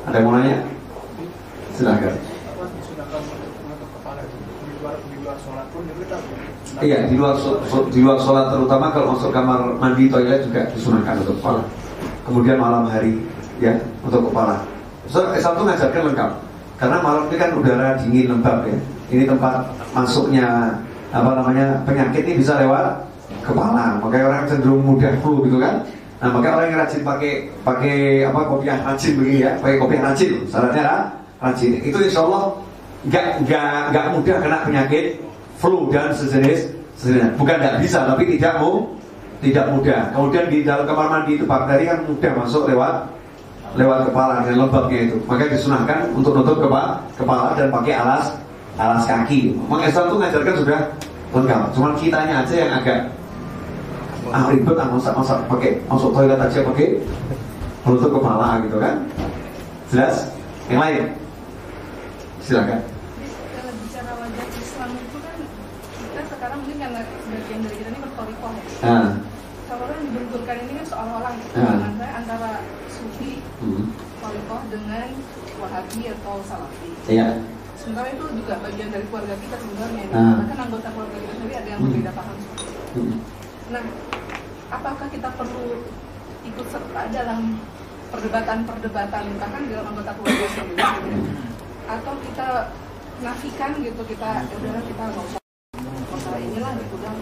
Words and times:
Ada 0.10 0.16
yang 0.18 0.26
mau 0.26 0.34
nanya? 0.40 0.58
Silahkan 1.78 2.29
Iya 6.80 7.12
di 7.12 7.16
luar 7.20 7.36
di 7.92 8.00
luar 8.00 8.18
sholat 8.24 8.56
terutama 8.56 8.88
kalau 8.96 9.12
masuk 9.12 9.36
kamar 9.36 9.76
mandi 9.76 10.08
toilet 10.08 10.48
juga 10.48 10.64
disunahkan 10.72 11.20
untuk 11.28 11.36
kepala. 11.44 11.62
Kemudian 12.24 12.56
malam 12.56 12.88
hari 12.88 13.20
ya 13.60 13.76
untuk 14.00 14.32
kepala. 14.32 14.64
So, 15.12 15.26
Islam 15.36 15.60
itu 15.60 15.64
ngajarkan 15.68 16.04
lengkap 16.14 16.32
karena 16.80 16.98
malam 17.04 17.24
ini 17.28 17.36
kan 17.36 17.52
udara 17.58 18.00
dingin 18.00 18.32
lembab 18.32 18.64
ya. 18.64 18.78
Ini 19.12 19.24
tempat 19.28 19.68
masuknya 19.92 20.78
apa 21.12 21.30
namanya 21.36 21.84
penyakit 21.84 22.24
ini 22.24 22.40
bisa 22.40 22.56
lewat 22.64 23.04
kepala. 23.44 24.00
Makanya 24.00 24.26
orang 24.32 24.48
cenderung 24.48 24.86
mudah 24.86 25.12
flu 25.20 25.44
gitu 25.44 25.60
kan. 25.60 25.84
Nah 26.24 26.32
makanya 26.32 26.54
orang 26.64 26.68
yang 26.72 26.80
rajin 26.84 27.02
pakai 27.04 27.32
pakai 27.68 27.96
apa 28.24 28.40
kopi 28.48 28.66
yang 28.72 28.80
rajin 28.88 29.12
begini 29.20 29.40
ya, 29.44 29.52
pakai 29.60 29.76
kopi 29.76 29.94
yang 30.00 30.06
rajin. 30.08 30.32
Syaratnya 30.48 30.84
rajin. 31.44 31.72
Itu 31.84 31.98
insya 32.00 32.24
Allah 32.24 32.44
nggak 33.04 33.26
nggak 33.44 33.72
nggak 33.92 34.06
mudah 34.16 34.38
kena 34.40 34.58
penyakit 34.64 35.06
flu 35.60 35.92
dan 35.92 36.16
sejenis 36.16 36.72
sejenis. 36.96 37.36
Bukan 37.36 37.56
tidak 37.60 37.76
bisa, 37.84 38.08
tapi 38.08 38.24
tidak 38.36 38.54
mau 38.64 38.88
tidak 39.40 39.66
mudah. 39.72 40.02
Kemudian 40.12 40.46
di 40.52 40.60
dalam 40.68 40.84
kamar 40.88 41.08
mandi 41.08 41.40
itu 41.40 41.46
bakteri 41.48 41.88
kan 41.88 42.04
mudah 42.08 42.32
masuk 42.44 42.68
lewat 42.68 43.08
lewat 43.78 44.00
kepala 44.12 44.44
dan 44.44 44.56
lembabnya 44.56 45.00
itu. 45.12 45.18
Maka 45.28 45.48
disunahkan 45.48 46.12
untuk 46.12 46.36
nutup 46.36 46.58
kepala, 46.60 47.00
kepala 47.16 47.56
dan 47.56 47.72
pakai 47.72 47.94
alas 47.96 48.36
alas 48.80 49.04
kaki. 49.08 49.56
Memang 49.56 49.84
Islam 49.84 50.12
itu 50.12 50.18
ngajarkan 50.20 50.56
sudah 50.64 50.80
lengkap. 51.36 51.62
Cuman 51.76 51.92
kitanya 52.00 52.44
aja 52.44 52.56
yang 52.56 52.72
agak 52.80 53.00
ah 54.30 54.46
ribet 54.52 54.78
ah 54.78 54.88
masak 54.94 55.14
masak 55.16 55.40
pakai 55.50 55.72
masuk 55.90 56.14
toilet 56.14 56.38
aja 56.38 56.60
pakai 56.62 56.88
menutup 57.88 58.12
kepala 58.20 58.60
gitu 58.64 58.78
kan. 58.80 58.96
Jelas? 59.92 60.16
Yang 60.68 60.80
lain? 60.84 61.04
Silakan. 62.44 62.82
sebagian 67.30 67.60
dari 67.66 67.76
kita 67.78 67.90
ini 67.94 68.00
bertorikoh 68.02 68.52
ya. 68.58 68.64
Ah. 68.80 69.12
Kalau 69.68 69.86
orang 69.86 70.02
dibenturkan 70.08 70.56
ini 70.66 70.72
kan 70.80 70.86
seolah-olah 70.88 71.34
ah. 71.36 71.92
saya 72.00 72.14
antara 72.24 72.52
sufi, 72.88 73.44
hmm. 73.60 73.92
dengan 74.72 75.08
wahabi 75.60 76.02
atau 76.16 76.36
salafi. 76.48 76.90
Iya. 77.12 77.44
Sementara 77.76 78.08
itu 78.12 78.26
juga 78.40 78.60
bagian 78.64 78.90
dari 78.92 79.06
keluarga 79.12 79.36
kita 79.36 79.56
sebenarnya. 79.60 80.06
Ah. 80.16 80.36
Bahkan 80.44 80.58
anggota 80.58 80.88
keluarga 80.96 81.18
kita 81.20 81.34
sendiri 81.36 81.56
ada 81.60 81.70
yang 81.70 81.82
hmm. 81.84 81.92
berbeda 81.92 82.12
paham. 82.16 82.38
Hmm. 82.96 83.16
Nah, 83.70 83.84
apakah 84.72 85.08
kita 85.12 85.30
perlu 85.36 85.68
ikut 86.48 86.68
serta 86.72 87.02
dalam 87.12 87.42
perdebatan-perdebatan 88.10 89.24
bahkan 89.38 89.62
dalam 89.68 89.86
anggota 89.92 90.12
keluarga 90.18 90.48
sendiri? 90.56 90.80
Hmm. 90.80 91.48
Atau 91.90 92.14
kita 92.24 92.48
nafikan 93.20 93.72
gitu 93.84 94.02
kita 94.08 94.30
ya 94.48 94.56
udahlah 94.56 94.84
kita 94.88 95.04
nggak 95.12 95.26
usah 95.28 95.40
masalah 96.08 96.40
inilah 96.40 96.72
gitu 96.80 96.98
kan 97.04 97.16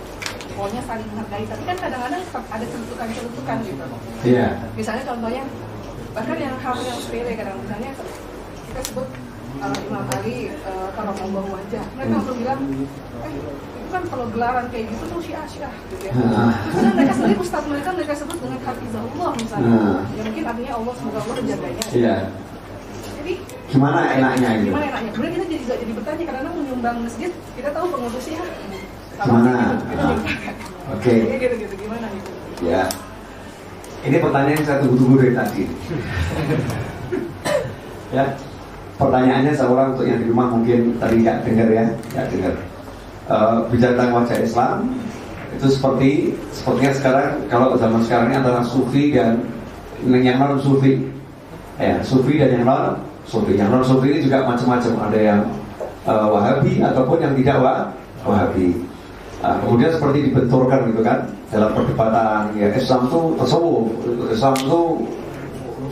pokoknya 0.58 0.82
saling 0.90 1.08
menghargai. 1.14 1.46
Tapi 1.46 1.64
kan 1.70 1.78
kadang-kadang 1.78 2.22
ada 2.34 2.66
celutukan-celutukan 2.66 3.58
gitu. 3.62 3.86
Iya. 4.26 4.34
Yeah. 4.34 4.52
misalnya 4.74 5.04
contohnya 5.06 5.44
bahkan 6.18 6.38
yang 6.42 6.56
hal 6.58 6.76
yang 6.82 6.98
sepele 6.98 7.34
kadang 7.38 7.58
misalnya 7.62 7.92
kita 8.74 8.82
sebut 8.90 9.08
uh, 9.62 9.78
Imam 9.86 10.06
Ali 10.18 10.50
uh, 10.66 10.90
kalau 10.98 11.14
mau 11.14 11.30
bawa 11.38 11.62
wajah. 11.62 11.86
Mereka 11.94 12.12
langsung 12.18 12.38
bilang 12.42 12.60
eh 13.22 13.34
itu 13.78 13.90
kan 13.94 14.04
kalau 14.10 14.26
gelaran 14.34 14.66
kayak 14.74 14.86
gitu 14.90 15.04
tuh 15.08 15.22
syiah 15.22 15.46
syiah 15.46 15.74
gitu 15.94 16.10
ya. 16.10 16.14
Misalnya 16.18 16.92
mereka 16.98 17.14
sendiri 17.14 17.38
ustaz 17.38 17.64
mereka 17.70 17.90
mereka 17.94 18.14
sebut 18.18 18.38
dengan 18.42 18.60
hafizahullah 18.66 19.32
misalnya. 19.38 19.78
Ya 20.18 20.22
mungkin 20.26 20.44
artinya 20.44 20.74
Allah 20.82 20.94
semoga 20.98 21.20
Allah 21.22 21.36
menjaganya. 21.38 21.86
Iya. 21.94 22.16
Jadi 23.18 23.34
gimana 23.68 24.00
enaknya 24.08 24.50
gitu? 24.64 24.68
gimana 24.72 24.86
enaknya? 24.90 25.12
Kemudian 25.14 25.34
kita 25.36 25.46
jadi 25.52 25.64
jadi 25.86 25.94
bertanya 25.94 26.24
karena 26.26 26.50
menyumbang 26.50 26.98
masjid 27.04 27.32
kita 27.54 27.70
tahu 27.76 27.86
pengurusnya 27.94 28.42
gimana? 29.24 29.52
Gitu, 29.82 30.06
oke. 30.06 31.02
Okay. 31.02 31.20
gitu 31.42 31.56
gitu 31.66 31.74
gitu? 31.74 31.88
Ya. 32.66 32.84
Ini 34.06 34.18
pertanyaan 34.24 34.58
yang 34.62 34.68
saya 34.68 34.80
tunggu-tunggu 34.86 35.16
dari 35.22 35.34
tadi. 35.36 35.64
Ya. 38.08 38.24
Pertanyaannya 38.96 39.52
seorang 39.52 39.94
untuk 39.94 40.08
yang 40.08 40.24
di 40.24 40.32
rumah 40.32 40.48
mungkin 40.48 40.96
tadi 40.96 41.20
nggak 41.28 41.44
dengar 41.44 41.68
ya 41.76 41.86
nggak 42.16 42.28
dengar. 42.32 42.54
Uh, 43.28 43.68
bicara 43.68 44.00
tentang 44.00 44.16
wajah 44.16 44.40
Islam 44.40 44.78
itu 45.52 45.68
seperti 45.68 46.10
sepertinya 46.56 46.94
sekarang 46.96 47.30
kalau 47.52 47.76
zaman 47.76 48.00
sekarang 48.08 48.32
ini 48.32 48.40
antara 48.40 48.64
sufi 48.64 49.12
dan 49.12 49.44
yang 50.08 50.40
non 50.40 50.56
sufi. 50.56 51.04
Ya 51.76 52.00
sufi 52.00 52.40
dan 52.40 52.56
yang 52.56 52.64
non 52.64 53.04
sufi. 53.28 53.60
Yang 53.60 53.70
non 53.76 53.84
sufi 53.84 54.08
ini 54.08 54.24
juga 54.24 54.48
macam-macam. 54.48 54.94
Ada 55.12 55.20
yang 55.20 55.42
uh, 56.08 56.28
wahabi 56.32 56.80
ataupun 56.80 57.18
yang 57.20 57.34
tidak 57.36 57.60
wah, 57.60 57.92
wahabi 58.24 58.87
uh, 59.42 59.56
kemudian 59.64 59.92
seperti 59.94 60.32
dibenturkan 60.32 60.90
gitu 60.90 61.02
kan 61.06 61.28
dalam 61.50 61.72
perdebatan 61.74 62.54
ya 62.58 62.68
Islam 62.74 63.08
itu 63.08 63.22
tasawuf 63.40 63.86
Islam 64.34 64.54
itu 64.60 64.82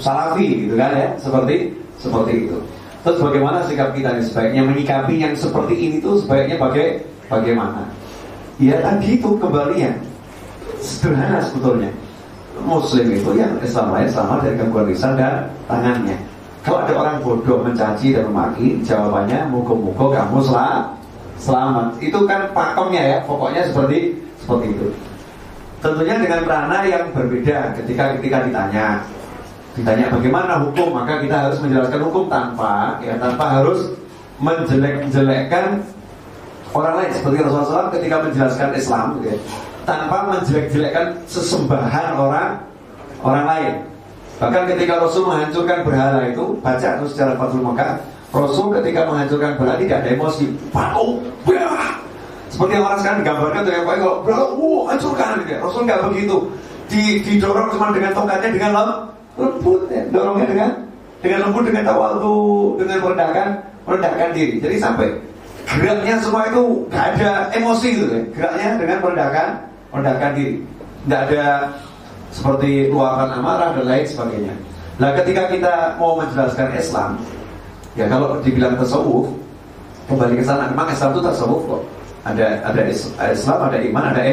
salafi 0.01 0.47
gitu 0.67 0.75
kan 0.75 0.91
ya 0.93 1.07
seperti 1.19 1.55
seperti 1.99 2.33
itu. 2.47 2.57
Terus 3.05 3.21
bagaimana 3.21 3.61
sikap 3.69 3.93
kita 3.93 4.17
ini 4.17 4.23
sebaiknya 4.25 4.61
menyikapi 4.65 5.13
yang 5.21 5.33
seperti 5.37 5.77
ini 5.77 6.01
tuh 6.01 6.17
sebaiknya 6.25 6.57
bagai 6.57 7.05
bagaimana? 7.29 7.85
Ya 8.57 8.81
tadi 8.81 9.21
itu 9.21 9.29
kembali 9.37 9.77
ya 9.77 9.93
sederhana 10.81 11.37
sebetulnya. 11.45 11.91
Muslim 12.65 13.11
itu 13.11 13.35
yang 13.35 13.59
Islam 13.61 13.91
lain 13.91 14.09
sama 14.09 14.39
dari 14.41 14.55
gangguan 14.57 14.87
lisan 14.89 15.19
dan 15.19 15.51
tangannya. 15.67 16.17
Kalau 16.65 16.81
ada 16.81 16.97
orang 16.97 17.21
bodoh 17.21 17.61
mencaci 17.61 18.15
dan 18.15 18.25
memaki 18.25 18.81
jawabannya 18.81 19.53
muka-muka 19.53 20.17
kamu 20.17 20.41
selamat 20.41 20.97
selamat. 21.39 21.99
Itu 21.99 22.23
kan 22.29 22.51
pakemnya 22.51 23.03
ya 23.03 23.17
pokoknya 23.23 23.67
seperti 23.69 24.19
seperti 24.41 24.65
itu. 24.75 24.87
Tentunya 25.83 26.15
dengan 26.17 26.41
rana 26.49 26.79
yang 26.87 27.13
berbeda 27.13 27.77
ketika 27.81 28.17
ketika 28.19 28.37
ditanya. 28.47 29.03
Ditanya 29.75 30.07
bagaimana 30.07 30.63
hukum 30.63 30.95
maka 30.95 31.19
kita 31.19 31.35
harus 31.35 31.59
menjelaskan 31.59 31.99
hukum 32.07 32.31
tanpa 32.31 32.97
ya 33.03 33.19
tanpa 33.19 33.59
harus 33.59 33.91
menjelek-jelekkan 34.39 35.83
orang 36.71 36.93
lain. 37.03 37.11
Seperti 37.11 37.37
Rasulullah 37.43 37.87
SAW 37.87 37.95
ketika 37.95 38.15
menjelaskan 38.23 38.69
Islam 38.75 39.07
ya, 39.23 39.35
tanpa 39.83 40.17
menjelek-jelekkan 40.31 41.19
sesembahan 41.27 42.15
orang 42.15 42.49
orang 43.21 43.45
lain. 43.45 43.73
Bahkan 44.35 44.63
ketika 44.75 44.99
Rasul 44.99 45.31
menghancurkan 45.31 45.87
berhala 45.87 46.27
itu 46.27 46.59
baca 46.59 46.99
terus 46.99 47.15
secara 47.15 47.39
Fathul 47.39 47.63
Mekah 47.63 48.03
Rasul 48.35 48.67
ketika 48.75 49.07
menghancurkan 49.07 49.55
berhala 49.55 49.79
tidak 49.79 50.03
ada 50.03 50.09
emosi 50.11 50.45
Pau, 50.75 51.23
seperti 52.55 52.71
yang 52.79 52.87
orang 52.87 52.99
sekarang 53.03 53.19
digambarkan 53.19 53.59
tuh 53.67 53.73
yang 53.75 53.83
baik 53.83 53.99
kalau 53.99 54.15
berapa, 54.23 54.45
wow 54.55 54.79
hancurkan 54.87 55.27
gitu 55.43 55.51
ya. 55.51 55.59
Rasul 55.59 55.81
nggak 55.83 55.99
begitu. 56.07 56.37
Di, 56.87 57.01
didorong 57.19 57.67
cuma 57.75 57.91
dengan 57.91 58.11
tongkatnya 58.15 58.49
dengan 58.55 58.71
lembut, 59.35 59.81
ya. 59.91 60.03
dorongnya 60.07 60.47
dengan 60.47 60.69
dengan 61.19 61.39
lembut, 61.43 61.63
dengan 61.67 61.83
tawadu, 61.83 62.39
dengan 62.79 62.97
merendahkan 63.03 63.47
merendahkan 63.83 64.29
diri. 64.31 64.55
Jadi 64.63 64.75
sampai 64.79 65.07
geraknya 65.67 66.15
semua 66.23 66.47
itu 66.47 66.63
nggak 66.87 67.05
ada 67.19 67.29
emosi 67.51 67.87
gitu 67.91 68.07
ya. 68.07 68.21
Geraknya 68.31 68.67
dengan 68.79 68.97
merendahkan 69.03 69.47
merendahkan 69.91 70.31
diri. 70.39 70.55
Nggak 71.11 71.21
ada 71.27 71.45
seperti 72.31 72.87
luapan 72.87 73.29
amarah 73.35 73.69
dan 73.75 73.83
lain 73.83 74.05
sebagainya. 74.07 74.55
Nah 74.95 75.11
ketika 75.11 75.51
kita 75.51 75.99
mau 75.99 76.15
menjelaskan 76.23 76.71
Islam, 76.79 77.19
ya 77.95 78.05
kalau 78.11 78.39
dibilang 78.43 78.75
tasawuf, 78.75 79.31
kembali 80.05 80.37
ke 80.37 80.43
sana, 80.45 80.69
memang 80.69 80.91
Islam 80.91 81.15
itu 81.15 81.21
tasawuf 81.25 81.61
kok 81.65 81.81
ada 82.25 82.47
ada 82.65 82.81
Islam, 83.31 83.59
ada 83.69 83.77
iman, 83.79 84.03
ada 84.13 84.23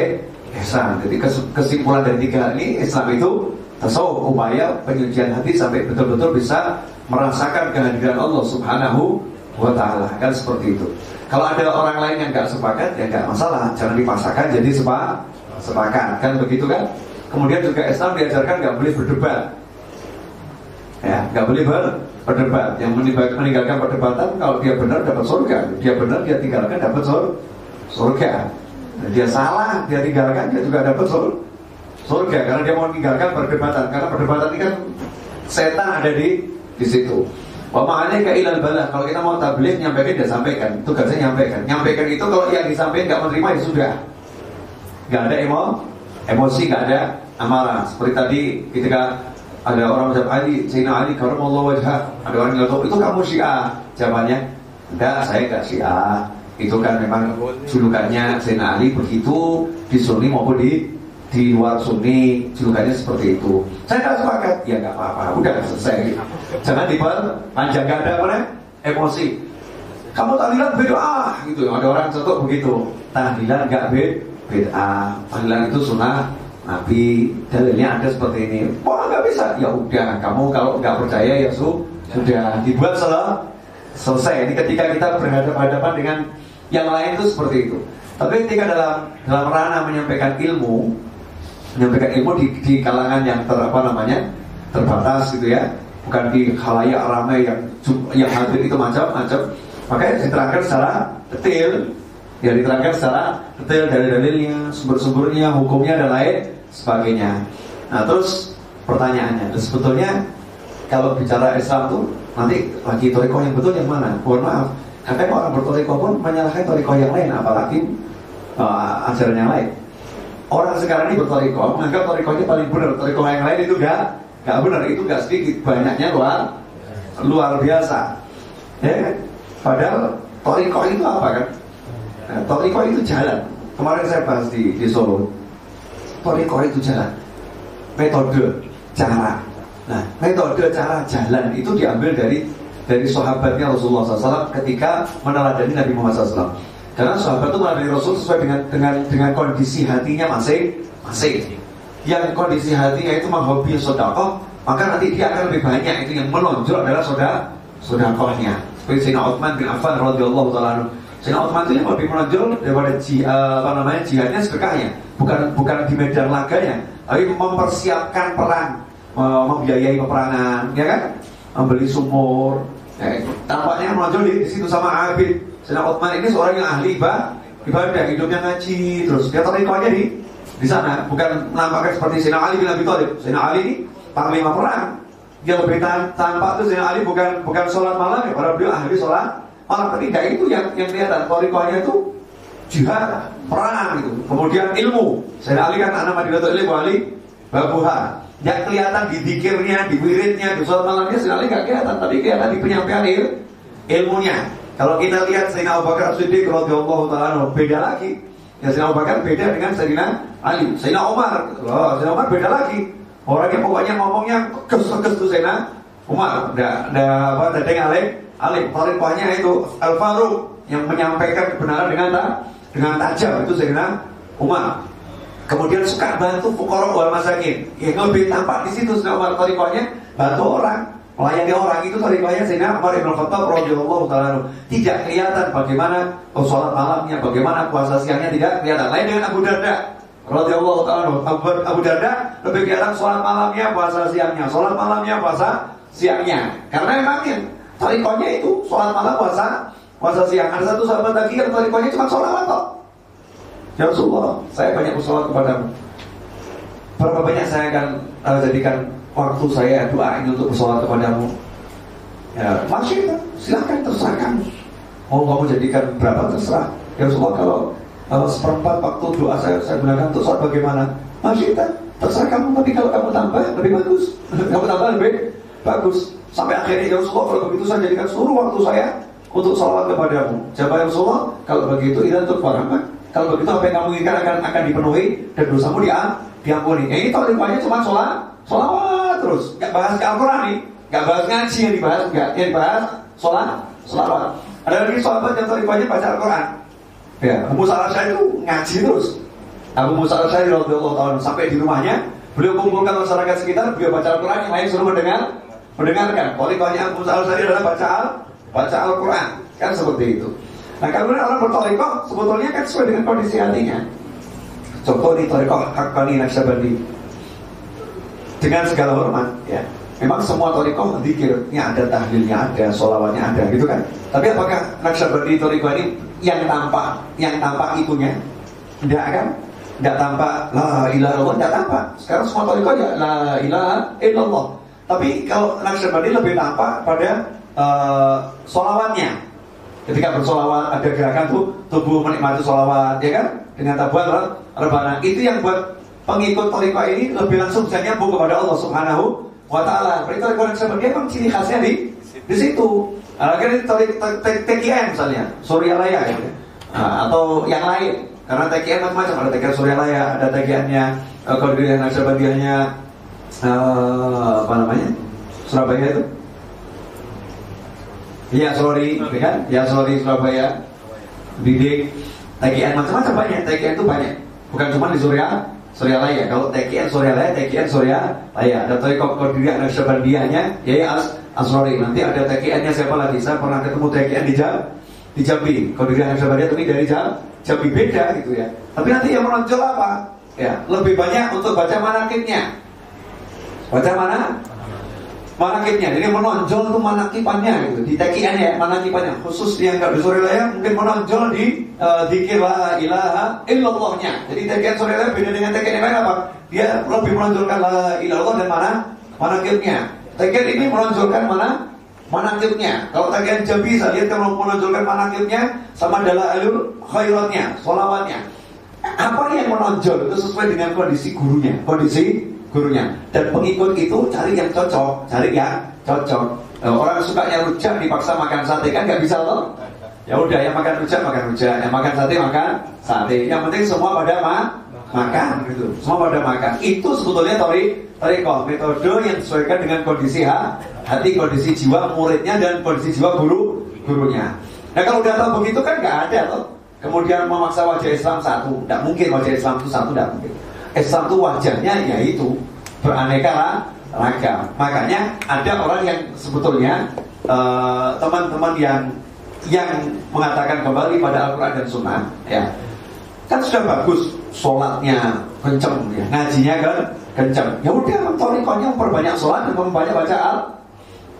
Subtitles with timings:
[0.61, 1.01] ihsan.
[1.05, 1.15] Jadi
[1.53, 8.17] kesimpulan dari tiga ini Islam itu tasawuf upaya penyucian hati sampai betul-betul bisa merasakan kehadiran
[8.17, 9.21] Allah Subhanahu
[9.57, 10.87] wa taala kan seperti itu.
[11.29, 15.17] Kalau ada orang lain yang nggak sepakat ya nggak masalah, jangan dipaksakan jadi sepa,
[15.61, 16.85] sepakat kan begitu kan.
[17.33, 19.41] Kemudian juga Islam diajarkan nggak boleh berdebat,
[21.03, 21.83] ya nggak boleh ber,
[22.23, 22.79] berdebat.
[22.79, 22.91] Yang
[23.35, 27.51] meninggalkan perdebatan kalau dia benar dapat surga, dia benar dia tinggalkan dapat surga
[27.93, 28.49] surga.
[29.11, 31.05] dia salah, dia tinggalkan, dia juga dapat
[32.07, 33.85] surga karena dia mau meninggalkan perdebatan.
[33.89, 34.73] Karena perdebatan ini kan
[35.49, 36.45] setan ada di
[36.77, 37.25] di situ.
[37.73, 38.93] Wa ke ilal balah.
[38.93, 40.71] Kalau kita mau tabligh nyampaikan dia sampaikan.
[40.85, 41.65] Tugasnya nyampaikan.
[41.65, 43.93] Nyampaikan itu kalau yang disampaikan nggak menerima ya sudah.
[45.09, 45.63] Nggak ada emo,
[46.29, 46.99] emosi, nggak ada
[47.41, 47.81] amarah.
[47.89, 48.41] Seperti tadi
[48.77, 49.01] ketika
[49.63, 51.99] ada orang macam Ali, Sayyidina Ali, Allah wajah.
[52.27, 53.61] Ada orang yang itu kamu syiah.
[53.95, 54.37] Jawabannya,
[54.91, 56.27] enggak, saya enggak syiah
[56.61, 57.33] itu kan memang
[57.65, 60.85] julukannya Zainal Ali begitu di Sunni maupun di
[61.33, 63.65] di luar Sunni julukannya seperti itu.
[63.89, 66.13] Saya nggak sepakat, ya nggak apa-apa, udah selesai.
[66.61, 68.37] Jangan diperpanjang, gak ada mana
[68.85, 69.41] emosi.
[70.13, 71.73] Kamu tahlilan beda ah, gitu.
[71.73, 72.93] Ada orang cetuk begitu.
[73.17, 74.85] Tahlilan nggak beda.
[75.33, 76.29] Tahlilan itu sunnah
[76.63, 77.35] Nabi.
[77.51, 78.59] Dalilnya ada seperti ini.
[78.87, 79.55] Wah nggak bisa.
[79.59, 83.43] Ya udah, kamu kalau nggak percaya ya su sudah dibuat salah
[83.97, 84.49] selesai.
[84.49, 86.17] Ini ketika kita berhadapan-hadapan dengan
[86.73, 87.77] yang lain itu seperti itu.
[88.17, 90.93] Tapi ketika dalam dalam ranah menyampaikan ilmu,
[91.77, 94.17] menyampaikan ilmu di, di kalangan yang ter, apa namanya
[94.69, 95.73] terbatas gitu ya,
[96.05, 97.59] bukan di khalayak ramai yang
[98.13, 99.41] yang hadir itu macam-macam,
[99.89, 100.91] makanya diterangkan secara
[101.33, 101.71] detail,
[102.43, 103.23] ya diterangkan secara
[103.63, 106.35] detail dari dalilnya, sumber-sumbernya, hukumnya dan lain
[106.75, 107.47] sebagainya.
[107.87, 110.27] Nah terus pertanyaannya, sebetulnya
[110.91, 112.03] kalau bicara Islam tuh
[112.35, 114.19] nanti lagi toriko yang betul yang mana?
[114.27, 114.67] Mohon maaf,
[115.03, 117.79] Kadang orang bertoriko pun menyalahkan toriko yang lain, apalagi
[118.55, 119.67] uh, ajaran yang lain.
[120.47, 123.99] Orang sekarang ini bertoriko, menganggap torikonya paling benar, toriko yang lain itu gak,
[124.47, 126.39] gak benar, itu gak sedikit, banyaknya luar
[127.19, 128.15] luar biasa.
[128.79, 129.11] Ya,
[129.59, 131.45] padahal toriko itu apa kan?
[132.33, 133.45] Nah, toriko itu jalan.
[133.77, 135.29] Kemarin saya bahas di, di Solo.
[136.25, 137.13] Toriko itu jalan.
[137.93, 138.57] Metode,
[138.97, 139.37] cara.
[139.85, 142.41] Nah, metode cara jalan itu diambil dari
[142.83, 146.51] dari sahabatnya Rasulullah SAW ketika meneladani Nabi Muhammad SAW.
[146.97, 150.73] Karena sahabat itu meneladani Rasul sesuai dengan dengan dengan kondisi hatinya masing
[151.05, 151.43] masing.
[152.03, 156.83] Yang kondisi hatinya itu menghobi sodakoh, maka nanti dia akan lebih banyak itu yang menonjol
[156.83, 157.29] adalah soda
[157.79, 158.59] sodakohnya.
[158.83, 160.91] seperti Sayyidina Uthman bin Affan radhiyallahu taala
[161.31, 164.89] Uthman itu yang lebih menonjol daripada ji, uh, apa namanya jihadnya sedekahnya.
[165.15, 166.83] Bukan bukan di medan laganya.
[167.07, 168.83] Tapi mempersiapkan perang.
[169.13, 171.01] Membiayai peperangan ya kan?
[171.53, 172.65] Membeli sumur
[172.97, 177.39] eh, tampaknya menonjol di, di situ sama Abid Sayyidina Uthman ini seorang yang ahli ibadah.
[177.63, 179.31] Ibadah hidupnya ngaji terus.
[179.31, 180.03] Dia tarik aja di
[180.59, 181.07] di sana.
[181.07, 183.09] Bukan nampaknya seperti Sayyidina Ali bin Abi Thalib.
[183.23, 183.73] Sayyidina Ali ini
[184.11, 184.99] panglima perang.
[185.47, 185.79] Dia lebih
[186.19, 188.33] tampak itu Sayyidina Ali bukan bukan sholat malam ya.
[188.35, 189.42] Padahal beliau ahli sholat
[189.73, 191.95] malam tapi tidak itu yang yang kelihatan torikohnya itu
[192.69, 193.09] jihad
[193.49, 195.05] perang itu kemudian ilmu
[195.41, 196.95] Sayyidina Ali kan anak Madinatul Ilmu Ali
[197.49, 202.15] Babuha yang kelihatan di dikirnya, di wiridnya, di sholat malamnya Sayyidina Ali nggak kelihatan tapi
[202.21, 203.23] kelihatan di penyampaian il,
[203.89, 204.37] ilmunya
[204.73, 208.17] kalau kita lihat Sayyidina Abu Bakar Siddiq radhiyallahu taala beda lagi.
[208.61, 210.05] Ya Sayyidina Abu Bakar beda dengan Sayyidina
[210.41, 210.65] Ali.
[210.81, 212.79] Sayyidina Umar, loh, Sayyidina Umar beda lagi.
[213.23, 215.69] Orang yang pokoknya ngomongnya kes-kes tuh Sayyidina
[216.09, 216.57] Umar.
[216.57, 217.05] Ada
[217.37, 217.43] apa?
[217.53, 218.03] Ada yang Ali.
[218.43, 222.23] Ali paling banyak itu Al Faruq yang menyampaikan kebenaran dengan ta,
[222.75, 224.03] dengan tajam itu Sayyidina
[224.35, 224.83] Umar.
[225.47, 227.63] Kemudian suka bantu fukara wal masakin.
[227.79, 229.83] Yang lebih tampak di situ Sayyidina Umar tarikohnya
[230.19, 235.97] bantu orang Melayani orang itu tarikahnya Sayyidina Umar Ibn Khattab radhiyallahu taala tidak kelihatan bagaimana
[236.33, 238.89] sholat malamnya, bagaimana puasa siangnya tidak kelihatan.
[238.89, 239.93] Lain dengan Abu Darda
[240.25, 245.49] radhiyallahu taala Abu, Abu Darda lebih kelihatan sholat malamnya, puasa siangnya, sholat malamnya, puasa
[245.93, 246.49] siangnya.
[246.73, 247.37] Karena memangnya
[247.81, 249.47] tarikahnya itu sholat malam, puasa
[249.97, 250.51] puasa siang.
[250.51, 252.63] Ada satu sahabat lagi yang tarikahnya cuma sholat kok.
[253.73, 255.65] Ya Rasulullah, saya banyak bersolat kepadamu.
[257.01, 257.87] Berapa banyak saya akan
[258.21, 258.75] uh, jadikan
[259.17, 261.25] waktu saya doa ini untuk bersolat kepadamu?
[262.37, 264.45] Ya masih kan silahkan terserah kamu.
[265.09, 266.69] Mau kamu jadikan berapa terserah.
[267.01, 267.57] Ya Rasulullah kalau
[268.11, 270.83] kalau seperempat waktu doa saya saya gunakan untuk sholat bagaimana?
[271.25, 271.57] Masih
[271.97, 274.03] terserah kamu tapi kalau kamu tambah lebih bagus.
[274.29, 275.11] Kamu tambah lebih
[275.65, 278.85] bagus sampai akhirnya ya Rasulullah kalau begitu saya jadikan seluruh waktu saya
[279.33, 282.81] untuk sholat kepadamu jawab ya Rasulullah kalau begitu itu untuk warahmat
[283.13, 285.05] kalau begitu apa yang kamu inginkan akan akan dipenuhi
[285.37, 285.99] dan dosamu dia
[286.43, 287.29] diampuni ya ini kalau
[287.61, 290.57] cuma sholat Solawat terus, nggak bahas ke Al-Quran nih,
[290.91, 292.83] nggak bahas ngaji yang dibahas, nggak yang dibahas
[293.15, 293.49] sholat,
[293.87, 294.29] solawat.
[294.67, 296.43] Ada lagi sahabat yang tadi banyak baca Al-Quran.
[297.23, 299.07] Ya, Abu Musa al itu ngaji terus.
[299.79, 302.03] Abu Musa al-Syari radhiyallahu tahun sampai di rumahnya,
[302.35, 305.21] beliau kumpulkan masyarakat sekitar, beliau baca Al-Quran, yang lain suruh mendengar,
[305.77, 306.37] mendengarkan.
[306.37, 308.07] Kualitasnya Abu Musa al adalah baca Al,
[308.53, 309.27] baca Al-Quran,
[309.57, 310.27] kan seperti itu.
[310.83, 313.79] Nah kalau orang bertorikoh sebetulnya kan sesuai dengan kondisi hatinya.
[314.83, 316.75] Contoh di torikoh Hakani Naksabandi
[318.43, 319.63] dengan segala hormat ya.
[320.03, 323.79] Memang semua torikoh zikirnya ada tahlilnya ada solawatnya ada gitu kan?
[324.11, 328.11] Tapi apakah naksabandi torikoh ini yang tampak yang tampak itunya
[328.83, 329.27] tidak kan?
[329.79, 331.83] Tidak tampak la ilaha illallah tidak tampak.
[331.95, 334.45] Sekarang semua torikoh ya la ilaha illallah
[334.85, 337.09] tapi kalau naksabandi lebih tampak pada
[337.55, 339.15] uh, solawatnya
[339.87, 343.27] ketika bersolawat ada gerakan tuh tubuh menikmati solawat ya kan
[343.59, 348.57] dengan tabuan rebana itu yang buat pengikut toriko ini lebih langsung bisa nyambung kepada Allah
[348.59, 349.05] Subhanahu
[349.47, 350.03] wa taala.
[350.07, 350.43] Berarti toriko
[350.79, 351.71] dia memang ciri khasnya di
[352.27, 352.67] di situ.
[353.21, 353.61] Akhirnya
[354.23, 356.25] TKN misalnya, Surya Laya gitu.
[356.73, 358.09] Nah, atau yang lain.
[358.23, 362.55] Karena TKN macam-macam, ada TKN Surya Laya, ada uh, kalau yang Naksabandiyahnya
[363.43, 364.87] uh, apa namanya?
[365.45, 366.03] Surabaya itu.
[368.33, 369.35] Iya, sorry, ya kan?
[369.51, 370.65] Ya, sorry Surabaya.
[371.45, 371.93] Didik,
[372.41, 374.13] TKN macam-macam banyak, TKN itu banyak.
[374.49, 376.29] Bukan cuma di Surya Surya Laya.
[376.29, 377.99] Kalau TKN Surya Laya, TKN Surya
[378.37, 378.57] Laya.
[378.69, 381.81] Ada Toyko Kodiri, ada Syabandianya, ya As Asrori.
[381.81, 383.17] Nanti ada TKN-nya siapa lagi?
[383.17, 384.55] Saya pernah ketemu TKN di Jam,
[385.17, 385.55] di Jambi.
[385.73, 388.47] Kodiri dan Syabandia tapi dari Jam, Jambi beda gitu ya.
[388.77, 390.13] Tapi nanti yang menonjol apa?
[390.33, 392.62] Ya, lebih banyak untuk baca manakibnya.
[393.73, 394.19] Baca mana?
[395.37, 395.89] manakibnya.
[395.97, 397.79] Jadi menonjol itu manakipannya gitu.
[397.85, 399.13] Di takian ya manakipannya.
[399.25, 401.45] Khusus yang nggak laya mungkin menonjol di
[401.81, 404.11] uh, dikir la ilaha illallahnya.
[404.29, 406.13] Jadi takian laya beda dengan takian yang lain apa?
[406.53, 408.71] Dia lebih menonjolkan la ilallah dan mana?
[409.17, 409.77] Manakibnya.
[410.15, 411.49] Takian ini menonjolkan mana?
[412.13, 412.93] Manakibnya.
[412.93, 418.21] Kalau takian jambi saya lihat kalau menonjolkan manakibnya sama adalah alur khairatnya solawatnya
[418.83, 422.19] apa yang menonjol itu sesuai dengan kondisi gurunya kondisi
[422.53, 422.85] gurunya.
[423.09, 426.23] Dan pengikut itu cari yang cocok cari yang cocok.
[426.63, 429.51] Nah, orang sukanya rujak dipaksa makan sate kan nggak bisa loh
[430.03, 431.55] ya udah yang makan rujak makan rujak.
[431.59, 432.49] Yang makan sate makan
[432.85, 433.17] sate.
[433.27, 434.37] Yang penting semua pada ma
[434.93, 435.65] makan gitu.
[435.81, 436.51] Semua pada makan.
[436.61, 437.63] Itu sebetulnya tori
[437.97, 440.55] toriko metode yang disesuaikan dengan kondisi ha,
[440.85, 444.31] hati kondisi jiwa muridnya dan kondisi jiwa guru gurunya.
[444.77, 446.53] Nah kalau udah tahu begitu kan nggak ada loh
[446.83, 450.33] kemudian memaksa wajah Islam satu tidak mungkin wajah Islam itu satu tidak mungkin
[450.73, 452.27] Islam itu wajahnya yaitu
[452.81, 453.63] beraneka
[453.93, 454.49] ragam.
[454.57, 456.89] Makanya ada orang yang sebetulnya
[457.29, 458.81] eh, teman-teman uh, yang
[459.51, 459.69] yang
[460.15, 462.01] mengatakan kembali pada Al-Quran dan Sunnah,
[462.31, 462.43] ya
[463.27, 466.05] kan sudah bagus sholatnya kenceng, ya.
[466.07, 466.77] ngajinya kan
[467.13, 467.49] kenceng.
[467.59, 470.37] Ya udah, torikonya perbanyak sholat dan memperbanyak baca Al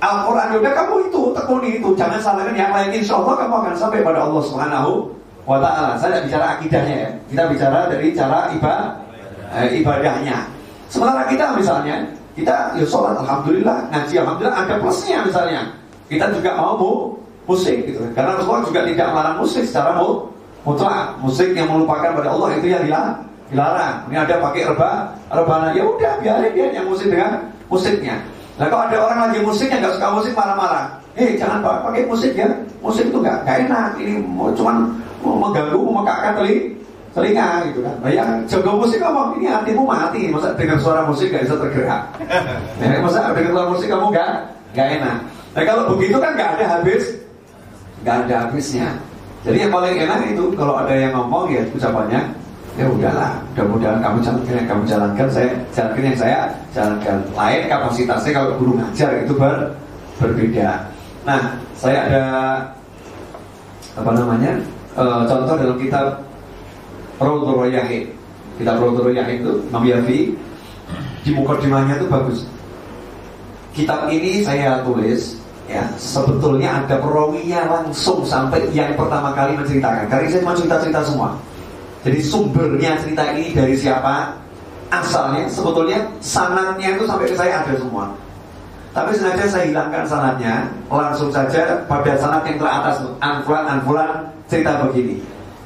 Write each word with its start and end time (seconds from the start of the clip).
Al-Quran. 0.03 0.47
Ya 0.63 0.71
kamu 0.71 0.95
itu 1.11 1.21
tekuni 1.35 1.69
itu, 1.83 1.89
jangan 1.99 2.19
salahkan 2.23 2.55
yang 2.55 2.71
lain. 2.71 2.95
Insya 2.95 3.19
Allah 3.19 3.43
kamu 3.43 3.55
akan 3.59 3.73
sampai 3.75 3.99
pada 4.03 4.23
Allah 4.23 4.43
Subhanahu 4.43 4.91
wa 5.43 5.59
Ta'ala. 5.59 5.99
Saya 5.99 6.19
tidak 6.19 6.23
bicara 6.31 6.45
akidahnya 6.59 6.95
ya, 6.95 7.09
kita 7.27 7.43
bicara 7.51 7.79
dari 7.91 8.07
cara 8.15 8.39
ibadah, 8.55 9.02
eh, 9.53 9.79
ibadahnya. 9.79 10.37
Sementara 10.89 11.25
kita 11.29 11.57
misalnya, 11.57 12.05
kita 12.37 12.77
ya 12.77 12.85
sholat 12.85 13.17
Alhamdulillah, 13.21 13.89
ngaji 13.89 14.15
Alhamdulillah 14.21 14.57
ada 14.57 14.75
plusnya 14.81 15.25
misalnya. 15.25 15.61
Kita 16.09 16.29
juga 16.29 16.53
mau 16.57 16.77
bu, 16.77 16.91
musik 17.49 17.89
gitu. 17.89 18.01
Karena 18.13 18.37
Rasulullah 18.37 18.65
juga 18.65 18.81
tidak 18.85 19.07
melarang 19.13 19.37
musik 19.41 19.63
secara 19.65 19.97
mutlak. 20.61 21.17
Musik 21.21 21.49
yang 21.57 21.69
melupakan 21.69 22.13
pada 22.13 22.29
Allah 22.29 22.49
itu 22.57 22.67
yang 22.69 22.83
dilarang. 22.85 23.17
dilarang. 23.49 23.95
Ini 24.09 24.17
ada 24.21 24.35
pakai 24.41 24.61
reba, 24.65 24.91
rebana. 25.29 25.67
Ya 25.73 25.83
udah 25.85 26.13
biarin 26.21 26.51
dia 26.53 26.67
yang 26.73 26.85
musik 26.89 27.09
dengan 27.09 27.41
musiknya. 27.69 28.17
Nah 28.57 28.69
kalau 28.69 28.85
ada 28.85 28.97
orang 29.01 29.19
lagi 29.29 29.39
musik 29.41 29.69
yang 29.69 29.81
nggak 29.81 29.97
suka 29.97 30.07
musik 30.13 30.33
marah-marah. 30.37 30.85
Eh 31.17 31.37
jangan 31.37 31.61
pakai 31.61 32.05
musik 32.05 32.33
ya. 32.33 32.49
Musik 32.81 33.09
itu 33.09 33.17
nggak 33.17 33.45
enak. 33.45 33.97
Ini 33.97 34.21
cuma 34.57 34.89
mengganggu, 35.21 35.79
memekakkan 35.79 36.37
telinga 36.37 36.82
telinga 37.13 37.69
gitu 37.69 37.79
kan. 37.85 37.95
Yang 38.09 38.29
jago 38.49 38.71
musik 38.81 38.99
ngomong 38.99 39.37
ini 39.37 39.47
hatimu 39.47 39.83
mati, 39.85 40.33
masa 40.33 40.51
dengan 40.57 40.77
suara 40.81 41.01
musik 41.05 41.29
gak 41.29 41.45
bisa 41.45 41.55
tergerak. 41.57 42.03
Nah, 42.81 42.99
masa 42.99 43.31
dengan 43.31 43.51
suara 43.53 43.67
musik 43.69 43.87
kamu 43.87 44.05
gak 44.11 44.29
gak 44.73 44.87
enak. 44.99 45.17
Nah 45.53 45.63
kalau 45.63 45.83
begitu 45.93 46.17
kan 46.17 46.33
gak 46.33 46.59
ada 46.59 46.65
habis, 46.79 47.03
gak 48.01 48.25
ada 48.27 48.35
habisnya. 48.49 48.89
Jadi 49.45 49.67
yang 49.67 49.71
paling 49.71 49.95
enak 49.95 50.19
itu 50.33 50.43
kalau 50.55 50.81
ada 50.81 50.93
yang 50.95 51.13
ngomong 51.13 51.51
ya 51.51 51.61
ucapannya 51.75 52.43
ya 52.73 52.89
udahlah 52.89 53.37
mudah-mudahan 53.53 54.01
kamu 54.01 54.17
jalankan 54.25 54.53
yang 54.57 54.67
kamu 54.67 54.83
jalankan 54.89 55.27
saya 55.29 55.49
jalankan 55.69 56.03
yang 56.09 56.17
saya 56.17 56.37
jalankan 56.73 57.17
lain 57.37 57.61
kapasitasnya 57.69 58.31
kalau 58.33 58.51
guru 58.57 58.71
ngajar 58.81 59.09
itu 59.21 59.33
ber, 59.37 59.55
berbeda 60.17 60.69
nah 61.21 61.53
saya 61.77 62.09
ada 62.09 62.23
apa 63.93 64.11
namanya 64.17 64.51
e, 64.97 65.03
contoh 65.29 65.53
dalam 65.53 65.77
kitab 65.77 66.17
Rawdul 67.23 67.55
Royahin 67.63 68.05
Kitab 68.59 68.83
Rawdul 68.83 69.09
Royahin 69.09 69.41
itu 69.41 69.53
Imam 69.71 69.83
Yafi 69.87 70.19
Di 71.23 71.31
mukadimahnya 71.31 71.95
itu 71.95 72.07
bagus. 72.11 72.39
Kitab 73.71 74.11
ini 74.11 74.43
saya 74.43 74.83
tulis 74.83 75.39
ya 75.71 75.87
Sebetulnya 75.95 76.83
ada 76.83 76.99
perawinya 76.99 77.65
langsung 77.65 78.27
Sampai 78.27 78.67
yang 78.75 78.93
pertama 78.99 79.31
kali 79.31 79.55
menceritakan. 79.55 80.11
Karena 80.11 80.27
saya 80.27 80.41
cuma 80.43 80.53
cerita-cerita 80.53 81.01
semua. 81.07 81.29
Jadi 82.03 82.19
sumbernya 82.19 82.99
cerita 82.99 83.23
ini 83.31 83.55
dari 83.55 83.75
siapa? 83.79 84.35
Asalnya 84.91 85.47
sebetulnya 85.47 86.03
Sanatnya 86.19 86.99
itu 86.99 87.07
sampai 87.07 87.31
ke 87.31 87.35
saya 87.39 87.63
ada 87.63 87.73
semua. 87.79 88.11
Tapi 88.93 89.09
sengaja 89.17 89.49
saya 89.49 89.65
hilangkan 89.73 90.05
sanatnya 90.05 90.69
Langsung 90.85 91.33
saja 91.33 91.81
pada 91.89 92.13
sanat 92.13 92.45
yang 92.45 92.61
teratas 92.61 93.01
Anfulan, 93.23 93.65
anfulan 93.65 94.11
cerita 94.51 94.85
begini. 94.85 95.17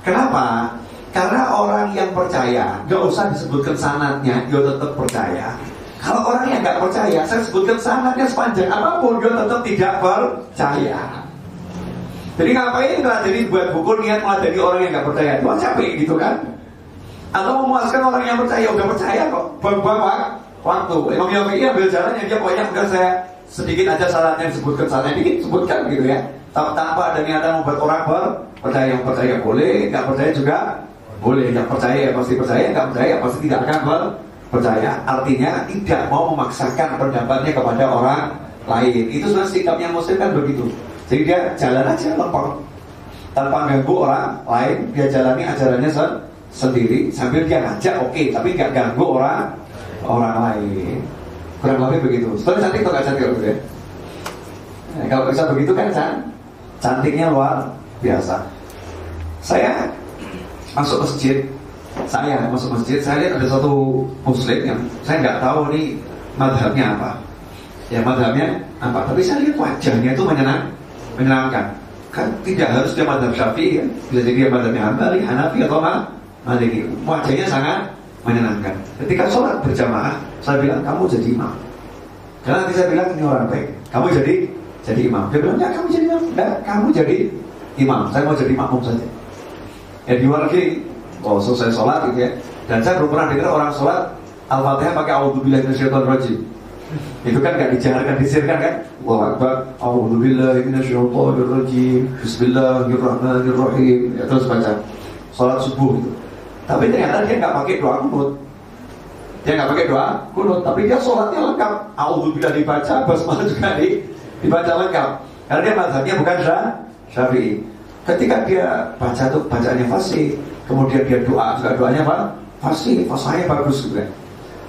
Kenapa? 0.05 0.71
Karena 1.17 1.49
orang 1.49 1.97
yang 1.97 2.13
percaya, 2.13 2.77
gak 2.85 3.01
usah 3.09 3.33
disebutkan 3.33 3.73
sanatnya, 3.73 4.37
dia 4.45 4.61
tetap 4.61 4.93
percaya. 4.93 5.57
Kalau 5.97 6.21
orang 6.29 6.45
yang 6.45 6.61
gak 6.61 6.77
percaya, 6.77 7.25
saya 7.25 7.41
sebutkan 7.41 7.81
sanatnya 7.81 8.29
sepanjang 8.29 8.69
apa 8.69 9.01
pun, 9.01 9.17
dia 9.17 9.33
tetap 9.33 9.59
tidak 9.65 9.93
percaya. 9.97 11.01
Jadi 12.37 12.49
ngapain 12.53 13.01
jadi 13.01 13.39
buat 13.49 13.73
buku 13.73 14.05
niat 14.05 14.21
jadi 14.45 14.57
orang 14.61 14.79
yang 14.85 14.91
gak 14.93 15.07
percaya? 15.09 15.31
Itu 15.41 15.49
capek 15.57 15.89
gitu 16.05 16.13
kan? 16.21 16.37
Atau 17.33 17.65
memuaskan 17.65 18.01
orang 18.05 18.21
yang 18.21 18.37
percaya, 18.37 18.65
udah 18.77 18.85
percaya 18.93 19.21
kok, 19.33 19.45
buang-buang 19.57 19.99
waktu. 20.61 20.97
Imam 21.17 21.29
Yafi'i 21.33 21.65
ambil 21.65 21.89
jalan 21.89 22.13
yang 22.13 22.27
dia 22.29 22.37
pokoknya 22.37 22.63
udah 22.77 22.85
saya 22.93 23.09
sedikit 23.49 23.89
aja 23.89 24.05
syaratnya 24.05 24.53
disebutkan 24.53 24.85
sanatnya 24.85 25.17
dikit 25.17 25.49
sebutkan 25.49 25.89
gitu 25.89 26.05
ya. 26.13 26.21
Tanpa 26.53 27.01
ada 27.09 27.25
niatan 27.25 27.61
membuat 27.61 27.77
orang 27.81 28.01
ber 28.05 28.23
percaya 28.61 28.85
yang 28.93 29.01
percaya 29.01 29.35
boleh, 29.41 29.89
nggak 29.89 30.05
percaya 30.13 30.29
juga 30.29 30.57
boleh 31.17 31.49
yang 31.49 31.65
percaya 31.65 32.09
ya 32.09 32.11
pasti 32.13 32.33
percaya, 32.37 32.65
nggak 32.69 32.87
percaya 32.93 33.13
pasti 33.21 33.39
tidak 33.49 33.59
akan 33.65 34.01
percaya. 34.47 34.91
Artinya 35.03 35.51
tidak 35.67 36.01
mau 36.07 36.31
memaksakan 36.33 36.89
pendapatnya 36.95 37.51
kepada 37.51 37.83
orang 37.89 38.21
lain. 38.67 39.05
Itu 39.11 39.31
sebenarnya 39.31 39.51
sikapnya 39.51 39.89
muslim 39.91 40.17
kan 40.19 40.31
begitu. 40.35 40.65
Jadi 41.07 41.21
dia 41.23 41.39
jalan 41.55 41.87
aja 41.87 42.09
lempeng 42.19 42.49
tanpa 43.31 43.57
ganggu 43.71 43.93
orang 44.03 44.27
lain. 44.43 44.77
Dia 44.91 45.05
jalani 45.07 45.43
ajarannya 45.47 45.91
se 45.91 46.05
sendiri 46.47 47.11
sambil 47.11 47.43
dia 47.43 47.59
ngajak 47.59 47.99
oke, 47.99 48.15
okay, 48.15 48.31
tapi 48.31 48.55
nggak 48.55 48.71
ganggu 48.71 49.05
orang 49.19 49.51
orang 50.03 50.35
lain. 50.51 50.99
Kurang 51.59 51.79
lebih 51.89 51.99
begitu. 52.07 52.29
Sebenarnya 52.39 52.63
cantik 52.69 52.81
atau 52.85 52.91
nggak 52.93 53.05
cantik 53.05 53.25
ya? 53.43 53.55
Nah, 54.97 55.05
kalau 55.11 55.23
bisa 55.29 55.43
begitu 55.53 55.71
kan 55.77 55.87
can, 55.93 56.11
cantiknya 56.81 57.27
luar 57.29 57.69
biasa. 58.01 58.41
Saya 59.41 59.91
masuk 60.77 61.01
masjid. 61.01 61.37
Saya 62.05 62.45
masuk 62.53 62.77
masjid 62.77 63.01
saya 63.01 63.25
lihat 63.25 63.41
ada 63.41 63.47
satu 63.49 64.05
muslim 64.21 64.61
yang 64.61 64.77
saya 65.01 65.17
nggak 65.25 65.41
tahu 65.41 65.73
nih 65.73 65.97
madhabnya 66.37 66.93
apa. 66.93 67.11
Ya 67.89 68.05
madhabnya 68.05 68.61
apa 68.77 69.01
tapi 69.09 69.25
saya 69.25 69.41
lihat 69.41 69.57
wajahnya 69.57 70.13
itu 70.13 70.21
menyenang 70.21 70.61
menyenangkan. 71.17 71.65
Kan 72.13 72.29
tidak 72.45 72.69
harus 72.69 72.93
dia 72.93 73.01
madhab 73.01 73.33
syafi'i 73.33 73.81
ya 73.81 73.83
bisa 74.13 74.21
jadi 74.21 74.45
dia 74.45 74.49
madhabnya 74.53 74.81
hambali 74.85 75.19
hanafi 75.25 75.57
atau 75.65 75.81
maliki. 76.45 76.85
Wajahnya 77.01 77.45
sangat 77.49 77.79
menyenangkan. 78.21 78.77
Ketika 79.01 79.25
sholat 79.33 79.57
berjamaah 79.65 80.13
saya 80.45 80.61
bilang 80.61 80.85
kamu 80.85 81.09
jadi 81.09 81.27
imam. 81.33 81.53
Karena 82.45 82.57
nanti 82.63 82.73
saya 82.77 82.87
bilang 82.93 83.09
ini 83.17 83.23
orang 83.25 83.49
baik. 83.49 83.67
Kamu 83.89 84.05
jadi 84.13 84.33
jadi 84.85 85.01
imam. 85.09 85.23
Dia 85.33 85.39
bilang 85.41 85.57
ya 85.57 85.67
kamu 85.73 85.87
jadi 85.89 86.05
imam. 86.13 86.21
Enggak 86.29 86.51
kamu 86.61 86.87
jadi 86.93 87.17
imam. 87.81 88.01
Saya 88.13 88.21
mau 88.29 88.37
jadi 88.37 88.53
makmum 88.53 88.85
saja 88.85 89.16
luar 90.23 90.47
lagi 90.47 90.87
oh 91.21 91.37
selesai 91.37 91.75
sholat 91.75 92.07
gitu 92.11 92.23
ya. 92.23 92.31
Dan 92.67 92.79
saya 92.83 92.99
belum 92.99 93.11
pernah 93.11 93.27
dengar 93.31 93.51
orang 93.51 93.71
sholat 93.75 94.01
al-fatihah 94.47 94.93
pakai 94.95 95.13
auzubillahi 95.19 95.63
minasyaitonir 95.67 96.39
itu 97.27 97.43
kan 97.43 97.59
gak 97.59 97.75
dijaharkan 97.75 98.15
disirkan 98.15 98.57
kan? 98.63 98.73
Allahu 99.03 99.23
akbar. 99.35 99.53
Auzubillahi 99.83 100.63
minasyaitonir 100.63 101.47
rajim 101.51 102.01
bismillahirrahmanirrahim. 102.23 103.99
Ya 104.15 104.23
terus 104.23 104.47
baca. 104.47 104.71
Sholat 105.35 105.59
subuh 105.61 105.99
itu 105.99 106.11
tapi 106.67 106.91
ternyata 106.91 107.23
dia 107.23 107.39
nggak 107.39 107.55
pakai 107.63 107.75
doa 107.79 107.95
kunut. 108.03 108.31
Dia 109.47 109.55
nggak 109.55 109.69
pakai 109.71 109.85
doa 109.87 110.07
kunut 110.35 110.59
tapi 110.67 110.79
dia 110.87 110.99
sholatnya 110.99 111.39
lengkap. 111.51 111.73
Auzubillah 111.95 112.51
dibaca 112.51 112.95
basmalah 113.07 113.45
juga 113.47 113.69
di, 113.79 113.87
dibaca 114.43 114.71
lengkap. 114.75 115.09
Karena 115.47 115.61
dia 115.63 115.73
mazhabnya 115.79 116.13
bukan 116.19 116.37
syafi'i 117.07 117.76
Ketika 118.07 118.47
dia 118.47 118.87
baca 118.95 119.23
tuh 119.27 119.43
bacaannya 119.51 119.83
fasih, 119.91 120.39
kemudian 120.63 121.03
dia 121.03 121.19
doa 121.27 121.59
juga 121.59 121.75
doanya 121.75 122.07
apa? 122.07 122.17
Fasih, 122.63 123.03
fasihnya 123.03 123.51
bagus 123.51 123.83
juga. 123.83 124.07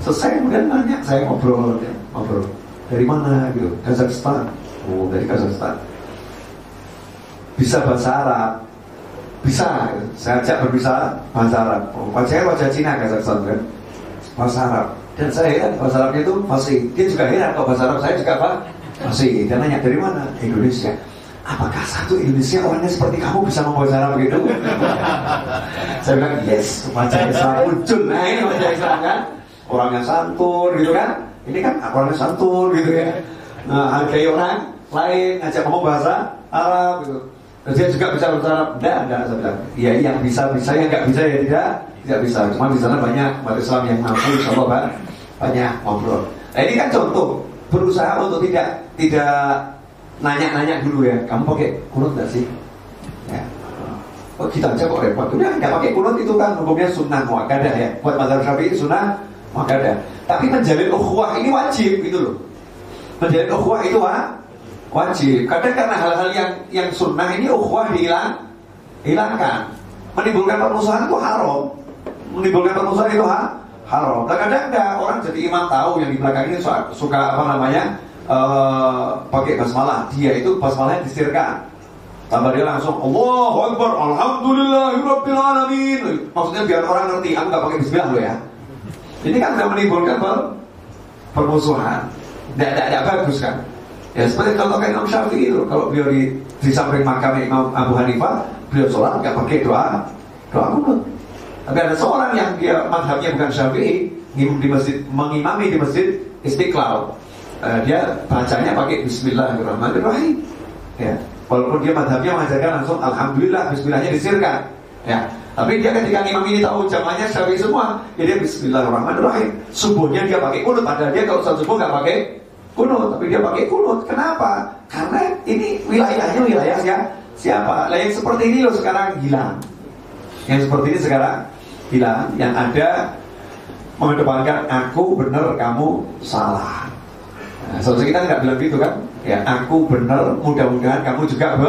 Selesai 0.02 0.43
kemudian 0.43 0.66
nanya, 0.66 0.98
saya 1.06 1.23
ngobrol, 1.23 1.78
ya, 1.78 1.94
ngobrol 2.10 2.51
dari 2.90 3.06
mana 3.06 3.55
gitu, 3.55 3.70
Kazakhstan. 3.86 4.51
Oh 4.90 5.06
dari 5.06 5.23
Kazakhstan. 5.23 5.78
Bisa 7.55 7.78
bahasa 7.86 8.10
Arab, 8.10 8.52
bisa. 9.47 9.86
Saya 10.19 10.43
ajak 10.43 10.66
berbisa 10.66 11.15
bahasa 11.31 11.56
Arab. 11.62 11.82
Oh, 11.94 12.10
wajahnya 12.10 12.43
wajah 12.51 12.69
Cina 12.74 12.98
Kazakhstan 12.98 13.39
kan, 13.47 13.60
bahasa 14.35 14.59
Arab. 14.66 14.86
Dan 15.15 15.31
saya 15.31 15.48
heran 15.55 15.78
bahasa 15.78 15.97
Arabnya 16.02 16.27
itu 16.27 16.35
fasih. 16.51 16.78
Dia 16.98 17.06
juga 17.06 17.24
heran 17.31 17.55
kalau 17.55 17.70
bahasa 17.70 17.82
Arab 17.86 17.98
saya 18.02 18.15
juga 18.19 18.32
apa? 18.35 18.51
Fasih. 18.98 19.47
Dan 19.47 19.62
nanya 19.62 19.78
dari 19.78 19.94
mana? 19.94 20.27
Indonesia 20.43 20.90
apakah 21.49 21.85
satu 21.89 22.20
Indonesia 22.20 22.61
orangnya 22.61 22.91
seperti 22.93 23.16
kamu 23.25 23.49
bisa 23.49 23.61
membawa 23.65 23.89
cara 23.89 24.07
begitu? 24.12 24.39
saya 26.05 26.15
bilang 26.20 26.37
yes, 26.45 26.69
wajah 26.93 27.20
Islam 27.33 27.53
muncul. 27.65 28.01
Nah 28.05 28.25
ini 28.29 28.43
wajah 28.45 28.70
Islam 28.77 28.97
kan, 29.01 29.19
orangnya 29.73 30.03
santun 30.05 30.70
gitu 30.77 30.93
kan. 30.93 31.11
Ini 31.49 31.59
kan 31.65 31.75
orangnya 31.81 32.16
santun 32.20 32.69
gitu 32.77 32.91
ya. 32.93 33.09
Nah, 33.65 33.87
hargai 34.01 34.29
orang 34.29 34.57
lain, 34.93 35.33
ngajak 35.41 35.62
ngomong 35.65 35.85
bahasa 35.85 36.15
Arab 36.53 36.95
gitu. 37.09 37.20
Terus 37.65 37.75
dia 37.77 37.89
juga 37.93 38.07
bisa 38.16 38.27
bahasa 38.33 38.49
Arab. 38.53 38.69
Enggak, 38.81 38.99
enggak, 39.09 39.20
saya 39.25 39.37
bilang. 39.41 39.59
Iya, 39.77 39.91
yang 40.05 40.16
bisa, 40.20 40.43
bisa, 40.53 40.70
yang 40.77 40.89
nggak 40.93 41.05
bisa 41.09 41.20
ya 41.25 41.37
tidak, 41.45 41.69
tidak 42.05 42.20
bisa. 42.29 42.39
Cuma 42.53 42.73
di 42.73 42.81
sana 42.81 42.97
banyak 43.01 43.31
umat 43.45 43.57
Islam 43.57 43.83
yang 43.89 43.99
mampu, 44.05 44.29
insya 44.37 44.51
Allah 44.53 44.69
banyak 45.39 45.73
ngobrol. 45.85 46.23
Nah 46.53 46.61
ini 46.65 46.75
kan 46.77 46.89
contoh 46.93 47.45
berusaha 47.69 48.16
untuk 48.20 48.41
tidak 48.49 48.81
tidak 48.97 49.77
nanya-nanya 50.19 50.82
dulu 50.82 51.07
ya, 51.07 51.16
kamu 51.27 51.43
pakai 51.47 51.69
kunut 51.95 52.12
gak 52.19 52.28
sih? 52.31 52.45
Ya. 53.31 53.43
Oh 54.39 54.47
kita 54.47 54.70
aja 54.70 54.86
kok 54.86 55.03
repot. 55.03 55.27
Udah 55.35 55.51
nggak 55.59 55.73
pakai 55.74 55.90
kunut 55.90 56.15
itu 56.15 56.31
kan 56.39 56.55
hukumnya 56.62 56.86
sunnah 56.95 57.27
muakkadah 57.27 57.74
ya. 57.74 57.90
Buat 58.07 58.15
mazhab 58.23 58.40
syafi'i 58.47 58.70
sunnah 58.70 59.19
muakkadah. 59.51 59.99
Tapi 60.31 60.47
menjalin 60.47 60.90
ukhuwah 60.95 61.35
ini 61.43 61.51
wajib 61.51 61.93
gitu 62.07 62.19
loh. 62.23 62.35
Menjalin 63.19 63.51
ukhuwah 63.51 63.81
itu 63.82 63.99
wah, 63.99 64.31
wajib. 64.95 65.51
Kadang 65.51 65.74
karena 65.74 65.97
hal-hal 65.99 66.28
yang 66.31 66.51
yang 66.70 66.89
sunnah 66.95 67.35
ini 67.35 67.51
ukhuwah 67.51 67.90
dihilang, 67.90 68.39
hilangkan. 69.03 69.74
Menimbulkan 70.15 70.57
permusuhan 70.62 71.11
itu 71.11 71.16
haram. 71.19 71.62
Menimbulkan 72.31 72.74
permusuhan 72.78 73.11
itu 73.11 73.27
ha, 73.27 73.59
haram. 73.90 74.23
Kadang-kadang 74.31 75.03
orang 75.03 75.19
jadi 75.27 75.39
imam 75.51 75.65
tahu 75.66 75.90
yang 75.99 76.11
di 76.15 76.19
belakang 76.23 76.47
ini 76.47 76.59
suka 76.95 77.19
apa 77.35 77.43
namanya 77.43 77.99
uh, 78.28 79.24
pakai 79.32 79.59
basmalah. 79.59 80.06
Dia 80.14 80.38
itu 80.38 80.60
basmalahnya 80.60 81.02
disirkan. 81.09 81.66
Tambah 82.28 82.52
dia 82.52 82.68
langsung 82.68 83.00
Allahu 83.00 83.59
Akbar 83.72 83.90
Alhamdulillahirabbil 83.96 85.40
alamin. 85.40 86.02
Maksudnya 86.36 86.62
biar 86.68 86.82
orang 86.84 87.05
ngerti 87.09 87.30
aku 87.32 87.46
nggak 87.48 87.62
pakai 87.64 87.78
bismillah 87.80 88.09
lo 88.12 88.18
ya. 88.20 88.34
Ini 89.24 89.36
kan 89.40 89.50
sudah 89.56 89.68
menimbulkan 89.72 90.16
permusuhan. 91.32 92.00
Tidak, 92.55 92.70
tidak, 92.76 92.86
tidak 92.92 93.02
bagus 93.09 93.36
kan? 93.40 93.56
Ya 94.16 94.24
seperti 94.28 94.59
contoh 94.60 94.76
kayak 94.82 94.92
Imam 94.98 95.06
Syafi'i 95.09 95.52
itu, 95.52 95.62
kalau 95.68 95.84
beliau 95.92 96.09
di, 96.10 96.22
di 96.59 96.70
samping 96.74 97.06
makam 97.06 97.38
Imam 97.38 97.70
Abu 97.70 97.92
Hanifah, 97.96 98.44
beliau 98.72 98.88
sholat 98.92 99.20
nggak 99.20 99.36
pakai 99.36 99.56
doa 99.62 99.84
doa 100.52 100.66
kunut. 100.74 101.00
Tapi 101.68 101.78
ada 101.84 101.94
seorang 101.96 102.32
yang 102.32 102.50
dia 102.56 102.88
madhabnya 102.88 103.36
bukan 103.36 103.50
Syafi'i, 103.52 104.09
di 104.36 104.68
masjid 104.68 104.96
mengimami 105.09 105.72
di 105.72 105.76
masjid 105.80 106.06
Istiqlal, 106.46 107.10
uh, 107.62 107.78
dia 107.86 108.01
bacanya 108.26 108.72
pakai 108.74 109.06
Bismillahirrahmanirrahim. 109.06 110.35
Ya, 110.98 111.14
walaupun 111.47 111.78
dia 111.86 111.94
madhabnya 111.94 112.30
mengajarkan 112.35 112.70
langsung 112.82 112.98
Alhamdulillah, 112.98 113.70
Bismillahnya 113.70 114.10
disirkan. 114.14 114.59
Ya, 115.06 115.30
tapi 115.55 115.78
dia 115.78 115.94
ketika 115.94 116.26
imam 116.26 116.44
ini 116.51 116.59
tahu 116.59 116.90
jamaahnya 116.90 117.30
Syafi'i 117.30 117.59
semua, 117.59 118.02
ya 118.18 118.26
dia 118.26 118.39
Bismillahirrahmanirrahim. 118.43 119.48
Subuhnya 119.70 120.26
dia 120.26 120.39
pakai 120.43 120.66
kunut, 120.66 120.82
padahal 120.82 121.14
dia 121.14 121.22
kalau 121.26 121.40
subuh 121.43 121.74
nggak 121.78 121.93
pakai 122.02 122.16
kunut, 122.74 123.14
tapi 123.14 123.24
dia 123.30 123.40
pakai 123.43 123.62
kunut. 123.70 123.98
Kenapa? 124.10 124.51
Karena 124.90 125.20
ini 125.47 125.78
wilayahnya 125.86 126.40
wilayah 126.43 126.78
siapa? 127.39 127.90
Lah 127.90 127.98
yang 127.98 128.10
seperti 128.10 128.43
ini 128.51 128.59
loh 128.66 128.74
sekarang 128.74 129.22
hilang. 129.22 129.55
Yang 130.51 130.66
seperti 130.66 130.86
ini 130.90 131.01
sekarang 131.02 131.36
hilang. 131.94 132.26
Yang 132.35 132.52
ada 132.59 132.89
mengedepankan 134.02 134.59
aku 134.66 135.14
benar, 135.14 135.55
kamu 135.55 136.02
salah. 136.26 136.88
Nah, 137.69 137.81
kita 137.85 138.19
nggak 138.24 138.40
bilang 138.43 138.59
gitu 138.59 138.77
kan? 138.81 138.93
Ya, 139.23 139.45
aku 139.45 139.85
benar, 139.86 140.35
mudah-mudahan 140.40 141.05
kamu 141.05 141.28
juga 141.28 141.61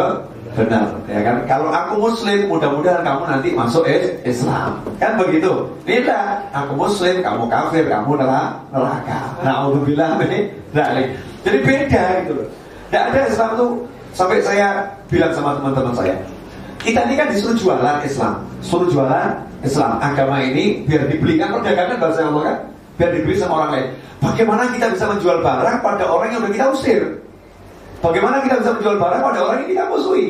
benar 0.58 0.98
ya 1.06 1.22
kan? 1.22 1.46
Kalau 1.46 1.70
aku 1.70 1.94
muslim 2.10 2.50
mudah-mudahan 2.50 3.06
kamu 3.06 3.22
nanti 3.30 3.50
masuk 3.54 3.86
Islam. 4.26 4.82
Kan 4.98 5.16
begitu? 5.22 5.70
Tidak. 5.86 6.52
Aku 6.52 6.74
muslim 6.74 7.22
kamu 7.22 7.46
kafir 7.48 7.86
kamu 7.86 8.18
neraka. 8.18 9.20
Nah 9.46 9.70
untuk 9.70 9.86
bilang 9.86 10.18
ini 10.26 10.50
jadi 11.44 11.58
beda 11.64 12.04
gitu 12.26 12.46
tidak 12.90 13.04
ada 13.14 13.20
Islam 13.30 13.50
tuh 13.58 13.72
sampai 14.18 14.42
saya 14.42 14.90
bilang 15.08 15.32
sama 15.34 15.62
teman-teman 15.62 15.94
saya 15.94 16.16
kita 16.82 17.06
ini 17.06 17.16
kan 17.20 17.28
disuruh 17.30 17.60
jualan 17.60 17.98
Islam. 18.08 18.40
Suruh 18.64 18.88
jualan 18.88 19.36
Islam. 19.62 20.00
Agama 20.00 20.40
ini 20.40 20.88
biar 20.88 21.12
dibeli 21.12 21.36
kan 21.36 21.52
perdagangan 21.52 22.00
bahasa 22.00 22.24
Allah 22.24 22.44
kan 22.48 22.58
biar 23.00 23.10
dibeli 23.16 23.40
sama 23.40 23.64
orang 23.64 23.72
lain 23.72 23.88
bagaimana 24.20 24.64
kita 24.76 24.86
bisa 24.92 25.06
menjual 25.08 25.40
barang 25.40 25.78
pada 25.80 26.04
orang 26.04 26.28
yang 26.36 26.40
udah 26.44 26.52
kita 26.52 26.68
usir 26.76 27.02
Bagaimana 28.00 28.40
kita 28.40 28.56
bisa 28.64 28.72
menjual 28.80 28.96
barang 28.96 29.22
pada 29.22 29.40
orang 29.44 29.58
yang 29.64 29.70
kita 29.76 29.84
musuhi? 29.92 30.28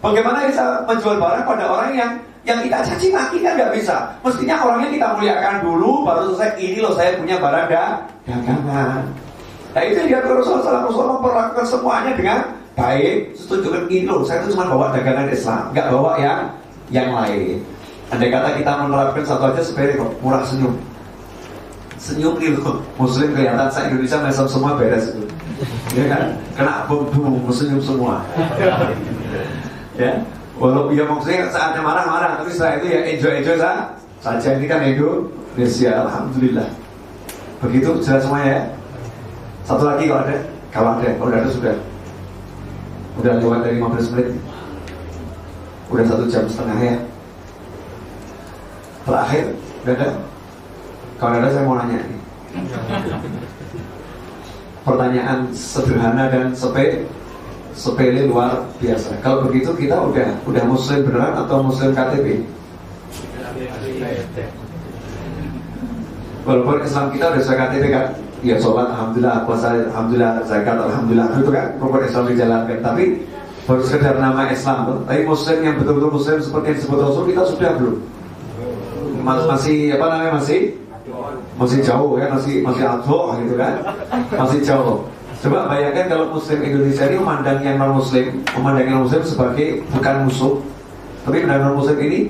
Bagaimana 0.00 0.48
kita 0.48 0.64
menjual 0.88 1.16
barang 1.20 1.44
pada 1.44 1.64
orang 1.68 1.90
yang 1.92 2.10
yang 2.46 2.58
kita 2.62 2.78
caci 2.80 3.12
maki 3.12 3.44
kan 3.44 3.52
nggak 3.58 3.72
bisa. 3.76 3.96
Mestinya 4.24 4.56
orangnya 4.64 4.88
kita 4.88 5.06
muliakan 5.18 5.54
dulu, 5.60 6.06
baru 6.08 6.32
selesai 6.32 6.56
ini 6.56 6.78
loh 6.80 6.94
saya 6.96 7.18
punya 7.20 7.36
barang 7.36 7.66
dagangan. 7.68 9.02
Nah 9.76 9.82
itu 9.84 10.00
dia 10.08 10.24
Rasulullah 10.24 10.88
SAW 10.88 11.20
memperlakukan 11.20 11.66
semuanya 11.68 12.12
dengan 12.16 12.38
baik. 12.72 13.36
Setuju 13.36 13.66
kan 13.68 13.84
ini 13.92 14.08
loh, 14.08 14.24
saya 14.24 14.40
itu 14.40 14.56
cuma 14.56 14.72
bawa 14.72 14.96
dagangan 14.96 15.28
Islam, 15.28 15.62
nggak 15.76 15.86
bawa 15.92 16.10
yang 16.16 16.40
yang 16.88 17.08
lain. 17.12 17.60
Andai 18.08 18.30
kata 18.30 18.56
kita 18.56 18.72
menerapkan 18.86 19.24
satu 19.26 19.52
aja 19.52 19.60
seperti 19.60 20.00
murah 20.22 20.40
senyum. 20.48 20.72
Senyum 22.06 22.38
itu 22.38 22.62
Muslim 22.94 23.34
kelihatan 23.34 23.66
saya 23.66 23.90
Indonesia 23.90 24.22
mesem 24.22 24.46
semua 24.46 24.78
beres 24.78 25.10
itu. 25.10 25.26
Ya 25.98 26.06
kan? 26.06 26.22
Kena 26.54 26.86
bom 26.86 27.10
bom 27.10 27.50
senyum 27.50 27.82
semua. 27.82 28.22
Ya? 29.98 30.22
Walau 30.54 30.94
ya 30.94 31.02
maksudnya 31.02 31.50
saatnya 31.50 31.82
marah-marah 31.82 32.38
tapi 32.38 32.54
setelah 32.54 32.78
itu 32.78 32.86
ya 32.94 33.00
enjoy-enjoy 33.10 33.56
saja. 34.22 34.48
Ini 34.54 34.66
kan 34.70 34.86
Indonesia 34.86 35.90
Alhamdulillah. 36.06 36.68
Begitu 37.58 37.88
jelas 38.06 38.22
semuanya 38.22 38.48
ya. 38.54 38.62
Satu 39.66 39.90
lagi 39.90 40.06
kalau 40.06 40.22
ada 40.22 40.36
kalau 40.70 40.90
ada. 40.94 41.10
Kalau 41.10 41.32
ada 41.34 41.50
sudah. 41.50 41.74
Udah 43.18 43.32
lewat 43.42 43.66
dari 43.66 43.82
15 43.82 44.12
menit. 44.14 44.28
Udah 45.90 46.04
satu 46.06 46.24
jam 46.30 46.46
setengah 46.46 46.78
ya. 46.78 46.96
Terakhir 49.02 49.44
ada 49.88 50.08
kalau 51.16 51.32
ada 51.40 51.48
saya 51.48 51.64
mau 51.64 51.76
nanya 51.80 52.04
nih 52.04 52.20
pertanyaan 54.86 55.38
sederhana 55.50 56.30
dan 56.30 56.54
sepele 56.54 57.04
sepele 57.76 58.24
luar 58.30 58.64
biasa. 58.80 59.20
Kalau 59.20 59.44
begitu 59.50 59.74
kita 59.76 60.00
udah 60.00 60.40
udah 60.48 60.64
muslim 60.64 61.04
beneran 61.04 61.34
atau 61.44 61.60
muslim 61.60 61.92
KTP? 61.92 62.46
Walaupun 66.46 66.78
Islam 66.86 67.06
kita 67.10 67.34
udah 67.34 67.42
KTP 67.42 67.84
kan, 67.90 68.06
ya 68.40 68.56
sholat, 68.62 68.94
alhamdulillah, 68.94 69.42
puasa, 69.44 69.74
alhamdulillah, 69.90 70.46
zakat, 70.46 70.78
alhamdulillah, 70.78 71.26
itu 71.42 71.50
kan 71.50 71.66
rukun 71.82 72.02
Islam 72.06 72.24
dijalankan. 72.30 72.78
Tapi 72.80 73.04
baru 73.66 73.82
sekedar 73.82 74.16
nama 74.22 74.46
Islam. 74.48 75.02
Tapi 75.04 75.20
muslim 75.26 75.58
yang 75.60 75.74
betul-betul 75.76 76.10
muslim 76.14 76.36
seperti 76.38 76.66
yang 76.70 76.78
disebut 76.78 76.98
Rasul 77.02 77.24
kita 77.28 77.42
sudah 77.50 77.70
belum. 77.76 77.96
Masih 79.26 79.90
apa 79.98 80.06
namanya 80.06 80.38
masih 80.38 80.78
masih 81.56 81.80
jauh 81.80 82.20
ya 82.20 82.28
masih 82.28 82.60
masih 82.60 82.84
adho 82.84 83.18
gitu 83.40 83.54
kan? 83.56 83.74
Masih 84.32 84.60
jauh. 84.60 85.08
Coba 85.36 85.68
bayangkan 85.68 86.08
kalau 86.08 86.32
Muslim 86.32 86.58
Indonesia 86.64 87.04
ini 87.08 87.16
memandang 87.20 87.60
yang 87.60 87.76
non 87.76 88.00
Muslim, 88.00 88.40
memandang 88.56 88.86
yang 88.88 89.00
Muslim 89.04 89.22
sebagai 89.24 89.84
bukan 89.92 90.14
musuh, 90.24 90.54
tapi 91.28 91.44
memandang 91.44 91.72
non 91.72 91.76
Muslim 91.80 91.98
ini 92.00 92.20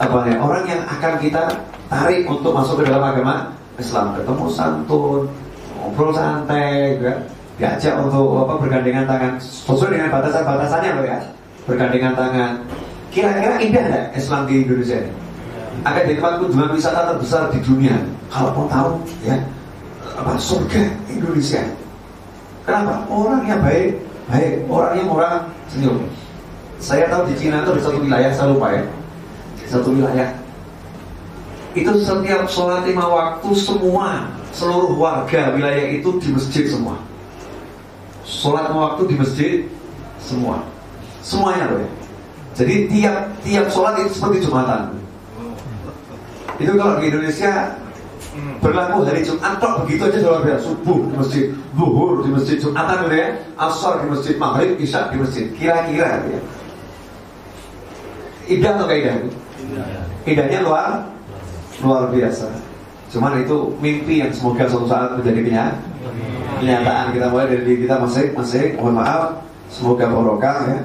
apa 0.00 0.26
ya 0.26 0.36
orang 0.40 0.64
yang 0.64 0.82
akan 0.88 1.12
kita 1.20 1.42
tarik 1.86 2.24
untuk 2.26 2.56
masuk 2.56 2.80
ke 2.80 2.88
dalam 2.88 3.04
agama 3.04 3.52
Islam, 3.76 4.16
ketemu 4.16 4.44
santun, 4.50 5.28
ngobrol 5.76 6.10
santai, 6.16 6.96
juga 6.96 7.28
diajak 7.60 7.94
untuk 8.02 8.40
apa 8.40 8.54
bergandengan 8.58 9.04
tangan. 9.06 9.32
Sesuai 9.38 9.94
dengan 9.94 10.08
batasan-batasannya 10.10 10.90
loh 10.96 11.06
ya, 11.06 11.18
bergandengan 11.68 12.14
tangan. 12.16 12.50
Kira-kira 13.14 13.62
indah 13.62 13.84
nggak 13.84 14.06
Islam 14.18 14.40
di 14.48 14.54
Indonesia 14.66 14.96
ini? 14.98 15.23
Akan 15.82 16.02
jadi 16.06 16.22
kunjungan 16.22 16.70
wisata 16.70 17.10
terbesar 17.10 17.50
di 17.50 17.58
dunia. 17.66 17.98
Kalau 18.30 18.54
mau 18.54 18.66
tahu 18.70 19.02
ya, 19.26 19.36
apa 20.14 20.38
surga 20.38 20.94
Indonesia 21.10 21.66
Kenapa? 22.64 23.04
Orangnya 23.12 23.60
baik, 23.60 24.00
baik. 24.32 24.52
Orangnya 24.72 25.04
murah, 25.04 25.34
senyum. 25.68 26.08
Saya 26.80 27.12
tahu 27.12 27.28
di 27.28 27.34
Cina 27.36 27.60
itu 27.60 27.76
di 27.76 27.82
satu 27.84 27.98
wilayah, 28.00 28.32
saya 28.32 28.56
lupa 28.56 28.72
ya. 28.72 28.82
Satu 29.68 29.92
wilayah. 29.92 30.28
Itu 31.76 31.92
setiap 32.00 32.48
sholat 32.48 32.88
lima 32.88 33.04
waktu 33.04 33.50
semua, 33.52 34.30
seluruh 34.56 34.96
warga 34.96 35.52
wilayah 35.52 35.92
itu 35.92 36.08
di 36.20 36.28
masjid 36.32 36.64
semua. 36.64 36.96
Sholat 38.24 38.72
lima 38.72 38.80
waktu 38.92 39.12
di 39.12 39.14
masjid 39.20 39.54
semua. 40.24 40.64
Semuanya 41.20 41.68
loh 41.68 41.80
ya. 41.84 41.90
Jadi 42.54 42.74
tiap 42.88 43.16
tiap 43.44 43.66
sholat 43.68 44.00
itu 44.00 44.16
seperti 44.16 44.46
Jumatan. 44.48 45.03
Itu 46.58 46.72
kalau 46.78 47.02
di 47.02 47.10
Indonesia 47.10 47.74
berlaku 48.58 49.06
hari 49.06 49.22
Jumat 49.22 49.62
tok 49.62 49.84
begitu 49.84 50.02
aja 50.10 50.18
luar 50.22 50.42
biasa. 50.42 50.62
Subuh 50.66 50.98
di 51.06 51.14
masjid 51.14 51.44
zuhur 51.74 52.12
di 52.22 52.30
masjid 52.34 52.56
Jumatan 52.58 53.10
ya. 53.10 53.26
Asar 53.58 54.02
di 54.02 54.06
masjid 54.10 54.34
maghrib 54.38 54.74
isya 54.78 55.10
di 55.10 55.16
masjid. 55.18 55.46
Kira-kira 55.54 56.22
ya. 56.26 56.40
Indah 58.44 58.76
atau 58.76 58.84
kaidah 58.84 59.14
itu 59.24 59.30
indahnya 60.28 60.60
luar 60.60 61.08
luar 61.80 62.12
biasa. 62.12 62.48
Cuman 63.08 63.40
itu 63.40 63.72
mimpi 63.78 64.20
yang 64.20 64.34
semoga 64.34 64.66
suatu 64.66 64.90
saat 64.90 65.16
menjadi 65.16 65.40
kenyataan. 66.60 67.14
Kita 67.14 67.26
mulai 67.30 67.46
dari 67.48 67.62
diri 67.62 67.78
kita 67.86 68.02
masing-masing 68.02 68.76
mohon 68.76 68.98
maaf. 68.98 69.42
Semoga 69.70 70.06
barokah 70.10 70.58
ya. 70.70 70.78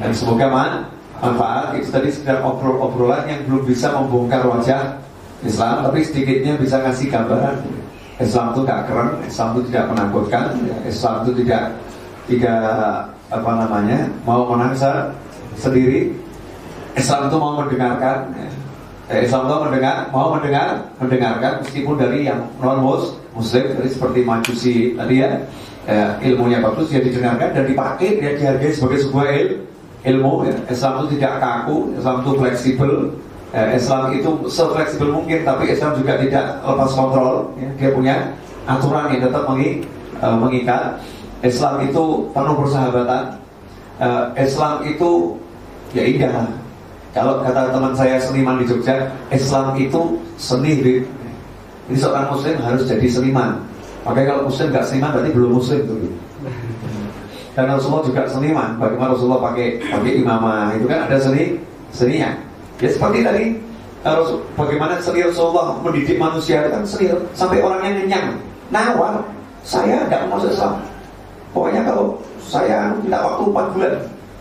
Dan 0.00 0.10
semoga 0.14 0.46
man, 0.48 0.72
manfaat. 1.20 1.78
Itu 1.78 1.90
tadi 1.90 2.08
sekedar 2.10 2.42
obrol-obrolan 2.42 3.28
yang 3.28 3.40
belum 3.46 3.66
bisa 3.66 3.92
membongkar 3.92 4.46
wajah 4.46 5.02
Islam 5.42 5.82
tapi 5.86 6.06
sedikitnya 6.06 6.54
bisa 6.58 6.78
ngasih 6.82 7.10
gambaran 7.10 7.56
Islam 8.22 8.54
itu 8.54 8.60
gak 8.68 8.80
keren, 8.86 9.10
Islam 9.26 9.48
itu 9.56 9.60
tidak 9.72 9.84
menakutkan, 9.90 10.44
Islam 10.86 11.14
itu 11.26 11.32
tidak 11.42 11.64
tidak 12.30 12.62
apa 13.32 13.50
namanya 13.64 13.98
mau 14.22 14.46
menangsa 14.46 15.10
sendiri. 15.58 16.14
Islam 16.92 17.32
itu 17.32 17.36
mau 17.40 17.56
mendengarkan, 17.56 18.30
ya. 18.36 18.50
Islam 19.24 19.48
itu 19.48 19.56
mendengar, 19.64 19.96
mau 20.12 20.28
mendengar, 20.36 20.92
mendengarkan 21.00 21.52
meskipun 21.64 21.96
dari 21.96 22.28
yang 22.28 22.44
non 22.60 22.84
muslim, 23.32 23.64
dari 23.72 23.88
seperti 23.88 24.20
majusi 24.28 24.92
tadi 24.92 25.24
ya, 25.24 25.30
ya, 25.88 26.16
ilmunya 26.20 26.60
bagus 26.60 26.92
ya 26.92 27.00
didengarkan 27.00 27.56
dan 27.56 27.64
dipakai 27.64 28.20
dia 28.20 28.36
dihargai 28.36 28.76
sebagai 28.76 29.08
sebuah 29.08 29.26
il, 29.32 29.48
ilmu 30.04 30.48
ya. 30.48 30.54
Islam 30.68 30.92
itu 31.02 31.16
tidak 31.16 31.40
kaku 31.40 31.96
Islam 31.96 32.16
itu 32.20 32.30
fleksibel 32.36 32.92
ya, 33.52 33.76
Islam 33.76 34.12
itu 34.16 34.30
sefleksibel 34.48 35.12
mungkin 35.12 35.46
tapi 35.46 35.70
Islam 35.70 35.94
juga 36.00 36.18
tidak 36.18 36.60
lepas 36.64 36.90
kontrol 36.96 37.52
ya. 37.60 37.68
dia 37.78 37.90
punya 37.92 38.16
aturan 38.66 39.10
yang 39.12 39.22
tetap 39.28 39.44
mengi, 39.46 39.84
uh, 40.18 40.36
mengikat 40.38 40.98
Islam 41.42 41.82
itu 41.86 42.04
penuh 42.32 42.54
persahabatan 42.58 43.22
uh, 44.00 44.24
Islam 44.34 44.82
itu 44.88 45.36
ya 45.92 46.02
indah 46.08 46.48
kalau 47.12 47.44
kata 47.44 47.68
teman 47.68 47.92
saya 47.92 48.16
seniman 48.16 48.56
di 48.56 48.64
Jogja 48.64 49.12
Islam 49.28 49.76
itu 49.76 50.16
seni 50.40 50.80
ini 51.90 51.98
seorang 51.98 52.32
muslim 52.32 52.56
harus 52.62 52.88
jadi 52.88 53.04
seniman 53.04 53.60
Makanya 54.02 54.26
kalau 54.34 54.42
muslim 54.50 54.66
nggak 54.74 54.86
seniman 54.86 55.10
berarti 55.14 55.30
belum 55.30 55.50
muslim 55.54 55.80
tuh. 55.86 55.98
Dan 57.52 57.64
Rasulullah 57.68 58.04
juga 58.08 58.22
seniman. 58.26 58.70
Bagaimana 58.80 59.14
Rasulullah 59.14 59.42
pakai 59.52 59.78
pakai 59.78 60.12
imamah 60.18 60.74
itu 60.74 60.86
kan 60.90 61.06
ada 61.06 61.16
seni 61.22 61.60
seninya. 61.94 62.34
Ya 62.82 62.90
seperti 62.90 63.22
tadi 63.22 63.44
bagaimana 64.58 64.98
seni 64.98 65.22
Rasulullah 65.22 65.78
mendidik 65.78 66.18
manusia 66.18 66.66
itu 66.66 66.70
kan 66.74 66.82
seni 66.82 67.06
sampai 67.38 67.62
orangnya 67.62 68.02
kenyang. 68.02 68.28
Nawar, 68.74 69.22
saya 69.62 70.02
tidak 70.10 70.26
mau 70.26 70.42
Islam. 70.42 70.82
Pokoknya 71.54 71.86
kalau 71.86 72.18
saya 72.42 72.90
minta 72.98 73.22
waktu 73.22 73.42
4 73.46 73.74
bulan 73.76 73.94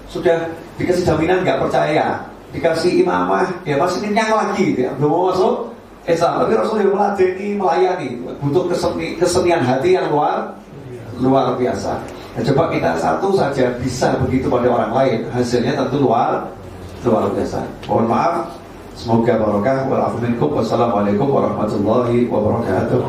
sudah 0.10 0.38
dikasih 0.82 1.04
jaminan 1.06 1.46
nggak 1.46 1.60
percaya, 1.62 2.18
dikasih 2.56 3.06
imamah, 3.06 3.46
ya 3.68 3.78
masih 3.78 4.02
kenyang 4.02 4.32
lagi, 4.34 4.74
ya. 4.74 4.90
belum 4.98 5.12
mau 5.12 5.24
masuk 5.30 5.70
Islam. 6.10 6.42
Tapi 6.42 6.52
Rasul 6.58 6.78
yang 6.82 6.92
meladeni, 6.98 7.48
melayani, 7.60 8.10
butuh 8.42 8.66
keseni, 8.72 9.20
kesenian 9.22 9.62
hati 9.62 9.94
yang 10.00 10.10
luar 10.10 10.56
luar 11.22 11.54
biasa. 11.60 12.02
Nah, 12.32 12.42
coba 12.48 12.72
kita 12.72 12.96
satu 12.98 13.36
saja 13.36 13.76
bisa 13.84 14.16
begitu 14.24 14.48
pada 14.48 14.72
orang 14.72 14.92
lain, 14.96 15.20
hasilnya 15.36 15.76
tentu 15.76 16.00
luar 16.02 16.48
luar 17.06 17.34
biasa. 17.34 17.65
Mohon 17.90 18.06
maaf, 18.07 18.36
semoga 18.94 19.34
barokah. 19.41 19.90
Wassalamualaikum 19.90 21.28
warahmatullahi 21.28 22.30
wabarakatuh. 22.30 23.02